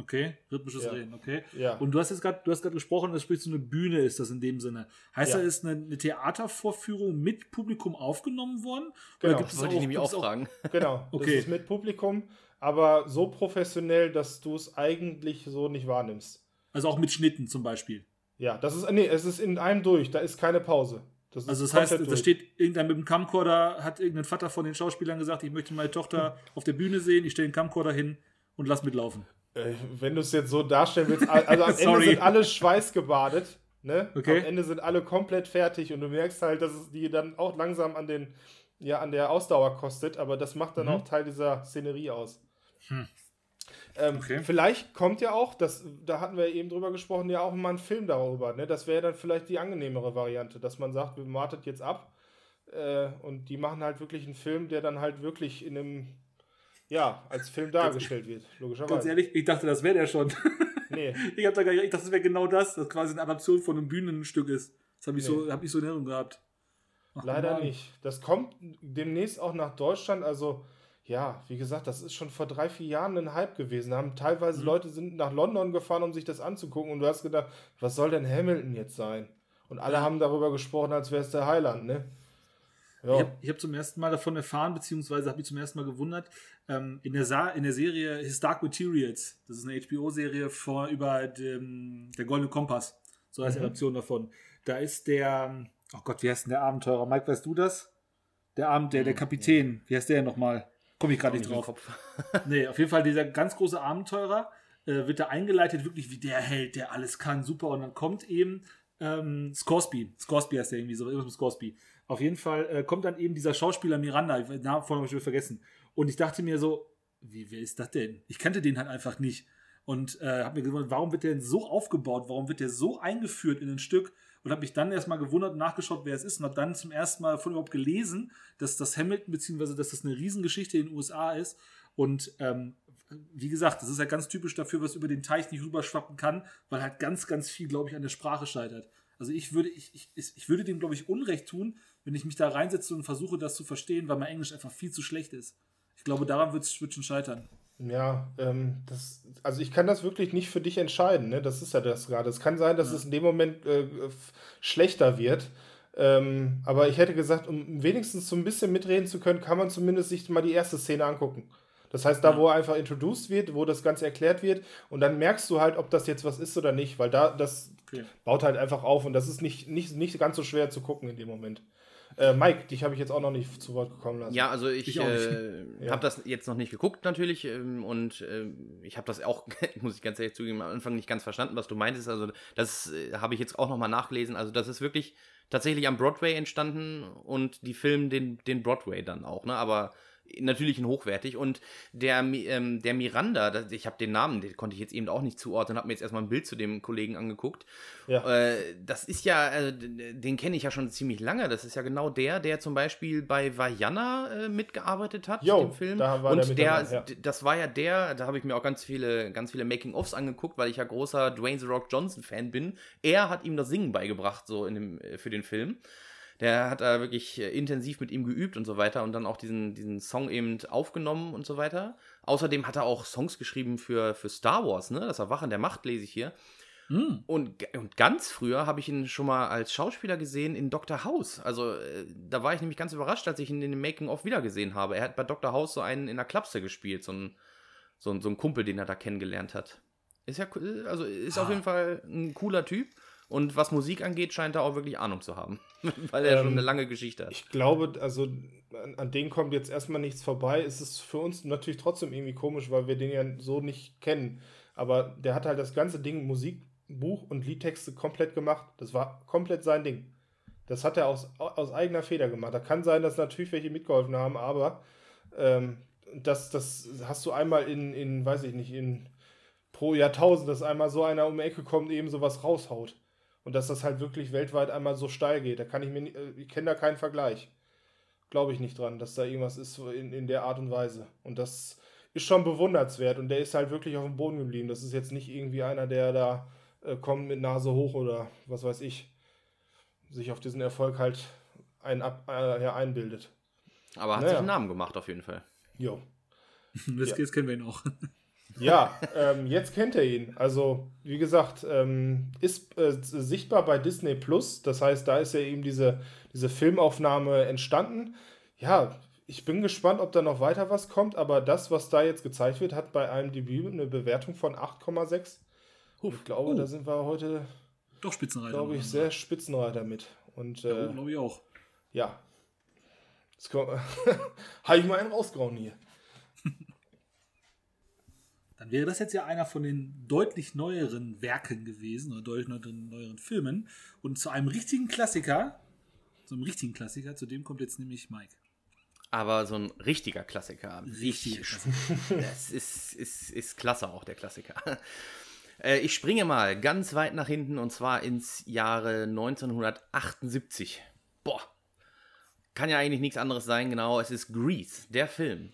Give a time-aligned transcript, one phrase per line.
[0.00, 0.92] Okay, rhythmisches ja.
[0.92, 1.42] Reden, okay.
[1.56, 1.76] Ja.
[1.76, 4.20] Und du hast jetzt gerade, du hast gerade gesprochen, das spricht so eine Bühne, ist
[4.20, 4.86] das in dem Sinne.
[5.16, 5.38] Heißt ja.
[5.38, 8.92] da, ist eine, eine, Theatervorführung mit Publikum aufgenommen worden?
[9.18, 10.48] Genau, Oder gibt das wollte ich nämlich auch fragen.
[10.70, 11.24] Genau, okay.
[11.24, 12.28] das ist mit Publikum,
[12.60, 16.44] aber so professionell, dass du es eigentlich so nicht wahrnimmst.
[16.72, 18.06] Also auch mit Schnitten zum Beispiel.
[18.36, 21.02] Ja, das ist, nee, es ist in einem durch, da ist keine Pause.
[21.30, 24.74] Das also das heißt, da steht irgendein mit dem Camcorder, hat irgendein Vater von den
[24.74, 28.16] Schauspielern gesagt, ich möchte meine Tochter auf der Bühne sehen, ich stelle den Camcorder hin
[28.56, 29.26] und lass mitlaufen.
[29.54, 33.58] Äh, wenn du es jetzt so darstellen willst, also am Ende sind alle schweißgebadet.
[33.82, 34.10] Ne?
[34.14, 34.38] Okay.
[34.38, 37.56] Am Ende sind alle komplett fertig und du merkst halt, dass es die dann auch
[37.56, 38.34] langsam an den,
[38.80, 40.92] ja, an der Ausdauer kostet, aber das macht dann mhm.
[40.92, 42.40] auch Teil dieser Szenerie aus.
[42.88, 43.06] Hm.
[43.96, 44.40] Ähm, okay.
[44.42, 47.78] Vielleicht kommt ja auch, das, da hatten wir eben drüber gesprochen, ja auch mal ein
[47.78, 48.52] Film darüber.
[48.54, 48.66] Ne?
[48.66, 52.12] Das wäre dann vielleicht die angenehmere Variante, dass man sagt, wir wartet jetzt ab
[52.72, 56.06] äh, und die machen halt wirklich einen Film, der dann halt wirklich in einem,
[56.88, 58.94] ja, als Film dargestellt wird, logischerweise.
[58.94, 60.32] Ganz ehrlich, ich dachte, das wäre der schon.
[60.90, 61.14] Nee.
[61.36, 63.76] ich, hab da gar, ich dachte, das wäre genau das, das quasi eine Adaption von
[63.76, 64.74] einem Bühnenstück ist.
[64.98, 65.34] Das habe ich, nee.
[65.34, 66.40] so, hab ich so in Erinnerung gehabt.
[67.14, 67.64] Ach, Leider Mann.
[67.64, 67.92] nicht.
[68.02, 70.64] Das kommt demnächst auch nach Deutschland, also
[71.08, 73.94] ja, wie gesagt, das ist schon vor drei, vier Jahren ein Hype gewesen.
[73.94, 74.66] Haben teilweise mhm.
[74.66, 77.48] Leute sind nach London gefahren, um sich das anzugucken und du hast gedacht,
[77.80, 79.26] was soll denn Hamilton jetzt sein?
[79.70, 80.00] Und alle ja.
[80.02, 82.04] haben darüber gesprochen, als wäre es der Highland, ne?
[83.02, 83.14] Ja.
[83.14, 86.28] Ich habe hab zum ersten Mal davon erfahren, beziehungsweise habe mich zum ersten Mal gewundert,
[86.68, 90.50] ähm, in, der Sa in der Serie His Dark Materials, das ist eine HBO-Serie
[90.90, 93.60] über dem, der Goldene Kompass, so heißt mhm.
[93.60, 94.30] die Adaption davon.
[94.66, 95.64] Da ist der,
[95.94, 97.06] oh Gott, wie heißt denn der Abenteurer?
[97.06, 97.90] Mike, weißt du das?
[98.58, 99.18] Der Abend, der, der mhm.
[99.18, 100.68] Kapitän, wie heißt der nochmal?
[100.98, 101.72] Komme ich gerade nicht drauf.
[102.46, 104.50] nee, auf jeden Fall dieser ganz große Abenteurer
[104.86, 107.68] äh, wird da eingeleitet, wirklich wie der Held, der alles kann, super.
[107.68, 108.64] Und dann kommt eben
[109.00, 110.14] ähm, Scoresby.
[110.18, 111.76] Scoresby heißt der irgendwie so, irgendwas mit Scoresby.
[112.06, 115.22] Auf jeden Fall äh, kommt dann eben dieser Schauspieler Miranda, ich Namen vorhin habe ich
[115.22, 115.62] vergessen.
[115.94, 116.86] Und ich dachte mir so,
[117.20, 118.22] wie, wer ist das denn?
[118.26, 119.46] Ich kannte den halt einfach nicht.
[119.84, 122.24] Und äh, habe mir gewundert, warum wird der denn so aufgebaut?
[122.28, 124.12] Warum wird der so eingeführt in ein Stück?
[124.44, 126.90] Und habe mich dann erstmal gewundert und nachgeschaut, wer es ist und habe dann zum
[126.90, 130.96] ersten Mal von überhaupt gelesen, dass das Hamilton, beziehungsweise dass das eine Riesengeschichte in den
[130.96, 131.58] USA ist
[131.96, 132.76] und ähm,
[133.32, 136.44] wie gesagt, das ist ja ganz typisch dafür, was über den Teich nicht rüberschwappen kann,
[136.68, 138.90] weil halt ganz, ganz viel, glaube ich, an der Sprache scheitert.
[139.18, 142.36] Also ich würde, ich, ich, ich würde dem, glaube ich, Unrecht tun, wenn ich mich
[142.36, 145.56] da reinsetze und versuche, das zu verstehen, weil mein Englisch einfach viel zu schlecht ist.
[145.96, 147.48] Ich glaube, daran wird es schon scheitern.
[147.78, 151.40] Ja, ähm, das, also ich kann das wirklich nicht für dich entscheiden, ne?
[151.40, 152.28] Das ist ja das gerade.
[152.28, 152.96] Es kann sein, dass ja.
[152.96, 153.86] es in dem Moment äh,
[154.60, 155.48] schlechter wird.
[155.96, 159.70] Ähm, aber ich hätte gesagt, um wenigstens so ein bisschen mitreden zu können, kann man
[159.70, 161.48] zumindest sich mal die erste Szene angucken.
[161.90, 162.36] Das heißt, da, ja.
[162.36, 165.90] wo einfach introduced wird, wo das Ganze erklärt wird, und dann merkst du halt, ob
[165.90, 168.04] das jetzt was ist oder nicht, weil da, das Okay.
[168.24, 171.08] Baut halt einfach auf und das ist nicht, nicht, nicht ganz so schwer zu gucken
[171.08, 171.62] in dem Moment.
[172.16, 174.34] Äh, Mike, dich habe ich jetzt auch noch nicht zu Wort gekommen lassen.
[174.34, 175.90] Ja, also ich, ich äh, ja.
[175.90, 178.46] habe das jetzt noch nicht geguckt natürlich ähm, und äh,
[178.82, 179.46] ich habe das auch,
[179.80, 182.08] muss ich ganz ehrlich zugeben, am Anfang nicht ganz verstanden, was du meintest.
[182.08, 184.36] Also das äh, habe ich jetzt auch nochmal nachgelesen.
[184.36, 185.14] Also das ist wirklich
[185.50, 189.54] tatsächlich am Broadway entstanden und die filmen den, den Broadway dann auch, ne?
[189.54, 189.92] Aber
[190.40, 191.36] natürlich in hochwertig.
[191.36, 191.60] Und
[191.92, 195.38] der, ähm, der Miranda, ich habe den Namen, den konnte ich jetzt eben auch nicht
[195.38, 197.66] zuordnen, habe mir jetzt erstmal ein Bild zu dem Kollegen angeguckt.
[198.06, 198.28] Ja.
[198.28, 201.48] Äh, das ist ja, äh, den kenne ich ja schon ziemlich lange.
[201.48, 205.72] Das ist ja genau der, der zum Beispiel bei Vajana äh, mitgearbeitet hat, jo, dem
[205.72, 205.98] Film.
[205.98, 207.04] Da war Und der, der ja.
[207.22, 210.58] das war ja der, da habe ich mir auch ganz viele, ganz viele Making-ofs angeguckt,
[210.58, 212.78] weil ich ja großer Dwayne The Rock Johnson-Fan bin.
[213.02, 215.78] Er hat ihm das Singen beigebracht, so in dem, äh, für den Film
[216.40, 219.36] der hat da wirklich äh, intensiv mit ihm geübt und so weiter und dann auch
[219.36, 221.96] diesen, diesen Song eben aufgenommen und so weiter.
[222.22, 225.00] Außerdem hat er auch Songs geschrieben für, für Star Wars, ne?
[225.00, 226.32] Das Erwachen der Macht lese ich hier.
[226.88, 227.18] Mm.
[227.26, 231.04] Und, und ganz früher habe ich ihn schon mal als Schauspieler gesehen in Dr.
[231.04, 231.40] House.
[231.40, 234.74] Also äh, da war ich nämlich ganz überrascht, als ich ihn in dem Making-of wiedergesehen
[234.74, 234.96] habe.
[234.96, 235.52] Er hat bei Dr.
[235.52, 237.36] House so einen in der Klapse gespielt, so ein,
[237.98, 239.82] so ein, so ein Kumpel, den er da kennengelernt hat.
[240.24, 240.46] Ist ja,
[240.86, 241.42] also ist ah.
[241.42, 242.88] auf jeden Fall ein cooler Typ.
[243.28, 245.60] Und was Musik angeht, scheint er auch wirklich Ahnung zu haben,
[246.10, 247.32] weil er ähm, schon eine lange Geschichte hat.
[247.32, 250.62] Ich glaube, also an, an denen kommt jetzt erstmal nichts vorbei.
[250.62, 254.40] Es ist für uns natürlich trotzdem irgendwie komisch, weil wir den ja so nicht kennen.
[254.74, 258.64] Aber der hat halt das ganze Ding, Musikbuch und Liedtexte komplett gemacht.
[258.78, 260.06] Das war komplett sein Ding.
[260.66, 262.54] Das hat er aus, aus eigener Feder gemacht.
[262.54, 264.82] Da kann sein, dass natürlich welche mitgeholfen haben, aber
[265.36, 265.78] ähm,
[266.14, 269.08] das, das hast du einmal in, in, weiß ich nicht, in
[269.72, 272.94] pro Jahrtausend, dass einmal so einer um die Ecke kommt, eben sowas raushaut.
[273.48, 275.58] Und dass das halt wirklich weltweit einmal so steil geht.
[275.58, 277.50] Da kann ich mir, äh, ich kenne da keinen Vergleich.
[278.28, 281.06] Glaube ich nicht dran, dass da irgendwas ist in, in der Art und Weise.
[281.22, 281.80] Und das
[282.12, 283.18] ist schon bewundernswert.
[283.18, 284.68] Und der ist halt wirklich auf dem Boden geblieben.
[284.68, 286.46] Das ist jetzt nicht irgendwie einer, der da
[286.82, 289.10] äh, kommt mit Nase hoch oder was weiß ich,
[290.10, 291.18] sich auf diesen Erfolg halt
[291.80, 293.30] ein, ab, äh, ja, einbildet.
[293.96, 294.28] Aber hat naja.
[294.28, 295.42] sich einen Namen gemacht auf jeden Fall.
[295.78, 296.02] Jo.
[296.98, 297.16] Das, ja.
[297.16, 297.82] Jetzt kennen wir ihn auch.
[298.60, 300.34] Ja, ähm, jetzt kennt er ihn.
[300.36, 304.62] Also, wie gesagt, ähm, ist äh, sichtbar bei Disney Plus.
[304.62, 306.00] Das heißt, da ist ja eben diese,
[306.32, 308.16] diese Filmaufnahme entstanden.
[308.58, 312.22] Ja, ich bin gespannt, ob da noch weiter was kommt, aber das, was da jetzt
[312.22, 315.38] gezeigt wird, hat bei einem Debüt eine Bewertung von 8,6.
[316.02, 316.54] Ich glaube, uh.
[316.54, 317.46] da sind wir heute.
[318.00, 318.52] Doch Spitzenreiter.
[318.52, 320.06] Glaube ich, sehr Spitzenreiter mit.
[320.36, 321.40] Und, äh, ja, glaube ich auch.
[321.92, 322.18] Ja.
[324.64, 325.72] Habe ich mal einen rausgehauen hier
[328.68, 332.88] dann wäre das jetzt ja einer von den deutlich neueren Werken gewesen oder deutlich neueren,
[332.90, 333.68] neueren Filmen.
[334.02, 335.58] Und zu einem richtigen Klassiker,
[336.24, 338.34] zu einem richtigen Klassiker, zu dem kommt jetzt nämlich Mike.
[339.10, 340.84] Aber so ein richtiger Klassiker.
[340.84, 341.42] Klassiker.
[342.20, 344.54] Das ist, ist, ist klasse auch, der Klassiker.
[345.60, 350.82] Äh, ich springe mal ganz weit nach hinten und zwar ins Jahre 1978.
[351.24, 351.40] Boah.
[352.54, 353.98] Kann ja eigentlich nichts anderes sein, genau.
[353.98, 355.52] Es ist Grease, der Film.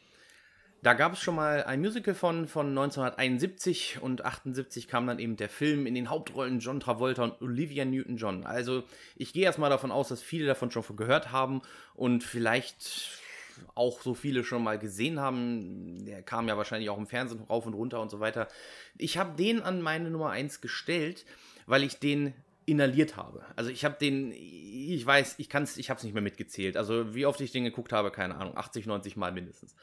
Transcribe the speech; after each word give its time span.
Da 0.85 0.93
gab 0.93 1.15
es 1.15 1.21
schon 1.21 1.37
mal 1.37 1.65
ein 1.65 1.81
Musical 1.81 2.15
von, 2.15 2.47
von 2.47 2.69
1971 2.69 4.03
und 4.03 4.23
78 4.23 4.87
kam 4.87 5.07
dann 5.07 5.19
eben 5.19 5.37
der 5.37 5.49
Film 5.49 5.87
in 5.87 5.95
den 5.95 6.11
Hauptrollen 6.11 6.61
John 6.61 6.79
Travolta 6.79 7.25
und 7.25 7.41
Olivia 7.41 7.87
Newton-John. 7.87 8.45
Also 8.45 8.83
ich 9.17 9.33
gehe 9.33 9.45
erstmal 9.45 9.71
davon 9.71 9.91
aus, 9.91 10.09
dass 10.09 10.21
viele 10.21 10.47
davon 10.47 10.71
schon 10.71 10.85
gehört 10.95 11.33
haben 11.33 11.63
und 11.95 12.23
vielleicht 12.23 13.19
auch 13.75 14.03
so 14.03 14.13
viele 14.13 14.45
schon 14.45 14.63
mal 14.63 14.79
gesehen 14.79 15.21
haben. 15.21 16.05
Der 16.05 16.21
kam 16.21 16.49
ja 16.49 16.59
wahrscheinlich 16.59 16.91
auch 16.91 16.99
im 16.99 17.07
Fernsehen 17.07 17.41
rauf 17.45 17.65
und 17.65 17.73
runter 17.73 18.03
und 18.03 18.11
so 18.11 18.21
weiter. 18.21 18.47
Ich 18.99 19.17
habe 19.17 19.39
den 19.39 19.63
an 19.63 19.81
meine 19.81 20.11
Nummer 20.11 20.33
1 20.33 20.61
gestellt, 20.61 21.25
weil 21.65 21.83
ich 21.83 21.99
den 21.99 22.35
inhaliert 22.67 23.17
habe. 23.17 23.43
Also 23.57 23.71
ich 23.71 23.87
habe 23.87 23.97
den, 23.99 24.33
ich 24.33 25.07
weiß, 25.07 25.37
ich 25.39 25.49
kann 25.49 25.67
ich 25.77 25.89
habe 25.89 25.97
es 25.97 26.05
nicht 26.05 26.13
mehr 26.13 26.23
mitgezählt. 26.23 26.77
Also 26.77 27.15
wie 27.15 27.25
oft 27.25 27.41
ich 27.41 27.53
den 27.53 27.65
geguckt 27.65 27.95
habe, 27.95 28.11
keine 28.11 28.35
Ahnung, 28.35 28.55
80, 28.55 28.85
90 28.85 29.17
Mal 29.17 29.33
mindestens 29.33 29.75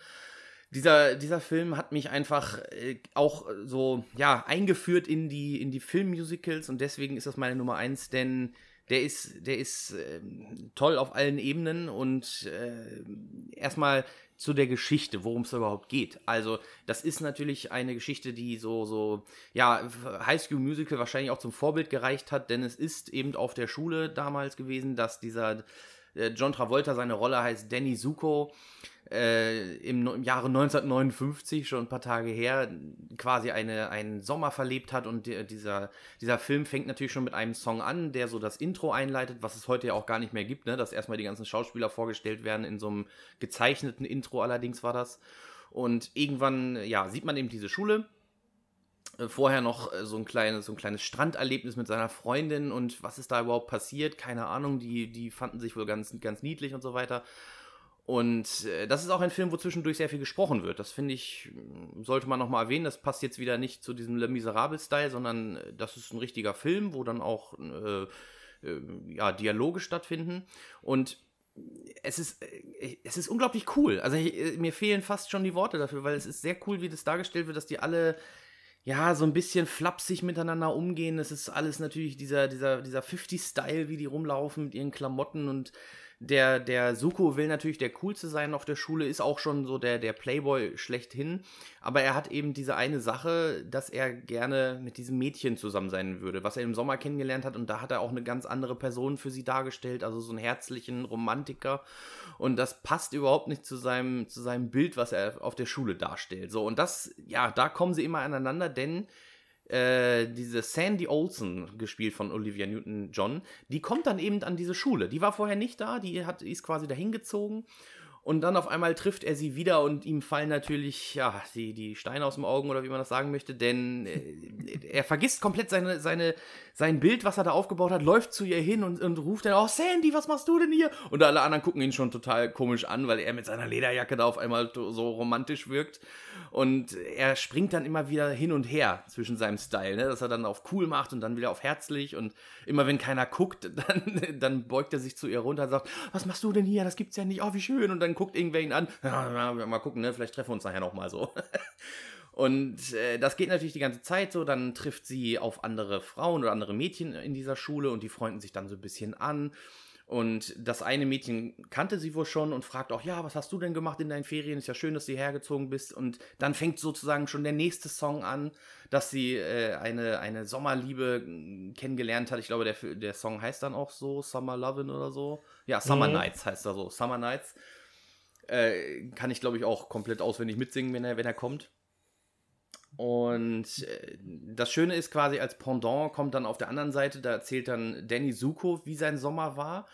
dieser, 0.72 1.16
dieser 1.16 1.42
Film 1.42 1.78
hat 1.78 1.92
mich 1.92 2.10
einfach 2.10 2.60
äh, 2.72 3.00
auch 3.14 3.46
so, 3.66 4.06
ja, 4.18 4.44
eingeführt 4.48 5.08
in 5.08 5.30
die, 5.30 5.62
in 5.62 5.70
die 5.72 5.80
Filmmusicals 5.80 6.70
und 6.70 6.80
deswegen 6.82 7.18
ist 7.18 7.28
das 7.28 7.38
meine 7.38 7.56
Nummer 7.56 7.76
eins, 7.76 8.10
denn 8.10 8.54
der 8.90 9.04
ist, 9.04 9.46
der 9.46 9.58
ist 9.58 9.92
äh, 9.92 10.22
toll 10.76 10.98
auf 10.98 11.16
allen 11.16 11.40
Ebenen 11.40 11.90
und 11.90 12.50
äh, 12.52 13.04
erstmal 13.58 14.06
zu 14.38 14.54
der 14.54 14.66
Geschichte, 14.66 15.24
worum 15.24 15.44
es 15.44 15.54
überhaupt 15.54 15.88
geht. 15.88 16.20
Also, 16.26 16.58
das 16.88 17.04
ist 17.04 17.22
natürlich 17.22 17.72
eine 17.72 17.94
Geschichte, 17.94 18.34
die 18.34 18.58
so, 18.58 18.86
so, 18.86 19.24
ja, 19.54 19.88
High 20.26 20.42
School 20.42 20.58
Musical 20.58 20.98
wahrscheinlich 20.98 21.32
auch 21.32 21.38
zum 21.38 21.52
Vorbild 21.52 21.90
gereicht 21.90 22.32
hat, 22.32 22.50
denn 22.50 22.64
es 22.64 22.76
ist 22.76 23.10
eben 23.10 23.36
auf 23.36 23.54
der 23.54 23.68
Schule 23.68 24.10
damals 24.10 24.58
gewesen, 24.58 24.96
dass 24.96 25.20
dieser 25.20 25.64
äh, 26.16 26.30
John 26.30 26.54
Travolta, 26.54 26.96
seine 26.96 27.14
Rolle 27.14 27.42
heißt 27.42 27.72
Danny 27.72 27.96
Zuko, 27.96 28.52
äh, 29.10 29.76
im, 29.78 30.08
im, 30.08 30.24
Jahre 30.24 30.48
1959, 30.48 31.68
schon 31.68 31.86
ein 31.86 31.90
paar 31.90 32.02
Tage 32.02 32.30
her, 32.30 32.70
quasi 33.18 33.52
eine, 33.52 33.90
einen 33.90 34.22
Sommer 34.22 34.52
verlebt 34.52 34.94
hat. 34.94 35.08
Und 35.08 35.28
die, 35.28 35.46
dieser, 35.46 35.90
dieser 36.22 36.40
Film 36.40 36.66
fängt 36.66 36.88
natürlich 36.88 37.12
schon 37.12 37.24
mit 37.24 37.34
einem 37.34 37.54
Song 37.54 37.82
an, 37.82 38.12
der 38.12 38.28
so 38.28 38.40
das 38.40 38.58
Intro 38.58 38.92
einleitet, 38.92 39.38
was 39.42 39.56
es 39.56 39.68
heute 39.68 39.88
ja 39.88 39.94
auch 39.94 40.06
gar 40.06 40.20
nicht 40.20 40.34
mehr 40.34 40.46
gibt, 40.46 40.66
ne? 40.66 40.78
dass 40.78 40.94
erstmal 40.94 41.18
die 41.18 41.24
ganzen 41.24 41.46
Schauspieler 41.46 41.90
vorgestellt 41.90 42.44
werden. 42.44 42.66
In 42.66 42.80
so 42.80 42.88
einem 42.88 43.08
gezeichneten 43.40 44.06
Intro 44.06 44.42
allerdings 44.42 44.84
war 44.84 44.94
das. 44.94 45.20
Und 45.70 46.12
irgendwann, 46.14 46.78
ja, 46.84 47.10
sieht 47.10 47.26
man 47.26 47.38
eben 47.38 47.50
diese 47.50 47.70
Schule. 47.70 48.06
Äh, 49.18 49.28
vorher 49.28 49.62
noch 49.62 49.94
äh, 49.94 50.06
so 50.06 50.18
ein 50.18 50.26
kleines, 50.26 50.66
so 50.66 50.74
ein 50.74 50.78
kleines 50.78 51.02
Stranderlebnis 51.02 51.76
mit 51.76 51.88
seiner 51.88 52.10
Freundin 52.10 52.72
und 52.72 53.02
was 53.04 53.20
ist 53.20 53.32
da 53.32 53.42
überhaupt 53.42 53.68
passiert? 53.68 54.18
Keine 54.18 54.46
Ahnung, 54.48 54.80
die, 54.80 55.12
die 55.12 55.32
fanden 55.32 55.60
sich 55.60 55.76
wohl 55.76 55.86
ganz, 55.86 56.16
ganz 56.20 56.44
niedlich 56.44 56.74
und 56.74 56.82
so 56.82 56.94
weiter. 56.94 57.24
Und 58.12 58.66
äh, 58.66 58.88
das 58.88 59.06
ist 59.06 59.10
auch 59.10 59.22
ein 59.22 59.30
Film, 59.30 59.54
wo 59.54 59.58
zwischendurch 59.58 59.96
sehr 59.96 60.10
viel 60.10 60.20
gesprochen 60.20 60.64
wird. 60.64 60.80
Das 60.80 60.92
finde 60.92 61.14
ich, 61.14 61.50
mm, 61.54 62.04
sollte 62.04 62.28
man 62.28 62.40
nochmal 62.40 62.66
erwähnen. 62.66 62.84
Das 62.84 63.02
passt 63.02 63.24
jetzt 63.24 63.40
wieder 63.40 63.58
nicht 63.58 63.86
zu 63.86 63.94
diesem 63.94 64.18
Le 64.18 64.28
Miserable-Style, 64.28 65.10
sondern 65.10 65.56
äh, 65.56 65.74
das 65.74 65.96
ist 65.96 66.12
ein 66.12 66.18
richtiger 66.18 66.54
Film, 66.54 66.94
wo 66.94 67.06
dann 67.06 67.22
auch 67.22 67.58
äh, 67.58 68.04
äh, 68.68 68.82
ja, 69.16 69.32
Dialoge 69.32 69.80
stattfinden. 69.80 70.46
Und 70.82 71.24
es 72.04 72.20
ist, 72.20 72.44
äh, 72.44 72.98
es 73.06 73.16
ist 73.16 73.30
unglaublich 73.30 73.78
cool. 73.78 74.02
Also 74.02 74.18
ich, 74.18 74.58
mir 74.58 74.74
fehlen 74.74 75.02
fast 75.02 75.32
schon 75.32 75.46
die 75.46 75.54
Worte 75.54 75.78
dafür, 75.78 76.04
weil 76.04 76.16
es 76.16 76.26
ist 76.26 76.42
sehr 76.42 76.58
cool, 76.68 76.82
wie 76.82 76.90
das 76.90 77.06
dargestellt 77.06 77.48
wird, 77.48 77.56
dass 77.56 77.66
die 77.66 77.80
alle 77.80 78.18
ja, 78.84 79.16
so 79.16 79.24
ein 79.24 79.32
bisschen 79.32 79.66
flapsig 79.66 80.22
miteinander 80.22 80.76
umgehen. 80.76 81.18
Es 81.18 81.32
ist 81.32 81.48
alles 81.48 81.80
natürlich 81.80 82.18
dieser, 82.18 82.50
dieser, 82.50 82.82
dieser 82.82 83.04
50-Style, 83.04 83.88
wie 83.88 83.96
die 83.96 84.06
rumlaufen 84.06 84.66
mit 84.66 84.76
ihren 84.76 84.92
Klamotten 84.92 85.48
und 85.48 85.72
der, 86.22 86.60
der 86.60 86.96
Suko 86.96 87.36
will 87.36 87.48
natürlich 87.48 87.80
der 87.80 87.90
Coolste 87.90 88.28
sein 88.28 88.54
auf 88.54 88.64
der 88.64 88.76
Schule, 88.76 89.08
ist 89.08 89.22
auch 89.22 89.40
schon 89.40 89.66
so 89.66 89.80
der, 89.80 89.98
der 89.98 90.14
Playboy 90.14 90.78
schlechthin. 90.78 91.42
Aber 91.82 92.04
er 92.04 92.14
hat 92.14 92.30
eben 92.30 92.54
diese 92.54 92.76
eine 92.76 93.00
Sache, 93.00 93.66
dass 93.66 93.90
er 93.90 94.14
gerne 94.14 94.80
mit 94.84 94.98
diesem 94.98 95.18
Mädchen 95.18 95.58
zusammen 95.58 95.90
sein 95.90 96.22
würde, 96.22 96.44
was 96.44 96.58
er 96.58 96.64
im 96.64 96.76
Sommer 96.76 96.98
kennengelernt 96.98 97.44
hat. 97.44 97.56
Und 97.56 97.72
da 97.72 97.82
hat 97.82 97.90
er 97.90 98.02
auch 98.02 98.12
eine 98.12 98.22
ganz 98.22 98.46
andere 98.46 98.76
Person 98.76 99.18
für 99.18 99.32
sie 99.32 99.44
dargestellt, 99.44 100.04
also 100.04 100.20
so 100.20 100.30
einen 100.30 100.38
herzlichen 100.38 101.06
Romantiker. 101.06 101.82
Und 102.38 102.56
das 102.56 102.84
passt 102.84 103.14
überhaupt 103.14 103.48
nicht 103.48 103.66
zu 103.66 103.76
seinem, 103.76 104.30
zu 104.30 104.42
seinem 104.42 104.70
Bild, 104.70 104.98
was 104.98 105.14
er 105.14 105.44
auf 105.44 105.56
der 105.56 105.66
Schule 105.66 105.96
darstellt. 105.96 106.52
So, 106.52 106.64
und 106.64 106.78
das, 106.78 107.16
ja, 107.26 107.50
da 107.50 107.68
kommen 107.68 107.96
sie 107.96 108.06
immer 108.06 108.20
aneinander, 108.20 108.70
denn 108.70 109.08
äh, 109.72 110.28
diese 110.28 110.62
Sandy 110.62 111.08
Olsen, 111.08 111.78
gespielt 111.78 112.14
von 112.14 112.32
Olivia 112.32 112.66
Newton-John, 112.68 113.42
die 113.70 113.82
kommt 113.82 114.08
dann 114.08 114.20
eben 114.20 114.44
an 114.44 114.58
diese 114.58 114.76
Schule. 114.76 115.08
Die 115.08 115.22
war 115.22 115.32
vorher 115.34 115.56
nicht 115.56 115.80
da, 115.80 116.00
die 116.00 116.26
hat, 116.26 116.42
ist 116.42 116.64
quasi 116.64 116.88
dahin 116.88 117.12
gezogen 117.12 117.66
und 118.24 118.42
dann 118.42 118.56
auf 118.56 118.68
einmal 118.68 118.94
trifft 118.94 119.24
er 119.24 119.36
sie 119.36 119.56
wieder 119.56 119.82
und 119.82 120.06
ihm 120.06 120.22
fallen 120.22 120.50
natürlich 120.50 121.16
ja, 121.16 121.42
die, 121.56 121.74
die 121.74 121.96
Steine 121.96 122.24
aus 122.24 122.36
dem 122.36 122.46
Augen 122.46 122.70
oder 122.70 122.84
wie 122.84 122.90
man 122.90 123.00
das 123.00 123.10
sagen 123.10 123.32
möchte, 123.32 123.56
denn 123.56 124.06
äh, 124.06 124.88
er 124.92 125.04
vergisst 125.04 125.42
komplett 125.42 125.72
seine, 125.72 126.00
seine, 126.00 126.36
sein 126.74 127.00
Bild, 127.00 127.24
was 127.24 127.40
er 127.40 127.44
da 127.44 127.52
aufgebaut 127.52 127.92
hat, 127.92 128.04
läuft 128.04 128.32
zu 128.32 128.46
ihr 128.46 128.62
hin 128.62 128.84
und, 128.84 129.02
und 129.02 129.18
ruft 129.18 129.46
dann, 129.46 129.54
oh 129.54 129.68
Sandy, 129.68 130.14
was 130.14 130.28
machst 130.28 130.48
du 130.48 130.60
denn 130.60 130.72
hier? 130.72 130.92
Und 131.10 131.24
alle 131.24 131.42
anderen 131.42 131.64
gucken 131.64 131.82
ihn 131.82 131.94
schon 131.94 132.12
total 132.12 132.52
komisch 132.52 132.86
an, 132.86 133.08
weil 133.08 133.20
er 133.20 133.34
mit 133.34 133.46
seiner 133.48 133.66
Lederjacke 133.66 134.16
da 134.16 134.26
auf 134.26 134.38
einmal 134.38 134.72
so 134.74 135.10
romantisch 135.10 135.68
wirkt. 135.68 136.00
Und 136.52 136.96
er 136.96 137.36
springt 137.36 137.74
dann 137.74 137.86
immer 137.86 138.10
wieder 138.10 138.30
hin 138.30 138.52
und 138.52 138.64
her 138.64 139.04
zwischen 139.08 139.38
seinem 139.38 139.58
Style, 139.58 139.96
ne? 139.96 140.04
dass 140.04 140.22
er 140.22 140.28
dann 140.28 140.46
auf 140.46 140.64
cool 140.72 140.86
macht 140.86 141.14
und 141.14 141.22
dann 141.22 141.38
wieder 141.38 141.50
auf 141.50 141.64
herzlich 141.64 142.16
und 142.16 142.34
immer 142.66 142.86
wenn 142.86 142.98
keiner 142.98 143.26
guckt, 143.26 143.72
dann, 143.88 144.40
dann 144.40 144.68
beugt 144.68 144.94
er 144.94 145.00
sich 145.00 145.18
zu 145.18 145.28
ihr 145.28 145.40
runter 145.40 145.64
und 145.64 145.70
sagt, 145.70 145.90
was 146.12 146.26
machst 146.26 146.44
du 146.44 146.52
denn 146.52 146.66
hier? 146.66 146.84
Das 146.84 146.96
gibt's 146.96 147.18
ja 147.18 147.26
nicht, 147.26 147.42
oh 147.42 147.54
wie 147.54 147.62
schön. 147.62 147.90
Und 147.90 148.00
dann 148.00 148.11
dann 148.12 148.16
guckt 148.16 148.36
irgendwer 148.36 148.62
ihn 148.62 148.74
an. 148.74 148.88
Ja, 149.04 149.54
mal 149.54 149.80
gucken, 149.80 150.02
ne? 150.02 150.14
vielleicht 150.14 150.36
treffen 150.36 150.50
wir 150.50 150.54
uns 150.54 150.64
nachher 150.64 150.80
nochmal 150.80 151.10
so. 151.10 151.34
Und 152.34 152.94
äh, 152.94 153.18
das 153.18 153.36
geht 153.36 153.50
natürlich 153.50 153.74
die 153.74 153.80
ganze 153.80 154.02
Zeit 154.02 154.32
so. 154.32 154.44
Dann 154.44 154.74
trifft 154.74 155.06
sie 155.06 155.38
auf 155.38 155.64
andere 155.64 156.02
Frauen 156.02 156.42
oder 156.42 156.52
andere 156.52 156.74
Mädchen 156.74 157.14
in 157.14 157.34
dieser 157.34 157.56
Schule 157.56 157.92
und 157.92 158.04
die 158.04 158.10
freunden 158.10 158.40
sich 158.40 158.54
dann 158.54 158.70
so 158.70 158.76
ein 158.76 158.82
bisschen 158.82 159.14
an. 159.14 159.52
Und 160.12 160.56
das 160.58 160.82
eine 160.82 161.06
Mädchen 161.06 161.54
kannte 161.70 161.98
sie 161.98 162.16
wohl 162.16 162.26
schon 162.26 162.52
und 162.52 162.66
fragt 162.66 162.92
auch, 162.92 163.02
ja, 163.02 163.24
was 163.24 163.36
hast 163.36 163.52
du 163.54 163.60
denn 163.60 163.74
gemacht 163.74 164.00
in 164.02 164.10
deinen 164.10 164.26
Ferien? 164.26 164.58
Ist 164.58 164.68
ja 164.68 164.74
schön, 164.74 164.94
dass 164.94 165.06
du 165.06 165.14
hergezogen 165.14 165.70
bist. 165.70 165.94
Und 165.94 166.20
dann 166.38 166.54
fängt 166.54 166.80
sozusagen 166.80 167.28
schon 167.28 167.44
der 167.46 167.54
nächste 167.54 167.88
Song 167.88 168.24
an, 168.24 168.52
dass 168.90 169.10
sie 169.10 169.36
äh, 169.38 169.76
eine, 169.76 170.20
eine 170.20 170.46
Sommerliebe 170.46 171.22
hm, 171.24 171.74
kennengelernt 171.78 172.30
hat. 172.30 172.40
Ich 172.40 172.48
glaube, 172.48 172.66
der, 172.66 172.76
der 172.96 173.14
Song 173.14 173.42
heißt 173.42 173.64
dann 173.64 173.74
auch 173.74 173.90
so, 173.90 174.22
Summer 174.22 174.58
Lovin' 174.58 174.90
oder 174.90 175.12
so. 175.12 175.44
Ja, 175.66 175.80
Summer 175.80 176.08
mhm. 176.08 176.16
Nights 176.16 176.46
heißt 176.46 176.66
er 176.66 176.74
so, 176.74 176.90
Summer 176.90 177.18
Nights. 177.18 177.56
Äh, 178.48 179.10
kann 179.16 179.32
ich, 179.32 179.40
glaube 179.40 179.58
ich, 179.58 179.64
auch 179.64 179.90
komplett 179.90 180.22
auswendig 180.22 180.58
mitsingen, 180.58 180.94
wenn 180.94 181.04
er, 181.04 181.18
wenn 181.18 181.26
er 181.26 181.34
kommt. 181.34 181.72
Und 182.98 183.88
äh, 183.88 184.18
das 184.22 184.72
Schöne 184.72 184.96
ist 184.96 185.12
quasi, 185.12 185.40
als 185.40 185.58
Pendant 185.58 186.14
kommt 186.14 186.34
dann 186.34 186.46
auf 186.46 186.58
der 186.58 186.70
anderen 186.70 186.92
Seite, 186.92 187.22
da 187.22 187.32
erzählt 187.32 187.68
dann 187.68 188.08
Danny 188.08 188.34
Zuko, 188.34 188.82
wie 188.86 188.96
sein 188.96 189.18
Sommer 189.18 189.58
war. 189.58 189.88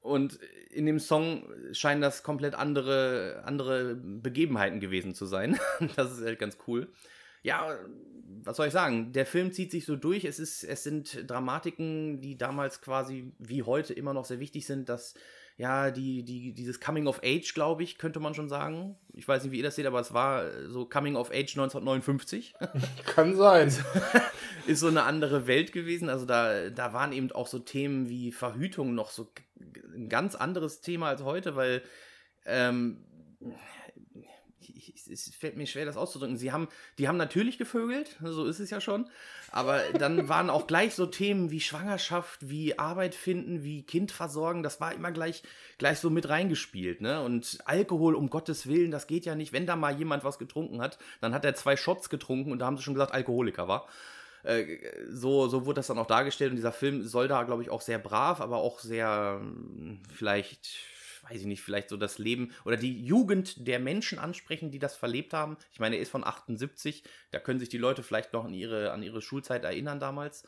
Und 0.00 0.40
in 0.70 0.86
dem 0.86 0.98
Song 0.98 1.48
scheinen 1.72 2.00
das 2.00 2.24
komplett 2.24 2.54
andere, 2.54 3.42
andere 3.44 3.94
Begebenheiten 3.94 4.80
gewesen 4.80 5.14
zu 5.14 5.26
sein. 5.26 5.58
das 5.96 6.18
ist 6.18 6.24
halt 6.24 6.40
ganz 6.40 6.58
cool. 6.66 6.92
Ja, 7.42 7.78
was 8.44 8.56
soll 8.56 8.68
ich 8.68 8.72
sagen? 8.72 9.12
Der 9.12 9.26
Film 9.26 9.52
zieht 9.52 9.70
sich 9.70 9.84
so 9.84 9.94
durch. 9.94 10.24
Es, 10.24 10.38
ist, 10.38 10.64
es 10.64 10.82
sind 10.82 11.30
Dramatiken, 11.30 12.20
die 12.20 12.36
damals 12.36 12.80
quasi 12.80 13.32
wie 13.38 13.62
heute 13.62 13.94
immer 13.94 14.14
noch 14.14 14.24
sehr 14.24 14.40
wichtig 14.40 14.66
sind, 14.66 14.88
dass 14.88 15.14
ja, 15.56 15.90
die, 15.90 16.24
die, 16.24 16.52
dieses 16.54 16.80
Coming 16.80 17.06
of 17.06 17.20
Age, 17.22 17.52
glaube 17.54 17.82
ich, 17.82 17.98
könnte 17.98 18.20
man 18.20 18.34
schon 18.34 18.48
sagen. 18.48 18.96
Ich 19.12 19.28
weiß 19.28 19.42
nicht, 19.44 19.52
wie 19.52 19.58
ihr 19.58 19.62
das 19.62 19.76
seht, 19.76 19.86
aber 19.86 20.00
es 20.00 20.14
war 20.14 20.44
so 20.68 20.86
Coming 20.86 21.16
of 21.16 21.30
Age 21.30 21.56
1959. 21.58 22.54
Kann 23.06 23.36
sein. 23.36 23.72
Ist 24.66 24.80
so 24.80 24.88
eine 24.88 25.02
andere 25.02 25.46
Welt 25.46 25.72
gewesen. 25.72 26.08
Also 26.08 26.24
da, 26.24 26.70
da 26.70 26.92
waren 26.92 27.12
eben 27.12 27.30
auch 27.32 27.46
so 27.46 27.58
Themen 27.58 28.08
wie 28.08 28.32
Verhütung 28.32 28.94
noch 28.94 29.10
so 29.10 29.30
ein 29.94 30.08
ganz 30.08 30.34
anderes 30.34 30.80
Thema 30.80 31.08
als 31.08 31.22
heute, 31.22 31.54
weil 31.54 31.82
ähm, 32.46 33.04
es 35.12 35.32
fällt 35.34 35.56
mir 35.56 35.66
schwer, 35.66 35.84
das 35.84 35.96
auszudrücken. 35.96 36.36
Sie 36.36 36.52
haben, 36.52 36.68
die 36.98 37.08
haben 37.08 37.16
natürlich 37.16 37.58
gevögelt, 37.58 38.16
so 38.22 38.46
ist 38.46 38.58
es 38.58 38.70
ja 38.70 38.80
schon. 38.80 39.08
Aber 39.50 39.80
dann 39.98 40.28
waren 40.28 40.50
auch 40.50 40.66
gleich 40.66 40.94
so 40.94 41.06
Themen 41.06 41.50
wie 41.50 41.60
Schwangerschaft, 41.60 42.48
wie 42.48 42.78
Arbeit 42.78 43.14
finden, 43.14 43.62
wie 43.62 43.82
Kind 43.82 44.10
versorgen. 44.10 44.62
Das 44.62 44.80
war 44.80 44.92
immer 44.92 45.12
gleich, 45.12 45.42
gleich 45.78 45.98
so 45.98 46.10
mit 46.10 46.28
reingespielt. 46.28 47.00
Ne? 47.00 47.20
Und 47.20 47.58
Alkohol, 47.64 48.14
um 48.14 48.30
Gottes 48.30 48.66
Willen, 48.66 48.90
das 48.90 49.06
geht 49.06 49.26
ja 49.26 49.34
nicht. 49.34 49.52
Wenn 49.52 49.66
da 49.66 49.76
mal 49.76 49.96
jemand 49.96 50.24
was 50.24 50.38
getrunken 50.38 50.80
hat, 50.80 50.98
dann 51.20 51.34
hat 51.34 51.44
er 51.44 51.54
zwei 51.54 51.76
Shots 51.76 52.08
getrunken 52.08 52.52
und 52.52 52.58
da 52.58 52.66
haben 52.66 52.76
sie 52.76 52.82
schon 52.82 52.94
gesagt, 52.94 53.12
Alkoholiker 53.12 53.68
war. 53.68 53.86
Äh, 54.42 54.78
so, 55.08 55.48
so 55.48 55.66
wurde 55.66 55.76
das 55.76 55.86
dann 55.86 55.98
auch 55.98 56.06
dargestellt 56.06 56.50
und 56.50 56.56
dieser 56.56 56.72
Film 56.72 57.04
soll 57.06 57.28
da, 57.28 57.42
glaube 57.44 57.62
ich, 57.62 57.70
auch 57.70 57.80
sehr 57.80 57.98
brav, 57.98 58.40
aber 58.40 58.56
auch 58.56 58.80
sehr 58.80 59.38
hm, 59.40 60.00
vielleicht 60.12 60.70
weiß 61.22 61.40
ich 61.40 61.46
nicht, 61.46 61.62
vielleicht 61.62 61.88
so 61.88 61.96
das 61.96 62.18
Leben 62.18 62.52
oder 62.64 62.76
die 62.76 63.04
Jugend 63.04 63.66
der 63.66 63.78
Menschen 63.78 64.18
ansprechen, 64.18 64.70
die 64.70 64.78
das 64.78 64.96
verlebt 64.96 65.32
haben. 65.32 65.56
Ich 65.72 65.80
meine, 65.80 65.96
er 65.96 66.02
ist 66.02 66.10
von 66.10 66.24
78, 66.24 67.04
da 67.30 67.38
können 67.38 67.60
sich 67.60 67.68
die 67.68 67.78
Leute 67.78 68.02
vielleicht 68.02 68.32
noch 68.32 68.44
an 68.44 68.54
ihre, 68.54 68.92
an 68.92 69.02
ihre 69.02 69.22
Schulzeit 69.22 69.64
erinnern 69.64 70.00
damals. 70.00 70.44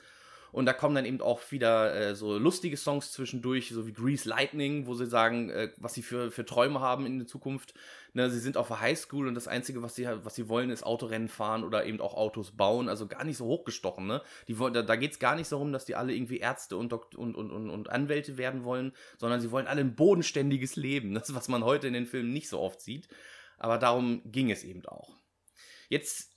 Und 0.54 0.66
da 0.66 0.72
kommen 0.72 0.94
dann 0.94 1.04
eben 1.04 1.20
auch 1.20 1.50
wieder 1.50 1.92
äh, 1.96 2.14
so 2.14 2.38
lustige 2.38 2.76
Songs 2.76 3.10
zwischendurch, 3.10 3.70
so 3.70 3.88
wie 3.88 3.92
Grease 3.92 4.28
Lightning, 4.28 4.86
wo 4.86 4.94
sie 4.94 5.04
sagen, 5.04 5.50
äh, 5.50 5.72
was 5.78 5.94
sie 5.94 6.02
für, 6.02 6.30
für 6.30 6.46
Träume 6.46 6.78
haben 6.78 7.06
in 7.06 7.18
der 7.18 7.26
Zukunft. 7.26 7.74
Ne, 8.12 8.30
sie 8.30 8.38
sind 8.38 8.56
auf 8.56 8.68
der 8.68 8.78
Highschool 8.78 9.26
und 9.26 9.34
das 9.34 9.48
Einzige, 9.48 9.82
was 9.82 9.96
sie, 9.96 10.06
was 10.22 10.36
sie 10.36 10.48
wollen, 10.48 10.70
ist 10.70 10.86
Autorennen 10.86 11.26
fahren 11.26 11.64
oder 11.64 11.84
eben 11.86 12.00
auch 12.00 12.14
Autos 12.14 12.52
bauen. 12.52 12.88
Also 12.88 13.08
gar 13.08 13.24
nicht 13.24 13.36
so 13.36 13.46
hochgestochen. 13.46 14.06
Ne? 14.06 14.22
Die, 14.46 14.54
da 14.54 14.82
da 14.82 14.94
geht 14.94 15.10
es 15.10 15.18
gar 15.18 15.34
nicht 15.34 15.50
darum, 15.50 15.72
dass 15.72 15.86
die 15.86 15.96
alle 15.96 16.14
irgendwie 16.14 16.38
Ärzte 16.38 16.76
und, 16.76 16.92
und, 16.92 17.16
und, 17.16 17.34
und, 17.34 17.68
und 17.68 17.90
Anwälte 17.90 18.38
werden 18.38 18.62
wollen, 18.62 18.92
sondern 19.18 19.40
sie 19.40 19.50
wollen 19.50 19.66
alle 19.66 19.80
ein 19.80 19.96
bodenständiges 19.96 20.76
Leben. 20.76 21.14
Das 21.14 21.30
ist, 21.30 21.34
was 21.34 21.48
man 21.48 21.64
heute 21.64 21.88
in 21.88 21.94
den 21.94 22.06
Filmen 22.06 22.32
nicht 22.32 22.48
so 22.48 22.60
oft 22.60 22.80
sieht. 22.80 23.08
Aber 23.58 23.76
darum 23.76 24.22
ging 24.24 24.52
es 24.52 24.62
eben 24.62 24.86
auch. 24.86 25.16
Jetzt 25.88 26.30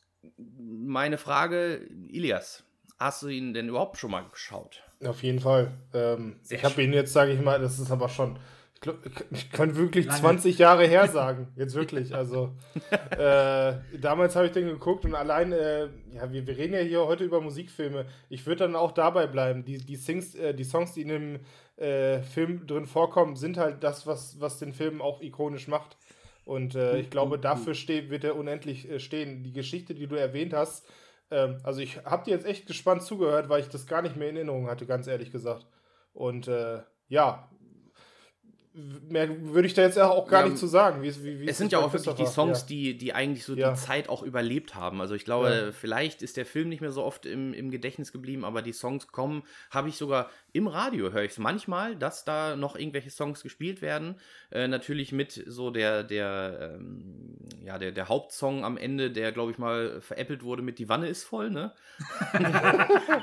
meine 0.57 1.19
Frage, 1.19 1.87
Ilias, 2.09 2.63
Hast 2.99 3.21
du 3.21 3.27
ihn 3.27 3.53
denn 3.53 3.69
überhaupt 3.69 3.97
schon 3.97 4.11
mal 4.11 4.25
geschaut? 4.31 4.83
Auf 5.05 5.21
jeden 5.21 5.39
Fall. 5.39 5.71
Ähm, 5.93 6.39
ich 6.49 6.63
habe 6.63 6.81
ihn 6.81 6.93
jetzt, 6.93 7.13
sage 7.13 7.31
ich 7.31 7.41
mal, 7.41 7.59
das 7.59 7.77
ist 7.77 7.91
aber 7.91 8.09
schon, 8.09 8.39
ich, 8.73 8.81
glaub, 8.81 8.97
ich 9.31 9.51
kann 9.51 9.75
wirklich 9.75 10.07
Lange. 10.07 10.19
20 10.19 10.57
Jahre 10.57 10.87
her 10.87 11.07
sagen. 11.07 11.47
Jetzt 11.55 11.75
wirklich. 11.75 12.15
Also 12.15 12.55
äh, 13.11 13.73
damals 14.01 14.35
habe 14.35 14.47
ich 14.47 14.51
den 14.51 14.67
geguckt 14.67 15.05
und 15.05 15.13
allein, 15.13 15.51
äh, 15.51 15.89
ja, 16.13 16.31
wir, 16.31 16.47
wir 16.47 16.57
reden 16.57 16.73
ja 16.73 16.79
hier 16.79 17.05
heute 17.05 17.23
über 17.23 17.39
Musikfilme. 17.39 18.07
Ich 18.29 18.47
würde 18.47 18.63
dann 18.63 18.75
auch 18.75 18.91
dabei 18.91 19.27
bleiben. 19.27 19.63
Die, 19.63 19.77
die, 19.77 19.95
Sings, 19.95 20.33
äh, 20.33 20.55
die 20.55 20.63
Songs, 20.63 20.93
die 20.93 21.03
in 21.03 21.09
dem 21.09 21.39
äh, 21.77 22.21
Film 22.23 22.65
drin 22.65 22.87
vorkommen, 22.87 23.35
sind 23.35 23.57
halt 23.57 23.83
das, 23.83 24.07
was, 24.07 24.39
was 24.39 24.57
den 24.57 24.73
Film 24.73 25.03
auch 25.03 25.21
ikonisch 25.21 25.67
macht. 25.67 25.97
Und 26.45 26.75
äh, 26.75 26.97
ich 26.97 27.09
glaube, 27.11 27.37
dafür 27.37 27.75
steht, 27.75 28.09
wird 28.09 28.23
er 28.23 28.35
unendlich 28.35 28.89
äh, 28.89 28.99
stehen. 28.99 29.43
Die 29.43 29.51
Geschichte, 29.51 29.93
die 29.93 30.07
du 30.07 30.15
erwähnt 30.15 30.53
hast, 30.53 30.87
ähm, 31.31 31.59
also 31.63 31.81
ich 31.81 32.03
habe 32.05 32.23
dir 32.25 32.31
jetzt 32.31 32.45
echt 32.45 32.67
gespannt 32.67 33.03
zugehört, 33.03 33.49
weil 33.49 33.61
ich 33.61 33.69
das 33.69 33.87
gar 33.87 34.01
nicht 34.01 34.15
mehr 34.15 34.29
in 34.29 34.35
Erinnerung 34.35 34.67
hatte, 34.67 34.85
ganz 34.85 35.07
ehrlich 35.07 35.31
gesagt. 35.31 35.65
Und 36.13 36.47
äh, 36.47 36.81
ja, 37.07 37.49
mehr 39.09 39.29
würde 39.41 39.67
ich 39.67 39.73
da 39.73 39.81
jetzt 39.81 39.97
auch 39.97 40.27
gar 40.27 40.43
ja, 40.43 40.49
nicht 40.49 40.59
zu 40.59 40.67
sagen. 40.67 41.01
Wie, 41.01 41.23
wie, 41.23 41.39
wie 41.39 41.47
es 41.47 41.57
sind 41.57 41.71
ja 41.71 41.79
auch 41.79 41.91
wirklich 41.91 42.13
die 42.13 42.27
Songs, 42.27 42.61
ja. 42.61 42.67
die, 42.67 42.97
die 42.97 43.13
eigentlich 43.13 43.43
so 43.43 43.55
ja. 43.55 43.71
die 43.71 43.79
Zeit 43.79 44.07
auch 44.07 44.21
überlebt 44.21 44.75
haben. 44.75 45.01
Also 45.01 45.15
ich 45.15 45.25
glaube, 45.25 45.73
vielleicht 45.77 46.21
ist 46.21 46.37
der 46.37 46.45
Film 46.45 46.69
nicht 46.69 46.81
mehr 46.81 46.91
so 46.91 47.03
oft 47.03 47.25
im, 47.25 47.53
im 47.53 47.71
Gedächtnis 47.71 48.11
geblieben, 48.11 48.45
aber 48.45 48.61
die 48.61 48.73
Songs 48.73 49.07
kommen, 49.07 49.43
habe 49.71 49.89
ich 49.89 49.97
sogar 49.97 50.29
im 50.53 50.67
Radio, 50.67 51.11
höre 51.11 51.23
ich 51.23 51.31
es 51.31 51.37
manchmal, 51.39 51.95
dass 51.95 52.23
da 52.23 52.55
noch 52.55 52.75
irgendwelche 52.75 53.09
Songs 53.09 53.41
gespielt 53.41 53.81
werden. 53.81 54.15
Äh, 54.51 54.67
natürlich 54.67 55.11
mit 55.11 55.43
so 55.47 55.71
der, 55.71 56.03
der, 56.03 56.75
ähm, 56.75 57.37
ja, 57.63 57.79
der, 57.79 57.91
der 57.91 58.09
Hauptsong 58.09 58.63
am 58.63 58.77
Ende, 58.77 59.11
der, 59.11 59.31
glaube 59.31 59.51
ich, 59.51 59.57
mal 59.57 60.01
veräppelt 60.01 60.43
wurde 60.43 60.61
mit 60.61 60.77
Die 60.77 60.87
Wanne 60.87 61.07
ist 61.07 61.23
voll, 61.23 61.49
ne? 61.49 61.73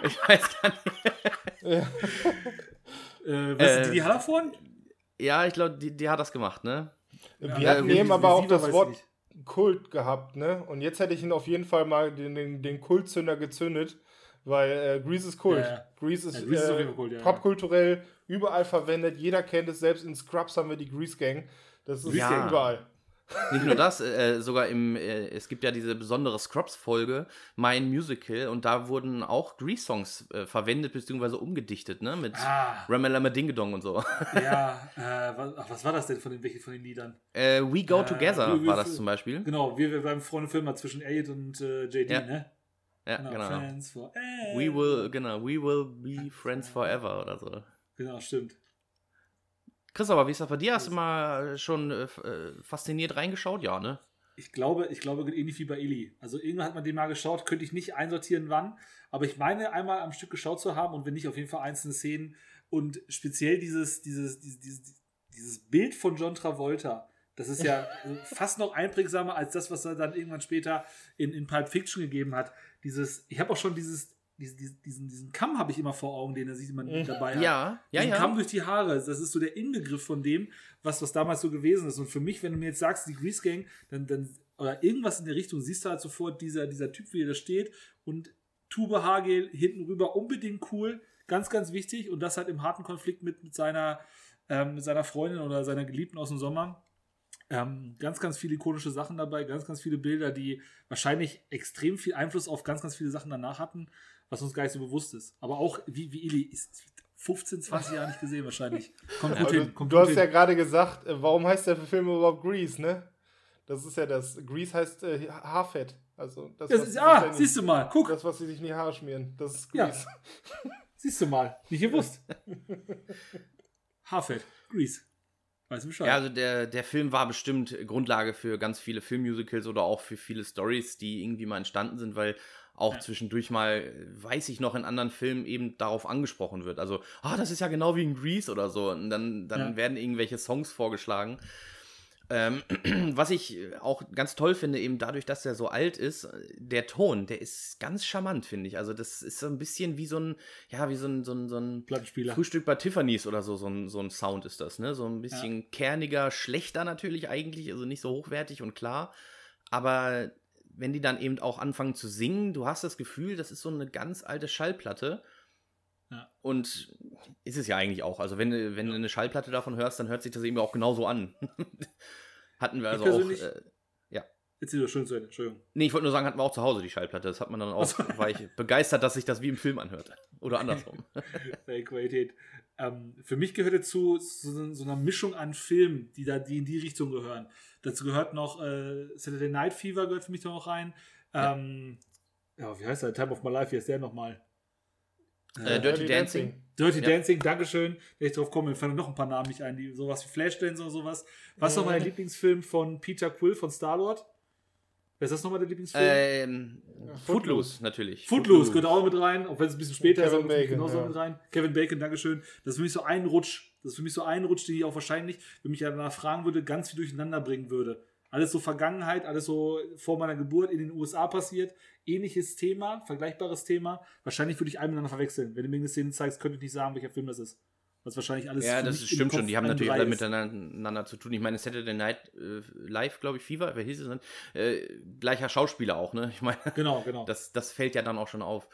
ich 0.02 0.18
weiß 0.28 0.60
gar 0.60 0.72
nicht. 0.72 1.86
Äh, 3.26 3.58
was, 3.58 3.88
äh, 3.88 3.90
die, 3.92 3.98
davon? 3.98 4.52
Ja, 5.20 5.46
ich 5.46 5.54
glaube, 5.54 5.76
die, 5.76 5.96
die, 5.96 6.08
hat 6.08 6.18
das 6.18 6.32
gemacht, 6.32 6.64
ne? 6.64 6.90
Wir 7.38 7.58
ja, 7.58 7.70
hatten 7.70 7.88
eben 7.90 8.10
aber 8.10 8.34
auch 8.34 8.46
das 8.46 8.70
Wort 8.72 8.96
Kult 9.44 9.90
gehabt, 9.90 10.36
ne? 10.36 10.62
Und 10.64 10.80
jetzt 10.80 11.00
hätte 11.00 11.14
ich 11.14 11.22
ihn 11.22 11.32
auf 11.32 11.46
jeden 11.46 11.64
Fall 11.64 11.84
mal 11.84 12.12
den, 12.12 12.34
den, 12.34 12.62
den 12.62 12.80
Kultzünder 12.80 13.36
gezündet, 13.36 13.96
weil 14.44 14.70
äh, 14.70 15.00
Grease 15.00 15.28
ist 15.28 15.38
Kult. 15.38 15.60
Ja, 15.60 15.70
ja. 15.70 15.84
Grease 15.98 16.28
ist, 16.28 16.40
ja, 16.40 16.46
Grease 16.46 16.76
äh, 16.76 16.84
ist 16.84 16.96
Kult, 16.96 17.12
ja, 17.12 17.20
popkulturell 17.20 18.02
überall 18.26 18.64
verwendet. 18.64 19.16
Jeder 19.16 19.42
kennt 19.42 19.68
es, 19.68 19.80
selbst 19.80 20.04
in 20.04 20.14
Scrubs 20.14 20.56
haben 20.56 20.70
wir 20.70 20.76
die 20.76 20.88
Grease 20.88 21.16
Gang. 21.16 21.44
Das 21.84 22.04
ist 22.04 22.14
ja. 22.14 22.46
überall. 22.46 22.86
Nicht 23.52 23.64
nur 23.64 23.74
das, 23.74 24.00
äh, 24.00 24.40
sogar 24.40 24.66
im, 24.68 24.96
äh, 24.96 25.28
es 25.28 25.48
gibt 25.48 25.64
ja 25.64 25.70
diese 25.70 25.94
besondere 25.94 26.38
Scrubs-Folge, 26.38 27.26
Mein 27.56 27.88
Musical, 27.88 28.48
und 28.48 28.64
da 28.64 28.88
wurden 28.88 29.22
auch 29.22 29.56
Grease-Songs 29.56 30.28
äh, 30.32 30.46
verwendet 30.46 30.92
bzw. 30.92 31.36
umgedichtet, 31.36 32.02
ne? 32.02 32.16
Mit 32.16 32.34
Ah. 32.36 32.84
Ramalama 32.88 33.30
Dingedong 33.30 33.74
und 33.74 33.82
so. 33.82 34.02
Ja, 34.34 34.80
äh, 34.96 35.36
was, 35.36 35.56
ach, 35.56 35.70
was 35.70 35.84
war 35.84 35.92
das 35.92 36.06
denn 36.06 36.18
von 36.20 36.32
den, 36.32 36.42
welche 36.42 36.60
von 36.60 36.72
den 36.72 36.82
Liedern? 36.82 37.16
Äh, 37.32 37.60
We 37.62 37.84
Go 37.84 38.00
Äh, 38.00 38.04
Together 38.06 38.60
wir- 38.60 38.66
war 38.66 38.76
das 38.76 38.94
zum 38.96 39.04
Beispiel. 39.06 39.42
Genau, 39.44 39.76
wir, 39.78 39.90
wir 39.90 40.00
bleiben 40.02 40.20
Freunde 40.20 40.48
für 40.48 40.58
immer 40.58 40.74
zwischen 40.74 41.00
Elliot 41.02 41.28
und 41.28 41.60
äh, 41.60 41.84
JD, 41.84 42.10
Ja. 42.10 42.20
ne? 42.20 42.50
Ja, 43.06 43.16
genau. 43.18 43.44
Friends 43.46 43.90
forever. 43.90 44.14
We 44.56 44.74
will, 44.74 45.10
genau, 45.10 45.38
we 45.42 45.62
will 45.62 45.84
be 45.84 46.30
friends 46.30 46.68
forever 46.70 47.20
oder 47.20 47.38
so. 47.38 47.62
Genau, 47.96 48.18
stimmt. 48.18 48.56
Chris, 49.94 50.10
aber 50.10 50.26
wie 50.26 50.32
ist 50.32 50.40
das 50.40 50.48
bei 50.48 50.56
dir? 50.56 50.74
Hast 50.74 50.88
du 50.88 50.92
mal 50.92 51.56
schon 51.56 51.90
äh, 51.92 52.02
äh, 52.02 52.62
fasziniert 52.62 53.16
reingeschaut? 53.16 53.62
Ja, 53.62 53.78
ne? 53.78 54.00
Ich 54.36 54.50
glaube, 54.50 54.88
ich 54.90 54.98
glaube, 54.98 55.30
ähnlich 55.32 55.58
wie 55.60 55.64
bei 55.64 55.78
Eli. 55.78 56.16
Also 56.20 56.38
irgendwann 56.38 56.66
hat 56.66 56.74
man 56.74 56.82
den 56.82 56.96
mal 56.96 57.06
geschaut, 57.06 57.46
könnte 57.46 57.64
ich 57.64 57.72
nicht 57.72 57.94
einsortieren, 57.94 58.48
wann. 58.48 58.76
Aber 59.12 59.24
ich 59.24 59.38
meine, 59.38 59.72
einmal 59.72 60.00
am 60.00 60.10
Stück 60.10 60.30
geschaut 60.30 60.60
zu 60.60 60.74
haben 60.74 60.92
und 60.94 61.06
wenn 61.06 61.14
nicht, 61.14 61.28
auf 61.28 61.36
jeden 61.36 61.48
Fall 61.48 61.62
einzelne 61.62 61.94
Szenen. 61.94 62.34
Und 62.68 63.00
speziell 63.08 63.60
dieses, 63.60 64.02
dieses, 64.02 64.40
dieses, 64.40 64.58
dieses, 64.58 64.94
dieses 65.32 65.58
Bild 65.70 65.94
von 65.94 66.16
John 66.16 66.34
Travolta, 66.34 67.08
das 67.36 67.48
ist 67.48 67.62
ja 67.62 67.86
also 68.02 68.16
fast 68.24 68.58
noch 68.58 68.72
einprägsamer 68.74 69.36
als 69.36 69.52
das, 69.52 69.70
was 69.70 69.84
er 69.84 69.94
dann 69.94 70.14
irgendwann 70.14 70.40
später 70.40 70.84
in, 71.16 71.32
in 71.32 71.46
Pulp 71.46 71.68
Fiction 71.68 72.02
gegeben 72.02 72.34
hat. 72.34 72.52
Dieses, 72.82 73.26
ich 73.28 73.38
habe 73.38 73.50
auch 73.50 73.56
schon 73.56 73.76
dieses, 73.76 74.13
diesen, 74.38 74.80
diesen, 74.82 75.08
diesen, 75.08 75.32
Kamm 75.32 75.58
habe 75.58 75.70
ich 75.72 75.78
immer 75.78 75.92
vor 75.92 76.14
Augen, 76.14 76.34
den 76.34 76.48
er 76.48 76.54
sieht 76.54 76.74
man 76.74 76.86
Mhm. 76.86 77.04
dabei 77.04 77.36
hat. 77.36 77.42
Ja, 77.42 77.80
ja, 77.92 78.02
diesen 78.02 78.14
Kamm 78.16 78.30
ja. 78.30 78.36
durch 78.36 78.48
die 78.48 78.62
Haare. 78.62 78.94
Das 78.94 79.08
ist 79.08 79.32
so 79.32 79.38
der 79.38 79.56
Inbegriff 79.56 80.04
von 80.04 80.22
dem, 80.22 80.48
was, 80.82 81.00
was 81.02 81.12
damals 81.12 81.40
so 81.40 81.50
gewesen 81.50 81.88
ist. 81.88 81.98
Und 81.98 82.06
für 82.06 82.20
mich, 82.20 82.42
wenn 82.42 82.52
du 82.52 82.58
mir 82.58 82.66
jetzt 82.66 82.80
sagst, 82.80 83.06
die 83.08 83.14
Grease 83.14 83.42
Gang, 83.42 83.66
dann, 83.90 84.06
dann 84.06 84.28
oder 84.58 84.82
irgendwas 84.82 85.18
in 85.20 85.26
der 85.26 85.34
Richtung, 85.34 85.60
siehst 85.60 85.84
du 85.84 85.90
halt 85.90 86.00
sofort 86.00 86.40
dieser, 86.40 86.66
dieser 86.66 86.92
Typ, 86.92 87.12
wie 87.12 87.22
er 87.22 87.28
da 87.28 87.34
steht 87.34 87.72
und 88.04 88.32
Tube 88.68 89.02
Haargel 89.02 89.50
hinten 89.52 89.84
rüber, 89.84 90.16
unbedingt 90.16 90.72
cool, 90.72 91.00
ganz, 91.26 91.48
ganz 91.48 91.72
wichtig. 91.72 92.10
Und 92.10 92.20
das 92.20 92.36
halt 92.36 92.48
im 92.48 92.62
harten 92.62 92.82
Konflikt 92.82 93.22
mit, 93.22 93.42
mit, 93.44 93.54
seiner, 93.54 94.00
ähm, 94.48 94.74
mit 94.74 94.84
seiner 94.84 95.04
Freundin 95.04 95.40
oder 95.40 95.64
seiner 95.64 95.84
Geliebten 95.84 96.18
aus 96.18 96.28
dem 96.28 96.38
Sommer. 96.38 96.84
Ähm, 97.50 97.96
ganz, 97.98 98.20
ganz 98.20 98.38
viele 98.38 98.54
ikonische 98.54 98.90
Sachen 98.90 99.16
dabei, 99.16 99.44
ganz, 99.44 99.64
ganz 99.66 99.80
viele 99.80 99.98
Bilder, 99.98 100.32
die 100.32 100.62
wahrscheinlich 100.88 101.42
extrem 101.50 101.98
viel 101.98 102.14
Einfluss 102.14 102.48
auf 102.48 102.64
ganz, 102.64 102.80
ganz 102.80 102.96
viele 102.96 103.10
Sachen 103.10 103.30
danach 103.30 103.58
hatten, 103.58 103.88
was 104.30 104.42
uns 104.42 104.54
gar 104.54 104.62
nicht 104.64 104.72
so 104.72 104.78
bewusst 104.80 105.14
ist. 105.14 105.36
Aber 105.40 105.58
auch, 105.58 105.78
wie, 105.86 106.12
wie 106.12 106.24
Ili, 106.24 106.42
ist 106.42 106.84
15, 107.16 107.62
20 107.62 107.94
Jahre 107.94 108.08
nicht 108.08 108.20
gesehen 108.20 108.44
wahrscheinlich. 108.44 108.92
Kommt 109.20 109.38
gut 109.38 109.50
hin, 109.50 109.74
kommt 109.74 109.92
du 109.92 109.98
gut 109.98 110.08
hast 110.08 110.16
ja 110.16 110.22
hin. 110.22 110.30
gerade 110.30 110.56
gesagt, 110.56 111.06
äh, 111.06 111.22
warum 111.22 111.46
heißt 111.46 111.66
der 111.66 111.76
Film 111.76 112.06
überhaupt 112.06 112.42
Grease, 112.42 112.80
ne? 112.80 113.08
Das 113.66 113.84
ist 113.84 113.96
ja 113.96 114.04
das. 114.04 114.38
Grease 114.44 114.74
heißt 114.74 115.02
äh, 115.04 115.30
Haarfett. 115.30 115.96
Also 116.16 116.48
das, 116.58 116.68
Das 116.68 116.80
was 116.80 116.88
ist, 116.88 116.92
sie 116.92 117.00
ah, 117.00 117.32
siehst 117.32 117.56
du 117.56 117.62
mal, 117.62 117.88
guck, 117.90 118.08
Das, 118.08 118.22
was 118.22 118.38
sie 118.38 118.46
sich 118.46 118.58
in 118.58 118.64
die 118.64 118.74
Haare 118.74 118.92
schmieren. 118.92 119.34
Das 119.36 119.54
ist 119.54 119.68
Ja. 119.72 119.86
Grease. 119.86 120.06
siehst 120.96 121.20
du 121.20 121.26
mal, 121.26 121.56
nicht 121.70 121.80
gewusst. 121.80 122.20
Haarfett, 124.04 124.44
Grease. 124.68 125.00
Weißt 125.70 125.84
du 125.84 125.88
Bescheid? 125.88 126.06
Ja, 126.06 126.14
also 126.14 126.28
der, 126.28 126.66
der 126.66 126.84
Film 126.84 127.10
war 127.10 127.26
bestimmt 127.26 127.76
Grundlage 127.86 128.34
für 128.34 128.58
ganz 128.58 128.78
viele 128.78 129.00
Filmmusicals 129.00 129.66
oder 129.66 129.82
auch 129.82 130.00
für 130.00 130.16
viele 130.16 130.44
Stories, 130.44 130.98
die 130.98 131.24
irgendwie 131.24 131.46
mal 131.46 131.56
entstanden 131.56 131.98
sind, 131.98 132.14
weil 132.14 132.36
auch 132.74 132.94
Ja. 132.94 133.00
zwischendurch 133.00 133.50
mal, 133.50 133.92
weiß 134.20 134.48
ich 134.48 134.60
noch, 134.60 134.74
in 134.74 134.84
anderen 134.84 135.10
Filmen 135.10 135.46
eben 135.46 135.78
darauf 135.78 136.06
angesprochen 136.06 136.64
wird. 136.64 136.78
Also, 136.78 137.02
ah, 137.22 137.36
das 137.36 137.50
ist 137.50 137.60
ja 137.60 137.68
genau 137.68 137.94
wie 137.96 138.02
in 138.02 138.14
Grease 138.14 138.50
oder 138.50 138.68
so. 138.68 138.90
Und 138.90 139.10
dann, 139.10 139.48
dann 139.48 139.60
Ja. 139.70 139.76
werden 139.76 139.96
irgendwelche 139.96 140.38
Songs 140.38 140.72
vorgeschlagen. 140.72 141.38
Ähm, 142.30 142.62
was 143.16 143.30
ich 143.30 143.58
auch 143.80 144.02
ganz 144.14 144.34
toll 144.34 144.54
finde, 144.54 144.80
eben 144.80 144.98
dadurch, 144.98 145.26
dass 145.26 145.44
er 145.44 145.54
so 145.54 145.68
alt 145.68 145.98
ist, 145.98 146.26
der 146.56 146.86
Ton, 146.86 147.26
der 147.26 147.40
ist 147.42 147.78
ganz 147.80 148.04
charmant, 148.04 148.46
finde 148.46 148.66
ich. 148.66 148.78
Also, 148.78 148.92
das 148.94 149.22
ist 149.22 149.38
so 149.38 149.46
ein 149.46 149.58
bisschen 149.58 149.98
wie 149.98 150.06
so 150.06 150.18
ein, 150.18 150.36
ja, 150.70 150.88
wie 150.88 150.96
so 150.96 151.06
ein, 151.06 151.22
so 151.22 151.32
ein, 151.32 151.48
so 151.48 151.58
ein 151.58 151.84
Plattenspieler. 151.84 152.34
Frühstück 152.34 152.64
bei 152.64 152.76
Tiffany's 152.76 153.26
oder 153.26 153.42
so, 153.42 153.56
so 153.56 153.68
ein, 153.68 153.88
so 153.90 154.00
ein 154.00 154.10
Sound 154.10 154.46
ist 154.46 154.60
das, 154.60 154.78
ne? 154.78 154.94
So 154.94 155.06
ein 155.06 155.20
bisschen 155.20 155.70
kerniger, 155.70 156.30
schlechter 156.30 156.84
natürlich 156.84 157.28
eigentlich, 157.28 157.70
also 157.70 157.84
nicht 157.84 158.00
so 158.00 158.10
hochwertig 158.10 158.62
und 158.62 158.74
klar. 158.74 159.12
Aber 159.70 160.30
wenn 160.76 160.92
die 160.92 161.00
dann 161.00 161.20
eben 161.20 161.38
auch 161.38 161.58
anfangen 161.58 161.94
zu 161.94 162.08
singen, 162.08 162.52
du 162.54 162.66
hast 162.66 162.84
das 162.84 162.96
Gefühl, 162.96 163.36
das 163.36 163.50
ist 163.50 163.60
so 163.62 163.68
eine 163.68 163.86
ganz 163.86 164.22
alte 164.24 164.48
Schallplatte. 164.48 165.22
Ja. 166.10 166.30
Und 166.42 166.92
ist 167.44 167.56
es 167.56 167.66
ja 167.66 167.76
eigentlich 167.76 168.02
auch. 168.02 168.20
Also, 168.20 168.36
wenn, 168.38 168.50
du- 168.50 168.76
wenn 168.76 168.86
du 168.88 168.92
eine 168.94 169.08
Schallplatte 169.08 169.50
davon 169.50 169.76
hörst, 169.76 169.98
dann 169.98 170.08
hört 170.08 170.22
sich 170.22 170.32
das 170.32 170.42
eben 170.44 170.58
auch 170.58 170.72
genauso 170.72 171.06
an. 171.06 171.34
hatten 172.58 172.82
wir 172.82 172.90
also 172.90 173.04
auch. 173.04 173.30
Äh, 173.30 173.60
Erzähl 174.60 174.80
doch 174.80 174.88
schön 174.88 175.04
zu 175.04 175.14
Ende, 175.16 175.26
Entschuldigung. 175.26 175.60
nee, 175.74 175.84
ich 175.86 175.92
wollte 175.92 176.04
nur 176.04 176.12
sagen, 176.12 176.24
hatten 176.26 176.38
wir 176.38 176.42
auch 176.42 176.52
zu 176.52 176.62
Hause 176.62 176.80
die 176.80 176.88
Schallplatte. 176.88 177.28
Das 177.28 177.40
hat 177.40 177.50
man 177.50 177.60
dann 177.60 177.70
auch, 177.70 177.98
war 178.16 178.30
ich 178.30 178.48
begeistert, 178.56 179.02
dass 179.02 179.12
sich 179.14 179.26
das 179.26 179.42
wie 179.42 179.48
im 179.48 179.58
Film 179.58 179.78
anhört. 179.78 180.10
Oder 180.40 180.60
andersrum. 180.60 181.04
Qualität. 181.84 182.34
Ähm, 182.78 183.14
für 183.22 183.36
mich 183.36 183.54
gehört 183.54 183.74
dazu 183.74 184.18
so, 184.18 184.72
so 184.74 184.82
eine 184.84 184.96
Mischung 184.96 185.34
an 185.34 185.54
Filmen, 185.54 186.10
die 186.16 186.24
da 186.24 186.38
die 186.38 186.58
in 186.58 186.64
die 186.64 186.78
Richtung 186.78 187.10
gehören. 187.12 187.46
Dazu 187.82 188.04
gehört 188.04 188.34
noch 188.34 188.60
äh, 188.62 189.06
Saturday 189.16 189.48
Night 189.48 189.72
Fever 189.74 190.06
gehört 190.06 190.24
für 190.24 190.32
mich 190.32 190.40
da 190.40 190.48
noch 190.48 190.66
rein. 190.66 190.92
Ähm, 191.32 191.98
ja. 192.56 192.78
wie 192.78 192.86
heißt 192.86 193.02
der? 193.04 193.12
Time 193.14 193.30
of 193.30 193.42
My 193.44 193.50
Life, 193.50 193.70
wie 193.72 193.76
heißt 193.76 193.88
der 193.88 193.98
nochmal? 193.98 194.40
Äh, 195.58 195.80
Dirty 195.80 196.06
Dancing. 196.06 196.60
Dirty 196.76 196.98
Ja. 197.00 197.08
Dancing, 197.10 197.38
Dankeschön. 197.38 197.96
Wenn 198.18 198.26
ich 198.28 198.34
drauf 198.34 198.50
komme, 198.50 198.70
mir 198.70 198.76
fallen 198.76 198.96
noch 198.96 199.06
ein 199.08 199.14
paar 199.14 199.26
Namen 199.26 199.48
nicht 199.48 199.62
ein, 199.62 199.76
die 199.76 199.92
sowas 199.92 200.24
wie 200.24 200.28
Flashdance 200.30 200.82
oder 200.82 200.90
sowas. 200.90 201.24
Was 201.56 201.72
ist 201.72 201.76
noch 201.76 201.86
mein 201.86 202.00
Mhm. 202.00 202.06
Lieblingsfilm 202.06 202.62
von 202.64 203.00
Peter 203.00 203.30
Quill 203.30 203.54
von 203.54 203.70
Star-Lord? 203.70 204.24
Wer 205.18 205.26
ist 205.26 205.32
das 205.32 205.44
nochmal 205.44 205.60
der 205.60 205.68
Lieblingsfilm? 205.68 206.04
Ähm, 206.04 206.82
Footloose. 206.96 207.24
Footloose, 207.24 207.82
natürlich. 207.82 208.26
Footloose 208.26 208.72
gehört 208.72 208.86
auch 208.86 209.04
mit 209.04 209.14
rein, 209.14 209.46
auch 209.46 209.58
wenn 209.58 209.68
es 209.68 209.74
ein 209.74 209.78
bisschen 209.78 209.94
später 209.94 210.24
ist, 210.24 210.30
Kevin 210.30 210.44
aber 210.44 210.54
Bacon, 210.54 210.70
genauso 210.70 210.98
ja. 210.98 211.06
mit 211.06 211.14
rein. 211.14 211.38
Kevin 211.52 211.72
Bacon, 211.72 212.00
Dankeschön. 212.00 212.42
Das 212.64 212.72
ist 212.72 212.76
für 212.76 212.82
mich 212.82 212.92
so 212.92 213.02
ein 213.04 213.26
Rutsch. 213.26 213.72
Das 213.82 213.92
ist 213.92 213.96
für 213.96 214.02
mich 214.02 214.12
so 214.12 214.24
ein 214.24 214.44
Rutsch, 214.44 214.66
den 214.66 214.76
ich 214.76 214.84
auch 214.84 214.94
wahrscheinlich, 214.94 215.38
wenn 215.62 215.70
mich 215.70 215.80
ja 215.80 215.90
danach 215.90 216.12
fragen 216.12 216.44
würde, 216.44 216.64
ganz 216.64 216.90
viel 216.90 216.96
durcheinander 216.96 217.40
bringen 217.40 217.70
würde. 217.70 218.02
Alles 218.30 218.50
so 218.50 218.58
Vergangenheit, 218.58 219.26
alles 219.26 219.44
so 219.44 219.78
vor 219.96 220.18
meiner 220.18 220.34
Geburt 220.34 220.72
in 220.72 220.78
den 220.78 220.90
USA 220.90 221.28
passiert. 221.28 221.72
Ähnliches 222.04 222.56
Thema, 222.56 223.04
vergleichbares 223.06 223.64
Thema. 223.64 224.00
Wahrscheinlich 224.24 224.58
würde 224.58 224.68
ich 224.70 224.80
einen 224.80 224.90
miteinander 224.90 225.10
verwechseln. 225.10 225.54
Wenn 225.54 225.62
du 225.62 225.68
mir 225.68 225.76
eine 225.76 225.88
Szene 225.88 226.10
zeigst, 226.10 226.40
könnte 226.40 226.56
ich 226.56 226.62
nicht 226.62 226.72
sagen, 226.72 226.96
welcher 226.96 227.10
Film 227.10 227.26
das 227.26 227.38
ist. 227.38 227.60
Was 228.04 228.16
wahrscheinlich 228.16 228.50
alles. 228.50 228.66
Ja, 228.66 228.82
das 228.82 229.02
stimmt 229.02 229.32
im 229.32 229.38
schon. 229.38 229.46
Die 229.46 229.56
haben 229.56 229.66
natürlich 229.66 229.92
alle 229.92 230.06
miteinander 230.06 231.06
zu 231.06 231.16
tun. 231.16 231.32
Ich 231.32 231.40
meine, 231.40 231.58
Saturday 231.58 231.94
Night 231.94 232.32
äh, 232.36 232.60
Live, 232.86 233.20
glaube 233.20 233.38
ich, 233.38 233.42
Fever, 233.42 233.74
wer 233.74 233.82
hieß 233.82 234.00
es 234.00 234.08
denn? 234.08 234.20
Äh, 234.52 234.86
gleicher 235.20 235.48
Schauspieler 235.48 235.96
auch, 235.96 236.12
ne? 236.12 236.30
Ich 236.34 236.42
meine, 236.42 236.58
Genau, 236.74 237.02
genau. 237.02 237.24
das, 237.24 237.52
das 237.52 237.72
fällt 237.72 237.94
ja 237.94 238.02
dann 238.02 238.18
auch 238.18 238.28
schon 238.28 238.42
auf. 238.42 238.68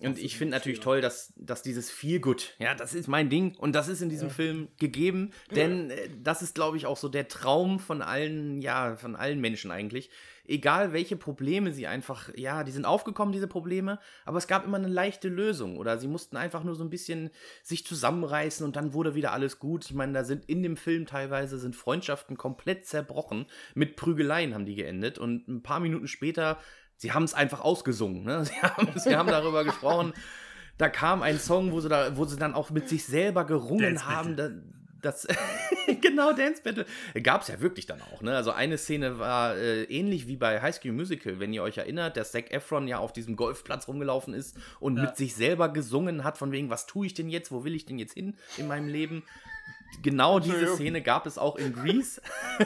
Und 0.00 0.18
ich 0.18 0.36
finde 0.36 0.56
natürlich 0.56 0.78
ja. 0.78 0.84
toll, 0.84 1.00
dass, 1.00 1.32
dass 1.36 1.62
dieses 1.62 1.88
Feel 1.88 2.18
Good, 2.18 2.56
ja, 2.58 2.74
das 2.74 2.94
ist 2.94 3.06
mein 3.06 3.30
Ding 3.30 3.54
und 3.56 3.76
das 3.76 3.86
ist 3.86 4.00
in 4.00 4.08
diesem 4.08 4.28
Film 4.28 4.68
gegeben, 4.80 5.30
denn 5.54 5.90
äh, 5.90 6.10
das 6.20 6.42
ist, 6.42 6.56
glaube 6.56 6.76
ich, 6.76 6.86
auch 6.86 6.96
so 6.96 7.08
der 7.08 7.28
Traum 7.28 7.78
von 7.78 8.02
allen, 8.02 8.60
ja, 8.60 8.96
von 8.96 9.14
allen 9.14 9.40
Menschen 9.40 9.70
eigentlich. 9.70 10.10
Egal 10.46 10.92
welche 10.92 11.16
Probleme 11.16 11.72
sie 11.72 11.86
einfach, 11.86 12.30
ja, 12.36 12.64
die 12.64 12.72
sind 12.72 12.84
aufgekommen, 12.84 13.32
diese 13.32 13.48
Probleme, 13.48 13.98
aber 14.24 14.38
es 14.38 14.46
gab 14.46 14.66
immer 14.66 14.76
eine 14.76 14.88
leichte 14.88 15.28
Lösung 15.28 15.78
oder 15.78 15.98
sie 15.98 16.08
mussten 16.08 16.36
einfach 16.36 16.64
nur 16.64 16.74
so 16.74 16.84
ein 16.84 16.90
bisschen 16.90 17.30
sich 17.62 17.86
zusammenreißen 17.86 18.64
und 18.66 18.76
dann 18.76 18.92
wurde 18.92 19.14
wieder 19.14 19.32
alles 19.32 19.58
gut. 19.58 19.86
Ich 19.86 19.94
meine, 19.94 20.12
da 20.12 20.24
sind 20.24 20.44
in 20.46 20.62
dem 20.62 20.76
Film 20.76 21.06
teilweise 21.06 21.58
sind 21.58 21.74
Freundschaften 21.76 22.36
komplett 22.36 22.86
zerbrochen, 22.86 23.46
mit 23.74 23.96
Prügeleien 23.96 24.54
haben 24.54 24.66
die 24.66 24.74
geendet 24.74 25.18
und 25.18 25.48
ein 25.48 25.62
paar 25.62 25.80
Minuten 25.80 26.08
später 26.08 26.58
sie 26.96 27.12
haben 27.12 27.24
es 27.24 27.34
einfach 27.34 27.60
ausgesungen. 27.60 28.24
Ne? 28.24 28.44
Sie, 28.44 28.54
haben, 28.60 28.88
sie 28.98 29.16
haben 29.16 29.28
darüber 29.28 29.64
gesprochen. 29.64 30.12
Da 30.78 30.88
kam 30.88 31.22
ein 31.22 31.38
Song, 31.38 31.72
wo 31.72 31.80
sie, 31.80 31.88
da, 31.88 32.16
wo 32.16 32.24
sie 32.24 32.36
dann 32.36 32.54
auch 32.54 32.70
mit 32.70 32.88
sich 32.88 33.04
selber 33.04 33.44
gerungen 33.44 34.04
haben. 34.06 34.36
Da, 34.36 34.50
das, 35.04 35.26
genau, 36.00 36.32
Dance 36.32 36.62
Battle. 36.62 36.86
Gab 37.22 37.42
es 37.42 37.48
ja 37.48 37.60
wirklich 37.60 37.86
dann 37.86 38.00
auch. 38.02 38.22
Ne? 38.22 38.34
Also 38.36 38.50
eine 38.50 38.78
Szene 38.78 39.18
war 39.18 39.56
äh, 39.56 39.84
ähnlich 39.84 40.26
wie 40.26 40.36
bei 40.36 40.60
High 40.60 40.74
School 40.74 40.92
Musical, 40.92 41.38
wenn 41.40 41.52
ihr 41.52 41.62
euch 41.62 41.78
erinnert, 41.78 42.16
dass 42.16 42.32
Zac 42.32 42.52
Efron 42.52 42.88
ja 42.88 42.98
auf 42.98 43.12
diesem 43.12 43.36
Golfplatz 43.36 43.86
rumgelaufen 43.88 44.34
ist 44.34 44.56
und 44.80 44.96
Ja. 44.96 45.04
mit 45.04 45.16
sich 45.16 45.34
selber 45.34 45.68
gesungen 45.68 46.24
hat, 46.24 46.38
von 46.38 46.52
wegen, 46.52 46.70
was 46.70 46.86
tue 46.86 47.06
ich 47.06 47.14
denn 47.14 47.28
jetzt, 47.28 47.52
wo 47.52 47.64
will 47.64 47.74
ich 47.74 47.86
denn 47.86 47.98
jetzt 47.98 48.14
hin 48.14 48.36
in 48.56 48.66
meinem 48.68 48.88
Leben? 48.88 49.22
Genau 50.02 50.40
diese. 50.40 50.74
Szene 50.74 51.02
gab 51.02 51.26
es 51.26 51.38
auch 51.38 51.56
in 51.56 51.72
Grease. 51.72 52.20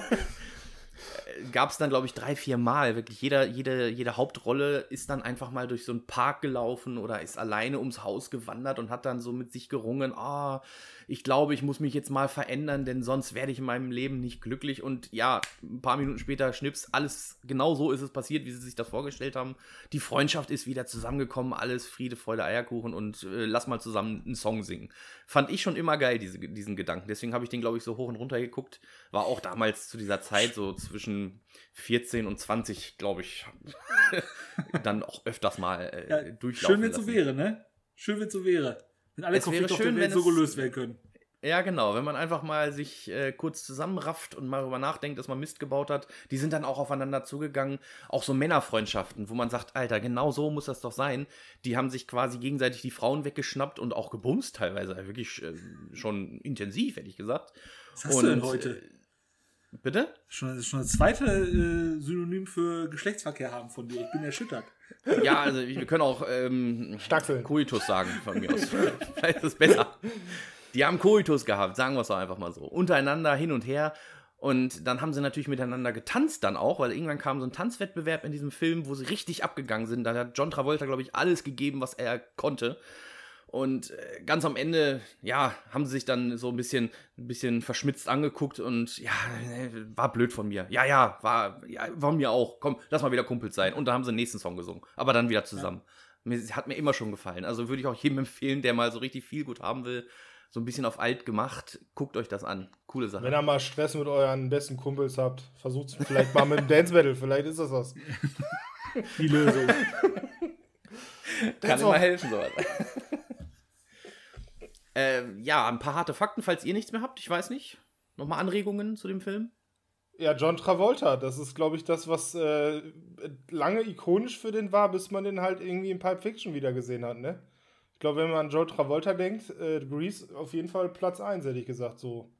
gab 1.52 1.70
es 1.70 1.78
dann, 1.78 1.90
glaube 1.90 2.06
ich, 2.06 2.14
drei, 2.14 2.36
vier 2.36 2.58
Mal. 2.58 2.96
Wirklich 2.96 3.20
jeder, 3.20 3.46
jede, 3.46 3.88
jede 3.88 4.16
Hauptrolle 4.16 4.80
ist 4.90 5.10
dann 5.10 5.22
einfach 5.22 5.50
mal 5.50 5.66
durch 5.66 5.84
so 5.84 5.92
einen 5.92 6.06
Park 6.06 6.42
gelaufen 6.42 6.98
oder 6.98 7.20
ist 7.22 7.38
alleine 7.38 7.78
ums 7.78 8.02
Haus 8.04 8.30
gewandert 8.30 8.78
und 8.78 8.90
hat 8.90 9.06
dann 9.06 9.20
so 9.20 9.32
mit 9.32 9.52
sich 9.52 9.68
gerungen, 9.68 10.12
ah, 10.14 10.62
ich 11.10 11.24
glaube, 11.24 11.54
ich 11.54 11.62
muss 11.62 11.80
mich 11.80 11.94
jetzt 11.94 12.10
mal 12.10 12.28
verändern, 12.28 12.84
denn 12.84 13.02
sonst 13.02 13.32
werde 13.32 13.50
ich 13.50 13.58
in 13.58 13.64
meinem 13.64 13.90
Leben 13.90 14.20
nicht 14.20 14.42
glücklich. 14.42 14.82
Und 14.82 15.10
ja, 15.10 15.40
ein 15.62 15.80
paar 15.80 15.96
Minuten 15.96 16.18
später 16.18 16.52
schnips, 16.52 16.88
alles 16.92 17.38
genau 17.44 17.74
so 17.74 17.92
ist 17.92 18.02
es 18.02 18.10
passiert, 18.10 18.44
wie 18.44 18.50
sie 18.50 18.60
sich 18.60 18.74
das 18.74 18.88
vorgestellt 18.88 19.34
haben. 19.34 19.56
Die 19.92 20.00
Freundschaft 20.00 20.50
ist 20.50 20.66
wieder 20.66 20.84
zusammengekommen, 20.84 21.54
alles 21.54 21.86
Friede, 21.86 22.16
Freude, 22.16 22.44
Eierkuchen 22.44 22.92
und 22.92 23.22
äh, 23.22 23.46
lass 23.46 23.66
mal 23.66 23.80
zusammen 23.80 24.22
einen 24.26 24.34
Song 24.34 24.62
singen. 24.62 24.90
Fand 25.26 25.50
ich 25.50 25.62
schon 25.62 25.76
immer 25.76 25.96
geil, 25.96 26.18
diese, 26.18 26.38
diesen 26.38 26.76
Gedanken. 26.76 27.08
Deswegen 27.08 27.32
habe 27.32 27.44
ich 27.44 27.50
den, 27.50 27.62
glaube 27.62 27.78
ich, 27.78 27.84
so 27.84 27.96
hoch 27.96 28.08
und 28.08 28.16
runter 28.16 28.38
geguckt. 28.38 28.78
War 29.10 29.24
auch 29.24 29.40
damals 29.40 29.88
zu 29.88 29.96
dieser 29.96 30.20
Zeit, 30.20 30.54
so 30.54 30.74
zwischen 30.88 31.40
14 31.74 32.26
und 32.26 32.38
20, 32.38 32.98
glaube 32.98 33.22
ich, 33.22 33.46
dann 34.82 35.02
auch 35.02 35.24
öfters 35.26 35.58
mal 35.58 35.82
äh, 35.82 36.08
Ja, 36.08 36.30
durchlaufen 36.32 36.76
schön, 36.76 36.82
wenn 36.82 36.90
es 36.90 36.96
so 36.96 37.06
wäre, 37.06 37.34
ne? 37.34 37.64
Schön, 37.94 38.20
wenn 38.20 38.28
es 38.28 38.32
so 38.32 38.44
wäre. 38.44 38.78
Wenn 39.16 39.24
alle 39.24 39.38
Es 39.38 39.44
Konflikte 39.44 39.74
auf 39.74 39.78
der 39.78 39.86
schön, 39.86 39.96
Welt 39.96 40.12
so 40.12 40.24
gelöst 40.24 40.56
werden 40.56 40.72
können. 40.72 40.98
Ja, 41.40 41.60
genau. 41.62 41.94
Wenn 41.94 42.02
man 42.04 42.16
einfach 42.16 42.42
mal 42.42 42.72
sich 42.72 43.08
äh, 43.10 43.32
kurz 43.32 43.62
zusammenrafft 43.62 44.34
und 44.34 44.48
mal 44.48 44.60
darüber 44.60 44.80
nachdenkt, 44.80 45.20
dass 45.20 45.28
man 45.28 45.38
Mist 45.38 45.60
gebaut 45.60 45.88
hat, 45.88 46.08
die 46.32 46.36
sind 46.36 46.52
dann 46.52 46.64
auch 46.64 46.78
aufeinander 46.78 47.22
zugegangen. 47.22 47.78
Auch 48.08 48.24
so 48.24 48.34
Männerfreundschaften, 48.34 49.28
wo 49.28 49.34
man 49.34 49.48
sagt, 49.48 49.76
Alter, 49.76 50.00
genau 50.00 50.32
so 50.32 50.50
muss 50.50 50.64
das 50.64 50.80
doch 50.80 50.90
sein. 50.90 51.28
Die 51.64 51.76
haben 51.76 51.90
sich 51.90 52.08
quasi 52.08 52.38
gegenseitig 52.38 52.82
die 52.82 52.90
Frauen 52.90 53.24
weggeschnappt 53.24 53.78
und 53.78 53.94
auch 53.94 54.10
gebumst 54.10 54.56
teilweise. 54.56 54.96
Wirklich 55.06 55.40
äh, 55.42 55.54
schon 55.92 56.40
intensiv, 56.40 56.96
hätte 56.96 57.08
ich 57.08 57.16
gesagt. 57.16 57.52
Was 57.92 58.06
hast 58.06 58.22
du 58.22 58.26
denn 58.26 58.40
Und, 58.40 58.48
heute? 58.48 58.82
Bitte? 59.70 60.08
Schon, 60.28 60.62
schon 60.62 60.80
das 60.80 60.92
zweite 60.92 61.24
äh, 61.24 62.00
Synonym 62.00 62.46
für 62.46 62.88
Geschlechtsverkehr 62.88 63.52
haben 63.52 63.68
von 63.68 63.88
dir. 63.88 64.00
Ich 64.00 64.12
bin 64.12 64.24
erschüttert. 64.24 64.64
Ja, 65.22 65.40
also 65.42 65.60
wir 65.60 65.86
können 65.86 66.02
auch 66.02 66.26
ähm, 66.28 66.96
Stachseln. 66.98 67.44
Koitus 67.44 67.86
sagen 67.86 68.10
von 68.24 68.40
mir 68.40 68.52
aus. 68.52 68.64
Vielleicht 69.16 69.38
ist 69.38 69.44
es 69.44 69.54
besser. 69.54 69.94
Die 70.74 70.84
haben 70.84 70.98
Koitus 70.98 71.44
gehabt, 71.44 71.76
sagen 71.76 71.94
wir 71.94 72.00
es 72.00 72.08
doch 72.08 72.16
einfach 72.16 72.38
mal 72.38 72.52
so. 72.52 72.62
Untereinander 72.62 73.34
hin 73.34 73.52
und 73.52 73.66
her. 73.66 73.92
Und 74.38 74.86
dann 74.86 75.00
haben 75.00 75.12
sie 75.12 75.20
natürlich 75.20 75.48
miteinander 75.48 75.92
getanzt 75.92 76.44
dann 76.44 76.56
auch, 76.56 76.78
weil 76.78 76.92
irgendwann 76.92 77.18
kam 77.18 77.40
so 77.40 77.46
ein 77.46 77.52
Tanzwettbewerb 77.52 78.24
in 78.24 78.32
diesem 78.32 78.52
Film, 78.52 78.86
wo 78.86 78.94
sie 78.94 79.04
richtig 79.04 79.42
abgegangen 79.42 79.86
sind. 79.86 80.04
Da 80.04 80.14
hat 80.14 80.38
John 80.38 80.50
Travolta, 80.50 80.86
glaube 80.86 81.02
ich, 81.02 81.14
alles 81.14 81.42
gegeben, 81.42 81.80
was 81.80 81.94
er 81.94 82.18
konnte. 82.18 82.78
Und 83.50 83.90
äh, 83.90 84.22
ganz 84.26 84.44
am 84.44 84.56
Ende, 84.56 85.00
ja, 85.22 85.54
haben 85.70 85.86
sie 85.86 85.92
sich 85.92 86.04
dann 86.04 86.36
so 86.36 86.50
ein 86.50 86.56
bisschen, 86.56 86.90
ein 87.16 87.26
bisschen 87.26 87.62
verschmitzt 87.62 88.08
angeguckt 88.08 88.60
und 88.60 88.98
ja, 88.98 89.12
war 89.94 90.12
blöd 90.12 90.34
von 90.34 90.48
mir. 90.48 90.66
Ja, 90.68 90.84
ja, 90.84 91.18
war, 91.22 91.62
ja, 91.66 91.88
war 91.94 92.12
mir 92.12 92.30
auch. 92.30 92.60
Komm, 92.60 92.78
lass 92.90 93.02
mal 93.02 93.10
wieder 93.10 93.24
Kumpels 93.24 93.54
sein. 93.54 93.72
Und 93.72 93.86
da 93.86 93.94
haben 93.94 94.04
sie 94.04 94.12
den 94.12 94.16
nächsten 94.16 94.38
Song 94.38 94.56
gesungen. 94.56 94.82
Aber 94.96 95.14
dann 95.14 95.30
wieder 95.30 95.44
zusammen. 95.44 95.80
Mir, 96.24 96.38
hat 96.50 96.66
mir 96.66 96.74
immer 96.74 96.92
schon 96.92 97.10
gefallen. 97.10 97.46
Also 97.46 97.70
würde 97.70 97.80
ich 97.80 97.86
auch 97.86 97.94
jedem 97.94 98.18
empfehlen, 98.18 98.60
der 98.60 98.74
mal 98.74 98.92
so 98.92 98.98
richtig 98.98 99.24
viel 99.24 99.44
gut 99.44 99.60
haben 99.60 99.86
will, 99.86 100.06
so 100.50 100.60
ein 100.60 100.66
bisschen 100.66 100.84
auf 100.84 100.98
alt 100.98 101.24
gemacht, 101.24 101.78
guckt 101.94 102.16
euch 102.18 102.28
das 102.28 102.44
an. 102.44 102.68
Coole 102.86 103.08
Sache. 103.08 103.24
Wenn 103.24 103.32
ihr 103.32 103.42
mal 103.42 103.60
Stress 103.60 103.94
mit 103.94 104.06
euren 104.06 104.50
besten 104.50 104.76
Kumpels 104.76 105.16
habt, 105.16 105.42
versucht 105.56 105.88
es 105.88 105.94
vielleicht 106.06 106.34
mal 106.34 106.44
mit 106.44 106.60
dem 106.60 106.68
Dance 106.68 106.92
Battle. 106.92 107.14
Vielleicht 107.14 107.46
ist 107.46 107.58
das 107.58 107.70
was. 107.70 107.94
Die 109.18 109.28
Lösung. 109.28 109.66
Kann 111.60 111.80
immer 111.80 111.98
helfen, 111.98 112.30
sowas. 112.30 112.50
Äh, 114.98 115.22
ja, 115.40 115.68
ein 115.68 115.78
paar 115.78 115.94
harte 115.94 116.14
Fakten, 116.14 116.42
falls 116.42 116.64
ihr 116.64 116.74
nichts 116.74 116.92
mehr 116.92 117.02
habt. 117.02 117.20
Ich 117.20 117.30
weiß 117.30 117.50
nicht. 117.50 117.78
Nochmal 118.16 118.40
Anregungen 118.40 118.96
zu 118.96 119.06
dem 119.06 119.20
Film? 119.20 119.52
Ja, 120.18 120.34
John 120.34 120.56
Travolta, 120.56 121.16
das 121.16 121.38
ist, 121.38 121.54
glaube 121.54 121.76
ich, 121.76 121.84
das, 121.84 122.08
was 122.08 122.34
äh, 122.34 122.82
lange 123.50 123.82
ikonisch 123.82 124.36
für 124.36 124.50
den 124.50 124.72
war, 124.72 124.90
bis 124.90 125.12
man 125.12 125.22
den 125.22 125.40
halt 125.40 125.60
irgendwie 125.60 125.92
in 125.92 126.00
Pulp 126.00 126.22
Fiction 126.22 126.54
wieder 126.54 126.72
gesehen 126.72 127.04
hat, 127.04 127.18
ne? 127.18 127.40
Ich 127.94 128.00
glaube, 128.00 128.22
wenn 128.22 128.30
man 128.30 128.46
an 128.46 128.50
John 128.50 128.66
Travolta 128.66 129.14
denkt, 129.14 129.50
äh, 129.60 129.80
Grease 129.80 130.34
auf 130.36 130.52
jeden 130.54 130.68
Fall 130.68 130.88
Platz 130.88 131.20
1, 131.20 131.44
hätte 131.44 131.58
ich 131.58 131.66
gesagt, 131.66 132.00
so. 132.00 132.32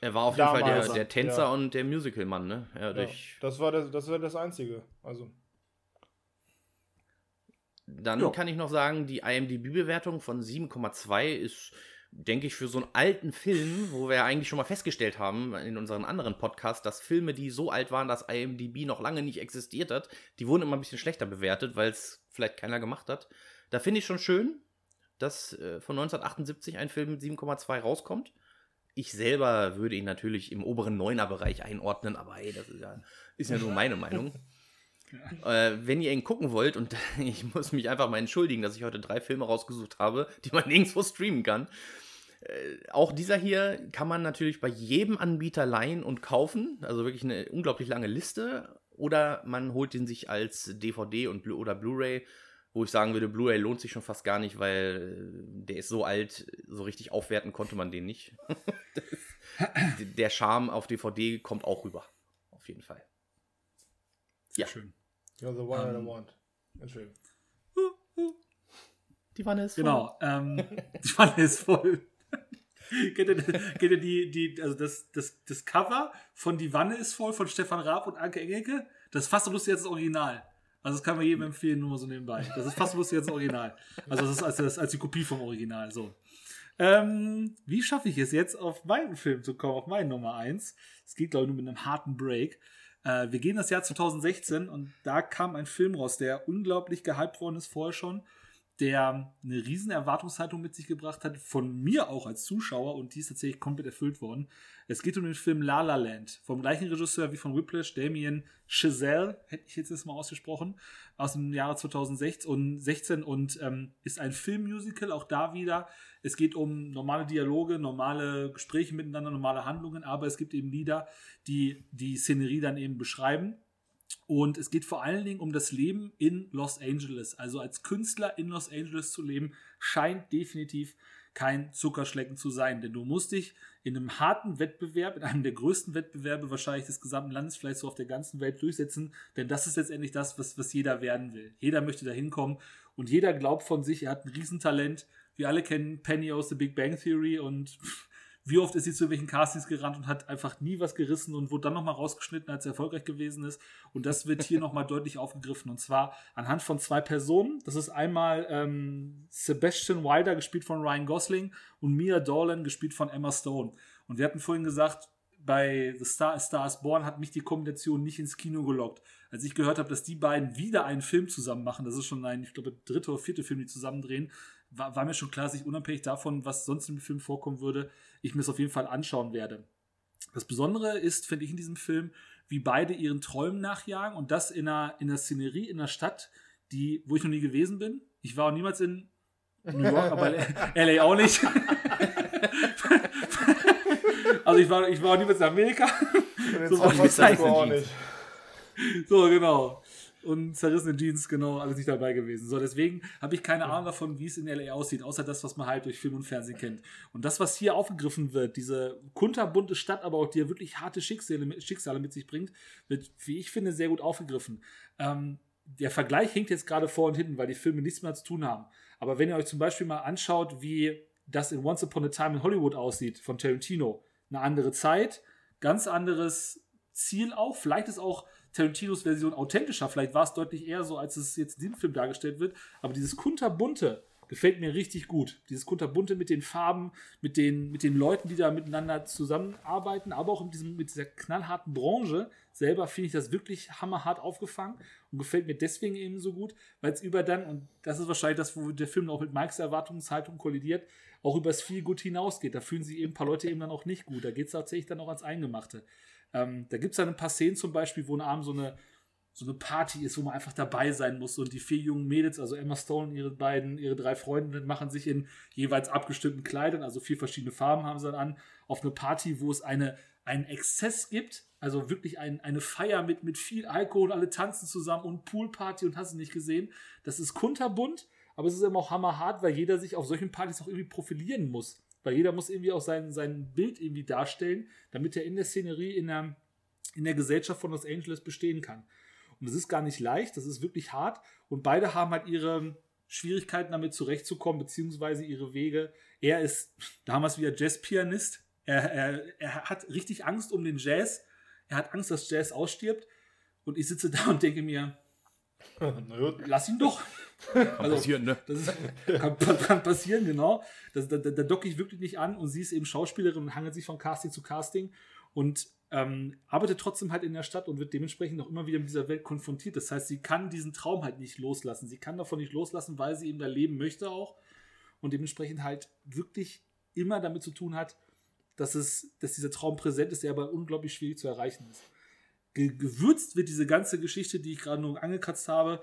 Er 0.00 0.14
war 0.14 0.24
auf 0.24 0.36
jeden 0.36 0.48
Fall 0.48 0.62
der, 0.62 0.88
der 0.88 1.08
Tänzer 1.08 1.44
ja. 1.44 1.52
und 1.52 1.74
der 1.74 1.84
Musicalmann, 1.84 2.46
ne? 2.46 2.68
Ja, 2.74 2.80
Ja, 2.80 2.92
durch, 2.92 3.36
das 3.40 3.58
war 3.58 3.72
das, 3.72 3.90
das, 3.90 4.08
war 4.08 4.20
das 4.20 4.36
Einzige. 4.36 4.82
Also, 5.02 5.28
Dann 7.86 8.20
Ja. 8.20 8.30
kann 8.30 8.46
ich 8.46 8.56
noch 8.56 8.68
sagen, 8.68 9.06
die 9.06 9.18
IMDb-Bewertung 9.18 10.20
von 10.20 10.42
7,2 10.42 11.34
ist, 11.34 11.72
denke 12.18 12.46
ich, 12.46 12.54
für 12.54 12.68
so 12.68 12.78
einen 12.78 12.88
alten 12.92 13.32
Film, 13.32 13.88
wo 13.90 14.08
wir 14.08 14.16
ja 14.16 14.24
eigentlich 14.24 14.48
schon 14.48 14.56
mal 14.56 14.64
festgestellt 14.64 15.18
haben 15.18 15.54
in 15.54 15.76
unseren 15.76 16.04
anderen 16.04 16.38
Podcasts, 16.38 16.82
dass 16.82 17.00
Filme, 17.00 17.34
die 17.34 17.50
so 17.50 17.70
alt 17.70 17.90
waren, 17.90 18.08
dass 18.08 18.22
IMDb 18.22 18.86
noch 18.86 19.00
lange 19.00 19.22
nicht 19.22 19.40
existiert 19.40 19.90
hat, 19.90 20.08
die 20.38 20.46
wurden 20.46 20.62
immer 20.62 20.76
ein 20.76 20.80
bisschen 20.80 20.98
schlechter 20.98 21.26
bewertet, 21.26 21.76
weil 21.76 21.90
es 21.90 22.24
vielleicht 22.30 22.56
keiner 22.56 22.80
gemacht 22.80 23.08
hat. 23.08 23.28
Da 23.70 23.78
finde 23.78 23.98
ich 23.98 24.06
schon 24.06 24.18
schön, 24.18 24.60
dass 25.18 25.52
äh, 25.54 25.80
von 25.80 25.98
1978 25.98 26.78
ein 26.78 26.88
Film 26.88 27.10
mit 27.12 27.22
7,2 27.22 27.80
rauskommt. 27.80 28.32
Ich 28.94 29.12
selber 29.12 29.76
würde 29.76 29.96
ihn 29.96 30.04
natürlich 30.04 30.52
im 30.52 30.64
oberen 30.64 30.96
Neuner-Bereich 30.96 31.62
einordnen, 31.64 32.16
aber 32.16 32.36
hey, 32.36 32.52
das 32.52 32.68
ist 32.68 32.80
ja, 32.80 33.02
ist 33.36 33.50
ja 33.50 33.58
nur 33.58 33.72
meine 33.72 33.96
Meinung. 33.96 34.32
Äh, 35.44 35.86
wenn 35.86 36.02
ihr 36.02 36.10
ihn 36.10 36.24
gucken 36.24 36.50
wollt, 36.50 36.76
und 36.76 36.96
ich 37.20 37.54
muss 37.54 37.70
mich 37.70 37.88
einfach 37.88 38.10
mal 38.10 38.18
entschuldigen, 38.18 38.62
dass 38.62 38.76
ich 38.76 38.82
heute 38.82 38.98
drei 38.98 39.20
Filme 39.20 39.44
rausgesucht 39.44 40.00
habe, 40.00 40.28
die 40.44 40.50
man 40.50 40.66
nirgendwo 40.66 41.00
streamen 41.00 41.44
kann. 41.44 41.68
Äh, 42.48 42.76
auch 42.90 43.12
dieser 43.12 43.36
hier 43.36 43.88
kann 43.92 44.08
man 44.08 44.22
natürlich 44.22 44.60
bei 44.60 44.68
jedem 44.68 45.18
Anbieter 45.18 45.66
leihen 45.66 46.02
und 46.02 46.22
kaufen. 46.22 46.78
Also 46.82 47.04
wirklich 47.04 47.24
eine 47.24 47.48
unglaublich 47.50 47.88
lange 47.88 48.06
Liste. 48.06 48.78
Oder 48.90 49.42
man 49.44 49.74
holt 49.74 49.94
ihn 49.94 50.06
sich 50.06 50.30
als 50.30 50.72
DVD 50.78 51.26
und 51.28 51.42
Blu 51.42 51.58
oder 51.58 51.74
Blu-ray, 51.74 52.26
wo 52.72 52.84
ich 52.84 52.90
sagen 52.90 53.12
würde, 53.12 53.28
Blu-ray 53.28 53.58
lohnt 53.58 53.80
sich 53.80 53.92
schon 53.92 54.00
fast 54.02 54.24
gar 54.24 54.38
nicht, 54.38 54.58
weil 54.58 55.42
äh, 55.44 55.64
der 55.66 55.76
ist 55.76 55.88
so 55.88 56.04
alt, 56.04 56.46
so 56.66 56.82
richtig 56.82 57.12
aufwerten 57.12 57.52
konnte 57.52 57.76
man 57.76 57.90
den 57.90 58.06
nicht. 58.06 58.34
der 60.16 60.30
Charme 60.30 60.70
auf 60.70 60.86
DVD 60.86 61.38
kommt 61.38 61.64
auch 61.64 61.84
rüber. 61.84 62.04
Auf 62.50 62.66
jeden 62.68 62.82
Fall. 62.82 63.02
Sehr 64.50 64.64
Ja. 64.66 64.70
schön. 64.72 64.94
you're 65.40 65.52
the 65.54 65.60
one 65.60 65.90
Ähm. 65.94 66.02
I 66.04 66.06
want. 66.06 66.34
Entschuldigung. 66.80 67.14
Die 69.36 69.44
Wanne 69.44 69.64
ist 69.64 69.74
voll. 69.74 69.84
Genau. 69.84 70.18
Ähm, 70.22 70.56
die 71.04 71.18
Wanne 71.18 71.42
ist 71.42 71.60
voll. 71.60 72.00
Kennt 73.14 73.28
ihr, 73.28 73.36
kennt 73.36 73.92
ihr 73.92 74.00
die, 74.00 74.30
die, 74.30 74.62
also 74.62 74.74
das, 74.74 75.10
das, 75.12 75.42
das 75.44 75.64
Cover 75.64 76.12
von 76.34 76.58
Die 76.58 76.72
Wanne 76.72 76.96
ist 76.96 77.14
voll 77.14 77.32
von 77.32 77.48
Stefan 77.48 77.80
Raab 77.80 78.06
und 78.06 78.16
Anke 78.16 78.40
Engelke? 78.40 78.86
Das 79.10 79.24
ist 79.24 79.28
fast 79.28 79.46
so 79.46 79.50
lustig 79.50 79.72
als 79.74 79.82
das 79.82 79.90
Original. 79.90 80.42
Also 80.82 80.98
das 80.98 81.02
kann 81.02 81.16
man 81.16 81.26
jedem 81.26 81.42
empfehlen, 81.42 81.80
nur 81.80 81.90
mal 81.90 81.98
so 81.98 82.06
nebenbei. 82.06 82.46
Das 82.54 82.64
ist 82.64 82.74
fast 82.74 82.92
so 82.92 82.98
lustig 82.98 83.18
als 83.18 83.26
das 83.26 83.32
Original. 83.32 83.76
Also 84.08 84.24
das 84.24 84.36
ist 84.36 84.42
als, 84.42 84.60
als, 84.60 84.78
als 84.78 84.90
die 84.92 84.98
Kopie 84.98 85.24
vom 85.24 85.40
Original. 85.40 85.90
So. 85.90 86.14
Ähm, 86.78 87.56
wie 87.66 87.82
schaffe 87.82 88.08
ich 88.08 88.18
es 88.18 88.32
jetzt, 88.32 88.54
auf 88.54 88.84
meinen 88.84 89.16
Film 89.16 89.42
zu 89.42 89.54
kommen, 89.54 89.74
auf 89.74 89.86
meinen 89.86 90.08
Nummer 90.08 90.34
1? 90.36 90.76
Es 91.04 91.14
geht, 91.14 91.30
glaube 91.30 91.44
ich, 91.44 91.48
nur 91.48 91.56
mit 91.56 91.66
einem 91.66 91.84
harten 91.84 92.16
Break. 92.16 92.60
Äh, 93.02 93.30
wir 93.30 93.38
gehen 93.38 93.56
das 93.56 93.70
Jahr 93.70 93.82
2016 93.82 94.68
und 94.68 94.92
da 95.02 95.22
kam 95.22 95.56
ein 95.56 95.66
Film 95.66 95.94
raus, 95.94 96.18
der 96.18 96.48
unglaublich 96.48 97.02
gehypt 97.02 97.40
worden 97.40 97.56
ist 97.56 97.66
vorher 97.66 97.92
schon, 97.92 98.22
der 98.80 99.34
eine 99.42 99.66
riesen 99.66 99.90
Erwartungshaltung 99.90 100.60
mit 100.60 100.74
sich 100.74 100.86
gebracht 100.86 101.24
hat, 101.24 101.38
von 101.38 101.82
mir 101.82 102.08
auch 102.08 102.26
als 102.26 102.44
Zuschauer 102.44 102.96
und 102.96 103.14
die 103.14 103.20
ist 103.20 103.28
tatsächlich 103.28 103.60
komplett 103.60 103.86
erfüllt 103.86 104.20
worden. 104.20 104.48
Es 104.86 105.02
geht 105.02 105.16
um 105.16 105.24
den 105.24 105.34
Film 105.34 105.62
La 105.62 105.80
La 105.80 105.96
Land, 105.96 106.40
vom 106.44 106.60
gleichen 106.60 106.88
Regisseur 106.88 107.32
wie 107.32 107.36
von 107.36 107.56
Whiplash, 107.56 107.94
Damien 107.94 108.44
Chazelle, 108.68 109.40
hätte 109.46 109.64
ich 109.66 109.76
jetzt 109.76 110.06
mal 110.06 110.12
ausgesprochen, 110.12 110.78
aus 111.16 111.32
dem 111.32 111.52
Jahre 111.54 111.76
2016 111.76 112.50
und, 112.50 112.80
16 112.80 113.22
und 113.22 113.58
ähm, 113.62 113.94
ist 114.04 114.20
ein 114.20 114.32
Filmmusical, 114.32 115.10
auch 115.10 115.24
da 115.24 115.54
wieder. 115.54 115.88
Es 116.22 116.36
geht 116.36 116.54
um 116.54 116.90
normale 116.90 117.26
Dialoge, 117.26 117.78
normale 117.78 118.52
Gespräche 118.52 118.94
miteinander, 118.94 119.30
normale 119.30 119.64
Handlungen, 119.64 120.04
aber 120.04 120.26
es 120.26 120.36
gibt 120.36 120.52
eben 120.52 120.68
Lieder, 120.68 121.06
die 121.46 121.86
die 121.92 122.16
Szenerie 122.16 122.60
dann 122.60 122.76
eben 122.76 122.98
beschreiben. 122.98 123.56
Und 124.26 124.58
es 124.58 124.70
geht 124.70 124.84
vor 124.84 125.04
allen 125.04 125.24
Dingen 125.24 125.40
um 125.40 125.52
das 125.52 125.70
Leben 125.72 126.12
in 126.18 126.48
Los 126.50 126.80
Angeles. 126.80 127.38
Also 127.38 127.60
als 127.60 127.82
Künstler 127.82 128.36
in 128.38 128.48
Los 128.48 128.70
Angeles 128.70 129.12
zu 129.12 129.22
leben, 129.22 129.52
scheint 129.78 130.32
definitiv 130.32 130.96
kein 131.32 131.72
Zuckerschlecken 131.72 132.36
zu 132.36 132.50
sein. 132.50 132.80
Denn 132.80 132.92
du 132.92 133.04
musst 133.04 133.32
dich 133.32 133.54
in 133.84 133.96
einem 133.96 134.18
harten 134.18 134.58
Wettbewerb, 134.58 135.16
in 135.16 135.22
einem 135.22 135.42
der 135.42 135.52
größten 135.52 135.94
Wettbewerbe 135.94 136.50
wahrscheinlich 136.50 136.86
des 136.86 137.00
gesamten 137.00 137.30
Landes, 137.30 137.56
vielleicht 137.56 137.78
so 137.78 137.86
auf 137.86 137.94
der 137.94 138.06
ganzen 138.06 138.40
Welt 138.40 138.60
durchsetzen. 138.62 139.14
Denn 139.36 139.46
das 139.46 139.66
ist 139.66 139.76
letztendlich 139.76 140.10
das, 140.10 140.38
was, 140.38 140.58
was 140.58 140.72
jeder 140.72 141.02
werden 141.02 141.34
will. 141.34 141.54
Jeder 141.60 141.82
möchte 141.82 142.04
da 142.04 142.10
hinkommen 142.10 142.58
und 142.96 143.10
jeder 143.10 143.32
glaubt 143.34 143.62
von 143.62 143.84
sich, 143.84 144.04
er 144.04 144.12
hat 144.12 144.24
ein 144.24 144.32
Riesentalent. 144.32 145.06
Wir 145.36 145.48
alle 145.48 145.62
kennen 145.62 146.02
Penny 146.02 146.32
aus 146.32 146.48
The 146.48 146.54
Big 146.54 146.74
Bang 146.74 146.98
Theory 146.98 147.38
und 147.38 147.78
wie 148.46 148.58
oft 148.58 148.76
ist 148.76 148.84
sie 148.84 148.92
zu 148.92 149.04
irgendwelchen 149.04 149.26
Castings 149.26 149.66
gerannt 149.66 149.96
und 149.96 150.06
hat 150.06 150.28
einfach 150.28 150.60
nie 150.60 150.78
was 150.78 150.94
gerissen 150.94 151.34
und 151.34 151.50
wurde 151.50 151.62
dann 151.62 151.74
nochmal 151.74 151.94
rausgeschnitten, 151.94 152.48
als 152.48 152.64
er 152.64 152.70
erfolgreich 152.70 153.04
gewesen 153.04 153.44
ist. 153.44 153.60
Und 153.92 154.06
das 154.06 154.26
wird 154.26 154.44
hier 154.44 154.60
nochmal 154.60 154.86
deutlich 154.88 155.18
aufgegriffen. 155.18 155.68
Und 155.68 155.80
zwar 155.80 156.14
anhand 156.36 156.62
von 156.62 156.78
zwei 156.78 157.00
Personen. 157.00 157.58
Das 157.64 157.74
ist 157.74 157.88
einmal 157.88 158.46
ähm, 158.48 159.26
Sebastian 159.30 160.04
Wilder, 160.04 160.36
gespielt 160.36 160.64
von 160.64 160.80
Ryan 160.80 161.06
Gosling, 161.06 161.52
und 161.80 161.94
Mia 161.94 162.20
Dolan, 162.20 162.62
gespielt 162.62 162.94
von 162.94 163.08
Emma 163.08 163.32
Stone. 163.32 163.72
Und 164.06 164.18
wir 164.18 164.24
hatten 164.24 164.38
vorhin 164.38 164.62
gesagt, 164.62 165.08
bei 165.46 165.94
The 165.98 166.04
Star 166.04 166.34
A 166.34 166.38
Star 166.38 166.66
is 166.66 166.80
Born 166.80 167.04
hat 167.04 167.20
mich 167.20 167.30
die 167.30 167.40
Kombination 167.40 168.02
nicht 168.02 168.18
ins 168.18 168.36
Kino 168.36 168.64
gelockt. 168.64 169.02
Als 169.30 169.44
ich 169.44 169.54
gehört 169.54 169.78
habe, 169.78 169.88
dass 169.88 170.02
die 170.02 170.16
beiden 170.16 170.56
wieder 170.56 170.84
einen 170.84 171.02
Film 171.02 171.28
zusammen 171.28 171.64
machen, 171.64 171.84
das 171.84 171.96
ist 171.96 172.06
schon 172.06 172.24
ein, 172.24 172.42
ich 172.42 172.52
glaube, 172.52 172.76
dritte 172.84 173.12
oder 173.12 173.20
vierte 173.20 173.44
Film, 173.44 173.60
die 173.60 173.66
zusammen 173.66 174.02
drehen, 174.02 174.30
war, 174.70 174.94
war 174.96 175.04
mir 175.04 175.14
schon 175.14 175.30
klar, 175.30 175.46
dass 175.46 175.54
ich 175.54 175.66
unabhängig 175.66 176.02
davon, 176.02 176.44
was 176.44 176.64
sonst 176.64 176.88
im 176.88 176.98
Film 176.98 177.20
vorkommen 177.20 177.60
würde, 177.60 177.90
ich 178.22 178.34
mir 178.34 178.40
es 178.40 178.48
auf 178.48 178.58
jeden 178.58 178.70
Fall 178.70 178.86
anschauen 178.86 179.32
werde. 179.32 179.64
Das 180.34 180.44
Besondere 180.44 180.98
ist, 180.98 181.26
finde 181.26 181.44
ich, 181.44 181.50
in 181.50 181.56
diesem 181.56 181.76
Film, 181.76 182.10
wie 182.48 182.58
beide 182.58 182.92
ihren 182.92 183.20
Träumen 183.20 183.60
nachjagen 183.60 184.16
und 184.16 184.30
das 184.30 184.50
in 184.50 184.68
einer, 184.68 184.94
in 185.00 185.08
einer 185.08 185.18
Szenerie, 185.18 185.68
in 185.68 185.80
einer 185.80 185.88
Stadt, 185.88 186.30
die, 186.72 187.02
wo 187.06 187.16
ich 187.16 187.22
noch 187.22 187.30
nie 187.30 187.40
gewesen 187.40 187.78
bin. 187.78 188.02
Ich 188.22 188.36
war 188.36 188.46
auch 188.46 188.52
niemals 188.52 188.80
in 188.80 189.08
New 189.64 189.82
York, 189.82 190.12
aber 190.12 190.34
LA 190.74 191.02
auch 191.02 191.16
nicht. 191.16 191.40
Also 194.44 194.60
ich 194.60 194.70
war, 194.70 194.88
ich 194.88 195.02
war 195.02 195.16
niemals 195.16 195.40
in 195.40 195.44
Amerika. 195.44 195.88
so 196.68 196.80
auch 196.82 197.66
nicht. 197.66 197.88
So, 199.08 199.28
genau. 199.28 199.82
Und 200.26 200.54
zerrissene 200.54 200.96
Jeans, 200.96 201.28
genau, 201.28 201.58
alles 201.58 201.76
nicht 201.76 201.88
dabei 201.88 202.12
gewesen. 202.12 202.48
So, 202.48 202.58
deswegen 202.58 203.00
habe 203.20 203.34
ich 203.36 203.42
keine 203.42 203.66
Ahnung 203.66 203.84
davon, 203.84 204.18
wie 204.18 204.26
es 204.26 204.36
in 204.36 204.46
LA 204.48 204.72
aussieht, 204.72 205.02
außer 205.02 205.22
das, 205.22 205.44
was 205.44 205.56
man 205.56 205.68
halt 205.68 205.84
durch 205.84 205.98
Film 205.98 206.14
und 206.14 206.24
Fernsehen 206.24 206.58
kennt. 206.58 206.82
Und 207.12 207.24
das, 207.24 207.38
was 207.38 207.56
hier 207.56 207.74
aufgegriffen 207.74 208.32
wird, 208.32 208.56
diese 208.56 209.00
kunterbunte 209.14 209.76
Stadt, 209.76 210.02
aber 210.02 210.18
auch 210.18 210.26
die 210.26 210.40
ja 210.40 210.48
wirklich 210.48 210.78
harte 210.78 211.00
Schicksale, 211.00 211.60
Schicksale 211.60 212.00
mit 212.00 212.12
sich 212.12 212.26
bringt, 212.26 212.52
wird, 212.88 213.10
wie 213.24 213.38
ich 213.38 213.50
finde, 213.50 213.72
sehr 213.72 213.88
gut 213.88 214.00
aufgegriffen. 214.00 214.62
Ähm, 214.98 215.38
der 215.64 215.90
Vergleich 215.90 216.32
hinkt 216.32 216.50
jetzt 216.50 216.66
gerade 216.66 216.88
vor 216.88 217.06
und 217.06 217.16
hinten, 217.16 217.38
weil 217.38 217.46
die 217.46 217.54
Filme 217.54 217.82
nichts 217.82 218.02
mehr 218.02 218.14
zu 218.14 218.24
tun 218.24 218.44
haben. 218.44 218.66
Aber 218.98 219.18
wenn 219.18 219.28
ihr 219.28 219.36
euch 219.36 219.46
zum 219.46 219.58
Beispiel 219.58 219.86
mal 219.86 219.98
anschaut, 219.98 220.60
wie 220.60 221.02
das 221.26 221.52
in 221.52 221.64
Once 221.64 221.82
Upon 221.82 222.04
a 222.04 222.08
Time 222.08 222.36
in 222.36 222.42
Hollywood 222.42 222.74
aussieht, 222.74 223.18
von 223.18 223.38
Tarantino, 223.38 224.02
eine 224.30 224.40
andere 224.40 224.72
Zeit, 224.72 225.22
ganz 225.60 225.86
anderes 225.86 226.60
Ziel 226.96 227.32
auch. 227.32 227.56
Vielleicht 227.56 227.88
ist 227.88 227.98
auch 227.98 228.26
Tarantinos 228.56 229.02
Version 229.02 229.34
authentischer. 229.34 229.88
Vielleicht 229.88 230.14
war 230.14 230.24
es 230.24 230.32
deutlich 230.32 230.66
eher 230.66 230.82
so, 230.82 230.96
als 230.96 231.16
es 231.16 231.36
jetzt 231.36 231.56
in 231.56 231.60
diesem 231.60 231.74
Film 231.76 231.92
dargestellt 231.92 232.40
wird. 232.40 232.56
Aber 232.80 232.92
dieses 232.92 233.16
kunterbunte 233.16 234.02
gefällt 234.28 234.60
mir 234.60 234.74
richtig 234.74 235.08
gut. 235.08 235.40
Dieses 235.48 235.66
kunterbunte 235.66 236.16
mit 236.16 236.30
den 236.30 236.42
Farben, 236.42 236.92
mit 237.20 237.36
den, 237.36 237.70
mit 237.70 237.82
den 237.82 237.94
Leuten, 237.94 238.28
die 238.28 238.36
da 238.36 238.50
miteinander 238.50 239.04
zusammenarbeiten, 239.04 240.12
aber 240.12 240.32
auch 240.32 240.42
mit, 240.42 240.54
diesem, 240.54 240.76
mit 240.76 240.90
dieser 240.90 241.04
knallharten 241.04 241.74
Branche 241.74 242.30
selber 242.52 242.86
finde 242.88 243.06
ich 243.06 243.12
das 243.12 243.30
wirklich 243.30 243.70
hammerhart 243.70 244.18
aufgefangen 244.18 244.76
und 245.12 245.18
gefällt 245.18 245.46
mir 245.46 245.54
deswegen 245.54 245.94
eben 245.94 246.18
so 246.18 246.32
gut, 246.32 246.54
weil 246.80 246.92
es 246.92 247.02
über 247.02 247.22
dann, 247.22 247.44
und 247.44 247.68
das 247.82 248.00
ist 248.00 248.08
wahrscheinlich 248.08 248.38
das, 248.38 248.56
wo 248.56 248.72
der 248.72 248.88
Film 248.88 249.10
auch 249.10 249.20
mit 249.20 249.32
Mikes 249.32 249.58
Erwartungshaltung 249.58 250.38
kollidiert, 250.38 250.88
auch 251.22 251.36
übers 251.36 251.62
viel 251.62 251.82
gut 251.82 252.00
hinausgeht. 252.00 252.54
Da 252.54 252.60
fühlen 252.60 252.82
sich 252.82 252.98
eben 252.98 253.12
ein 253.12 253.14
paar 253.14 253.26
Leute 253.26 253.48
eben 253.48 253.60
dann 253.60 253.70
auch 253.70 253.84
nicht 253.84 254.06
gut. 254.06 254.24
Da 254.24 254.30
geht 254.30 254.46
es 254.46 254.52
tatsächlich 254.52 254.86
dann 254.86 255.00
auch 255.00 255.08
ans 255.08 255.22
Eingemachte. 255.22 255.84
Ähm, 256.32 256.66
da 256.68 256.78
gibt 256.78 256.92
es 256.92 256.96
dann 256.96 257.08
ein 257.08 257.16
paar 257.16 257.28
Szenen 257.28 257.56
zum 257.56 257.72
Beispiel, 257.72 258.06
wo 258.08 258.16
ein 258.16 258.20
Abend 258.20 258.44
so 258.44 258.52
eine, 258.52 258.76
so 259.32 259.44
eine 259.44 259.54
Party 259.54 260.04
ist, 260.04 260.16
wo 260.16 260.22
man 260.22 260.34
einfach 260.34 260.52
dabei 260.52 260.92
sein 260.92 261.18
muss. 261.18 261.38
Und 261.38 261.52
die 261.52 261.60
vier 261.60 261.78
jungen 261.78 262.08
Mädels, 262.08 262.40
also 262.40 262.54
Emma 262.54 262.74
Stone 262.74 263.08
und 263.08 263.14
ihre 263.16 263.30
beiden, 263.30 263.78
ihre 263.78 263.94
drei 263.94 264.16
Freundinnen, 264.16 264.66
machen 264.66 264.90
sich 264.90 265.06
in 265.06 265.28
jeweils 265.54 265.88
abgestimmten 265.88 266.42
Kleidern, 266.42 266.82
also 266.82 267.00
vier 267.00 267.18
verschiedene 267.18 267.52
Farben 267.52 267.84
haben 267.84 267.98
sie 267.98 268.10
dann 268.10 268.14
an, 268.14 268.38
auf 268.66 268.82
eine 268.82 268.92
Party, 268.92 269.40
wo 269.40 269.50
es 269.50 269.60
eine, 269.60 269.98
einen 270.24 270.44
Exzess 270.44 271.10
gibt. 271.10 271.44
Also 271.60 271.90
wirklich 271.90 272.18
ein, 272.18 272.40
eine 272.40 272.60
Feier 272.60 273.02
mit, 273.02 273.24
mit 273.24 273.38
viel 273.38 273.66
Alkohol, 273.66 274.12
alle 274.12 274.30
tanzen 274.30 274.66
zusammen 274.66 275.04
und 275.04 275.24
Poolparty 275.24 275.86
und 275.86 275.96
hast 275.96 276.12
du 276.12 276.16
nicht 276.16 276.32
gesehen. 276.32 276.72
Das 277.02 277.20
ist 277.20 277.34
kunterbunt, 277.34 278.08
aber 278.36 278.48
es 278.48 278.54
ist 278.54 278.62
immer 278.62 278.78
auch 278.78 278.90
hammerhart, 278.90 279.42
weil 279.42 279.54
jeder 279.54 279.78
sich 279.78 279.96
auf 279.96 280.06
solchen 280.06 280.30
Partys 280.30 280.60
auch 280.62 280.68
irgendwie 280.68 280.88
profilieren 280.88 281.50
muss. 281.50 281.85
Weil 282.06 282.14
jeder 282.14 282.30
muss 282.30 282.50
irgendwie 282.50 282.70
auch 282.70 282.80
sein, 282.80 283.12
sein 283.12 283.52
Bild 283.52 283.80
irgendwie 283.80 284.04
darstellen, 284.04 284.68
damit 284.92 285.16
er 285.16 285.24
in 285.24 285.34
der 285.34 285.44
Szenerie, 285.44 285.90
in 285.90 286.06
der, 286.06 286.36
in 286.94 287.02
der 287.02 287.14
Gesellschaft 287.14 287.60
von 287.60 287.72
Los 287.72 287.84
Angeles 287.84 288.22
bestehen 288.22 288.60
kann. 288.60 288.86
Und 289.40 289.48
das 289.48 289.56
ist 289.56 289.66
gar 289.66 289.82
nicht 289.82 289.98
leicht, 289.98 290.36
das 290.36 290.46
ist 290.46 290.62
wirklich 290.62 290.92
hart. 290.92 291.18
Und 291.48 291.64
beide 291.64 291.94
haben 291.94 292.12
halt 292.12 292.28
ihre 292.28 292.76
Schwierigkeiten 293.08 293.72
damit 293.72 293.92
zurechtzukommen, 293.92 294.60
beziehungsweise 294.60 295.24
ihre 295.24 295.52
Wege. 295.52 295.92
Er 296.20 296.42
ist 296.42 296.76
damals 297.04 297.38
wieder 297.38 297.52
Jazzpianist. 297.52 298.44
Er, 298.66 298.84
er, 298.84 299.40
er 299.40 299.64
hat 299.64 299.88
richtig 299.88 300.24
Angst 300.24 300.52
um 300.52 300.62
den 300.62 300.78
Jazz. 300.78 301.24
Er 301.66 301.78
hat 301.78 301.92
Angst, 301.92 302.12
dass 302.12 302.30
Jazz 302.30 302.52
ausstirbt. 302.52 303.04
Und 303.64 303.78
ich 303.78 303.88
sitze 303.88 304.10
da 304.10 304.26
und 304.30 304.44
denke 304.44 304.62
mir. 304.62 304.96
Lass 306.46 306.68
ihn 306.68 306.78
doch. 306.78 307.00
Kann 307.52 307.90
passieren, 307.90 308.24
ne? 308.24 308.38
Das 308.46 308.60
ist, 308.60 308.74
kann, 309.06 309.36
kann 309.38 309.82
passieren, 309.82 310.24
genau. 310.24 310.62
Das, 310.94 311.06
da, 311.08 311.18
da, 311.18 311.30
da 311.30 311.42
docke 311.42 311.68
ich 311.68 311.76
wirklich 311.78 312.00
nicht 312.00 312.18
an 312.18 312.36
und 312.36 312.48
sie 312.48 312.62
ist 312.62 312.72
eben 312.72 312.86
Schauspielerin 312.86 313.42
und 313.42 313.54
hangelt 313.54 313.74
sich 313.74 313.84
von 313.84 313.98
Casting 313.98 314.30
zu 314.30 314.42
Casting 314.42 314.92
und 315.34 315.68
ähm, 315.90 316.36
arbeitet 316.48 316.80
trotzdem 316.80 317.12
halt 317.12 317.22
in 317.22 317.32
der 317.32 317.42
Stadt 317.42 317.68
und 317.68 317.78
wird 317.78 317.92
dementsprechend 317.92 318.40
auch 318.40 318.48
immer 318.48 318.66
wieder 318.66 318.78
mit 318.78 318.88
dieser 318.88 319.08
Welt 319.08 319.22
konfrontiert. 319.22 319.76
Das 319.76 319.90
heißt, 319.90 320.08
sie 320.08 320.20
kann 320.20 320.50
diesen 320.50 320.72
Traum 320.72 321.04
halt 321.04 321.18
nicht 321.18 321.38
loslassen. 321.38 321.86
Sie 321.86 321.98
kann 321.98 322.18
davon 322.18 322.38
nicht 322.38 322.52
loslassen, 322.52 322.98
weil 322.98 323.14
sie 323.16 323.28
eben 323.28 323.38
da 323.38 323.46
leben 323.46 323.76
möchte 323.76 324.10
auch 324.10 324.36
und 325.00 325.12
dementsprechend 325.12 325.62
halt 325.62 325.88
wirklich 326.04 326.62
immer 326.94 327.20
damit 327.20 327.42
zu 327.42 327.50
tun 327.50 327.74
hat, 327.74 327.96
dass, 328.56 328.74
es, 328.74 329.14
dass 329.20 329.34
dieser 329.34 329.50
Traum 329.50 329.76
präsent 329.76 330.10
ist, 330.10 330.22
der 330.22 330.30
aber 330.30 330.52
unglaublich 330.52 330.94
schwierig 330.94 331.18
zu 331.18 331.28
erreichen 331.28 331.68
ist. 331.70 331.82
Ge 332.56 332.74
gewürzt 332.74 333.36
wird 333.36 333.50
diese 333.50 333.66
ganze 333.66 334.00
Geschichte, 334.00 334.40
die 334.40 334.52
ich 334.52 334.60
gerade 334.60 334.80
nur 334.80 335.02
angekratzt 335.02 335.46
habe, 335.46 335.82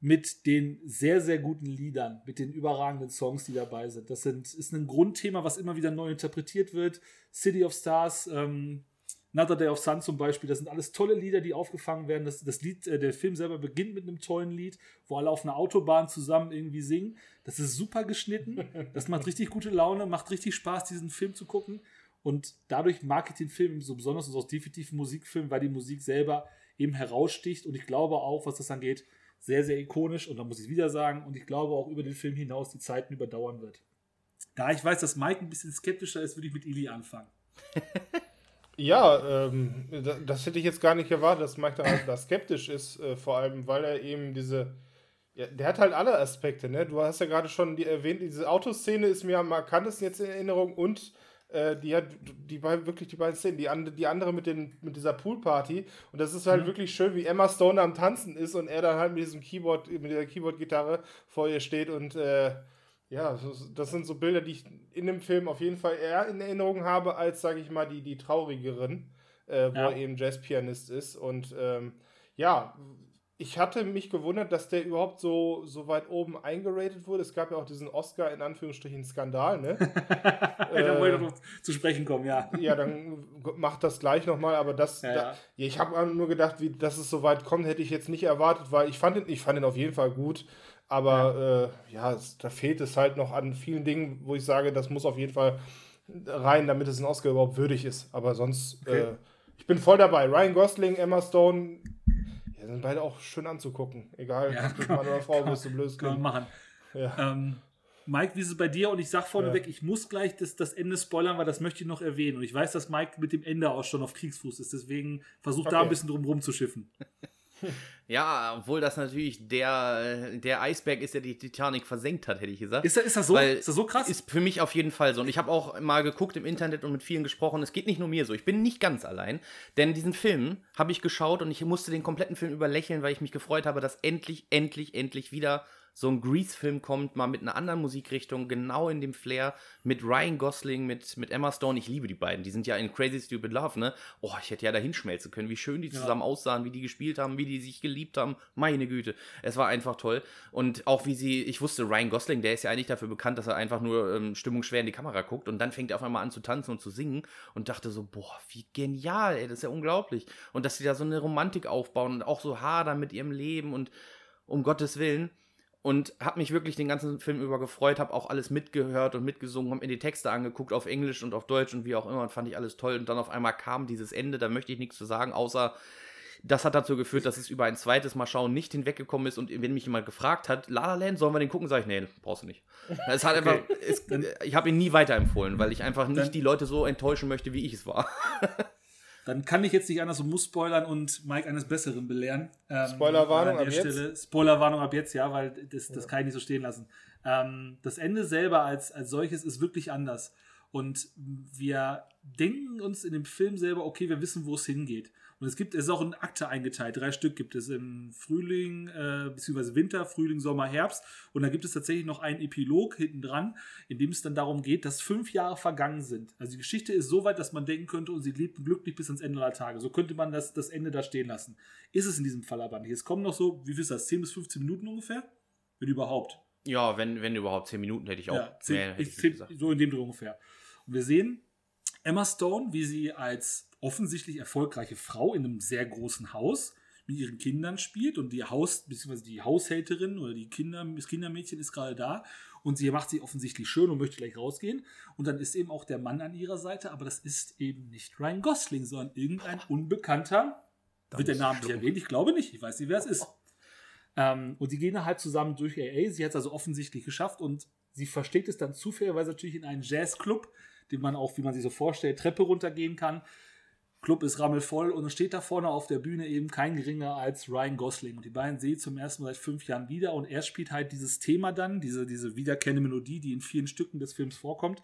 mit 0.00 0.44
den 0.44 0.80
sehr, 0.84 1.20
sehr 1.20 1.38
guten 1.38 1.66
Liedern, 1.66 2.20
mit 2.26 2.40
den 2.40 2.52
überragenden 2.52 3.10
Songs, 3.10 3.44
die 3.44 3.52
dabei 3.52 3.88
sind. 3.88 4.10
Das 4.10 4.22
sind, 4.22 4.52
ist 4.52 4.72
ein 4.72 4.88
Grundthema, 4.88 5.44
was 5.44 5.56
immer 5.56 5.76
wieder 5.76 5.92
neu 5.92 6.10
interpretiert 6.10 6.74
wird. 6.74 7.00
City 7.32 7.62
of 7.64 7.72
Stars, 7.72 8.28
ähm, 8.32 8.82
Another 9.32 9.54
Day 9.54 9.68
of 9.68 9.78
Sun 9.78 10.02
zum 10.02 10.16
Beispiel, 10.16 10.48
das 10.48 10.58
sind 10.58 10.68
alles 10.68 10.90
tolle 10.90 11.14
Lieder, 11.14 11.40
die 11.40 11.54
aufgefangen 11.54 12.08
werden. 12.08 12.24
Das, 12.24 12.42
das 12.42 12.62
Lied, 12.62 12.88
äh, 12.88 12.98
der 12.98 13.12
Film 13.12 13.36
selber 13.36 13.58
beginnt 13.58 13.94
mit 13.94 14.08
einem 14.08 14.18
tollen 14.18 14.50
Lied, 14.50 14.78
wo 15.06 15.18
alle 15.18 15.30
auf 15.30 15.44
einer 15.44 15.54
Autobahn 15.54 16.08
zusammen 16.08 16.50
irgendwie 16.50 16.82
singen. 16.82 17.16
Das 17.44 17.60
ist 17.60 17.76
super 17.76 18.02
geschnitten. 18.02 18.64
Das 18.92 19.06
macht 19.06 19.26
richtig 19.28 19.50
gute 19.50 19.70
Laune, 19.70 20.06
macht 20.06 20.32
richtig 20.32 20.56
Spaß, 20.56 20.84
diesen 20.84 21.10
Film 21.10 21.34
zu 21.34 21.46
gucken. 21.46 21.80
Und 22.22 22.54
dadurch 22.68 23.02
mag 23.02 23.30
ich 23.30 23.36
den 23.36 23.48
Film 23.48 23.80
so 23.80 23.94
besonders 23.94 24.28
und 24.28 24.36
auch 24.36 24.46
definitiv 24.46 24.92
Musikfilm, 24.92 25.50
weil 25.50 25.60
die 25.60 25.68
Musik 25.68 26.02
selber 26.02 26.46
eben 26.78 26.92
heraussticht. 26.94 27.66
Und 27.66 27.74
ich 27.74 27.86
glaube 27.86 28.16
auch, 28.16 28.46
was 28.46 28.56
das 28.56 28.70
angeht, 28.70 29.04
sehr, 29.38 29.64
sehr 29.64 29.78
ikonisch. 29.78 30.28
Und 30.28 30.36
da 30.38 30.44
muss 30.44 30.60
ich 30.60 30.68
wieder 30.68 30.90
sagen, 30.90 31.24
und 31.26 31.36
ich 31.36 31.46
glaube 31.46 31.72
auch 31.74 31.88
über 31.88 32.02
den 32.02 32.14
Film 32.14 32.34
hinaus 32.36 32.70
die 32.70 32.78
Zeiten 32.78 33.14
überdauern 33.14 33.60
wird. 33.62 33.80
Da 34.54 34.70
ich 34.70 34.84
weiß, 34.84 35.00
dass 35.00 35.16
Mike 35.16 35.40
ein 35.40 35.48
bisschen 35.48 35.72
skeptischer 35.72 36.20
ist, 36.22 36.36
würde 36.36 36.48
ich 36.48 36.54
mit 36.54 36.66
Ili 36.66 36.88
anfangen. 36.88 37.28
Ja, 38.76 39.46
ähm, 39.48 39.88
da- 39.90 40.18
das 40.24 40.46
hätte 40.46 40.58
ich 40.58 40.64
jetzt 40.64 40.80
gar 40.80 40.94
nicht 40.94 41.10
erwartet, 41.10 41.42
dass 41.44 41.58
Mike 41.58 41.74
da, 41.76 41.96
da 42.06 42.16
skeptisch 42.16 42.70
ist, 42.70 42.98
äh, 43.00 43.14
vor 43.14 43.36
allem, 43.36 43.66
weil 43.66 43.84
er 43.84 44.00
eben 44.02 44.32
diese. 44.32 44.74
Ja, 45.34 45.46
der 45.48 45.66
hat 45.68 45.78
halt 45.78 45.92
alle 45.92 46.18
Aspekte, 46.18 46.68
ne? 46.70 46.86
Du 46.86 47.00
hast 47.02 47.20
ja 47.20 47.26
gerade 47.26 47.48
schon 47.50 47.76
die 47.76 47.84
erwähnt, 47.84 48.22
diese 48.22 48.48
Autoszene 48.48 49.06
ist 49.06 49.22
mir 49.24 49.38
am 49.38 49.48
markantesten 49.48 50.06
jetzt 50.06 50.20
in 50.20 50.26
Erinnerung 50.30 50.72
und 50.74 51.12
äh, 51.52 51.76
die 51.76 51.94
hat 51.96 52.04
die 52.24 52.58
beiden, 52.58 52.86
wirklich 52.86 53.08
die 53.08 53.16
beiden 53.16 53.34
Szenen, 53.36 53.58
die, 53.58 53.68
and, 53.68 53.98
die 53.98 54.06
andere 54.06 54.32
mit, 54.32 54.46
den, 54.46 54.76
mit 54.82 54.96
dieser 54.96 55.12
Poolparty. 55.12 55.84
Und 56.12 56.20
das 56.20 56.34
ist 56.34 56.46
halt 56.46 56.66
wirklich 56.66 56.94
schön, 56.94 57.14
wie 57.14 57.26
Emma 57.26 57.48
Stone 57.48 57.80
am 57.80 57.94
Tanzen 57.94 58.36
ist 58.36 58.54
und 58.54 58.68
er 58.68 58.82
dann 58.82 58.98
halt 58.98 59.12
mit 59.14 59.24
diesem 59.24 59.40
Keyboard, 59.40 59.88
mit 59.90 60.10
dieser 60.10 60.26
Keyboard-Gitarre 60.26 61.02
vor 61.28 61.48
ihr 61.48 61.60
steht 61.60 61.88
und 61.90 62.14
äh, 62.16 62.54
ja, 63.08 63.32
das- 63.32 63.72
das 63.74 63.90
sind 63.90 64.06
so 64.06 64.14
Bilder, 64.14 64.40
die 64.40 64.52
ich 64.52 64.64
in 64.92 65.06
dem 65.06 65.20
Film 65.20 65.48
auf 65.48 65.60
jeden 65.60 65.76
Fall 65.76 65.96
eher 66.00 66.28
in 66.28 66.40
Erinnerung 66.40 66.84
habe, 66.84 67.16
als, 67.16 67.40
sage 67.40 67.58
ich 67.60 67.70
mal, 67.70 67.86
die, 67.88 68.02
die 68.02 68.16
traurigeren, 68.16 69.10
äh, 69.46 69.70
wo 69.72 69.76
Ja. 69.78 69.90
er 69.90 69.96
eben 69.96 70.16
Jazzpianist 70.16 70.90
ist. 70.90 71.16
Und 71.16 71.52
ähm, 71.58 71.94
ja, 72.36 72.76
ich 73.40 73.58
hatte 73.58 73.84
mich 73.84 74.10
gewundert, 74.10 74.52
dass 74.52 74.68
der 74.68 74.84
überhaupt 74.84 75.18
so, 75.18 75.64
so 75.64 75.88
weit 75.88 76.10
oben 76.10 76.36
eingeratet 76.44 77.06
wurde. 77.06 77.22
Es 77.22 77.34
gab 77.34 77.50
ja 77.50 77.56
auch 77.56 77.64
diesen 77.64 77.88
Oscar 77.88 78.30
in 78.32 78.42
Anführungsstrichen 78.42 79.02
Skandal, 79.02 79.58
ne? 79.58 79.76
da 79.78 80.68
wollte 81.00 81.16
ich 81.16 81.22
noch 81.22 81.32
zu 81.62 81.72
sprechen 81.72 82.04
kommen, 82.04 82.26
ja. 82.26 82.50
ja, 82.60 82.74
dann 82.74 83.24
macht 83.56 83.82
das 83.82 83.98
gleich 83.98 84.26
nochmal, 84.26 84.56
aber 84.56 84.74
das, 84.74 85.00
Ja, 85.00 85.14
da, 85.14 85.20
ja. 85.22 85.34
ja, 85.56 85.66
ich 85.66 85.78
habe 85.78 86.06
nur 86.14 86.28
gedacht, 86.28 86.60
wie, 86.60 86.68
dass 86.68 86.98
es 86.98 87.08
so 87.08 87.22
weit 87.22 87.46
kommt, 87.46 87.64
hätte 87.66 87.80
ich 87.80 87.88
jetzt 87.88 88.10
nicht 88.10 88.24
erwartet, 88.24 88.66
weil 88.72 88.90
ich 88.90 88.98
fand 88.98 89.16
ihn, 89.16 89.24
ich 89.26 89.40
fand 89.40 89.58
ihn 89.58 89.64
auf 89.64 89.76
jeden 89.76 89.94
Fall 89.94 90.10
gut, 90.10 90.44
aber 90.88 91.70
ja, 91.88 91.92
äh, 91.92 91.94
ja 91.94 92.12
es, 92.12 92.36
da 92.36 92.50
fehlt 92.50 92.82
es 92.82 92.98
halt 92.98 93.16
noch 93.16 93.32
an 93.32 93.54
vielen 93.54 93.84
Dingen, 93.84 94.20
wo 94.24 94.34
ich 94.34 94.44
sage, 94.44 94.70
das 94.70 94.90
muss 94.90 95.06
auf 95.06 95.16
jeden 95.16 95.32
Fall 95.32 95.58
rein, 96.26 96.66
damit 96.66 96.88
es 96.88 97.00
ein 97.00 97.06
Oscar 97.06 97.30
überhaupt 97.30 97.56
würdig 97.56 97.86
ist. 97.86 98.12
Aber 98.12 98.34
sonst, 98.34 98.82
Okay. 98.86 99.00
äh, 99.00 99.14
ich 99.56 99.66
bin 99.66 99.78
voll 99.78 99.98
dabei. 99.98 100.26
Ryan 100.26 100.54
Gosling, 100.54 100.96
Emma 100.96 101.20
Stone, 101.22 101.78
sind 102.70 102.82
beide 102.82 103.02
auch 103.02 103.20
schön 103.20 103.46
anzugucken. 103.46 104.10
Egal, 104.16 104.52
Ja, 104.54 104.70
ob 104.78 104.88
Mann 104.88 104.98
oder 105.00 105.20
Frau, 105.22 105.42
bist 105.44 105.64
du 105.64 105.70
blöd. 105.70 105.98
Kann 105.98 106.20
man 106.20 106.22
machen. 106.22 106.46
Ja. 106.94 107.32
Ähm, 107.32 107.56
Mike, 108.06 108.34
wie 108.34 108.40
ist 108.40 108.48
es 108.48 108.56
bei 108.56 108.66
dir? 108.66 108.90
Und 108.90 108.98
ich 108.98 109.08
sag 109.10 109.26
vorneweg, 109.26 109.68
ich 109.68 109.82
muss 109.82 110.08
gleich 110.08 110.36
das, 110.36 110.56
das 110.56 110.72
Ende 110.72 110.96
spoilern, 110.96 111.38
weil 111.38 111.44
das 111.44 111.60
möchte 111.60 111.82
ich 111.82 111.86
noch 111.86 112.02
erwähnen. 112.02 112.38
Und 112.38 112.42
ich 112.42 112.52
weiß, 112.52 112.72
dass 112.72 112.88
Mike 112.88 113.20
mit 113.20 113.32
dem 113.32 113.44
Ende 113.44 113.70
auch 113.70 113.84
schon 113.84 114.02
auf 114.02 114.14
Kriegsfuß 114.14 114.58
ist. 114.58 114.72
Deswegen 114.72 115.22
versucht 115.42 115.70
da 115.70 115.76
Okay. 115.78 115.84
ein 115.86 115.88
bisschen 115.90 116.08
drum 116.08 116.24
rumzuschiffen. 116.24 116.90
Ja, 118.10 118.56
obwohl 118.58 118.80
das 118.80 118.96
natürlich 118.96 119.46
der, 119.46 120.30
der 120.32 120.60
Eisberg 120.60 121.00
ist, 121.00 121.14
der 121.14 121.20
die 121.20 121.38
Titanic 121.38 121.86
versenkt 121.86 122.26
hat, 122.26 122.40
hätte 122.40 122.50
ich 122.50 122.58
gesagt. 122.58 122.84
Ist 122.84 122.96
das, 122.96 123.04
ist 123.04 123.16
das 123.16 123.28
so? 123.28 123.34
Weil 123.34 123.54
ist 123.54 123.68
das 123.68 123.76
so 123.76 123.84
krass? 123.84 124.08
Ist 124.08 124.28
für 124.28 124.40
mich 124.40 124.60
auf 124.60 124.74
jeden 124.74 124.90
Fall 124.90 125.14
so. 125.14 125.20
Und 125.20 125.28
ich 125.28 125.38
habe 125.38 125.48
auch 125.48 125.78
mal 125.78 126.02
geguckt 126.02 126.36
im 126.36 126.44
Internet 126.44 126.82
und 126.82 126.90
mit 126.90 127.04
vielen 127.04 127.22
gesprochen. 127.22 127.62
Es 127.62 127.72
geht 127.72 127.86
nicht 127.86 128.00
nur 128.00 128.08
mir 128.08 128.24
so. 128.24 128.34
Ich 128.34 128.44
bin 128.44 128.62
nicht 128.62 128.80
ganz 128.80 129.04
allein. 129.04 129.38
Denn 129.76 129.94
diesen 129.94 130.12
Film 130.12 130.56
habe 130.76 130.90
ich 130.90 131.02
geschaut 131.02 131.40
und 131.40 131.52
ich 131.52 131.64
musste 131.64 131.92
den 131.92 132.02
kompletten 132.02 132.34
Film 132.34 132.52
überlächeln, 132.52 133.02
weil 133.02 133.12
ich 133.12 133.20
mich 133.20 133.30
gefreut 133.30 133.64
habe, 133.64 133.80
dass 133.80 133.94
endlich, 134.02 134.44
endlich, 134.50 134.96
endlich 134.96 135.30
wieder 135.30 135.64
so 135.94 136.08
ein 136.08 136.20
Grease-Film 136.20 136.82
kommt, 136.82 137.16
mal 137.16 137.26
mit 137.26 137.42
einer 137.42 137.56
anderen 137.56 137.80
Musikrichtung, 137.80 138.48
genau 138.48 138.88
in 138.88 139.00
dem 139.00 139.14
Flair, 139.14 139.54
mit 139.82 140.02
Ryan 140.02 140.38
Gosling, 140.38 140.86
mit, 140.86 141.16
mit 141.16 141.30
Emma 141.30 141.52
Stone. 141.52 141.78
Ich 141.78 141.88
liebe 141.88 142.06
die 142.06 142.14
beiden. 142.14 142.44
Die 142.44 142.50
sind 142.50 142.66
ja 142.66 142.76
in 142.76 142.92
Crazy 142.92 143.20
Stupid 143.20 143.52
Love, 143.52 143.78
ne? 143.78 143.94
Oh, 144.20 144.32
ich 144.40 144.50
hätte 144.50 144.64
ja 144.64 144.72
da 144.72 144.78
hinschmelzen 144.78 145.30
können, 145.30 145.48
wie 145.48 145.56
schön 145.56 145.82
die 145.82 145.90
zusammen 145.90 146.20
ja. 146.20 146.26
aussahen, 146.26 146.64
wie 146.64 146.70
die 146.70 146.80
gespielt 146.80 147.18
haben, 147.18 147.38
wie 147.38 147.44
die 147.44 147.60
sich 147.60 147.80
geliebt 147.80 148.16
haben. 148.16 148.36
Meine 148.54 148.86
Güte. 148.86 149.14
Es 149.42 149.56
war 149.56 149.68
einfach 149.68 149.96
toll. 149.96 150.22
Und 150.52 150.86
auch 150.86 151.06
wie 151.06 151.14
sie, 151.14 151.42
ich 151.42 151.60
wusste, 151.60 151.84
Ryan 151.84 152.10
Gosling, 152.10 152.42
der 152.42 152.54
ist 152.54 152.62
ja 152.62 152.70
eigentlich 152.70 152.86
dafür 152.86 153.08
bekannt, 153.08 153.38
dass 153.38 153.46
er 153.46 153.56
einfach 153.56 153.80
nur 153.80 154.14
ähm, 154.14 154.34
stimmungsschwer 154.34 154.80
in 154.80 154.86
die 154.86 154.92
Kamera 154.92 155.22
guckt 155.22 155.48
und 155.48 155.58
dann 155.58 155.72
fängt 155.72 155.90
er 155.90 155.96
auf 155.96 156.02
einmal 156.02 156.22
an 156.22 156.30
zu 156.30 156.40
tanzen 156.40 156.72
und 156.72 156.80
zu 156.80 156.90
singen 156.90 157.22
und 157.54 157.68
dachte 157.68 157.90
so, 157.90 158.04
boah, 158.04 158.38
wie 158.48 158.66
genial, 158.72 159.36
ey, 159.36 159.48
das 159.48 159.58
ist 159.58 159.62
ja 159.62 159.68
unglaublich. 159.68 160.26
Und 160.52 160.64
dass 160.64 160.78
sie 160.78 160.84
da 160.84 160.94
so 160.94 161.04
eine 161.04 161.18
Romantik 161.18 161.66
aufbauen 161.66 162.14
und 162.14 162.22
auch 162.22 162.40
so 162.40 162.60
hadern 162.60 163.00
mit 163.00 163.12
ihrem 163.12 163.30
Leben 163.30 163.74
und 163.74 163.90
um 164.46 164.62
Gottes 164.62 164.98
Willen 164.98 165.30
und 165.82 166.14
habe 166.20 166.38
mich 166.38 166.52
wirklich 166.52 166.76
den 166.76 166.88
ganzen 166.88 167.20
Film 167.20 167.40
über 167.40 167.58
gefreut, 167.58 167.98
habe 167.98 168.12
auch 168.12 168.28
alles 168.28 168.50
mitgehört 168.50 169.14
und 169.14 169.24
mitgesungen, 169.24 169.70
habe 169.70 169.80
mir 169.80 169.88
die 169.88 169.98
Texte 169.98 170.30
angeguckt 170.30 170.72
auf 170.72 170.86
Englisch 170.86 171.22
und 171.22 171.32
auf 171.32 171.46
Deutsch 171.46 171.72
und 171.72 171.84
wie 171.84 171.94
auch 171.94 172.06
immer 172.06 172.22
und 172.22 172.32
fand 172.32 172.48
ich 172.48 172.56
alles 172.56 172.76
toll 172.76 172.96
und 172.96 173.08
dann 173.08 173.18
auf 173.18 173.30
einmal 173.30 173.56
kam 173.56 173.86
dieses 173.86 174.12
Ende, 174.12 174.38
da 174.38 174.48
möchte 174.48 174.72
ich 174.72 174.78
nichts 174.78 174.96
zu 174.96 175.06
sagen, 175.06 175.32
außer 175.32 175.74
das 176.42 176.64
hat 176.64 176.74
dazu 176.74 176.96
geführt, 176.96 177.26
dass 177.26 177.36
es 177.36 177.50
über 177.50 177.64
ein 177.64 177.76
zweites 177.76 178.14
Mal 178.14 178.26
schauen 178.26 178.52
nicht 178.52 178.72
hinweggekommen 178.72 179.26
ist 179.26 179.38
und 179.38 179.50
wenn 179.50 179.74
mich 179.74 179.84
jemand 179.84 180.06
gefragt 180.06 180.48
hat, 180.48 180.68
La 180.68 180.86
La 180.86 180.94
Land, 180.94 181.18
sollen 181.18 181.34
wir 181.34 181.38
den 181.38 181.48
gucken, 181.48 181.68
sage 181.68 181.82
ich, 181.82 181.86
nee, 181.86 182.06
brauchst 182.22 182.42
du 182.42 182.46
nicht. 182.46 182.62
Es 183.08 183.24
hat 183.24 183.36
einfach, 183.36 183.56
okay. 183.56 183.76
es, 183.86 184.04
ich 184.42 184.54
habe 184.54 184.68
ihn 184.70 184.78
nie 184.78 184.92
weiterempfohlen, 184.92 185.58
weil 185.58 185.72
ich 185.72 185.82
einfach 185.82 186.08
nicht 186.08 186.34
die 186.34 186.40
Leute 186.40 186.66
so 186.66 186.86
enttäuschen 186.86 187.28
möchte, 187.28 187.52
wie 187.52 187.64
ich 187.66 187.74
es 187.74 187.86
war. 187.86 188.08
dann 189.30 189.44
kann 189.44 189.62
ich 189.62 189.70
jetzt 189.70 189.88
nicht 189.88 190.02
anders 190.02 190.18
und 190.18 190.28
muss 190.28 190.46
spoilern 190.46 190.84
und 190.84 191.24
Mike 191.24 191.48
eines 191.48 191.64
Besseren 191.64 192.08
belehren. 192.08 192.48
Ähm, 192.68 192.88
Spoilerwarnung 192.88 193.58
ab 193.58 193.72
Stelle. 193.72 194.08
jetzt? 194.08 194.24
Spoilerwarnung 194.24 194.80
ab 194.80 194.92
jetzt, 194.92 195.14
ja, 195.14 195.30
weil 195.30 195.50
das, 195.70 195.86
das 195.86 196.04
ja. 196.04 196.10
kann 196.10 196.18
ich 196.20 196.24
nicht 196.26 196.34
so 196.34 196.40
stehen 196.40 196.62
lassen. 196.62 196.86
Ähm, 197.24 197.78
das 197.82 197.98
Ende 197.98 198.24
selber 198.24 198.62
als, 198.62 198.90
als 198.90 199.08
solches 199.10 199.44
ist 199.44 199.60
wirklich 199.60 199.92
anders. 199.92 200.34
Und 200.72 201.08
wir 201.16 202.04
denken 202.22 202.80
uns 202.80 203.04
in 203.04 203.12
dem 203.12 203.24
Film 203.24 203.56
selber, 203.56 203.84
okay, 203.84 204.08
wir 204.08 204.20
wissen, 204.20 204.46
wo 204.46 204.56
es 204.56 204.66
hingeht. 204.66 205.12
Und 205.40 205.46
es 205.46 205.56
gibt, 205.56 205.74
es 205.74 205.84
ist 205.84 205.90
auch 205.90 206.02
in 206.02 206.12
Akte 206.12 206.48
eingeteilt. 206.48 206.98
Drei 206.98 207.12
Stück 207.12 207.34
gibt 207.34 207.54
es 207.54 207.70
im 207.70 208.12
Frühling, 208.12 208.88
äh, 208.88 209.30
beziehungsweise 209.34 209.74
Winter, 209.74 210.04
Frühling, 210.04 210.38
Sommer, 210.38 210.66
Herbst. 210.66 211.02
Und 211.32 211.42
da 211.42 211.48
gibt 211.48 211.64
es 211.64 211.72
tatsächlich 211.72 212.04
noch 212.04 212.18
einen 212.18 212.42
Epilog 212.42 212.96
hinten 212.96 213.22
dran, 213.22 213.56
in 213.88 213.98
dem 213.98 214.10
es 214.10 214.20
dann 214.20 214.34
darum 214.34 214.60
geht, 214.60 214.84
dass 214.84 215.00
fünf 215.00 215.32
Jahre 215.32 215.56
vergangen 215.56 216.02
sind. 216.02 216.34
Also 216.38 216.52
die 216.52 216.58
Geschichte 216.58 216.92
ist 216.92 217.08
so 217.08 217.24
weit, 217.24 217.38
dass 217.38 217.54
man 217.54 217.64
denken 217.64 217.86
könnte, 217.86 218.12
und 218.12 218.20
sie 218.20 218.32
lebten 218.32 218.64
glücklich 218.64 218.94
bis 218.94 219.08
ans 219.08 219.22
Ende 219.22 219.40
aller 219.42 219.54
Tage. 219.54 219.80
So 219.80 219.88
könnte 219.88 220.12
man 220.14 220.30
das, 220.30 220.52
das 220.52 220.68
Ende 220.68 220.90
da 220.90 221.02
stehen 221.02 221.28
lassen. 221.28 221.56
Ist 221.90 222.04
es 222.04 222.18
in 222.18 222.24
diesem 222.24 222.42
Fall 222.42 222.60
aber 222.60 222.78
nicht. 222.78 222.92
Es 222.92 223.04
kommen 223.04 223.22
noch 223.22 223.34
so, 223.34 223.62
wie 223.66 223.72
viel 223.72 223.80
ist 223.80 223.90
das, 223.90 224.08
10 224.08 224.20
bis 224.20 224.32
15 224.32 224.60
Minuten 224.60 224.88
ungefähr? 224.88 225.26
Wenn 225.78 225.88
überhaupt. 225.88 226.38
Ja, 226.66 226.98
wenn, 226.98 227.22
wenn 227.22 227.34
überhaupt 227.34 227.68
10 227.68 227.80
Minuten 227.80 228.06
hätte 228.08 228.20
ich 228.20 228.28
auch. 228.28 228.34
Ja, 228.34 228.58
10, 228.60 228.76
mehr, 228.76 228.98
ich, 228.98 229.16
10, 229.16 229.38
so 229.56 229.72
in 229.72 229.78
dem 229.78 229.88
Dreh 229.88 229.96
ungefähr. 229.96 230.38
Und 230.86 230.92
wir 230.92 231.02
sehen 231.02 231.40
Emma 232.02 232.26
Stone, 232.26 232.74
wie 232.74 232.84
sie 232.84 233.12
als 233.12 233.69
offensichtlich 233.80 234.36
erfolgreiche 234.36 234.96
Frau 234.96 235.34
in 235.34 235.44
einem 235.44 235.60
sehr 235.60 235.86
großen 235.86 236.32
Haus 236.32 236.74
mit 237.06 237.18
ihren 237.18 237.38
Kindern 237.38 237.78
spielt 237.78 238.18
und 238.18 238.32
die 238.32 238.44
Haus, 238.44 238.82
beziehungsweise 238.86 239.24
die 239.24 239.42
Haushälterin 239.42 240.18
oder 240.18 240.34
die 240.34 240.48
Kinder, 240.48 240.84
das 240.84 241.08
Kindermädchen 241.08 241.58
ist 241.58 241.72
gerade 241.72 241.94
da 241.94 242.24
und 242.62 242.76
sie 242.76 242.90
macht 242.90 243.10
sie 243.10 243.20
offensichtlich 243.20 243.68
schön 243.68 243.90
und 243.90 243.98
möchte 243.98 244.16
gleich 244.16 244.36
rausgehen. 244.36 244.84
Und 245.16 245.26
dann 245.26 245.38
ist 245.38 245.54
eben 245.54 245.70
auch 245.70 245.84
der 245.84 245.98
Mann 245.98 246.20
an 246.20 246.34
ihrer 246.34 246.58
Seite, 246.58 246.92
aber 246.92 247.04
das 247.04 247.18
ist 247.18 247.60
eben 247.60 247.88
nicht 247.88 248.18
Ryan 248.20 248.42
Gosling, 248.42 248.84
sondern 248.84 249.10
irgendein 249.14 249.60
Unbekannter. 249.68 250.62
Dann 251.08 251.18
wird 251.18 251.28
der 251.28 251.36
Name 251.36 251.58
nicht 251.58 251.70
erwähnt? 251.70 251.96
Ich 251.96 252.04
glaube 252.04 252.32
nicht. 252.32 252.54
Ich 252.54 252.62
weiß 252.62 252.78
nicht, 252.80 252.88
wer 252.88 252.98
es 252.98 253.06
ist. 253.06 253.26
Ähm, 254.16 254.56
und 254.58 254.72
die 254.72 254.78
gehen 254.78 255.04
halt 255.04 255.20
zusammen 255.20 255.56
durch 255.56 255.78
AA. 255.78 256.10
Sie 256.10 256.24
hat 256.24 256.30
es 256.30 256.36
also 256.36 256.52
offensichtlich 256.52 257.04
geschafft 257.04 257.40
und 257.40 257.66
sie 257.92 258.06
versteht 258.06 258.48
es 258.48 258.56
dann 258.56 258.74
zufälligerweise 258.74 259.30
natürlich 259.30 259.56
in 259.56 259.64
einen 259.64 259.82
Jazzclub, 259.82 260.52
den 260.90 261.00
man 261.00 261.16
auch, 261.16 261.36
wie 261.36 261.42
man 261.42 261.54
sich 261.54 261.62
so 261.62 261.70
vorstellt, 261.70 262.18
Treppe 262.18 262.42
runtergehen 262.42 262.96
kann. 262.96 263.22
Club 264.02 264.22
ist 264.22 264.38
rammelvoll 264.38 264.90
und 264.90 265.04
es 265.04 265.12
steht 265.12 265.34
da 265.34 265.42
vorne 265.42 265.68
auf 265.68 265.86
der 265.86 265.98
Bühne 265.98 266.26
eben 266.26 266.48
kein 266.48 266.74
geringer 266.74 267.16
als 267.16 267.50
Ryan 267.50 267.76
Gosling. 267.76 268.16
Und 268.16 268.24
die 268.24 268.30
beiden 268.30 268.58
sehen 268.58 268.78
zum 268.78 268.96
ersten 268.96 269.22
Mal 269.22 269.34
seit 269.34 269.42
fünf 269.42 269.66
Jahren 269.66 269.88
wieder 269.90 270.14
und 270.14 270.24
er 270.24 270.40
spielt 270.40 270.72
halt 270.72 270.92
dieses 270.92 271.18
Thema 271.18 271.52
dann, 271.52 271.80
diese, 271.80 272.06
diese 272.06 272.34
wiederkehrende 272.34 272.80
Melodie, 272.80 273.20
die 273.20 273.32
in 273.32 273.42
vielen 273.42 273.66
Stücken 273.66 273.98
des 273.98 274.14
Films 274.14 274.36
vorkommt. 274.36 274.82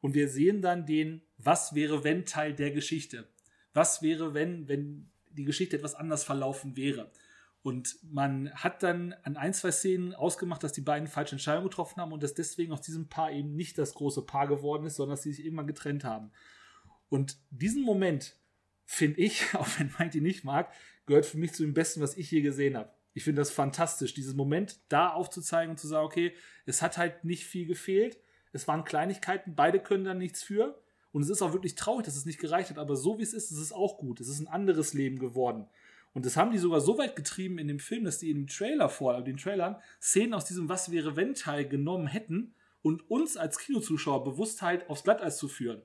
Und 0.00 0.14
wir 0.14 0.28
sehen 0.28 0.60
dann 0.60 0.84
den 0.84 1.22
Was 1.38 1.74
wäre 1.74 2.04
wenn 2.04 2.26
Teil 2.26 2.54
der 2.54 2.72
Geschichte. 2.72 3.26
Was 3.72 4.02
wäre 4.02 4.34
wenn, 4.34 4.68
wenn 4.68 5.10
die 5.30 5.44
Geschichte 5.44 5.76
etwas 5.76 5.94
anders 5.94 6.24
verlaufen 6.24 6.76
wäre. 6.76 7.10
Und 7.62 7.96
man 8.02 8.52
hat 8.54 8.82
dann 8.82 9.14
an 9.22 9.36
ein, 9.36 9.54
zwei 9.54 9.70
Szenen 9.70 10.14
ausgemacht, 10.14 10.64
dass 10.64 10.72
die 10.72 10.80
beiden 10.80 11.06
falsche 11.06 11.36
Entscheidungen 11.36 11.68
getroffen 11.68 12.00
haben 12.00 12.12
und 12.12 12.22
dass 12.22 12.34
deswegen 12.34 12.72
aus 12.72 12.80
diesem 12.80 13.08
Paar 13.08 13.30
eben 13.30 13.54
nicht 13.54 13.78
das 13.78 13.94
große 13.94 14.22
Paar 14.22 14.48
geworden 14.48 14.84
ist, 14.84 14.96
sondern 14.96 15.14
dass 15.14 15.22
sie 15.22 15.32
sich 15.32 15.44
irgendwann 15.44 15.68
getrennt 15.68 16.02
haben. 16.02 16.32
Und 17.08 17.38
diesen 17.50 17.84
Moment, 17.84 18.36
finde 18.84 19.20
ich, 19.20 19.42
auch 19.54 19.68
wenn 19.78 19.92
Mike 19.98 20.10
die 20.10 20.20
nicht 20.20 20.44
mag, 20.44 20.72
gehört 21.06 21.26
für 21.26 21.38
mich 21.38 21.52
zu 21.52 21.62
dem 21.62 21.74
Besten, 21.74 22.00
was 22.00 22.16
ich 22.16 22.30
je 22.30 22.42
gesehen 22.42 22.76
habe. 22.76 22.90
Ich 23.14 23.24
finde 23.24 23.40
das 23.40 23.50
fantastisch, 23.50 24.14
diesen 24.14 24.36
Moment 24.36 24.80
da 24.88 25.10
aufzuzeigen 25.10 25.70
und 25.70 25.78
zu 25.78 25.86
sagen, 25.86 26.06
okay, 26.06 26.34
es 26.64 26.80
hat 26.80 26.96
halt 26.96 27.24
nicht 27.24 27.44
viel 27.44 27.66
gefehlt. 27.66 28.18
Es 28.52 28.68
waren 28.68 28.84
Kleinigkeiten, 28.84 29.54
beide 29.54 29.80
können 29.80 30.04
dann 30.04 30.18
nichts 30.18 30.42
für. 30.42 30.80
Und 31.10 31.22
es 31.22 31.28
ist 31.28 31.42
auch 31.42 31.52
wirklich 31.52 31.74
traurig, 31.74 32.06
dass 32.06 32.16
es 32.16 32.24
nicht 32.24 32.40
gereicht 32.40 32.70
hat, 32.70 32.78
aber 32.78 32.96
so 32.96 33.18
wie 33.18 33.22
es 33.22 33.34
ist, 33.34 33.50
ist 33.50 33.58
es 33.58 33.72
auch 33.72 33.98
gut. 33.98 34.20
Es 34.20 34.28
ist 34.28 34.40
ein 34.40 34.48
anderes 34.48 34.94
Leben 34.94 35.18
geworden. 35.18 35.66
Und 36.14 36.24
das 36.24 36.36
haben 36.36 36.52
die 36.52 36.58
sogar 36.58 36.80
so 36.80 36.96
weit 36.96 37.16
getrieben 37.16 37.58
in 37.58 37.68
dem 37.68 37.78
Film, 37.78 38.04
dass 38.04 38.18
die 38.18 38.30
in 38.30 38.36
dem 38.36 38.46
Trailer 38.46 38.88
vor, 38.88 39.20
den 39.22 39.36
Trailern, 39.36 39.76
Szenen 40.00 40.34
aus 40.34 40.46
diesem 40.46 40.68
Was 40.68 40.90
wäre 40.90 41.16
wenn 41.16 41.34
Teil 41.34 41.68
genommen 41.68 42.06
hätten 42.06 42.54
und 42.80 43.10
uns 43.10 43.36
als 43.36 43.58
Kinozuschauer 43.58 44.24
bewusst 44.24 44.62
halt 44.62 44.88
aufs 44.88 45.04
Glatteis 45.04 45.36
zu 45.36 45.48
führen 45.48 45.82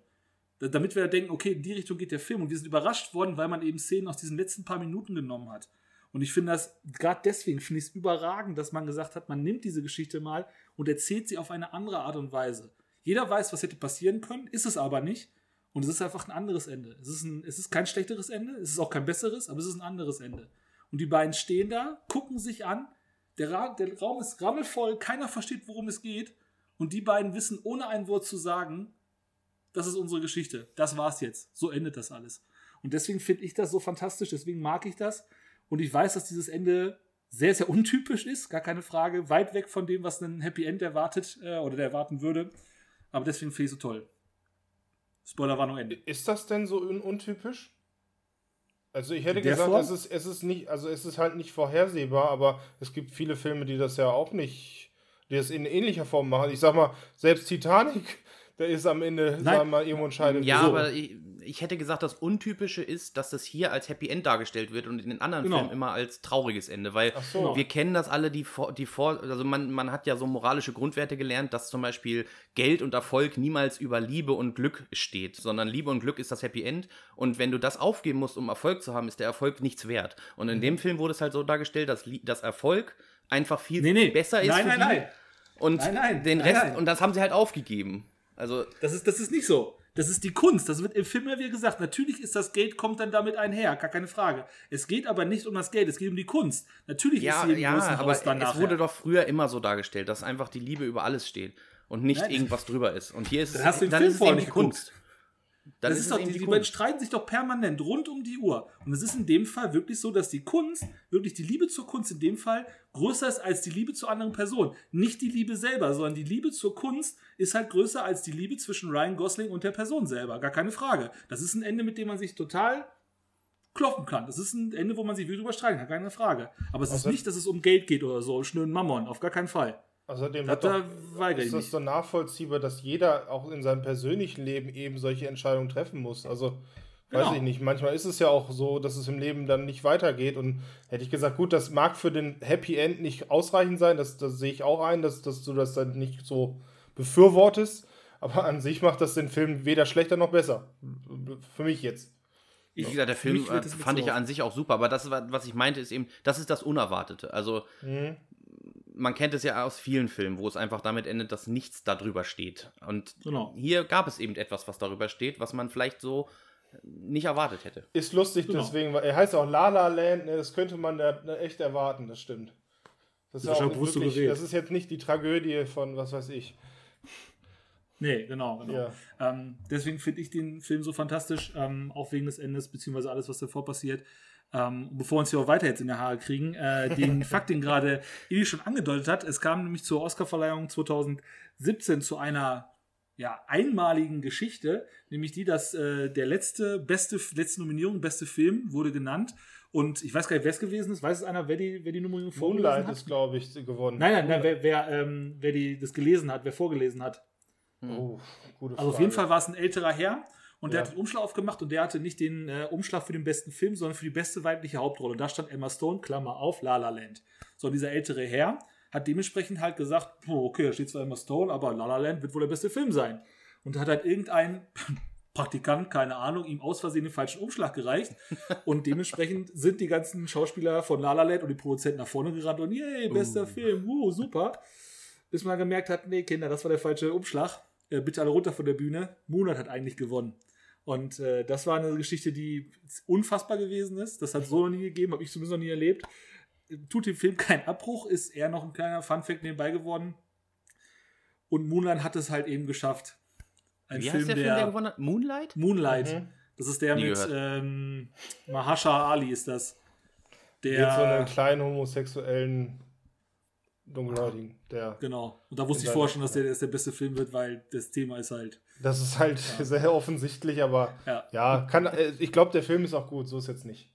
damit 0.59 0.95
wir 0.95 1.07
denken, 1.07 1.31
okay, 1.31 1.51
in 1.51 1.61
die 1.61 1.73
Richtung 1.73 1.97
geht 1.97 2.11
der 2.11 2.19
Film. 2.19 2.41
Und 2.41 2.49
wir 2.49 2.57
sind 2.57 2.67
überrascht 2.67 3.13
worden, 3.13 3.38
weil 3.38 3.47
man 3.47 3.61
eben 3.61 3.77
Szenen 3.77 4.07
aus 4.07 4.17
diesen 4.17 4.38
letzten 4.38 4.63
paar 4.65 4.79
Minuten 4.79 5.15
genommen 5.15 5.49
hat. 5.49 5.69
Und 6.11 6.21
ich 6.21 6.34
finde 6.34 6.53
das, 6.53 6.79
gerade 6.84 7.21
deswegen 7.23 7.59
finde 7.59 7.79
ich 7.79 7.85
es 7.85 7.95
überragend, 7.95 8.57
dass 8.57 8.71
man 8.71 8.85
gesagt 8.85 9.15
hat, 9.15 9.29
man 9.29 9.43
nimmt 9.43 9.65
diese 9.65 9.84
Geschichte 9.84 10.19
mal 10.19 10.47
und 10.75 10.88
erzählt 10.88 11.27
sie 11.27 11.38
auf 11.38 11.51
eine 11.51 11.73
andere 11.73 11.99
Art 11.99 12.15
und 12.15 12.31
Weise. 12.31 12.71
Jeder 13.03 13.29
weiß, 13.29 13.53
was 13.53 13.61
hätte 13.61 13.75
passieren 13.75 14.21
können, 14.21 14.47
ist 14.47 14.65
es 14.65 14.77
aber 14.77 15.01
nicht. 15.01 15.31
Und 15.73 15.84
es 15.84 15.89
ist 15.89 16.01
einfach 16.01 16.27
ein 16.27 16.31
anderes 16.31 16.65
Ende. 16.67 16.97
Es 17.01 17.07
ist, 17.07 17.23
ein, 17.23 17.43
es 17.45 17.59
ist 17.59 17.69
kein 17.69 17.85
schlechteres 17.85 18.29
Ende, 18.29 18.53
es 18.53 18.71
ist 18.71 18.79
auch 18.79 18.89
kein 18.89 19.05
besseres, 19.05 19.47
aber 19.47 19.59
es 19.59 19.67
ist 19.67 19.75
ein 19.75 19.81
anderes 19.81 20.19
Ende. 20.19 20.49
Und 20.91 20.99
die 20.99 21.05
beiden 21.05 21.34
stehen 21.34 21.69
da, 21.69 22.01
gucken 22.09 22.39
sich 22.39 22.65
an, 22.65 22.88
der, 23.38 23.51
Ra 23.51 23.75
der 23.75 23.97
Raum 23.99 24.19
ist 24.19 24.41
rammelvoll, 24.41 24.97
keiner 24.97 25.27
versteht, 25.27 25.67
worum 25.67 25.88
es 25.88 26.01
geht. 26.01 26.34
Und 26.77 26.93
die 26.93 27.01
beiden 27.01 27.34
wissen, 27.34 27.59
ohne 27.63 27.88
ein 27.88 28.07
Wort 28.07 28.25
zu 28.25 28.38
sagen, 28.38 28.93
das 29.73 29.88
ist 29.88 29.95
unsere 29.95 30.22
Geschichte. 30.22 30.72
Das 30.76 30.98
war's 30.98 31.22
jetzt. 31.22 31.56
So 31.56 31.72
endet 31.72 31.98
das 31.98 32.11
alles. 32.11 32.44
Und 32.84 32.94
deswegen 32.94 33.19
finde 33.19 33.44
ich 33.44 33.53
das 33.53 33.72
so 33.72 33.80
fantastisch, 33.80 34.30
deswegen 34.30 34.61
mag 34.61 34.85
ich 34.85 34.95
das. 34.95 35.27
Und 35.69 35.80
ich 35.80 35.94
weiß, 35.94 36.14
dass 36.14 36.27
dieses 36.27 36.48
Ende 36.48 36.99
sehr, 37.30 37.53
sehr 37.53 37.69
untypisch 37.69 38.26
ist, 38.26 38.49
gar 38.49 38.61
keine 38.61 38.81
Frage. 38.81 39.30
Weit 39.30 39.53
weg 39.53 39.69
von 39.69 39.85
dem, 39.85 40.03
was 40.03 40.22
ein 40.22 40.41
Happy 40.41 40.64
End 40.65 40.81
erwartet 40.81 41.38
äh, 41.44 41.57
oder 41.57 41.76
der 41.76 41.88
erwarten 41.88 42.22
würde. 42.22 42.52
Aber 43.11 43.26
deswegen 43.26 43.52
finde 43.52 43.65
ich 43.65 43.72
es 43.73 43.80
so 43.80 43.88
toll. 43.89 44.10
Spoiler 45.26 45.57
war 45.57 45.68
noch 45.68 45.77
Ende. 45.77 45.95
Ist 45.95 46.27
das 46.27 46.45
denn 46.45 46.68
so 46.68 46.81
un 46.81 47.02
untypisch? 47.02 47.73
Also 48.94 49.14
ich 49.14 49.26
hätte 49.26 49.41
gesagt, 49.41 49.72
es 49.73 49.89
ist, 49.91 50.06
es 50.07 50.26
ist 50.26 50.44
nicht, 50.44 50.69
also 50.69 50.89
es 50.89 51.06
ist 51.06 51.18
halt 51.18 51.35
nicht 51.35 51.52
vorhersehbar, 51.52 52.31
aber 52.31 52.61
es 52.80 52.94
gibt 52.94 53.11
viele 53.11 53.35
Filme, 53.35 53.65
die 53.65 53.77
das 53.77 53.98
ja 53.98 54.10
auch 54.10 54.31
nicht, 54.31 54.91
die 55.30 55.35
das 55.35 55.49
in 55.49 55.65
ähnlicher 55.65 56.06
Form 56.06 56.30
machen. 56.30 56.49
Ich 56.49 56.60
sag 56.60 56.73
mal, 56.73 56.95
selbst 57.15 57.48
Titanic 57.48 58.19
der 58.59 58.67
ist 58.69 58.85
am 58.88 59.01
Ende, 59.01 59.31
Nein. 59.31 59.43
sagen 59.43 59.57
wir 59.59 59.65
mal, 59.65 59.85
irgendwo 59.85 60.05
entscheidend. 60.05 60.45
Ja, 60.45 60.61
so. 60.61 60.67
aber 60.67 60.91
ich, 60.91 61.15
ich, 61.41 61.61
hätte 61.61 61.77
gesagt, 61.77 62.01
das 62.01 62.15
Untypische 62.15 62.81
ist, 62.81 63.15
dass 63.15 63.29
das 63.29 63.43
hier 63.43 63.71
als 63.71 63.88
Happy 63.88 64.09
End 64.09 64.25
dargestellt 64.25 64.73
wird 64.73 64.88
und 64.88 64.99
in 64.99 65.09
den 65.09 65.21
anderen 65.21 65.43
genau. 65.43 65.59
Filmen 65.59 65.73
immer 65.73 65.91
als 65.91 66.21
trauriges 66.21 66.67
Ende, 66.67 66.95
weil 66.95 67.13
so. 67.31 67.55
wir 67.55 67.65
kennen 67.65 67.93
das 67.93 68.09
alle, 68.09 68.31
die, 68.31 68.45
die 68.77 68.85
vor, 68.88 69.21
also 69.21 69.43
man, 69.43 69.71
man 69.71 69.91
hat 69.91 70.07
ja 70.07 70.15
so 70.17 70.25
moralische 70.25 70.73
Grundwerte 70.73 71.17
gelernt, 71.17 71.53
dass 71.53 71.69
zum 71.69 71.84
Beispiel 71.84 72.25
Geld 72.55 72.81
und 72.81 72.95
Erfolg 72.95 73.38
niemals 73.38 73.79
über 73.79 73.99
Liebe 73.99 74.34
und 74.34 74.55
Glück 74.55 74.88
steht, 74.91 75.35
sondern 75.35 75.67
Liebe 75.67 75.91
und 75.91 75.99
Glück 75.99 76.17
ist 76.17 76.31
das 76.31 76.41
Happy 76.41 76.63
End 76.63 76.88
und 77.15 77.38
wenn 77.38 77.51
du 77.51 77.59
das 77.59 77.77
aufgeben 77.77 78.17
musst, 78.17 78.38
um 78.38 78.49
Erfolg 78.49 78.81
zu 78.81 78.95
haben, 78.95 79.07
ist 79.07 79.19
der 79.19 79.27
Erfolg 79.27 79.61
nichts 79.61 79.88
wert. 79.88 80.15
Und 80.35 80.49
in 80.49 80.57
mhm. 80.57 80.61
dem 80.61 80.77
Film 80.79 80.97
wurde 80.97 81.11
es 81.11 81.21
halt 81.21 81.34
so 81.34 81.43
dargestellt, 81.43 81.89
dass, 81.89 82.05
dass 82.23 82.41
Erfolg 82.41 82.95
einfach 83.29 83.59
viel 83.59 83.84
nee, 83.84 83.93
nee. 83.93 84.09
besser 84.09 84.41
ist. 84.41 84.49
Nein, 84.49 84.67
nein, 84.67 84.79
nein. 84.79 85.07
Und 85.59 85.77
nein, 85.77 85.93
nein, 85.93 86.23
den 86.23 86.41
Rest, 86.41 86.55
nein, 86.55 86.67
nein. 86.69 86.77
und 86.77 86.85
das 86.85 87.01
haben 87.01 87.13
sie 87.13 87.21
halt 87.21 87.31
aufgegeben. 87.31 88.05
Also 88.38 88.65
das 88.81 88.93
ist, 88.93 89.07
das 89.07 89.19
ist 89.19 89.31
nicht 89.31 89.45
so. 89.45 89.77
Das 89.95 90.09
ist 90.09 90.23
die 90.23 90.31
Kunst. 90.31 90.69
Das 90.69 90.84
wird 90.84 90.93
im 90.93 91.03
Film 91.03 91.27
ja 91.27 91.39
wie 91.39 91.49
gesagt. 91.49 91.80
Natürlich 91.80 92.22
ist 92.22 92.35
das 92.35 92.53
Geld 92.53 92.77
kommt 92.77 92.99
dann 92.99 93.11
damit 93.11 93.35
einher, 93.35 93.76
gar 93.76 93.89
keine 93.89 94.07
Frage. 94.07 94.45
Es 94.69 94.88
geht 94.88 95.07
aber 95.07 95.26
nicht 95.26 95.47
um 95.47 95.55
das 95.55 95.72
Geld, 95.72 95.89
es 95.89 95.97
geht 95.97 96.09
um 96.09 96.15
die 96.15 96.26
Kunst. 96.26 96.68
Natürlich 96.85 97.23
ja, 97.23 97.41
ist 97.41 97.47
sie 97.47 97.53
im 97.53 97.59
ja, 97.59 97.97
aber 97.97 98.14
dann 98.14 98.41
es 98.41 98.55
wurde 98.55 98.77
doch 98.77 98.91
früher 98.91 99.26
immer 99.26 99.49
so 99.49 99.59
dargestellt, 99.59 100.07
dass 100.07 100.22
einfach 100.22 100.49
die 100.49 100.59
Liebe 100.59 100.85
über 100.85 101.03
alles 101.03 101.27
steht 101.27 101.53
und 101.89 102.03
nicht 102.03 102.22
Nein. 102.22 102.31
irgendwas 102.31 102.65
drüber 102.65 102.93
ist. 102.93 103.11
Und 103.11 103.27
hier 103.27 103.41
ist 103.41 103.55
dann 103.55 103.65
hast 103.65 103.81
du 103.81 103.85
den 103.85 103.91
dann 103.91 104.11
Film 104.11 104.30
eben 104.30 104.45
die 104.45 104.51
Kunst. 104.51 104.93
Dann 105.81 105.91
das 105.91 105.99
ist 105.99 106.06
ist 106.06 106.11
doch, 106.11 106.18
die, 106.18 106.26
die 106.26 106.34
die 106.34 106.39
beiden 106.45 106.60
Kunst. 106.60 106.69
streiten 106.69 106.99
sich 106.99 107.10
doch 107.10 107.26
permanent 107.26 107.81
rund 107.81 108.10
um 108.10 108.23
die 108.23 108.38
Uhr. 108.38 108.68
Und 108.85 108.94
es 108.94 109.02
ist 109.02 109.15
in 109.15 109.26
dem 109.26 109.45
Fall 109.45 109.73
wirklich 109.73 109.99
so, 109.99 110.11
dass 110.11 110.30
die 110.30 110.44
Kunst, 110.44 110.85
wirklich 111.10 111.34
die 111.34 111.44
Liebe 111.44 111.68
zur 111.68 111.85
Kunst 111.88 112.11
in 112.11 112.19
dem 112.19 112.38
Fall 112.38 112.65
größer 112.94 113.27
ist 113.27 113.39
als 113.39 113.61
die 113.61 113.69
Liebe 113.69 113.94
zu 113.94 114.07
anderen 114.07 114.31
Personen. 114.31 114.73
Nicht 114.91 115.22
die 115.22 115.30
Liebe 115.30 115.56
selber, 115.56 115.94
sondern 115.94 116.15
die 116.15 116.23
Liebe 116.23 116.52
zur 116.52 116.73
Kunst 116.76 117.18
ist 117.38 117.53
halt 117.53 117.69
größer 117.69 118.03
als 118.03 118.23
die 118.23 118.31
Liebe 118.31 118.57
zwischen 118.57 118.89
Ryan 118.89 119.15
Gosling 119.15 119.49
und 119.52 119.64
der 119.64 119.72
Person 119.72 120.07
selber. 120.07 120.39
Gar 120.39 120.52
keine 120.52 120.72
Frage. 120.72 121.11
Das 121.27 121.41
ist 121.41 121.53
ein 121.53 121.64
Ende, 121.64 121.84
mit 121.84 121.98
dem 121.98 122.07
man 122.07 122.18
sich 122.18 122.35
total 122.35 122.88
kloppen 123.73 124.06
kann. 124.06 124.26
Das 124.26 124.39
ist 124.39 124.53
ein 124.56 124.73
Ende, 124.73 124.98
wo 124.98 125.03
man 125.03 125.15
sich 125.15 125.27
wirklich 125.27 125.39
drüber 125.41 125.53
streiten 125.53 125.77
kann, 125.77 125.88
keine 125.88 126.10
Frage. 126.10 126.49
Aber 126.73 126.84
es 126.84 126.89
ist 126.89 126.95
Also- 126.95 127.10
nicht, 127.10 127.27
dass 127.27 127.35
es 127.35 127.45
um 127.45 127.61
Geld 127.61 127.85
geht 127.88 128.03
oder 128.03 128.22
so, 128.23 128.41
schnöden 128.44 128.72
Mammon, 128.73 129.07
auf 129.07 129.19
gar 129.19 129.30
keinen 129.30 129.48
Fall. 129.48 129.80
Außerdem 130.07 130.47
Da, 130.47 130.53
wird 130.53 130.63
doch, 130.63 131.29
ich 131.38 131.45
ist 131.45 131.53
das 131.53 131.71
so 131.71 131.79
nachvollziehbar, 131.79 132.59
dass 132.59 132.81
jeder 132.81 133.29
auch 133.29 133.51
in 133.51 133.61
seinem 133.61 133.81
persönlichen 133.81 134.43
Leben 134.45 134.69
eben 134.69 134.97
solche 134.97 135.27
Entscheidungen 135.27 135.67
treffen 135.67 135.99
muss. 135.99 136.25
Also, 136.25 136.51
weiß 137.11 137.25
Genau. 137.25 137.34
ich 137.35 137.41
nicht. 137.41 137.61
Manchmal 137.61 137.93
ist 137.93 138.05
es 138.05 138.17
ja 138.19 138.29
auch 138.29 138.51
so, 138.51 138.79
dass 138.79 138.95
es 138.95 139.09
im 139.09 139.19
Leben 139.19 139.47
dann 139.47 139.65
nicht 139.65 139.84
weitergeht. 139.84 140.38
Und 140.38 140.61
hätte 140.88 141.03
ich 141.03 141.09
gesagt, 141.09 141.35
gut, 141.35 141.51
das 141.51 141.71
mag 141.71 141.97
für 141.97 142.11
den 142.11 142.38
Happy 142.41 142.77
End 142.77 143.01
nicht 143.01 143.29
ausreichend 143.29 143.79
sein, 143.79 143.97
das, 143.97 144.15
das 144.17 144.38
sehe 144.39 144.51
ich 144.51 144.63
auch 144.63 144.81
ein, 144.81 145.01
dass, 145.01 145.21
dass 145.21 145.43
du 145.43 145.53
das 145.53 145.73
dann 145.73 145.97
nicht 145.97 146.25
so 146.25 146.61
befürwortest. 146.95 147.85
Aber 148.19 148.45
an 148.45 148.61
sich 148.61 148.81
macht 148.81 149.01
das 149.01 149.13
den 149.13 149.29
Film 149.29 149.65
weder 149.65 149.85
schlechter 149.85 150.17
noch 150.17 150.31
besser. 150.31 150.69
Für 151.55 151.63
mich 151.63 151.81
jetzt. 151.81 152.13
Wie 152.73 152.84
gesagt, 152.84 153.09
der 153.09 153.15
Film 153.15 153.43
äh, 153.49 153.59
das 153.61 153.73
fand 153.73 153.97
so 153.97 154.01
ich 154.01 154.07
ja 154.07 154.13
an 154.15 154.27
sich 154.27 154.41
auch 154.43 154.53
super, 154.53 154.75
aber 154.75 154.88
das, 154.88 155.09
was 155.09 155.45
ich 155.47 155.55
meinte, 155.55 155.79
ist 155.79 155.91
eben, 155.91 156.07
das 156.23 156.38
ist 156.38 156.49
das 156.49 156.61
Unerwartete. 156.63 157.34
Also, 157.34 157.63
Mhm. 157.81 158.17
Man 158.98 159.14
kennt 159.15 159.34
es 159.34 159.44
ja 159.44 159.64
aus 159.64 159.80
vielen 159.80 160.07
Filmen, 160.07 160.38
wo 160.38 160.48
es 160.48 160.57
einfach 160.57 160.82
damit 160.82 161.07
endet, 161.07 161.32
dass 161.32 161.48
nichts 161.48 161.84
darüber 161.84 162.24
steht. 162.24 162.72
Und 162.86 163.15
Genau. 163.24 163.53
hier 163.57 163.84
gab 163.84 164.07
es 164.07 164.19
eben 164.19 164.36
etwas, 164.36 164.68
was 164.68 164.78
darüber 164.78 165.07
steht, 165.10 165.40
was 165.40 165.53
man 165.53 165.69
vielleicht 165.69 166.02
so 166.02 166.28
nicht 166.84 167.26
erwartet 167.26 167.64
hätte. 167.65 167.88
Ist 167.94 168.14
lustig, 168.14 168.48
Genau. 168.48 168.60
deswegen, 168.60 168.94
weil 168.94 169.03
er 169.03 169.15
heißt 169.15 169.34
auch 169.36 169.49
La 169.49 169.69
La 169.69 169.88
Land, 169.88 170.26
ne, 170.26 170.36
das 170.36 170.53
könnte 170.53 170.76
man 170.78 170.98
da 170.98 171.14
da 171.14 171.38
echt 171.38 171.60
erwarten, 171.61 172.07
das 172.07 172.19
stimmt. 172.19 172.53
Das 173.32 173.44
ist, 173.44 173.60
Ja, 173.60 173.68
bewusst 173.68 173.94
so 173.94 174.02
wirklich, 174.02 174.28
das 174.28 174.41
ist 174.41 174.52
jetzt 174.52 174.72
nicht 174.72 174.90
die 174.90 174.98
Tragödie 174.98 175.65
von 175.65 175.95
was 175.95 176.11
weiß 176.11 176.30
ich. 176.30 176.56
Nee, 177.99 178.26
genau, 178.28 178.57
genau. 178.60 178.74
Ja. 178.74 178.94
Ähm, 179.19 179.57
deswegen 179.72 179.98
finde 179.98 180.22
ich 180.22 180.30
den 180.30 180.61
Film 180.61 180.84
so 180.84 180.94
fantastisch, 180.94 181.52
ähm, 181.56 181.91
auch 181.95 182.11
wegen 182.11 182.28
des 182.28 182.38
Endes, 182.38 182.68
beziehungsweise 182.68 183.10
alles, 183.10 183.28
was 183.28 183.40
davor 183.40 183.65
passiert. 183.65 184.06
Ähm, 184.53 184.90
bevor 184.94 185.18
wir 185.18 185.19
uns 185.22 185.30
hier 185.30 185.40
auch 185.40 185.48
weiter 185.48 185.68
jetzt 185.68 185.82
in 185.82 185.88
der 185.88 185.99
Haare 185.99 186.18
kriegen, 186.18 186.53
äh, 186.53 186.94
den 186.95 187.24
Fakt, 187.26 187.49
den 187.49 187.61
gerade 187.61 188.02
Eli 188.30 188.45
schon 188.45 188.61
angedeutet 188.61 189.07
hat, 189.07 189.24
es 189.24 189.41
kam 189.41 189.64
nämlich 189.64 189.84
zur 189.84 190.02
Oscarverleihung 190.02 190.69
2017 190.69 192.02
zu 192.02 192.18
einer 192.18 192.69
ja, 193.18 193.41
einmaligen 193.48 194.22
Geschichte, 194.22 194.86
nämlich 195.10 195.32
die, 195.32 195.44
dass 195.44 195.74
äh, 195.74 196.10
der 196.10 196.26
letzte, 196.28 196.80
beste, 196.80 197.19
letzte 197.36 197.61
Nominierung, 197.61 197.99
beste 197.99 198.26
Film 198.26 198.72
wurde 198.72 198.91
genannt. 198.91 199.34
Und 199.72 200.03
ich 200.03 200.14
weiß 200.14 200.28
gar 200.28 200.38
nicht, 200.38 200.45
wer 200.45 200.52
es 200.52 200.60
gewesen 200.60 200.94
ist. 200.94 201.03
Weiß 201.03 201.18
es 201.18 201.24
einer, 201.24 201.48
wer 201.48 201.57
die, 201.57 201.84
wer 201.84 201.91
die 201.91 201.99
Nominierung 201.99 202.32
vorgelesen 202.32 202.64
Moonlight 202.64 202.88
hat? 202.88 202.94
ist, 202.94 203.06
glaube 203.06 203.38
ich, 203.38 203.53
gewonnen. 203.53 203.98
Nein, 203.98 204.14
nein, 204.14 204.28
nein, 204.28 204.44
wer, 204.44 204.64
wer, 204.64 204.88
ähm, 204.88 205.36
wer 205.40 205.52
die, 205.52 205.78
das 205.78 205.94
gelesen 205.94 206.32
hat, 206.32 206.45
wer 206.45 206.53
vorgelesen 206.53 207.03
hat. 207.03 207.22
Oh, 207.82 208.19
gute 208.60 208.78
Also 208.78 208.90
auf 208.90 208.95
Frage. 208.95 209.03
jeden 209.03 209.11
Fall 209.14 209.30
war 209.30 209.38
es 209.38 209.48
ein 209.48 209.56
älterer 209.56 209.91
Herr 209.91 210.26
und 210.59 210.73
der 210.73 210.81
Ja. 210.81 210.85
hat 210.85 210.93
den 210.93 210.99
Umschlag 210.99 211.23
aufgemacht 211.23 211.61
und 211.61 211.71
der 211.71 211.84
hatte 211.84 211.99
nicht 211.99 212.19
den 212.19 212.49
äh, 212.49 212.67
Umschlag 212.71 213.03
für 213.03 213.13
den 213.13 213.23
besten 213.23 213.51
Film, 213.51 213.75
sondern 213.75 213.95
für 213.95 214.05
die 214.05 214.11
beste 214.11 214.43
weibliche 214.43 214.77
Hauptrolle. 214.77 215.11
Und 215.11 215.19
da 215.19 215.29
stand 215.29 215.51
Emma 215.51 215.69
Stone, 215.69 215.99
Klammer 216.01 216.38
auf, 216.38 216.61
La 216.61 216.77
La 216.77 216.89
Land. 216.89 217.21
So, 217.57 217.69
dieser 217.69 217.91
ältere 217.91 218.25
Herr 218.25 218.59
hat 218.91 219.07
dementsprechend 219.07 219.59
halt 219.59 219.75
gesagt, 219.75 220.09
oh, 220.27 220.45
okay, 220.45 220.63
da 220.63 220.73
steht 220.73 220.89
zwar 220.89 221.03
Emma 221.03 221.15
Stone, 221.15 221.51
aber 221.53 221.73
La 221.73 221.85
La 221.85 221.97
Land 221.97 222.21
wird 222.21 222.34
wohl 222.34 222.41
der 222.41 222.47
beste 222.47 222.69
Film 222.69 222.91
sein. 222.91 223.21
Und 223.63 223.77
hat 223.77 223.88
halt 223.88 224.05
irgendein 224.05 224.65
Praktikant, 225.34 225.91
keine 225.91 226.15
Ahnung, 226.15 226.45
ihm 226.45 226.61
aus 226.61 226.79
Versehen 226.79 227.03
den 227.03 227.13
falschen 227.13 227.43
Umschlag 227.43 227.75
gereicht. 227.75 228.15
Und 228.65 228.88
dementsprechend 228.88 229.51
sind 229.53 229.79
die 229.79 229.85
ganzen 229.88 230.27
Schauspieler 230.27 230.81
von 230.81 230.99
La 230.99 231.13
La 231.13 231.21
Land 231.21 231.43
und 231.43 231.49
die 231.49 231.55
Produzenten 231.55 231.99
nach 231.99 232.07
vorne 232.07 232.31
gerannt 232.31 232.59
und 232.59 232.71
yay, 232.71 233.07
bester 233.09 233.45
Film, 233.45 233.88
uh, 233.88 234.09
super. 234.09 234.53
Bis 235.29 235.43
man 235.43 235.59
gemerkt 235.59 235.89
hat, 235.89 236.07
nee, 236.07 236.23
Kinder, 236.23 236.49
das 236.49 236.63
war 236.63 236.69
der 236.69 236.79
falsche 236.79 237.13
Umschlag. 237.13 237.61
Äh, 237.89 238.01
bitte 238.01 238.22
alle 238.22 238.30
runter 238.30 238.51
von 238.51 238.65
der 238.65 238.73
Bühne. 238.73 239.15
Moonlight 239.27 239.57
hat 239.57 239.69
eigentlich 239.69 239.97
gewonnen. 239.97 240.35
Und 240.84 241.19
äh, 241.19 241.43
das 241.43 241.68
war 241.68 241.77
eine 241.80 241.95
Geschichte, 241.95 242.31
die 242.31 242.72
unfassbar 243.05 243.57
gewesen 243.57 243.97
ist. 243.97 244.22
Das 244.22 244.34
hat 244.34 244.43
es 244.43 244.49
so 244.49 244.68
noch 244.68 244.69
nie 244.69 244.84
gegeben, 244.84 245.14
habe 245.14 245.23
ich 245.23 245.31
zumindest 245.31 245.51
noch 245.51 245.59
nie 245.59 245.69
erlebt. 245.69 246.05
Tut 246.89 247.05
dem 247.05 247.15
Film 247.15 247.35
keinen 247.38 247.64
Abbruch, 247.65 248.05
ist 248.07 248.30
eher 248.30 248.49
noch 248.49 248.64
ein 248.64 248.73
kleiner 248.73 249.01
Funfact 249.01 249.43
nebenbei 249.43 249.72
geworden. 249.72 250.15
Und 251.49 251.68
Moonlight 251.68 252.03
hat 252.03 252.15
es 252.15 252.30
halt 252.30 252.47
eben 252.47 252.68
geschafft. 252.68 253.18
Ein 253.89 254.01
Wie 254.01 254.09
Film, 254.09 254.15
heißt 254.15 254.27
der 254.30 254.35
der, 254.35 254.45
Film, 254.45 254.55
der 254.57 254.68
gewonnen 254.68 254.88
hat? 254.88 254.99
Moonlight? 254.99 255.55
Moonlight. 255.55 256.14
Mhm. 256.14 256.27
Das 256.57 256.68
ist 256.68 256.81
der 256.81 256.95
Nie 256.95 257.09
mit 257.09 257.27
ähm, 257.31 258.09
Mahasha 258.47 259.11
Ali 259.11 259.30
ist 259.30 259.47
das. 259.47 259.80
Geht 260.61 260.77
so 260.77 261.01
einen 261.03 261.26
Der, 261.26 261.26
kleinen 261.26 261.61
homosexuellen 261.61 262.80
Dunkelhäutigen. 263.93 264.59
Der, 264.69 264.97
genau. 264.99 265.41
Und 265.49 265.59
da 265.59 265.68
wusste 265.68 265.85
ich 265.85 265.89
vorher 265.91 266.11
schon, 266.11 266.22
dass 266.22 266.34
der, 266.34 266.43
dass 266.43 266.59
der 266.59 266.68
beste 266.68 266.91
Film 266.91 267.18
wird, 267.18 267.34
weil 267.34 267.64
das 267.72 267.91
Thema 267.91 268.18
ist 268.18 268.31
halt, 268.31 268.59
das 268.81 269.01
ist 269.01 269.18
halt 269.18 269.39
sehr 269.61 269.91
offensichtlich, 269.93 270.61
aber 270.61 270.93
ja. 271.05 271.23
ja, 271.31 271.68
kann, 271.69 271.85
äh, 271.88 272.11
ich 272.19 272.31
glaube, 272.31 272.51
der 272.51 272.64
Film 272.64 272.84
ist 272.84 272.93
auch 272.93 273.07
gut, 273.07 273.27
so 273.27 273.38
ist 273.38 273.47
jetzt 273.47 273.65
nicht. 273.65 273.89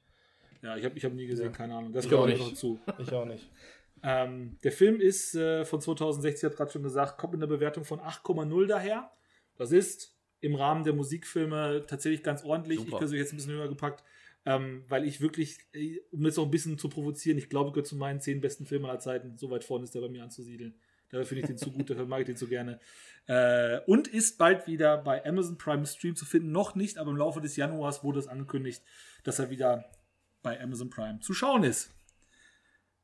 Ja, 0.63 0.77
ich 0.77 0.85
habe 0.85 0.97
ich 0.97 1.05
hab 1.05 1.13
nie 1.13 1.27
gesehen, 1.27 1.47
Ja. 1.47 1.53
keine 1.53 1.75
Ahnung. 1.77 1.93
Das 1.93 2.05
Ich 2.05 2.11
gehört 2.11 2.29
auch 2.29 2.33
auch 2.35 2.39
nicht. 2.39 2.51
noch 2.51 2.55
zu. 2.59 2.81
Ich 2.99 3.13
auch 3.13 3.25
nicht. 3.27 3.49
Ähm, 4.05 4.59
der 4.65 4.73
Film 4.73 5.01
ist 5.01 5.37
äh, 5.37 5.65
von 5.65 5.81
2016, 5.81 6.51
hat 6.51 6.57
gerade 6.57 6.73
schon 6.73 6.83
gesagt, 6.83 7.19
kommt 7.19 7.35
mit 7.35 7.41
einer 7.41 7.47
Bewertung 7.47 7.85
von 7.85 8.01
8,0 8.01 8.67
daher. 8.67 9.09
Das 9.57 9.71
ist 9.71 10.17
im 10.41 10.57
Rahmen 10.57 10.83
der 10.83 10.93
Musikfilme 10.93 11.85
tatsächlich 11.87 12.25
ganz 12.25 12.43
ordentlich. 12.43 12.79
Super. 12.81 12.91
Ich 12.91 12.99
persönlich 12.99 13.21
jetzt 13.23 13.33
ein 13.33 13.37
bisschen 13.37 13.53
höher 13.53 13.69
gepackt, 13.69 14.03
ähm, 14.45 14.85
weil 14.89 15.05
ich 15.05 15.21
wirklich, 15.21 15.59
äh, 15.73 15.99
um 16.11 16.25
jetzt 16.25 16.37
noch 16.37 16.45
ein 16.45 16.51
bisschen 16.51 16.79
zu 16.79 16.89
provozieren, 16.89 17.39
ich 17.39 17.49
glaube, 17.49 17.71
gehört 17.71 17.87
zu 17.87 17.97
meinen 17.97 18.21
zehn 18.21 18.41
besten 18.41 18.67
Filmen 18.67 18.87
aller 18.87 18.99
Zeiten. 18.99 19.37
So 19.39 19.51
weit 19.51 19.65
vorne 19.65 19.85
ist 19.85 19.95
der 19.95 20.01
bei 20.01 20.09
mir 20.09 20.25
anzusiedeln. 20.25 20.75
Dafür 21.11 21.27
finde 21.27 21.41
ich 21.43 21.47
den 21.47 21.59
zu 21.59 21.71
gut, 21.71 21.91
dafür 21.91 22.07
mag 22.07 22.21
ich 22.21 22.27
den 22.27 22.37
zu 22.37 22.49
gerne. 22.49 22.81
Äh, 23.27 23.81
und 23.87 24.09
ist 24.09 24.39
bald 24.39 24.67
wieder 24.67 24.97
bei 24.97 25.25
Amazon 25.25 25.59
Prime 25.59 25.87
Stream 25.87 26.17
zu 26.17 26.25
finden. 26.25 26.53
Noch 26.53 26.75
nicht, 26.75 26.99
aber 26.99 27.11
im 27.11 27.17
Laufe 27.17 27.41
des 27.41 27.57
Januars 27.57 28.03
wurde 28.03 28.19
es 28.19 28.27
angekündigt, 28.27 28.83
dass 29.23 29.39
er 29.39 29.51
wieder 29.51 29.85
bei 30.43 30.61
Amazon 30.61 30.91
Prime 30.91 31.21
zu 31.21 31.35
schauen 31.35 31.65
ist. 31.65 31.91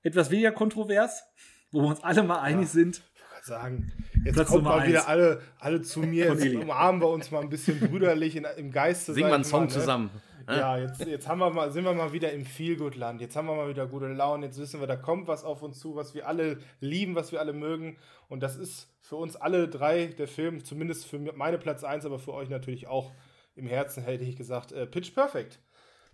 Etwas 0.02 0.30
weniger 0.30 0.52
kontrovers, 0.52 1.22
wo 1.70 1.82
wir 1.82 1.88
uns 1.88 2.02
alle 2.02 2.22
mal 2.22 2.40
einig 2.40 2.68
sind. 2.68 3.02
Ich 3.14 3.32
wollte 3.32 3.46
sagen, 3.46 3.92
jetzt 4.24 4.34
Platz 4.34 4.48
kommt 4.48 4.64
mal 4.64 4.86
wieder 4.88 5.00
eins. 5.00 5.08
alle, 5.08 5.42
alle 5.58 5.82
zu 5.82 6.00
mir, 6.00 6.34
jetzt 6.34 6.54
umarmen 6.56 7.00
wir 7.00 7.08
uns 7.08 7.30
mal 7.30 7.42
ein 7.42 7.50
bisschen 7.50 7.78
brüderlich 7.78 8.36
in, 8.36 8.46
im 8.56 8.72
Geiste. 8.72 9.12
Singen 9.12 9.28
wir 9.28 9.34
einen 9.34 9.44
Song 9.44 9.60
mal, 9.60 9.66
ne? 9.66 9.72
zusammen. 9.72 10.10
Ja, 10.48 10.78
jetzt, 10.78 11.04
jetzt 11.04 11.28
haben 11.28 11.38
wir 11.38 11.50
mal, 11.50 11.70
sind 11.70 11.84
wir 11.84 11.92
mal 11.92 12.12
wieder 12.12 12.32
im 12.32 12.44
Feelgood-Land. 12.44 13.20
Jetzt 13.20 13.36
haben 13.36 13.46
wir 13.46 13.54
mal 13.54 13.68
wieder 13.68 13.86
gute 13.86 14.08
Laune. 14.08 14.46
Jetzt 14.46 14.58
wissen 14.58 14.80
wir, 14.80 14.86
da 14.86 14.96
kommt 14.96 15.28
was 15.28 15.44
auf 15.44 15.62
uns 15.62 15.78
zu, 15.78 15.94
was 15.94 16.14
wir 16.14 16.26
alle 16.26 16.58
lieben, 16.80 17.14
was 17.14 17.32
wir 17.32 17.40
alle 17.40 17.52
mögen. 17.52 17.98
Und 18.28 18.40
das 18.40 18.56
ist 18.56 18.88
für 19.00 19.16
uns 19.16 19.36
alle 19.36 19.68
drei 19.68 20.06
der 20.06 20.28
Film, 20.28 20.64
zumindest 20.64 21.06
für 21.06 21.18
meine 21.18 21.58
Platz 21.58 21.84
1, 21.84 22.06
aber 22.06 22.18
für 22.18 22.32
euch 22.32 22.48
natürlich 22.48 22.86
auch 22.86 23.12
im 23.56 23.66
Herzen, 23.66 24.02
hätte 24.02 24.24
ich 24.24 24.36
gesagt, 24.36 24.72
äh, 24.72 24.86
Pitch 24.86 25.14
Perfect. 25.14 25.60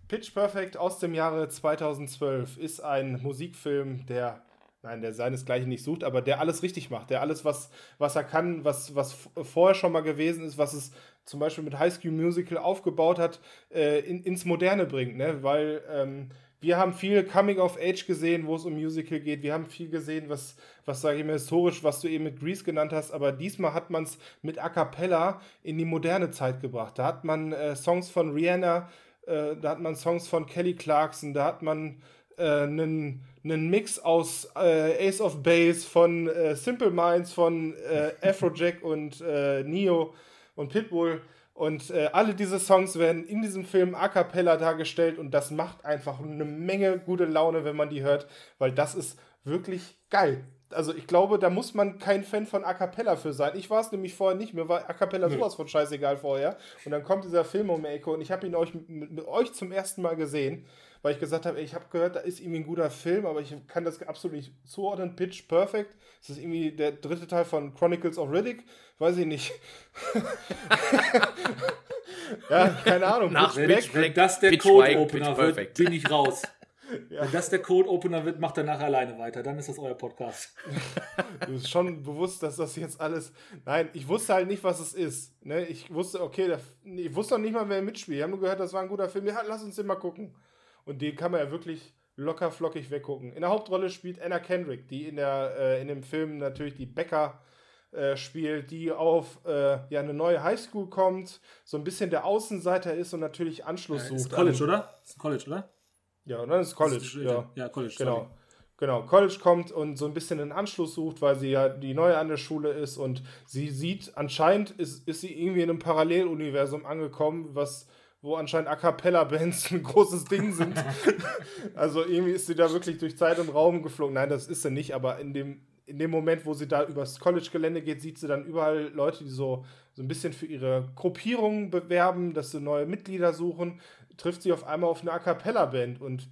Pitch 0.07 0.33
Perfect 0.33 0.77
aus 0.77 0.99
dem 0.99 1.13
Jahre 1.13 1.49
2012 1.49 2.57
ist 2.57 2.79
ein 2.81 3.21
Musikfilm, 3.21 4.05
der, 4.05 4.44
nein, 4.85 5.01
der 5.01 5.13
seinesgleichen 5.13 5.67
nicht 5.67 5.83
sucht, 5.83 6.03
aber 6.03 6.21
der 6.21 6.39
alles 6.39 6.63
richtig 6.63 6.89
macht, 6.89 7.09
der 7.09 7.21
alles, 7.21 7.43
was, 7.43 7.69
was 7.97 8.15
er 8.15 8.23
kann, 8.23 8.63
was, 8.63 8.95
was 8.95 9.15
vorher 9.43 9.75
schon 9.75 9.91
mal 9.91 10.01
gewesen 10.01 10.45
ist, 10.45 10.57
was 10.57 10.73
es 10.73 10.91
zum 11.25 11.39
Beispiel 11.39 11.63
mit 11.63 11.79
High 11.79 11.93
School 11.93 12.11
Musical 12.11 12.57
aufgebaut 12.57 13.19
hat, 13.19 13.39
äh, 13.73 13.99
in, 14.01 14.23
ins 14.23 14.45
Moderne 14.45 14.85
bringt, 14.85 15.17
ne? 15.17 15.41
weil 15.41 15.81
ähm, 15.91 16.29
wir 16.61 16.77
haben 16.77 16.93
viel 16.93 17.23
Coming 17.23 17.59
of 17.59 17.77
Age 17.77 18.05
gesehen, 18.05 18.47
wo 18.47 18.55
es 18.55 18.65
um 18.65 18.73
Musical 18.73 19.19
geht. 19.19 19.43
Wir 19.43 19.53
haben 19.53 19.65
viel 19.65 19.89
gesehen, 19.89 20.29
was, 20.29 20.55
was 20.85 21.01
sage 21.01 21.19
ich 21.19 21.25
mal, 21.25 21.33
historisch, 21.33 21.83
was 21.83 22.01
du 22.01 22.07
eben 22.07 22.23
mit 22.23 22.39
Grease 22.39 22.63
genannt 22.63 22.91
hast. 22.91 23.11
Aber 23.11 23.31
diesmal 23.31 23.73
hat 23.73 23.89
man 23.89 24.03
es 24.03 24.17
mit 24.41 24.57
A 24.57 24.69
Cappella 24.69 25.41
in 25.61 25.77
die 25.77 25.85
moderne 25.85 26.31
Zeit 26.31 26.61
gebracht. 26.61 26.97
Da 26.97 27.05
hat 27.05 27.23
man 27.23 27.51
äh, 27.51 27.75
Songs 27.75 28.09
von 28.09 28.31
Rihanna, 28.31 28.89
äh, 29.27 29.55
da 29.61 29.71
hat 29.71 29.79
man 29.79 29.95
Songs 29.95 30.27
von 30.27 30.47
Kelly 30.47 30.75
Clarkson, 30.75 31.33
da 31.33 31.45
hat 31.45 31.61
man 31.61 32.01
äh, 32.37 32.63
einen 32.63 33.23
einen 33.45 33.69
Mix 33.69 33.99
aus 33.99 34.49
äh, 34.55 35.07
Ace 35.07 35.21
of 35.21 35.41
Base, 35.41 35.87
von 35.87 36.27
äh, 36.27 36.55
Simple 36.55 36.91
Minds, 36.91 37.31
von 37.31 37.75
äh, 37.75 38.11
Afrojack 38.27 38.81
und 38.83 39.21
äh, 39.21 39.63
Neo 39.63 40.13
und 40.55 40.69
Pitbull. 40.71 41.21
Und 41.53 41.89
äh, 41.91 42.09
alle 42.11 42.33
diese 42.33 42.59
Songs 42.59 42.99
werden 42.99 43.25
in 43.25 43.41
diesem 43.41 43.63
Film 43.63 43.95
a 43.95 44.09
cappella 44.09 44.57
dargestellt 44.57 45.17
und 45.17 45.31
das 45.31 45.51
macht 45.51 45.85
einfach 45.85 46.19
eine 46.19 46.43
Menge 46.43 46.99
gute 46.99 47.23
Laune, 47.23 47.63
wenn 47.63 47.77
man 47.77 47.89
die 47.89 48.01
hört, 48.01 48.27
weil 48.57 48.73
das 48.73 48.93
ist 48.93 49.17
wirklich 49.45 49.97
geil. 50.09 50.43
Also 50.71 50.93
ich 50.93 51.07
glaube, 51.07 51.39
da 51.39 51.49
muss 51.49 51.73
man 51.73 51.97
kein 51.97 52.25
Fan 52.25 52.45
von 52.45 52.65
a 52.65 52.73
cappella 52.73 53.15
für 53.15 53.31
sein. 53.31 53.53
Ich 53.55 53.69
war 53.69 53.79
es 53.79 53.91
nämlich 53.91 54.15
vorher 54.15 54.35
nicht, 54.35 54.53
mir 54.53 54.67
war 54.67 54.89
a 54.89 54.93
cappella 54.93 55.29
sowas 55.29 55.55
von 55.55 55.69
scheißegal 55.69 56.17
vorher. 56.17 56.57
Und 56.83 56.91
dann 56.91 57.03
kommt 57.03 57.23
dieser 57.23 57.45
Film 57.45 57.69
um 57.69 57.81
die 57.83 57.87
Ecke 57.87 58.09
und 58.09 58.19
ich 58.19 58.33
habe 58.33 58.45
ihn 58.45 58.55
euch 58.55 58.73
mit, 58.73 58.89
mit 58.89 59.25
euch 59.25 59.53
zum 59.53 59.71
ersten 59.71 60.01
Mal 60.01 60.17
gesehen, 60.17 60.65
weil 61.05 61.13
ich 61.13 61.19
gesagt 61.19 61.45
habe, 61.45 61.59
ey, 61.59 61.63
ich 61.63 61.75
habe 61.75 61.85
gehört, 61.91 62.15
da 62.15 62.21
ist 62.21 62.39
irgendwie 62.39 62.61
ein 62.61 62.65
guter 62.65 62.89
Film, 62.89 63.27
aber 63.27 63.39
ich 63.39 63.53
kann 63.67 63.85
das 63.85 64.01
absolut 64.01 64.37
nicht 64.37 64.51
zuordnen. 64.65 65.15
Pitch 65.15 65.47
Perfect, 65.47 65.93
das 66.19 66.31
ist 66.31 66.39
irgendwie 66.39 66.71
der 66.71 66.93
dritte 66.93 67.27
Teil 67.27 67.45
von 67.45 67.75
Chronicles 67.75 68.17
of 68.17 68.31
Riddick, 68.31 68.63
weiß 68.97 69.17
ich 69.17 69.27
nicht. 69.27 69.53
Ja, 72.49 72.69
keine 72.83 73.05
Ahnung. 73.05 73.31
Nach 73.31 73.53
Pitch 73.53 73.57
Wenn, 73.57 73.67
Black. 73.67 73.93
wenn 73.93 74.13
das 74.15 74.39
der 74.39 74.49
Pitch 74.49 74.63
Code 74.63 74.87
Black, 74.87 74.97
Opener 74.97 75.35
Pitch 75.35 75.57
wird, 75.57 75.73
bin 75.75 75.93
ich 75.93 76.09
raus. 76.09 76.41
Ja. 77.09 77.23
Wenn 77.23 77.31
das 77.31 77.49
der 77.49 77.63
Code 77.63 77.89
Opener 77.89 78.25
wird, 78.25 78.39
macht 78.39 78.57
er 78.57 78.63
nachher 78.63 78.85
alleine 78.85 79.17
weiter. 79.17 79.41
Dann 79.41 79.57
ist 79.57 79.69
das 79.69 79.79
euer 79.79 79.95
Podcast. 79.95 80.55
Du 81.45 81.53
bist 81.53 81.69
schon 81.69 82.03
bewusst, 82.03 82.41
dass 82.43 82.57
das 82.57 82.75
jetzt 82.75 83.01
alles. 83.01 83.31
Nein, 83.65 83.89
ich 83.93 84.07
wusste 84.07 84.35
halt 84.35 84.47
nicht, 84.47 84.63
was 84.63 84.79
es 84.79 84.93
ist. 84.93 85.33
Ne? 85.43 85.65
Ich 85.65 85.91
wusste, 85.93 86.21
okay, 86.21 86.47
der, 86.47 86.59
ich 86.95 87.13
wusste 87.15 87.35
noch 87.35 87.41
nicht 87.41 87.53
mal, 87.53 87.67
wer 87.69 87.81
mitspielt. 87.81 88.17
Ich 88.17 88.21
habe 88.21 88.31
nur 88.31 88.39
gehört, 88.39 88.59
das 88.59 88.71
war 88.71 88.81
ein 88.83 88.87
guter 88.87 89.09
Film. 89.09 89.25
Ja, 89.27 89.41
lass 89.47 89.63
uns 89.63 89.75
den 89.75 89.87
mal 89.87 89.95
gucken. 89.95 90.35
Und 90.85 91.01
den 91.01 91.15
kann 91.15 91.31
man 91.31 91.41
ja 91.41 91.51
wirklich 91.51 91.93
locker 92.15 92.51
flockig 92.51 92.89
weggucken. 92.91 93.33
In 93.33 93.41
der 93.41 93.49
Hauptrolle 93.49 93.89
spielt 93.89 94.21
Anna 94.21 94.39
Kendrick, 94.39 94.87
die 94.87 95.07
in, 95.07 95.17
der, 95.17 95.55
äh, 95.59 95.81
in 95.81 95.87
dem 95.87 96.03
Film 96.03 96.37
natürlich 96.37 96.75
die 96.75 96.85
Bäcker 96.85 97.41
äh, 97.91 98.15
spielt, 98.15 98.71
die 98.71 98.91
auf 98.91 99.39
äh, 99.45 99.79
ja, 99.89 99.99
eine 99.99 100.13
neue 100.13 100.41
Highschool 100.43 100.89
kommt, 100.89 101.41
so 101.63 101.77
ein 101.77 101.83
bisschen 101.83 102.09
der 102.09 102.25
Außenseiter 102.25 102.93
ist 102.93 103.13
und 103.13 103.19
natürlich 103.19 103.65
Anschluss 103.65 104.09
Ist 104.09 104.23
sucht. 104.23 104.31
College, 104.33 104.57
an- 104.57 104.63
oder? 104.69 104.99
Ist 105.03 105.17
ein 105.17 105.19
College, 105.19 105.43
oder? 105.47 105.69
Ja, 106.25 106.39
und 106.39 106.49
dann 106.49 106.61
ist 106.61 106.75
College. 106.75 107.03
Ist- 107.03 107.15
ja. 107.15 107.49
ja, 107.55 107.69
College. 107.69 107.95
Genau. 107.97 108.15
sorry. 108.15 108.27
Genau, 108.77 109.03
College 109.03 109.37
kommt 109.41 109.71
und 109.71 109.95
so 109.95 110.05
ein 110.05 110.13
bisschen 110.13 110.41
einen 110.41 110.51
Anschluss 110.51 110.95
sucht, 110.95 111.21
weil 111.21 111.37
sie 111.37 111.51
ja 111.51 111.69
die 111.69 111.93
Neue 111.93 112.17
an 112.17 112.27
der 112.27 112.35
Schule 112.35 112.71
ist 112.71 112.97
und 112.97 113.23
sie 113.45 113.69
sieht, 113.69 114.11
anscheinend 114.17 114.71
ist, 114.71 115.07
ist 115.07 115.21
sie 115.21 115.33
irgendwie 115.33 115.61
in 115.61 115.69
einem 115.69 115.79
Paralleluniversum 115.79 116.85
angekommen, 116.85 117.49
was, 117.55 117.87
wo 118.25 118.35
anscheinend 118.35 118.67
A 118.69 118.75
Cappella-Bands 118.75 119.71
ein 119.71 119.83
großes 119.83 120.25
Ding 120.25 120.51
sind. 120.51 120.73
also 121.75 122.03
irgendwie 122.03 122.33
ist 122.33 122.47
sie 122.47 122.55
da 122.55 122.71
wirklich 122.71 122.97
durch 122.97 123.15
Zeit 123.17 123.37
und 123.37 123.49
Raum 123.49 123.83
geflogen. 123.83 124.15
Nein, 124.15 124.29
das 124.29 124.47
ist 124.47 124.63
sie 124.63 124.71
nicht, 124.71 124.95
aber 124.95 125.19
in 125.19 125.31
dem, 125.31 125.61
in 125.85 125.99
dem 125.99 126.09
Moment, 126.09 126.43
wo 126.45 126.55
sie 126.55 126.67
da 126.67 126.83
übers 126.83 127.19
College-Gelände 127.19 127.83
geht, 127.83 128.01
sieht 128.01 128.17
sie 128.17 128.27
dann 128.27 128.43
überall 128.43 128.91
Leute, 128.93 129.23
die 129.23 129.29
so, 129.29 129.63
so 129.93 130.01
ein 130.01 130.07
bisschen 130.07 130.33
für 130.33 130.47
ihre 130.47 130.89
Gruppierungen 130.95 131.69
bewerben, 131.69 132.33
dass 132.33 132.49
sie 132.49 132.59
neue 132.59 132.87
Mitglieder 132.87 133.31
suchen, 133.31 133.79
trifft 134.17 134.41
sie 134.41 134.51
auf 134.51 134.65
einmal 134.65 134.89
auf 134.89 135.01
eine 135.01 135.11
A 135.11 135.19
Cappella-Band 135.19 136.01
und 136.01 136.27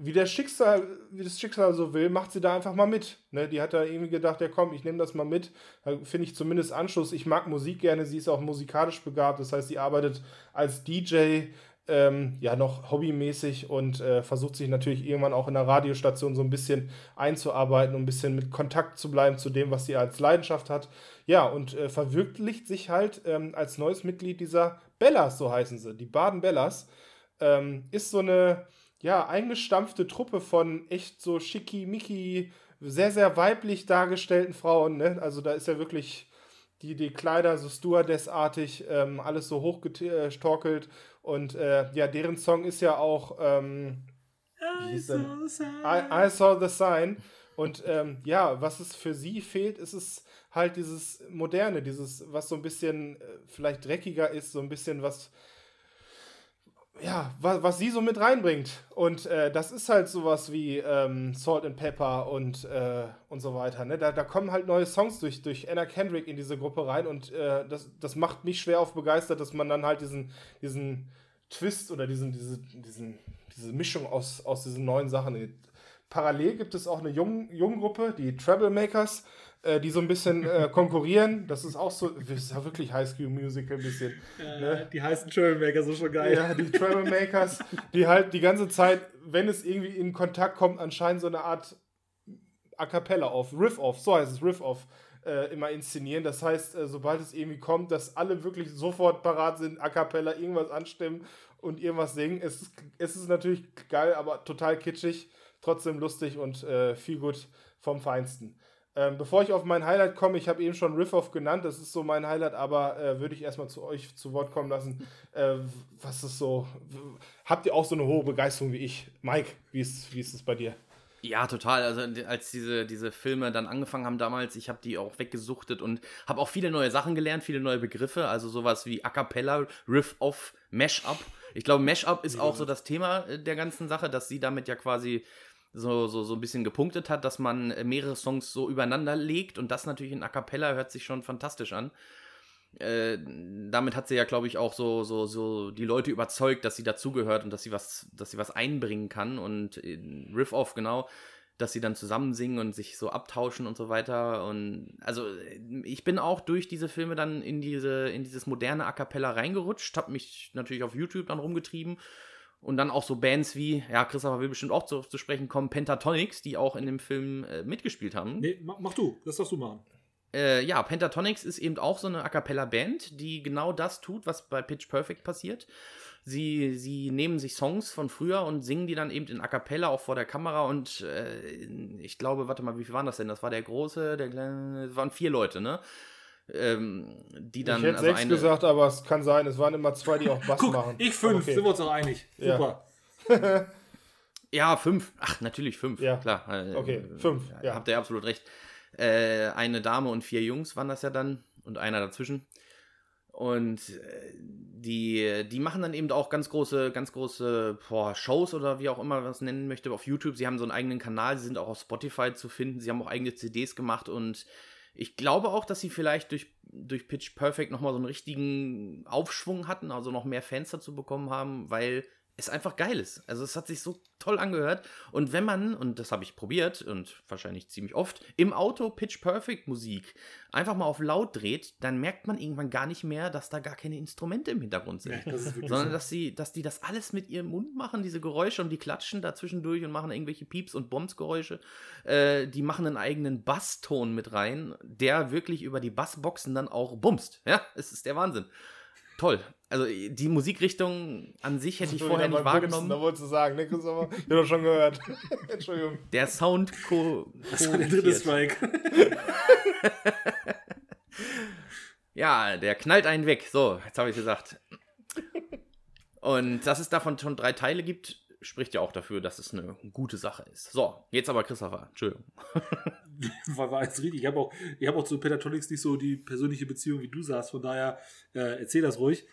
wie 0.00 0.12
der 0.12 0.26
Schicksal, 0.26 0.86
wie 1.10 1.24
das 1.24 1.38
Schicksal 1.38 1.74
so 1.74 1.92
will, 1.92 2.08
macht 2.08 2.32
sie 2.32 2.40
da 2.40 2.54
einfach 2.54 2.74
mal 2.74 2.86
mit. 2.86 3.18
Ne? 3.30 3.48
Die 3.48 3.60
hat 3.60 3.74
da 3.74 3.82
irgendwie 3.82 4.10
gedacht, 4.10 4.40
ja 4.40 4.48
komm, 4.48 4.72
ich 4.72 4.84
nehme 4.84 4.98
das 4.98 5.14
mal 5.14 5.24
mit. 5.24 5.50
Da 5.84 5.98
finde 6.04 6.24
ich 6.26 6.34
zumindest 6.34 6.72
Anschluss. 6.72 7.12
Ich 7.12 7.26
mag 7.26 7.48
Musik 7.48 7.80
gerne, 7.80 8.06
sie 8.06 8.18
ist 8.18 8.28
auch 8.28 8.40
musikalisch 8.40 9.00
begabt. 9.02 9.40
Das 9.40 9.52
heißt, 9.52 9.68
sie 9.68 9.78
arbeitet 9.78 10.22
als 10.52 10.84
DJ, 10.84 11.48
ähm, 11.88 12.36
ja, 12.40 12.54
noch 12.54 12.90
hobbymäßig 12.90 13.70
und 13.70 14.00
äh, 14.00 14.22
versucht 14.22 14.56
sich 14.56 14.68
natürlich 14.68 15.06
irgendwann 15.06 15.32
auch 15.32 15.48
in 15.48 15.54
der 15.54 15.66
Radiostation 15.66 16.36
so 16.36 16.42
ein 16.42 16.50
bisschen 16.50 16.90
einzuarbeiten, 17.16 17.94
um 17.96 18.02
ein 18.02 18.06
bisschen 18.06 18.34
mit 18.34 18.50
Kontakt 18.50 18.98
zu 18.98 19.10
bleiben 19.10 19.38
zu 19.38 19.50
dem, 19.50 19.70
was 19.70 19.86
sie 19.86 19.96
als 19.96 20.20
Leidenschaft 20.20 20.70
hat. 20.70 20.88
Ja, 21.26 21.44
und 21.44 21.74
äh, 21.74 21.88
verwirklicht 21.88 22.68
sich 22.68 22.90
halt 22.90 23.22
ähm, 23.24 23.54
als 23.54 23.78
neues 23.78 24.04
Mitglied 24.04 24.38
dieser 24.40 24.78
Bellas, 24.98 25.38
so 25.38 25.50
heißen 25.50 25.78
sie, 25.78 25.94
die 25.94 26.06
Baden 26.06 26.40
Bellas. 26.40 26.88
Ähm, 27.40 27.84
ist 27.90 28.10
so 28.10 28.18
eine 28.18 28.66
ja, 29.00 29.26
eingestampfte 29.28 30.06
Truppe 30.06 30.40
von 30.40 30.88
echt 30.90 31.20
so 31.22 31.40
schickimicki, 31.40 32.52
sehr, 32.80 33.10
sehr 33.10 33.36
weiblich 33.36 33.86
dargestellten 33.86 34.54
Frauen. 34.54 34.96
Ne? 34.96 35.18
Also 35.20 35.40
da 35.40 35.52
ist 35.52 35.68
ja 35.68 35.78
wirklich 35.78 36.30
die, 36.82 36.94
die 36.94 37.10
Kleider 37.10 37.58
so 37.58 37.68
Stewardess-artig, 37.68 38.84
ähm, 38.88 39.20
alles 39.20 39.48
so 39.48 39.60
hochgestorkelt. 39.60 40.88
Und 41.22 41.54
äh, 41.54 41.90
ja, 41.92 42.06
deren 42.06 42.36
Song 42.36 42.64
ist 42.64 42.80
ja 42.80 42.96
auch 42.96 43.38
ähm, 43.40 44.04
Wie 44.80 44.92
hieß 44.92 45.08
denn? 45.08 45.26
I, 45.84 46.26
I 46.26 46.30
Saw 46.30 46.58
the 46.58 46.72
Sign. 46.72 47.22
Und 47.56 47.82
ähm, 47.86 48.18
ja, 48.24 48.60
was 48.60 48.78
es 48.78 48.94
für 48.94 49.14
sie 49.14 49.40
fehlt, 49.40 49.78
ist 49.78 49.92
es 49.92 50.24
halt 50.52 50.76
dieses 50.76 51.24
Moderne, 51.28 51.82
dieses, 51.82 52.24
was 52.32 52.48
so 52.48 52.54
ein 52.54 52.62
bisschen 52.62 53.20
äh, 53.20 53.24
vielleicht 53.46 53.84
dreckiger 53.84 54.30
ist, 54.30 54.52
so 54.52 54.60
ein 54.60 54.68
bisschen 54.68 55.02
was 55.02 55.32
ja, 57.00 57.34
was, 57.40 57.62
was 57.62 57.78
sie 57.78 57.90
so 57.90 58.00
mit 58.00 58.18
reinbringt. 58.18 58.70
Und 58.94 59.26
äh, 59.26 59.50
das 59.50 59.72
ist 59.72 59.88
halt 59.88 60.08
sowas 60.08 60.52
wie 60.52 60.78
ähm, 60.78 61.34
Salt 61.34 61.64
and 61.64 61.76
Pepper 61.76 62.30
und, 62.30 62.64
äh, 62.64 63.04
und 63.28 63.40
so 63.40 63.54
weiter. 63.54 63.84
Ne? 63.84 63.98
Da, 63.98 64.12
da 64.12 64.24
kommen 64.24 64.50
halt 64.50 64.66
neue 64.66 64.86
Songs 64.86 65.20
durch, 65.20 65.42
durch 65.42 65.70
Anna 65.70 65.86
Kendrick 65.86 66.26
in 66.28 66.36
diese 66.36 66.58
Gruppe 66.58 66.86
rein 66.86 67.06
und 67.06 67.32
äh, 67.32 67.66
das, 67.68 67.90
das 68.00 68.16
macht 68.16 68.44
mich 68.44 68.60
schwer 68.60 68.80
auf 68.80 68.94
begeistert, 68.94 69.40
dass 69.40 69.52
man 69.52 69.68
dann 69.68 69.84
halt 69.84 70.00
diesen, 70.00 70.32
diesen 70.62 71.08
Twist 71.50 71.90
oder 71.90 72.06
diesen, 72.06 72.32
diese, 72.32 72.58
diesen, 72.58 73.18
diese 73.56 73.72
Mischung 73.72 74.06
aus, 74.06 74.44
aus 74.44 74.64
diesen 74.64 74.84
neuen 74.84 75.08
Sachen. 75.08 75.54
Parallel 76.10 76.56
gibt 76.56 76.74
es 76.74 76.86
auch 76.86 77.00
eine 77.00 77.10
Jung, 77.10 77.50
Junggruppe, 77.52 78.14
die 78.16 78.36
Troublemakers, 78.36 79.24
äh, 79.68 79.80
die 79.80 79.90
so 79.90 80.00
ein 80.00 80.08
bisschen 80.08 80.44
äh, 80.44 80.68
konkurrieren. 80.72 81.46
Das 81.46 81.64
ist 81.64 81.76
auch 81.76 81.90
so, 81.90 82.08
das 82.08 82.30
ist 82.30 82.52
ja 82.52 82.64
wirklich 82.64 82.92
High 82.92 83.08
School 83.08 83.28
Musical 83.28 83.76
ein 83.76 83.82
bisschen. 83.82 84.14
ne? 84.38 84.88
Die 84.92 85.02
heißen 85.02 85.30
Trailmaker, 85.30 85.82
so 85.82 85.94
schon 85.94 86.10
geil. 86.10 86.34
Ja, 86.34 86.54
die 86.54 86.70
Troublemakers, 86.70 87.60
die 87.92 88.06
halt 88.06 88.32
die 88.32 88.40
ganze 88.40 88.68
Zeit, 88.68 89.02
wenn 89.24 89.48
es 89.48 89.64
irgendwie 89.64 89.94
in 89.96 90.12
Kontakt 90.12 90.56
kommt, 90.56 90.80
anscheinend 90.80 91.20
so 91.20 91.26
eine 91.26 91.40
Art 91.40 91.76
A 92.76 92.86
Cappella 92.86 93.26
auf, 93.26 93.52
Riff-Off, 93.52 93.98
so 94.00 94.14
heißt 94.16 94.32
es, 94.32 94.42
Riff-Off, 94.42 94.86
äh, 95.26 95.52
immer 95.52 95.70
inszenieren. 95.70 96.24
Das 96.24 96.42
heißt, 96.42 96.74
äh, 96.74 96.86
sobald 96.86 97.20
es 97.20 97.34
irgendwie 97.34 97.58
kommt, 97.58 97.90
dass 97.90 98.16
alle 98.16 98.42
wirklich 98.44 98.70
sofort 98.70 99.22
parat 99.22 99.58
sind, 99.58 99.80
A 99.80 99.90
Cappella 99.90 100.36
irgendwas 100.36 100.70
anstimmen 100.70 101.26
und 101.58 101.80
irgendwas 101.80 102.14
singen. 102.14 102.40
Es 102.40 102.62
ist, 102.62 102.72
es 102.98 103.16
ist 103.16 103.28
natürlich 103.28 103.64
geil, 103.88 104.14
aber 104.14 104.44
total 104.44 104.78
kitschig, 104.78 105.28
trotzdem 105.60 105.98
lustig 105.98 106.38
und 106.38 106.62
äh, 106.62 106.94
viel 106.94 107.18
gut 107.18 107.48
vom 107.80 108.00
Feinsten. 108.00 108.57
Ähm, 108.98 109.16
bevor 109.16 109.44
ich 109.44 109.52
auf 109.52 109.62
mein 109.62 109.86
Highlight 109.86 110.16
komme, 110.16 110.38
ich 110.38 110.48
habe 110.48 110.60
eben 110.60 110.74
schon 110.74 110.96
Riff-Off 110.96 111.30
genannt, 111.30 111.64
das 111.64 111.78
ist 111.78 111.92
so 111.92 112.02
mein 112.02 112.26
Highlight, 112.26 112.54
aber 112.54 112.98
äh, 112.98 113.20
würde 113.20 113.32
ich 113.36 113.42
erstmal 113.42 113.68
zu 113.68 113.84
euch 113.84 114.16
zu 114.16 114.32
Wort 114.32 114.50
kommen 114.50 114.68
lassen. 114.68 115.06
Äh, 115.30 115.58
was 116.02 116.24
ist 116.24 116.36
so, 116.36 116.66
habt 117.44 117.64
ihr 117.66 117.74
auch 117.74 117.84
so 117.84 117.94
eine 117.94 118.04
hohe 118.04 118.24
Begeisterung 118.24 118.72
wie 118.72 118.78
ich? 118.78 119.06
Mike, 119.22 119.52
wie 119.70 119.82
ist, 119.82 120.12
wie 120.12 120.18
ist 120.18 120.34
es 120.34 120.42
bei 120.42 120.56
dir? 120.56 120.74
Ja, 121.22 121.46
total. 121.46 121.84
Also 121.84 122.00
als 122.26 122.50
diese, 122.50 122.86
diese 122.86 123.12
Filme 123.12 123.52
dann 123.52 123.68
angefangen 123.68 124.04
haben 124.04 124.18
damals, 124.18 124.56
ich 124.56 124.68
habe 124.68 124.80
die 124.82 124.98
auch 124.98 125.16
weggesuchtet 125.20 125.80
und 125.80 126.00
habe 126.26 126.40
auch 126.40 126.48
viele 126.48 126.72
neue 126.72 126.90
Sachen 126.90 127.14
gelernt, 127.14 127.44
viele 127.44 127.60
neue 127.60 127.78
Begriffe, 127.78 128.26
also 128.26 128.48
sowas 128.48 128.84
wie 128.84 129.04
A 129.04 129.10
Cappella, 129.10 129.68
Riff-Off, 129.86 130.54
Mash-Up. 130.70 131.18
Ich 131.54 131.64
glaube, 131.64 131.82
Mash-Up 131.82 132.24
ist 132.24 132.38
auch 132.38 132.54
so 132.56 132.64
das 132.64 132.84
Thema 132.84 133.20
äh, 133.28 133.38
der 133.38 133.56
ganzen 133.56 133.88
Sache, 133.88 134.10
dass 134.10 134.28
sie 134.28 134.40
damit 134.40 134.68
ja 134.68 134.74
quasi 134.74 135.24
so, 135.72 136.06
so, 136.06 136.24
so 136.24 136.34
ein 136.34 136.40
bisschen 136.40 136.64
gepunktet 136.64 137.10
hat, 137.10 137.24
dass 137.24 137.38
man 137.38 137.70
äh, 137.70 137.84
mehrere 137.84 138.16
Songs 138.16 138.52
so 138.52 138.68
übereinander 138.70 139.16
legt 139.16 139.58
und 139.58 139.70
das 139.70 139.86
natürlich 139.86 140.12
in 140.12 140.22
A 140.22 140.28
Cappella 140.28 140.74
hört 140.74 140.90
sich 140.90 141.04
schon 141.04 141.22
fantastisch 141.22 141.72
an. 141.72 141.90
Äh, 142.78 143.18
damit 143.70 143.96
hat 143.96 144.08
sie 144.08 144.14
ja, 144.14 144.24
glaube 144.24 144.46
ich, 144.46 144.58
auch 144.58 144.72
so, 144.72 145.02
so, 145.02 145.26
so 145.26 145.70
die 145.70 145.84
Leute 145.84 146.10
überzeugt, 146.10 146.64
dass 146.64 146.76
sie 146.76 146.82
dazugehört 146.82 147.44
und 147.44 147.50
dass 147.50 147.62
sie 147.62 147.72
was, 147.72 148.06
dass 148.12 148.30
sie 148.30 148.38
was 148.38 148.50
einbringen 148.50 149.08
kann. 149.08 149.38
Und 149.38 149.78
in 149.78 150.32
Riff-Off, 150.34 150.74
genau, 150.74 151.08
dass 151.56 151.72
sie 151.72 151.80
dann 151.80 151.96
zusammen 151.96 152.34
singen 152.34 152.58
und 152.58 152.74
sich 152.74 152.96
so 152.96 153.10
abtauschen 153.10 153.66
und 153.66 153.76
so 153.76 153.88
weiter. 153.88 154.46
Und 154.46 154.96
also 155.00 155.26
äh, 155.26 155.60
ich 155.84 156.04
bin 156.04 156.18
auch 156.18 156.40
durch 156.40 156.68
diese 156.68 156.88
Filme 156.88 157.16
dann 157.16 157.42
in 157.42 157.60
diese, 157.60 158.10
in 158.10 158.22
dieses 158.22 158.46
moderne 158.46 158.86
A 158.86 158.92
cappella 158.92 159.32
reingerutscht, 159.32 159.96
habe 159.96 160.12
mich 160.12 160.50
natürlich 160.54 160.82
auf 160.82 160.94
YouTube 160.94 161.26
dann 161.26 161.40
rumgetrieben. 161.40 161.98
Und 162.60 162.76
dann 162.76 162.90
auch 162.90 163.04
so 163.04 163.16
Bands 163.16 163.54
wie, 163.54 163.84
ja, 163.90 164.04
Christopher 164.04 164.40
will 164.40 164.48
bestimmt 164.48 164.72
auch 164.72 164.84
zu, 164.84 165.00
zu 165.02 165.16
sprechen 165.16 165.48
kommen, 165.48 165.68
Pentatonics, 165.68 166.42
die 166.42 166.56
auch 166.56 166.74
in 166.74 166.86
dem 166.86 166.98
Film 166.98 167.44
äh, 167.44 167.62
mitgespielt 167.62 168.14
haben. 168.14 168.40
Nee, 168.40 168.58
mach, 168.62 168.80
mach 168.80 168.94
du, 168.94 169.16
das 169.24 169.36
darfst 169.36 169.52
du 169.52 169.56
machen. 169.56 169.80
Äh, 170.34 170.64
ja, 170.64 170.82
Pentatonics 170.82 171.44
ist 171.44 171.58
eben 171.58 171.78
auch 171.78 171.98
so 171.98 172.06
eine 172.06 172.22
A 172.24 172.28
Cappella-Band, 172.28 173.18
die 173.20 173.42
genau 173.42 173.72
das 173.72 174.00
tut, 174.00 174.26
was 174.26 174.48
bei 174.48 174.60
Pitch 174.60 174.88
Perfect 174.88 175.24
passiert. 175.24 175.66
Sie, 176.24 176.74
sie 176.74 177.10
nehmen 177.10 177.38
sich 177.38 177.54
Songs 177.54 177.90
von 177.90 178.10
früher 178.10 178.42
und 178.42 178.60
singen 178.60 178.86
die 178.86 178.94
dann 178.94 179.10
eben 179.10 179.26
in 179.28 179.40
A 179.40 179.48
Cappella 179.48 179.88
auch 179.88 180.00
vor 180.00 180.14
der 180.14 180.26
Kamera 180.26 180.66
und 180.66 181.00
äh, 181.00 181.40
ich 182.00 182.18
glaube, 182.18 182.48
warte 182.48 182.62
mal, 182.62 182.76
wie 182.76 182.84
viel 182.84 182.92
waren 182.92 183.06
das 183.06 183.16
denn? 183.16 183.28
Das 183.28 183.42
war 183.42 183.50
der 183.50 183.62
große, 183.62 184.18
der 184.18 184.28
kleine, 184.28 184.84
es 184.84 184.96
waren 184.96 185.10
vier 185.10 185.30
Leute, 185.30 185.62
ne? 185.62 185.80
Ähm, 186.54 187.14
die 187.30 187.62
dann, 187.64 187.78
ich 187.80 187.84
hätte 187.84 187.96
also 187.98 188.06
sechs 188.06 188.20
eine, 188.20 188.30
gesagt, 188.30 188.64
aber 188.64 188.86
es 188.86 189.04
kann 189.04 189.22
sein, 189.22 189.46
es 189.46 189.58
waren 189.58 189.74
immer 189.74 189.92
zwei, 189.94 190.16
die 190.18 190.28
auch 190.30 190.42
Bass 190.46 190.58
Guck, 190.60 190.72
machen. 190.72 190.94
ich 190.98 191.14
fünf, 191.14 191.42
Okay. 191.42 191.54
sind 191.54 191.64
wir 191.64 191.70
uns 191.70 191.78
doch 191.78 191.90
einig. 191.90 192.26
Ja. 192.38 192.56
Super. 192.56 193.72
Ja, 194.50 194.76
fünf. 194.78 195.12
Ach, 195.18 195.40
natürlich 195.42 195.76
fünf. 195.76 196.00
Ja. 196.00 196.16
Klar. 196.16 196.44
Äh, 196.48 196.74
Okay, 196.74 197.04
fünf, 197.18 197.42
ja. 197.62 197.74
Habt 197.74 197.88
ihr 197.88 197.98
absolut 197.98 198.24
recht. 198.24 198.42
Äh, 198.96 199.48
eine 199.48 199.82
Dame 199.82 200.08
und 200.10 200.24
vier 200.24 200.42
Jungs 200.42 200.74
waren 200.76 200.88
das 200.88 201.02
ja 201.02 201.10
dann 201.10 201.44
und 201.64 201.76
einer 201.76 202.00
dazwischen. 202.00 202.46
Und 203.30 203.90
äh, 203.90 204.32
die, 204.38 205.44
die 205.48 205.60
machen 205.60 205.82
dann 205.82 205.92
eben 205.92 206.10
auch 206.10 206.30
ganz 206.30 206.48
große, 206.48 206.90
ganz 206.92 207.12
große 207.12 207.78
boah, 207.88 208.14
Shows 208.14 208.54
oder 208.54 208.78
wie 208.80 208.88
auch 208.88 208.98
immer 208.98 209.20
man 209.20 209.30
es 209.30 209.40
nennen 209.42 209.68
möchte 209.68 209.92
auf 209.92 210.06
YouTube. 210.06 210.36
Sie 210.36 210.46
haben 210.46 210.58
so 210.58 210.64
einen 210.64 210.72
eigenen 210.72 210.98
Kanal, 210.98 211.36
sie 211.36 211.44
sind 211.44 211.58
auch 211.58 211.68
auf 211.68 211.80
Spotify 211.80 212.32
zu 212.32 212.48
finden. 212.48 212.80
Sie 212.80 212.88
haben 212.88 213.02
auch 213.02 213.06
eigene 213.06 213.34
CDs 213.34 213.76
gemacht 213.76 214.08
und 214.08 214.46
ich 214.94 215.16
glaube 215.16 215.48
auch, 215.48 215.64
dass 215.64 215.80
sie 215.80 215.90
vielleicht 215.90 216.30
durch, 216.32 216.46
durch 216.64 217.08
Pitch 217.08 217.34
Perfect 217.34 217.70
nochmal 217.70 217.92
so 217.92 217.96
einen 217.98 218.06
richtigen 218.06 219.06
Aufschwung 219.06 219.68
hatten, 219.68 219.90
also 219.90 220.10
noch 220.10 220.24
mehr 220.24 220.42
Fans 220.42 220.70
dazu 220.70 220.94
bekommen 220.94 221.30
haben, 221.30 221.70
weil 221.70 222.04
es 222.38 222.48
einfach 222.48 222.76
geil 222.76 223.00
ist. 223.00 223.22
Also 223.26 223.42
es 223.42 223.56
hat 223.56 223.66
sich 223.66 223.82
so 223.82 224.00
toll 224.20 224.38
angehört. 224.38 224.88
Und 225.10 225.32
wenn 225.32 225.44
man, 225.44 225.74
und 225.74 225.98
das 225.98 226.12
habe 226.12 226.22
ich 226.22 226.36
probiert 226.36 226.82
und 226.82 227.20
wahrscheinlich 227.28 227.68
ziemlich 227.68 227.96
oft, 227.96 228.24
im 228.36 228.52
Auto 228.52 228.90
Pitch 228.90 229.20
Perfect 229.20 229.66
Musik 229.66 230.14
einfach 230.52 230.76
mal 230.76 230.84
auf 230.84 231.00
laut 231.00 231.34
dreht, 231.34 231.74
dann 231.80 231.98
merkt 231.98 232.28
man 232.28 232.38
irgendwann 232.38 232.70
gar 232.70 232.86
nicht 232.86 233.02
mehr, 233.02 233.28
dass 233.28 233.50
da 233.50 233.58
gar 233.58 233.74
keine 233.74 233.98
Instrumente 233.98 234.52
im 234.52 234.60
Hintergrund 234.60 235.02
sind. 235.02 235.26
Ja, 235.26 235.32
das 235.32 235.52
sondern 235.52 235.86
so. 235.86 235.92
dass, 235.92 236.08
sie, 236.08 236.32
dass 236.32 236.52
die 236.52 236.62
das 236.62 236.84
alles 236.84 237.12
mit 237.12 237.28
ihrem 237.28 237.48
Mund 237.48 237.74
machen, 237.74 238.04
diese 238.04 238.20
Geräusche 238.20 238.62
und 238.62 238.70
die 238.70 238.78
klatschen 238.78 239.20
dazwischendurch 239.20 239.84
und 239.84 239.90
machen 239.90 240.12
irgendwelche 240.12 240.44
Pieps- 240.44 240.76
und 240.76 240.90
Bombsgeräusche. 240.90 241.58
Äh, 242.04 242.46
die 242.46 242.62
machen 242.62 242.86
einen 242.86 242.96
eigenen 242.96 243.42
Basston 243.42 244.14
mit 244.14 244.32
rein, 244.32 244.76
der 244.84 245.32
wirklich 245.32 245.62
über 245.62 245.80
die 245.80 245.90
Bassboxen 245.90 246.54
dann 246.54 246.68
auch 246.68 246.96
bumst. 246.96 247.42
Ja, 247.44 247.62
es 247.74 247.90
ist 247.90 248.06
der 248.06 248.14
Wahnsinn. 248.14 248.44
Toll. 249.18 249.40
Also 249.68 249.84
die 249.84 250.28
Musikrichtung 250.28 251.34
an 251.42 251.58
sich 251.58 251.80
hätte 251.80 251.94
ich 251.94 252.02
vorher 252.02 252.28
nicht 252.28 252.42
wahrgenommen. 252.44 252.88
Da 252.88 252.98
wolltest 252.98 253.24
du 253.24 253.26
sagen, 253.26 253.56
ne, 253.56 253.68
Christopher? 253.68 254.08
Ich 254.16 254.22
hab 254.22 254.28
doch 254.30 254.46
schon 254.46 254.62
gehört. 254.62 254.98
Entschuldigung. 255.48 255.98
Der 256.10 256.26
Sound 256.26 256.72
ko 256.84 257.30
Das 257.50 257.70
war 257.70 257.76
der 257.76 257.88
dritte. 257.88 258.14
Strike. 258.14 258.56
Ja, 262.14 262.56
der 262.56 262.74
knallt 262.74 263.06
einen 263.06 263.26
weg. 263.26 263.46
So, 263.48 263.80
jetzt 263.84 263.96
habe 263.96 264.10
ich 264.10 264.16
gesagt. 264.16 264.60
Und 266.20 266.62
dass 266.66 266.80
es 266.80 266.88
davon 266.88 267.16
schon 267.16 267.36
drei 267.36 267.52
Teile 267.52 267.84
gibt, 267.84 268.20
spricht 268.40 268.74
ja 268.74 268.80
auch 268.80 268.92
dafür, 268.92 269.20
dass 269.20 269.38
es 269.38 269.52
eine 269.52 269.76
gute 269.92 270.16
Sache 270.16 270.44
ist. 270.52 270.72
So, 270.72 271.04
jetzt 271.10 271.28
aber 271.28 271.42
Christopher. 271.44 271.86
Entschuldigung. 271.88 272.24
war, 273.56 273.70
war 273.70 273.82
jetzt 273.82 274.02
richtig. 274.02 274.20
Ich 274.20 274.26
habe 274.26 274.38
auch, 274.38 274.52
ich 274.78 274.86
hab 274.86 274.96
auch 274.96 275.04
zu 275.04 275.18
Pentatonix 275.18 275.68
nicht 275.70 275.80
so 275.80 275.96
die 275.96 276.16
persönliche 276.16 276.66
Beziehung, 276.66 277.00
wie 277.00 277.08
du 277.08 277.22
sagst. 277.22 277.50
Von 277.50 277.62
daher 277.62 277.98
äh, 278.34 278.60
erzähl 278.60 278.82
das 278.82 278.98
ruhig. 278.98 279.26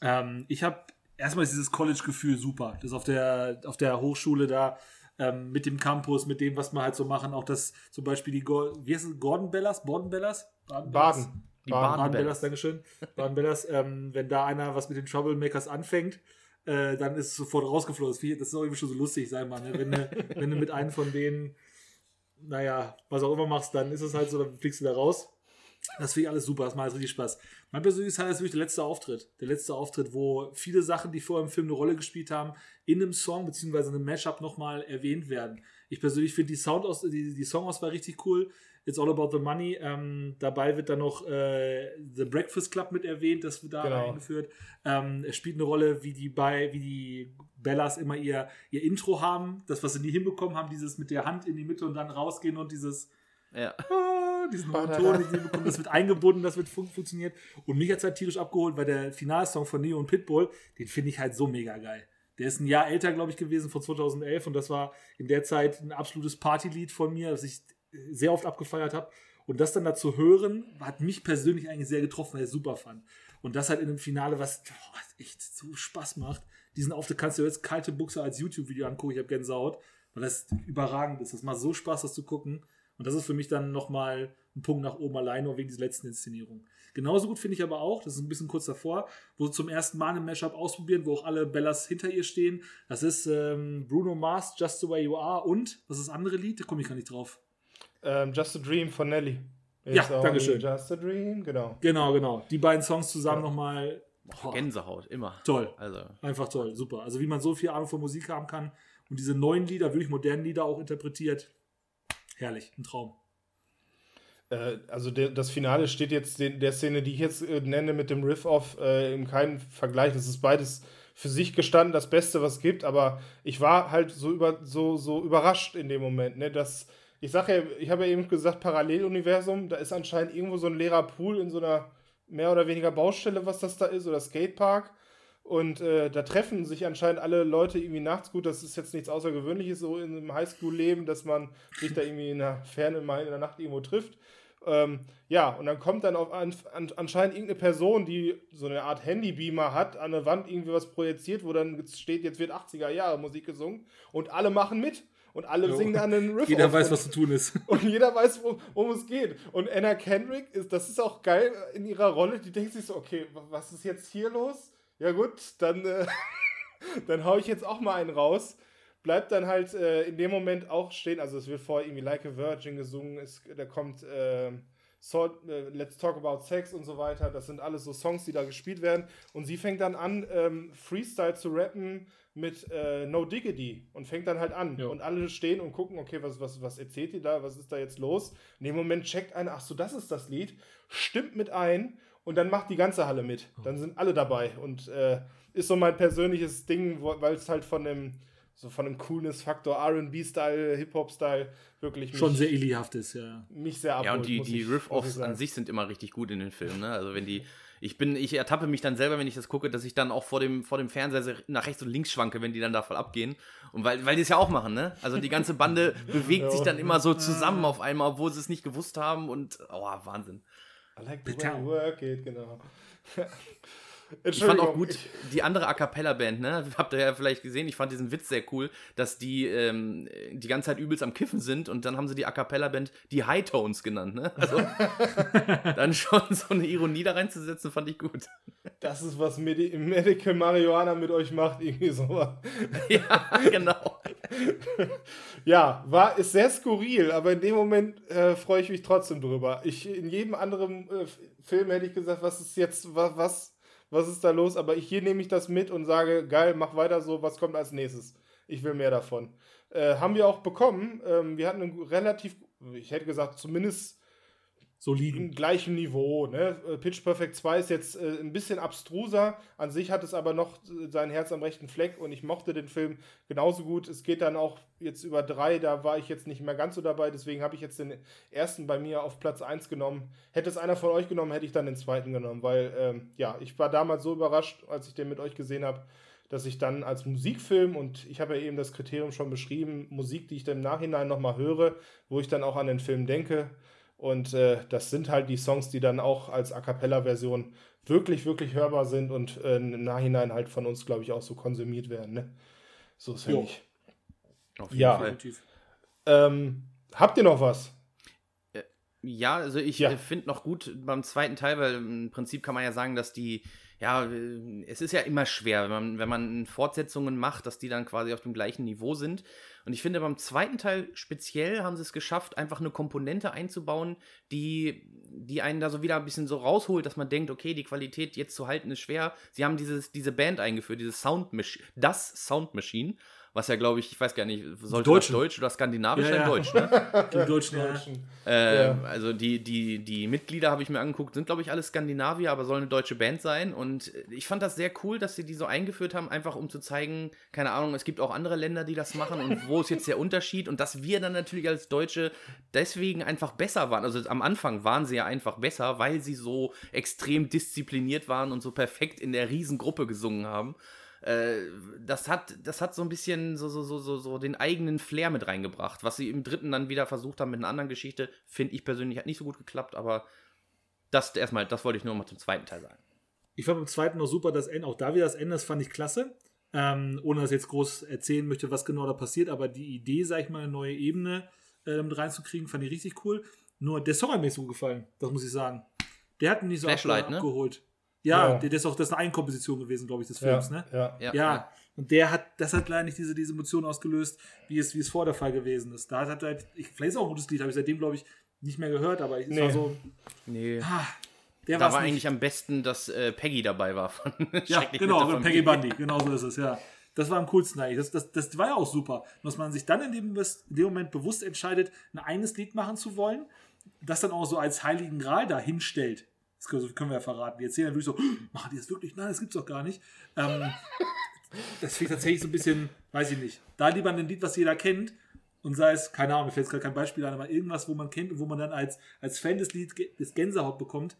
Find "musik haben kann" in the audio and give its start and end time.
108.00-108.70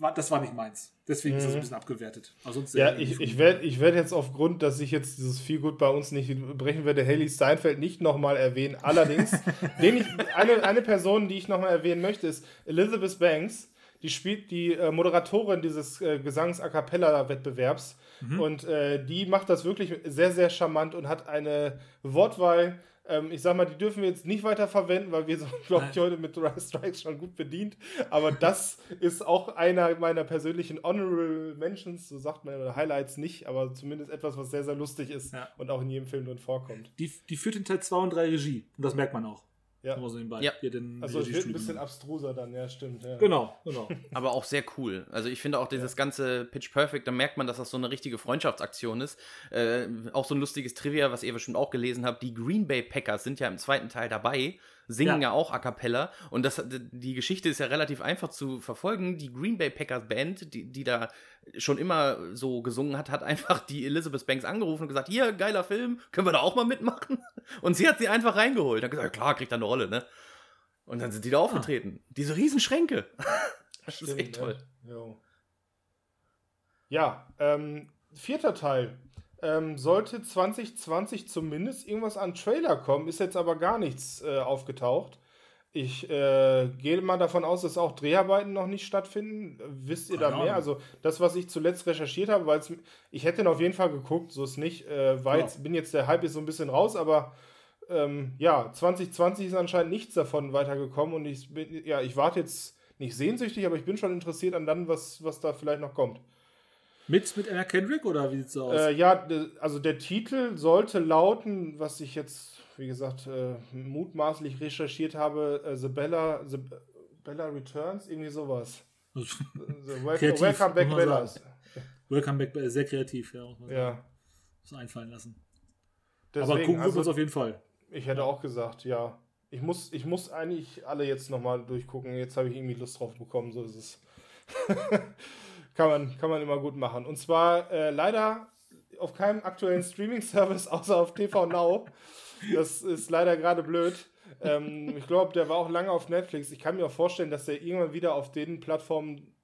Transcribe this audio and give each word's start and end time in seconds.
war, 0.00 0.14
das 0.14 0.30
war 0.30 0.40
nicht 0.40 0.54
meins. 0.54 0.92
Deswegen 1.06 1.34
mhm. 1.34 1.38
ist 1.38 1.44
das 1.44 1.52
ein 1.52 1.56
mhm. 1.56 1.60
bisschen 1.60 1.76
abgewertet. 1.76 2.34
Also 2.44 2.64
ja, 2.72 2.96
ich, 2.96 3.20
ich 3.20 3.38
werde 3.38 3.60
ich 3.62 3.80
werd 3.80 3.94
jetzt 3.94 4.12
aufgrund, 4.12 4.62
dass 4.62 4.80
ich 4.80 4.90
jetzt 4.90 5.18
dieses 5.18 5.40
viel 5.40 5.60
gut 5.60 5.78
bei 5.78 5.88
uns 5.88 6.12
nicht 6.12 6.34
brechen 6.56 6.84
werde, 6.84 7.06
Haley 7.06 7.28
Steinfeld 7.28 7.78
nicht 7.78 8.00
nochmal 8.00 8.36
erwähnen. 8.36 8.76
Allerdings, 8.80 9.32
ich, 9.80 10.04
eine, 10.34 10.62
eine 10.64 10.82
Person, 10.82 11.28
die 11.28 11.36
ich 11.36 11.48
nochmal 11.48 11.70
erwähnen 11.70 12.00
möchte, 12.00 12.26
ist 12.26 12.44
Elizabeth 12.64 13.18
Banks. 13.18 13.70
Die 14.02 14.08
spielt 14.08 14.50
die 14.50 14.72
äh, 14.72 14.90
Moderatorin 14.90 15.60
dieses 15.60 16.00
äh, 16.00 16.18
Gesangs-A 16.18 16.70
Cappella-Wettbewerbs. 16.70 17.98
Mhm. 18.22 18.40
Und 18.40 18.64
äh, 18.64 19.04
die 19.04 19.26
macht 19.26 19.50
das 19.50 19.64
wirklich 19.64 19.94
sehr, 20.04 20.32
sehr 20.32 20.48
charmant 20.48 20.94
und 20.94 21.06
hat 21.06 21.28
eine 21.28 21.78
Wortwahl, 22.02 22.78
ähm, 23.06 23.32
ich 23.32 23.42
sag 23.42 23.56
mal, 23.56 23.66
die 23.66 23.76
dürfen 23.76 24.02
wir 24.02 24.08
jetzt 24.08 24.26
nicht 24.26 24.42
weiter 24.42 24.68
verwenden, 24.68 25.12
weil 25.12 25.26
wir 25.26 25.38
sind, 25.38 25.50
glaube 25.66 25.88
ich, 25.90 25.98
heute 25.98 26.16
mit 26.16 26.36
Rise 26.36 26.60
Strikes 26.60 27.02
schon 27.02 27.18
gut 27.18 27.36
bedient. 27.36 27.76
Aber 28.10 28.32
das 28.32 28.78
ist 29.00 29.26
auch 29.26 29.56
einer 29.56 29.94
meiner 29.96 30.24
persönlichen 30.24 30.82
Honorable 30.82 31.54
Mentions, 31.56 32.08
so 32.08 32.18
sagt 32.18 32.44
man, 32.44 32.54
oder 32.60 32.76
Highlights 32.76 33.16
nicht, 33.16 33.46
aber 33.46 33.74
zumindest 33.74 34.10
etwas, 34.10 34.36
was 34.36 34.50
sehr, 34.50 34.64
sehr 34.64 34.74
lustig 34.74 35.10
ist 35.10 35.32
ja. 35.32 35.48
und 35.58 35.70
auch 35.70 35.82
in 35.82 35.90
jedem 35.90 36.06
Film 36.06 36.24
drin 36.24 36.38
vorkommt. 36.38 36.90
Die, 36.98 37.10
die 37.28 37.36
führt 37.36 37.56
in 37.56 37.64
Teil 37.64 37.80
2 37.80 37.96
und 37.96 38.10
3 38.10 38.28
Regie. 38.28 38.66
Und 38.76 38.84
das 38.84 38.94
merkt 38.94 39.12
man 39.14 39.24
auch. 39.26 39.42
Ja. 39.82 39.98
So 39.98 40.18
ja. 40.18 40.52
also 41.00 41.20
es 41.20 41.32
wird 41.32 41.46
ein 41.46 41.52
bisschen 41.52 41.78
abstruser 41.78 42.34
dann, 42.34 42.52
ja, 42.52 42.68
stimmt. 42.68 43.02
Ja. 43.02 43.16
Genau, 43.16 43.56
genau. 43.64 43.88
Aber 44.12 44.32
auch 44.32 44.44
sehr 44.44 44.62
cool. 44.76 45.06
Also 45.10 45.28
ich 45.30 45.40
finde 45.40 45.58
auch 45.58 45.68
dieses 45.68 45.92
ja. 45.92 45.96
ganze 45.96 46.44
Pitch 46.44 46.70
Perfect, 46.72 47.08
da 47.08 47.12
merkt 47.12 47.38
man, 47.38 47.46
dass 47.46 47.56
das 47.56 47.70
so 47.70 47.78
eine 47.78 47.90
richtige 47.90 48.18
Freundschaftsaktion 48.18 49.00
ist. 49.00 49.18
Äh, 49.50 49.86
auch 50.12 50.26
so 50.26 50.34
ein 50.34 50.40
lustiges 50.40 50.74
Trivia, 50.74 51.10
was 51.10 51.22
ihr 51.22 51.32
bestimmt 51.32 51.56
auch 51.56 51.70
gelesen 51.70 52.04
habt. 52.04 52.22
Die 52.22 52.34
Green 52.34 52.66
Bay 52.66 52.82
Packers 52.82 53.24
sind 53.24 53.40
ja 53.40 53.48
im 53.48 53.56
zweiten 53.56 53.88
Teil 53.88 54.10
dabei 54.10 54.58
singen 54.90 55.22
ja, 55.22 55.28
ja 55.28 55.30
auch 55.32 55.52
a 55.52 55.58
cappella. 55.58 56.12
Und 56.30 56.44
das, 56.44 56.62
die 56.66 57.14
Geschichte 57.14 57.48
ist 57.48 57.60
ja 57.60 57.66
relativ 57.66 58.00
einfach 58.00 58.28
zu 58.28 58.60
verfolgen. 58.60 59.18
Die 59.18 59.32
Green 59.32 59.58
Bay 59.58 59.70
Packers 59.70 60.08
Band, 60.08 60.52
die, 60.54 60.70
die 60.70 60.84
da 60.84 61.08
schon 61.56 61.78
immer 61.78 62.18
so 62.34 62.62
gesungen 62.62 62.96
hat, 62.96 63.10
hat 63.10 63.22
einfach 63.22 63.60
die 63.60 63.86
Elizabeth 63.86 64.26
Banks 64.26 64.44
angerufen 64.44 64.82
und 64.82 64.88
gesagt, 64.88 65.08
hier, 65.08 65.32
geiler 65.32 65.64
Film, 65.64 66.00
können 66.12 66.26
wir 66.26 66.32
da 66.32 66.40
auch 66.40 66.56
mal 66.56 66.64
mitmachen? 66.64 67.18
Und 67.62 67.76
sie 67.76 67.88
hat 67.88 67.98
sie 67.98 68.08
einfach 68.08 68.36
reingeholt. 68.36 68.84
Hat 68.84 68.90
gesagt, 68.90 69.14
klar, 69.14 69.34
kriegt 69.34 69.50
da 69.50 69.56
eine 69.56 69.64
Rolle, 69.64 69.88
ne? 69.88 70.04
Und 70.84 71.00
dann 71.00 71.12
sind 71.12 71.24
die 71.24 71.30
da 71.30 71.38
aufgetreten. 71.38 72.00
Ah. 72.00 72.06
Diese 72.10 72.36
Riesenschränke. 72.36 73.06
das 73.86 73.96
Stimmt, 73.96 74.10
ist 74.10 74.18
echt 74.18 74.34
toll. 74.36 74.56
Ne? 74.82 75.16
Ja, 76.88 77.32
ähm, 77.38 77.90
vierter 78.12 78.54
Teil. 78.54 78.98
Ähm, 79.42 79.78
sollte 79.78 80.22
2020 80.22 81.28
zumindest 81.28 81.88
irgendwas 81.88 82.16
an 82.18 82.34
Trailer 82.34 82.76
kommen, 82.76 83.08
ist 83.08 83.20
jetzt 83.20 83.36
aber 83.36 83.56
gar 83.56 83.78
nichts 83.78 84.22
äh, 84.22 84.38
aufgetaucht. 84.38 85.18
Ich 85.72 86.10
äh, 86.10 86.68
gehe 86.78 87.00
mal 87.00 87.16
davon 87.16 87.44
aus, 87.44 87.62
dass 87.62 87.78
auch 87.78 87.92
Dreharbeiten 87.92 88.52
noch 88.52 88.66
nicht 88.66 88.84
stattfinden. 88.84 89.58
Wisst 89.86 90.10
ihr 90.10 90.18
da 90.18 90.36
mehr? 90.36 90.56
Also 90.56 90.78
das, 91.00 91.20
was 91.20 91.36
ich 91.36 91.48
zuletzt 91.48 91.86
recherchiert 91.86 92.28
habe, 92.28 92.44
weil 92.46 92.60
ich 93.12 93.24
hätte 93.24 93.42
ihn 93.42 93.46
auf 93.46 93.60
jeden 93.60 93.72
Fall 93.72 93.90
geguckt, 93.90 94.32
so 94.32 94.42
ist 94.42 94.56
nicht. 94.56 94.88
Äh, 94.88 95.24
war 95.24 95.36
Ja. 95.36 95.42
jetzt, 95.44 95.62
bin 95.62 95.72
jetzt 95.72 95.94
der 95.94 96.08
Hype 96.08 96.24
ist 96.24 96.32
so 96.32 96.40
ein 96.40 96.46
bisschen 96.46 96.70
raus, 96.70 96.96
aber 96.96 97.32
ähm, 97.88 98.34
ja, 98.38 98.72
2020 98.72 99.46
ist 99.46 99.54
anscheinend 99.54 99.92
nichts 99.92 100.14
davon 100.14 100.52
weitergekommen 100.52 101.14
und 101.14 101.24
ich 101.24 101.54
bin, 101.54 101.84
ja, 101.84 102.00
ich 102.00 102.16
warte 102.16 102.40
jetzt 102.40 102.76
nicht 102.98 103.16
sehnsüchtig, 103.16 103.64
aber 103.64 103.76
ich 103.76 103.84
bin 103.84 103.96
schon 103.96 104.12
interessiert 104.12 104.54
an 104.54 104.66
dann, 104.66 104.88
was, 104.88 105.22
was 105.22 105.38
da 105.40 105.52
vielleicht 105.52 105.80
noch 105.80 105.94
kommt. 105.94 106.20
Mit, 107.10 107.36
mit 107.36 107.50
Anna 107.50 107.64
Kendrick 107.64 108.04
oder 108.04 108.30
wie 108.30 108.36
sieht's 108.36 108.52
so 108.52 108.66
aus? 108.66 108.76
Äh, 108.76 108.92
ja, 108.92 109.26
also 109.58 109.80
der 109.80 109.98
Titel 109.98 110.56
sollte 110.56 111.00
lauten, 111.00 111.76
was 111.80 112.00
ich 112.00 112.14
jetzt, 112.14 112.62
wie 112.76 112.86
gesagt, 112.86 113.26
äh, 113.26 113.56
mutmaßlich 113.72 114.60
recherchiert 114.60 115.16
habe, 115.16 115.60
äh, 115.66 115.76
The 115.76 115.88
Bella, 115.88 116.46
The 116.46 116.58
Bella 117.24 117.48
Returns, 117.48 118.06
irgendwie 118.06 118.28
sowas. 118.28 118.84
The 119.14 119.24
Wel 120.04 120.18
Kreativ, 120.18 120.40
Welcome 120.40 120.74
Back 120.74 120.88
Bellas. 120.90 121.42
Welcome 122.08 122.38
back, 122.38 122.54
äh, 122.54 122.70
sehr 122.70 122.84
kreativ, 122.84 123.34
ja. 123.34 123.44
Muss 123.44 123.58
man. 123.58 123.70
Ja. 123.70 124.04
Muss 124.62 124.72
einfallen 124.72 125.10
lassen. 125.10 125.34
Deswegen, 126.32 126.52
Aber 126.52 126.60
gucken 126.60 126.80
wir 126.80 126.86
uns 126.86 126.96
also, 126.96 127.10
auf 127.10 127.18
jeden 127.18 127.30
Fall. 127.30 127.60
ich 127.90 128.06
hätte 128.06 128.22
auch 128.22 128.40
gesagt, 128.40 128.84
ja. 128.84 129.18
Ich 129.50 129.62
muss, 129.62 129.92
ich 129.92 130.06
muss 130.06 130.30
eigentlich 130.30 130.86
alle 130.86 131.04
jetzt 131.04 131.28
nochmal 131.28 131.66
durchgucken. 131.66 132.14
Jetzt 132.14 132.36
habe 132.36 132.48
ich 132.50 132.56
irgendwie 132.56 132.74
Lust 132.74 133.00
drauf 133.00 133.18
bekommen, 133.18 133.50
so 133.50 133.64
ist 133.64 133.74
es. 133.74 134.00
kann, 135.74 135.88
man, 135.88 136.18
kann 136.18 136.30
man 136.30 136.42
immer 136.42 136.58
gut 136.58 136.76
machen. 136.76 137.06
Und 137.06 137.16
zwar 137.16 137.70
äh, 137.70 137.90
leider 137.90 138.48
auf 138.98 139.14
keinem 139.14 139.42
aktuellen 139.42 139.82
Streaming-Service, 139.82 140.68
außer 140.68 140.96
auf 140.96 141.14
TV 141.14 141.46
Now. 141.46 141.86
Das 142.54 142.82
ist 142.82 143.10
leider 143.10 143.36
gerade 143.36 143.62
blöd. 143.62 144.06
Ähm, 144.40 144.96
ich 144.96 145.06
glaube, 145.06 145.32
der 145.32 145.48
war 145.48 145.56
auch 145.56 145.68
lange 145.68 145.90
auf 145.90 146.08
Netflix. 146.08 146.50
Ich 146.50 146.58
kann 146.58 146.76
mir 146.76 146.86
auch 146.86 146.90
vorstellen, 146.90 147.30
dass 147.30 147.46
der 147.46 147.62
irgendwann 147.62 147.92
wieder 147.92 148.14
auf 148.14 148.32
den 148.32 148.60
Plattformen 148.60 149.34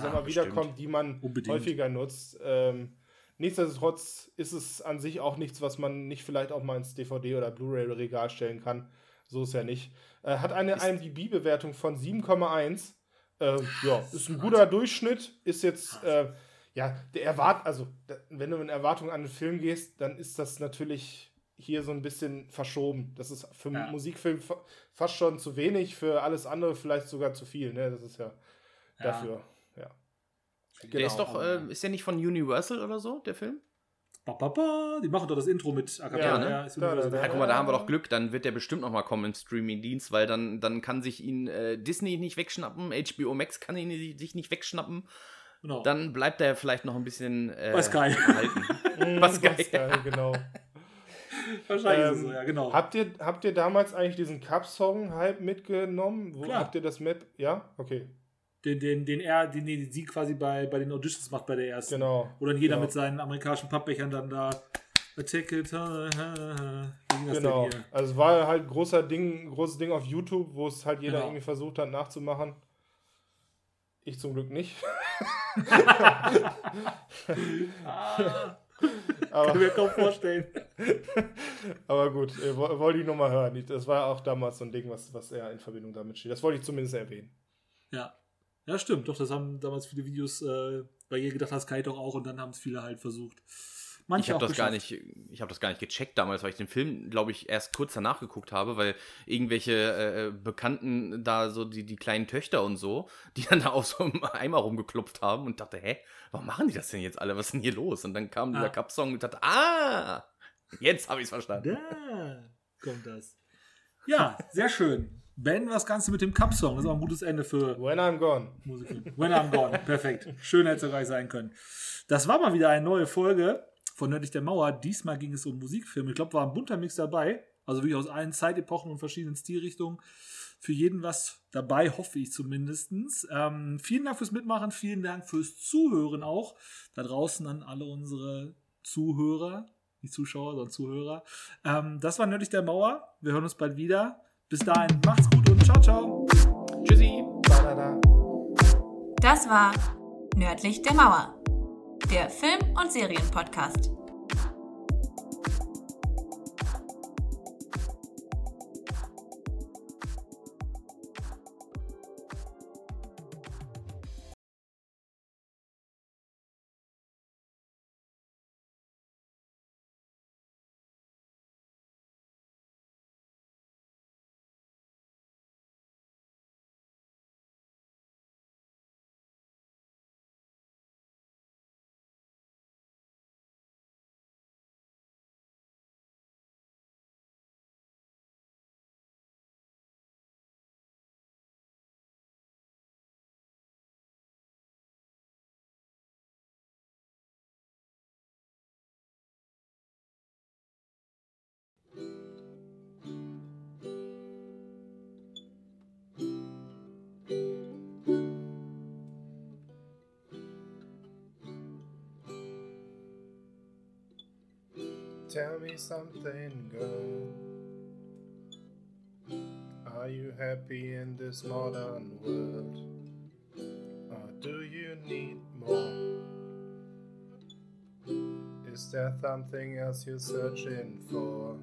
sag 0.00 0.12
mal, 0.12 0.26
wiederkommt, 0.26 0.78
die 0.78 0.86
man 0.86 1.20
Unbedingt. 1.20 1.54
häufiger 1.54 1.88
nutzt. 1.88 2.38
Ähm, 2.42 2.96
nichtsdestotrotz 3.38 4.30
ist 4.36 4.52
es 4.52 4.82
an 4.82 4.98
sich 4.98 5.20
auch 5.20 5.36
nichts, 5.36 5.60
was 5.60 5.78
man 5.78 6.08
nicht 6.08 6.24
vielleicht 6.24 6.52
auch 6.52 6.62
mal 6.62 6.76
ins 6.76 6.94
DVD- 6.94 7.36
oder 7.36 7.50
Blu-ray-Regal 7.50 8.30
stellen 8.30 8.62
kann. 8.62 8.90
So 9.26 9.44
ist 9.44 9.54
ja 9.54 9.62
nicht. 9.62 9.92
Äh, 10.22 10.38
hat 10.38 10.52
eine 10.52 10.72
IMDb-Bewertung 10.72 11.72
von 11.72 11.96
7,1. 11.96 12.94
Äh, 13.40 13.56
ja, 13.86 13.98
ist 14.12 14.28
ein 14.28 14.38
guter 14.38 14.66
Durchschnitt. 14.66 15.32
Ist 15.44 15.62
jetzt, 15.62 16.02
äh, 16.04 16.32
ja, 16.74 16.94
der 17.14 17.24
Erwart, 17.24 17.66
also 17.66 17.88
wenn 18.28 18.50
du 18.50 18.58
in 18.58 18.68
Erwartung 18.68 19.10
an 19.10 19.22
den 19.22 19.28
Film 19.30 19.58
gehst, 19.58 20.00
dann 20.00 20.18
ist 20.18 20.38
das 20.38 20.60
natürlich 20.60 21.32
hier 21.56 21.82
so 21.82 21.90
ein 21.90 22.02
bisschen 22.02 22.48
verschoben. 22.50 23.12
Das 23.16 23.30
ist 23.30 23.46
für 23.54 23.70
Ja. 23.70 23.82
einen 23.82 23.90
Musikfilm 23.92 24.40
fa 24.40 24.56
fast 24.92 25.16
schon 25.16 25.38
zu 25.38 25.56
wenig, 25.56 25.96
für 25.96 26.22
alles 26.22 26.46
andere 26.46 26.74
vielleicht 26.74 27.08
sogar 27.08 27.34
zu 27.34 27.44
viel. 27.44 27.72
Ne? 27.72 27.90
Das 27.90 28.02
ist 28.02 28.18
ja, 28.18 28.26
Ja. 28.98 29.04
dafür, 29.04 29.42
ja. 29.76 29.90
Der 30.92 31.06
ist 31.06 31.16
doch, 31.16 31.40
äh, 31.40 31.70
ist 31.70 31.82
der 31.82 31.90
nicht 31.90 32.02
von 32.02 32.16
Universal 32.16 32.82
oder 32.82 32.98
so, 33.00 33.18
der 33.20 33.34
Film? 33.34 33.60
Ba, 34.24 34.34
ba, 34.34 34.48
ba. 34.48 35.00
Die 35.02 35.08
machen 35.08 35.28
doch 35.28 35.36
das 35.36 35.46
Intro 35.46 35.72
mit 35.72 35.98
A. 36.00 36.16
Ja, 36.16 36.38
ne? 36.38 36.50
ja, 36.50 36.64
ist 36.64 36.76
Da, 36.76 36.94
da, 36.94 37.08
da. 37.08 37.22
Ja, 37.22 37.28
guck 37.28 37.38
mal, 37.38 37.46
da 37.46 37.56
haben 37.56 37.66
wir 37.68 37.72
doch 37.72 37.86
Glück, 37.86 38.08
dann 38.10 38.32
wird 38.32 38.44
der 38.44 38.52
bestimmt 38.52 38.82
noch 38.82 38.90
mal 38.90 39.02
kommen 39.02 39.24
im 39.24 39.34
Streaming-Dienst, 39.34 40.12
weil 40.12 40.26
dann, 40.26 40.60
dann 40.60 40.82
kann 40.82 41.02
sich 41.02 41.22
ihn 41.24 41.48
äh, 41.48 41.78
Disney 41.78 42.16
nicht 42.18 42.36
wegschnappen, 42.36 42.92
HBO 42.92 43.34
Max 43.34 43.60
kann 43.60 43.76
ihn 43.76 44.18
sich 44.18 44.34
nicht 44.34 44.50
wegschnappen, 44.50 45.08
Genau. 45.62 45.82
dann 45.82 46.12
bleibt 46.12 46.40
er 46.40 46.54
vielleicht 46.56 46.84
noch 46.84 46.94
ein 46.96 47.04
bisschen 47.04 47.50
äh, 47.50 47.70
Bei 47.72 47.82
Sky. 47.82 48.14
Was 49.20 49.40
geil. 49.40 49.56
geil, 49.72 49.90
genau. 50.04 50.32
Wahrscheinlich 51.68 52.06
ist 52.06 52.16
es 52.16 52.18
Ähm, 52.22 52.26
so, 52.28 52.32
ja, 52.32 52.44
genau. 52.44 52.72
Habt 52.72 52.94
ihr, 52.94 53.10
habt 53.18 53.44
ihr 53.44 53.52
damals 53.54 53.94
eigentlich 53.94 54.16
diesen 54.16 54.40
Cup-Song-Hype 54.40 55.40
mitgenommen? 55.40 56.34
Wo 56.34 56.42
Klar. 56.42 56.60
habt 56.60 56.74
ihr 56.74 56.80
das 56.80 57.00
mit? 57.00 57.26
Ja? 57.36 57.68
Okay. 57.76 58.08
Den, 58.64 58.78
den, 58.78 59.04
den 59.06 59.20
er, 59.20 59.46
den, 59.46 59.64
den 59.64 59.90
sie 59.90 60.04
quasi 60.04 60.34
bei, 60.34 60.66
bei 60.66 60.78
den 60.80 60.92
Auditions 60.92 61.30
macht 61.30 61.46
bei 61.46 61.56
der 61.56 61.68
ersten. 61.70 61.94
Genau. 61.94 62.28
Wo 62.38 62.46
dann 62.46 62.56
jeder 62.58 62.74
Genau. 62.74 62.84
mit 62.84 62.92
seinen 62.92 63.18
amerikanischen 63.20 63.68
Pappbechern 63.70 64.10
dann 64.10 64.28
da 64.28 64.50
Attack 65.16 65.52
it, 65.52 65.72
ha, 65.72 66.08
ha, 66.16 66.34
ha. 66.38 66.92
Genau. 67.32 67.68
Also 67.90 68.12
es 68.12 68.16
war 68.16 68.46
halt 68.46 68.62
ein 68.62 68.68
großer 68.68 69.02
Ding, 69.02 69.50
großes 69.50 69.78
Ding 69.78 69.92
auf 69.92 70.04
YouTube, 70.04 70.54
wo 70.54 70.66
es 70.68 70.84
halt 70.86 71.00
jeder 71.00 71.14
Genau. 71.14 71.26
irgendwie 71.26 71.42
versucht 71.42 71.78
hat 71.78 71.90
nachzumachen. 71.90 72.54
Ich 74.04 74.18
zum 74.18 74.34
Glück 74.34 74.50
nicht. 74.50 74.76
Ah, 77.84 78.56
Aber, 79.30 79.46
kann 79.48 79.58
mir 79.58 79.68
kaum 79.70 79.90
vorstellen. 79.90 80.46
aber 81.86 82.10
gut, 82.10 82.32
äh, 82.42 82.56
wo- 82.56 82.78
wollte 82.78 82.98
ich 83.00 83.06
nur 83.06 83.14
mal 83.14 83.30
hören. 83.30 83.62
Das 83.66 83.86
war 83.86 84.06
auch 84.06 84.20
damals 84.20 84.58
so 84.58 84.64
ein 84.64 84.72
Ding, 84.72 84.88
was, 84.88 85.12
was 85.12 85.32
eher 85.32 85.50
in 85.50 85.58
Verbindung 85.58 85.92
damit 85.92 86.18
steht. 86.18 86.32
Das 86.32 86.42
wollte 86.42 86.58
ich 86.58 86.64
zumindest 86.64 86.94
erwähnen. 86.94 87.30
Ja. 87.92 88.14
Ja, 88.70 88.78
stimmt. 88.78 89.08
Doch, 89.08 89.16
das 89.16 89.30
haben 89.30 89.58
damals 89.60 89.86
viele 89.86 90.04
Videos, 90.04 90.42
äh, 90.42 90.84
weil 91.08 91.20
ihr 91.20 91.32
gedacht 91.32 91.50
hast, 91.52 91.66
kann 91.66 91.78
ich 91.78 91.84
doch 91.84 91.98
auch 91.98 92.14
und 92.14 92.24
dann 92.26 92.40
haben 92.40 92.50
es 92.50 92.58
viele 92.58 92.82
halt 92.82 93.00
versucht. 93.00 93.36
Manche 94.06 94.30
Ich 94.30 94.34
habe 94.34 94.46
das 94.46 94.56
gar 94.56 94.70
geschafft. 94.70 94.90
nicht, 94.92 95.04
ich 95.30 95.40
habe 95.40 95.48
das 95.48 95.60
gar 95.60 95.68
nicht 95.68 95.78
gecheckt 95.80 96.18
damals, 96.18 96.42
weil 96.42 96.50
ich 96.50 96.56
den 96.56 96.66
Film, 96.66 97.10
glaube 97.10 97.30
ich, 97.30 97.48
erst 97.48 97.76
kurz 97.76 97.94
danach 97.94 98.18
geguckt 98.20 98.50
habe, 98.50 98.76
weil 98.76 98.94
irgendwelche 99.26 99.72
äh, 99.72 100.32
Bekannten 100.36 101.22
da 101.22 101.50
so 101.50 101.64
die, 101.64 101.84
die 101.84 101.96
kleinen 101.96 102.26
Töchter 102.26 102.62
und 102.64 102.76
so, 102.76 103.08
die 103.36 103.42
dann 103.42 103.60
da 103.60 103.70
auf 103.70 103.86
so 103.86 104.04
einem 104.04 104.22
Eimer 104.24 104.58
rumgeklopft 104.58 105.20
haben 105.22 105.46
und 105.46 105.60
dachte, 105.60 105.78
hä, 105.78 105.98
warum 106.32 106.46
machen 106.46 106.68
die 106.68 106.74
das 106.74 106.88
denn 106.90 107.00
jetzt 107.02 107.20
alle? 107.20 107.36
Was 107.36 107.46
ist 107.46 107.52
denn 107.54 107.62
hier 107.62 107.74
los? 107.74 108.04
Und 108.04 108.14
dann 108.14 108.30
kam 108.30 108.50
Ah. 108.54 108.58
dieser 108.58 108.70
Cup-Song 108.70 109.12
und 109.12 109.22
dachte, 109.22 109.38
ah, 109.42 110.24
jetzt 110.80 111.08
habe 111.08 111.20
ich 111.20 111.24
es 111.24 111.30
verstanden. 111.30 111.74
Da 111.74 112.50
kommt 112.82 113.06
das. 113.06 113.36
Ja, 114.06 114.38
sehr 114.50 114.68
schön. 114.68 115.19
Beenden 115.42 115.68
wir 115.68 115.74
das 115.74 115.86
Ganze 115.86 116.10
mit 116.10 116.20
dem 116.20 116.34
Cup-Song. 116.34 116.76
Das 116.76 116.84
ist 116.84 116.90
auch 116.90 116.94
ein 116.94 117.00
gutes 117.00 117.22
Ende 117.22 117.44
für 117.44 117.80
When 117.80 117.98
I'm 117.98 118.18
gone. 118.18 118.48
Musik. 118.64 118.90
When 119.16 119.32
I'm 119.32 119.50
gone. 119.50 119.78
Perfekt. 119.78 120.28
Schön 120.42 120.66
hätte 120.66 120.86
es 120.86 121.08
sein 121.08 121.30
können. 121.30 121.54
Das 122.08 122.28
war 122.28 122.38
mal 122.38 122.52
wieder 122.52 122.68
eine 122.68 122.84
neue 122.84 123.06
Folge 123.06 123.64
von 123.94 124.10
Nördlich 124.10 124.30
der 124.30 124.42
Mauer. 124.42 124.70
Diesmal 124.72 125.16
ging 125.16 125.32
es 125.32 125.46
um 125.46 125.58
Musikfilme. 125.58 126.10
Ich 126.10 126.14
glaube, 126.14 126.34
war 126.34 126.46
ein 126.46 126.52
bunter 126.52 126.76
Mix 126.76 126.96
dabei. 126.96 127.42
Also 127.64 127.82
wirklich 127.82 127.96
aus 127.96 128.06
allen 128.06 128.32
Zeitepochen 128.32 128.90
und 128.90 128.98
verschiedenen 128.98 129.34
Stilrichtungen. 129.34 129.98
Für 130.58 130.72
jeden 130.72 131.02
was 131.02 131.40
dabei, 131.52 131.88
hoffe 131.88 132.18
ich 132.18 132.32
zumindest. 132.32 132.92
Ähm, 133.30 133.78
vielen 133.80 134.04
Dank 134.04 134.18
fürs 134.18 134.32
Mitmachen, 134.32 134.72
vielen 134.72 135.02
Dank 135.02 135.26
fürs 135.26 135.56
Zuhören 135.56 136.22
auch. 136.22 136.54
Da 136.92 137.02
draußen 137.02 137.46
an 137.46 137.62
alle 137.62 137.86
unsere 137.86 138.54
Zuhörer, 138.82 139.70
nicht 140.02 140.12
Zuschauer, 140.12 140.52
sondern 140.52 140.70
Zuhörer. 140.70 141.24
Ähm, 141.64 141.98
das 142.00 142.18
war 142.18 142.26
Nördlich 142.26 142.50
der 142.50 142.62
Mauer. 142.62 143.08
Wir 143.22 143.32
hören 143.32 143.44
uns 143.44 143.54
bald 143.54 143.78
wieder. 143.78 144.20
Bis 144.50 144.58
dahin, 144.58 145.00
macht's 145.06 145.30
gut 145.30 145.48
und 145.48 145.64
ciao, 145.64 145.80
ciao. 145.80 146.26
Tschüssi. 146.82 147.22
Das 149.22 149.48
war 149.48 149.72
Nördlich 150.36 150.82
der 150.82 150.94
Mauer, 150.94 151.34
der 152.10 152.28
Film- 152.30 152.74
und 152.80 152.90
Serienpodcast. 152.90 153.92
Tell 215.30 215.60
me 215.60 215.76
something, 215.76 216.68
girl. 216.72 217.28
Are 219.96 220.08
you 220.08 220.34
happy 220.36 220.94
in 220.96 221.16
this 221.16 221.44
modern 221.44 222.18
world? 222.20 222.80
Or 224.10 224.32
do 224.40 224.64
you 224.64 224.96
need 225.06 225.36
more? 225.56 225.92
Is 228.72 228.90
there 228.90 229.14
something 229.22 229.78
else 229.78 230.04
you're 230.04 230.18
searching 230.18 230.98
for? 231.08 231.56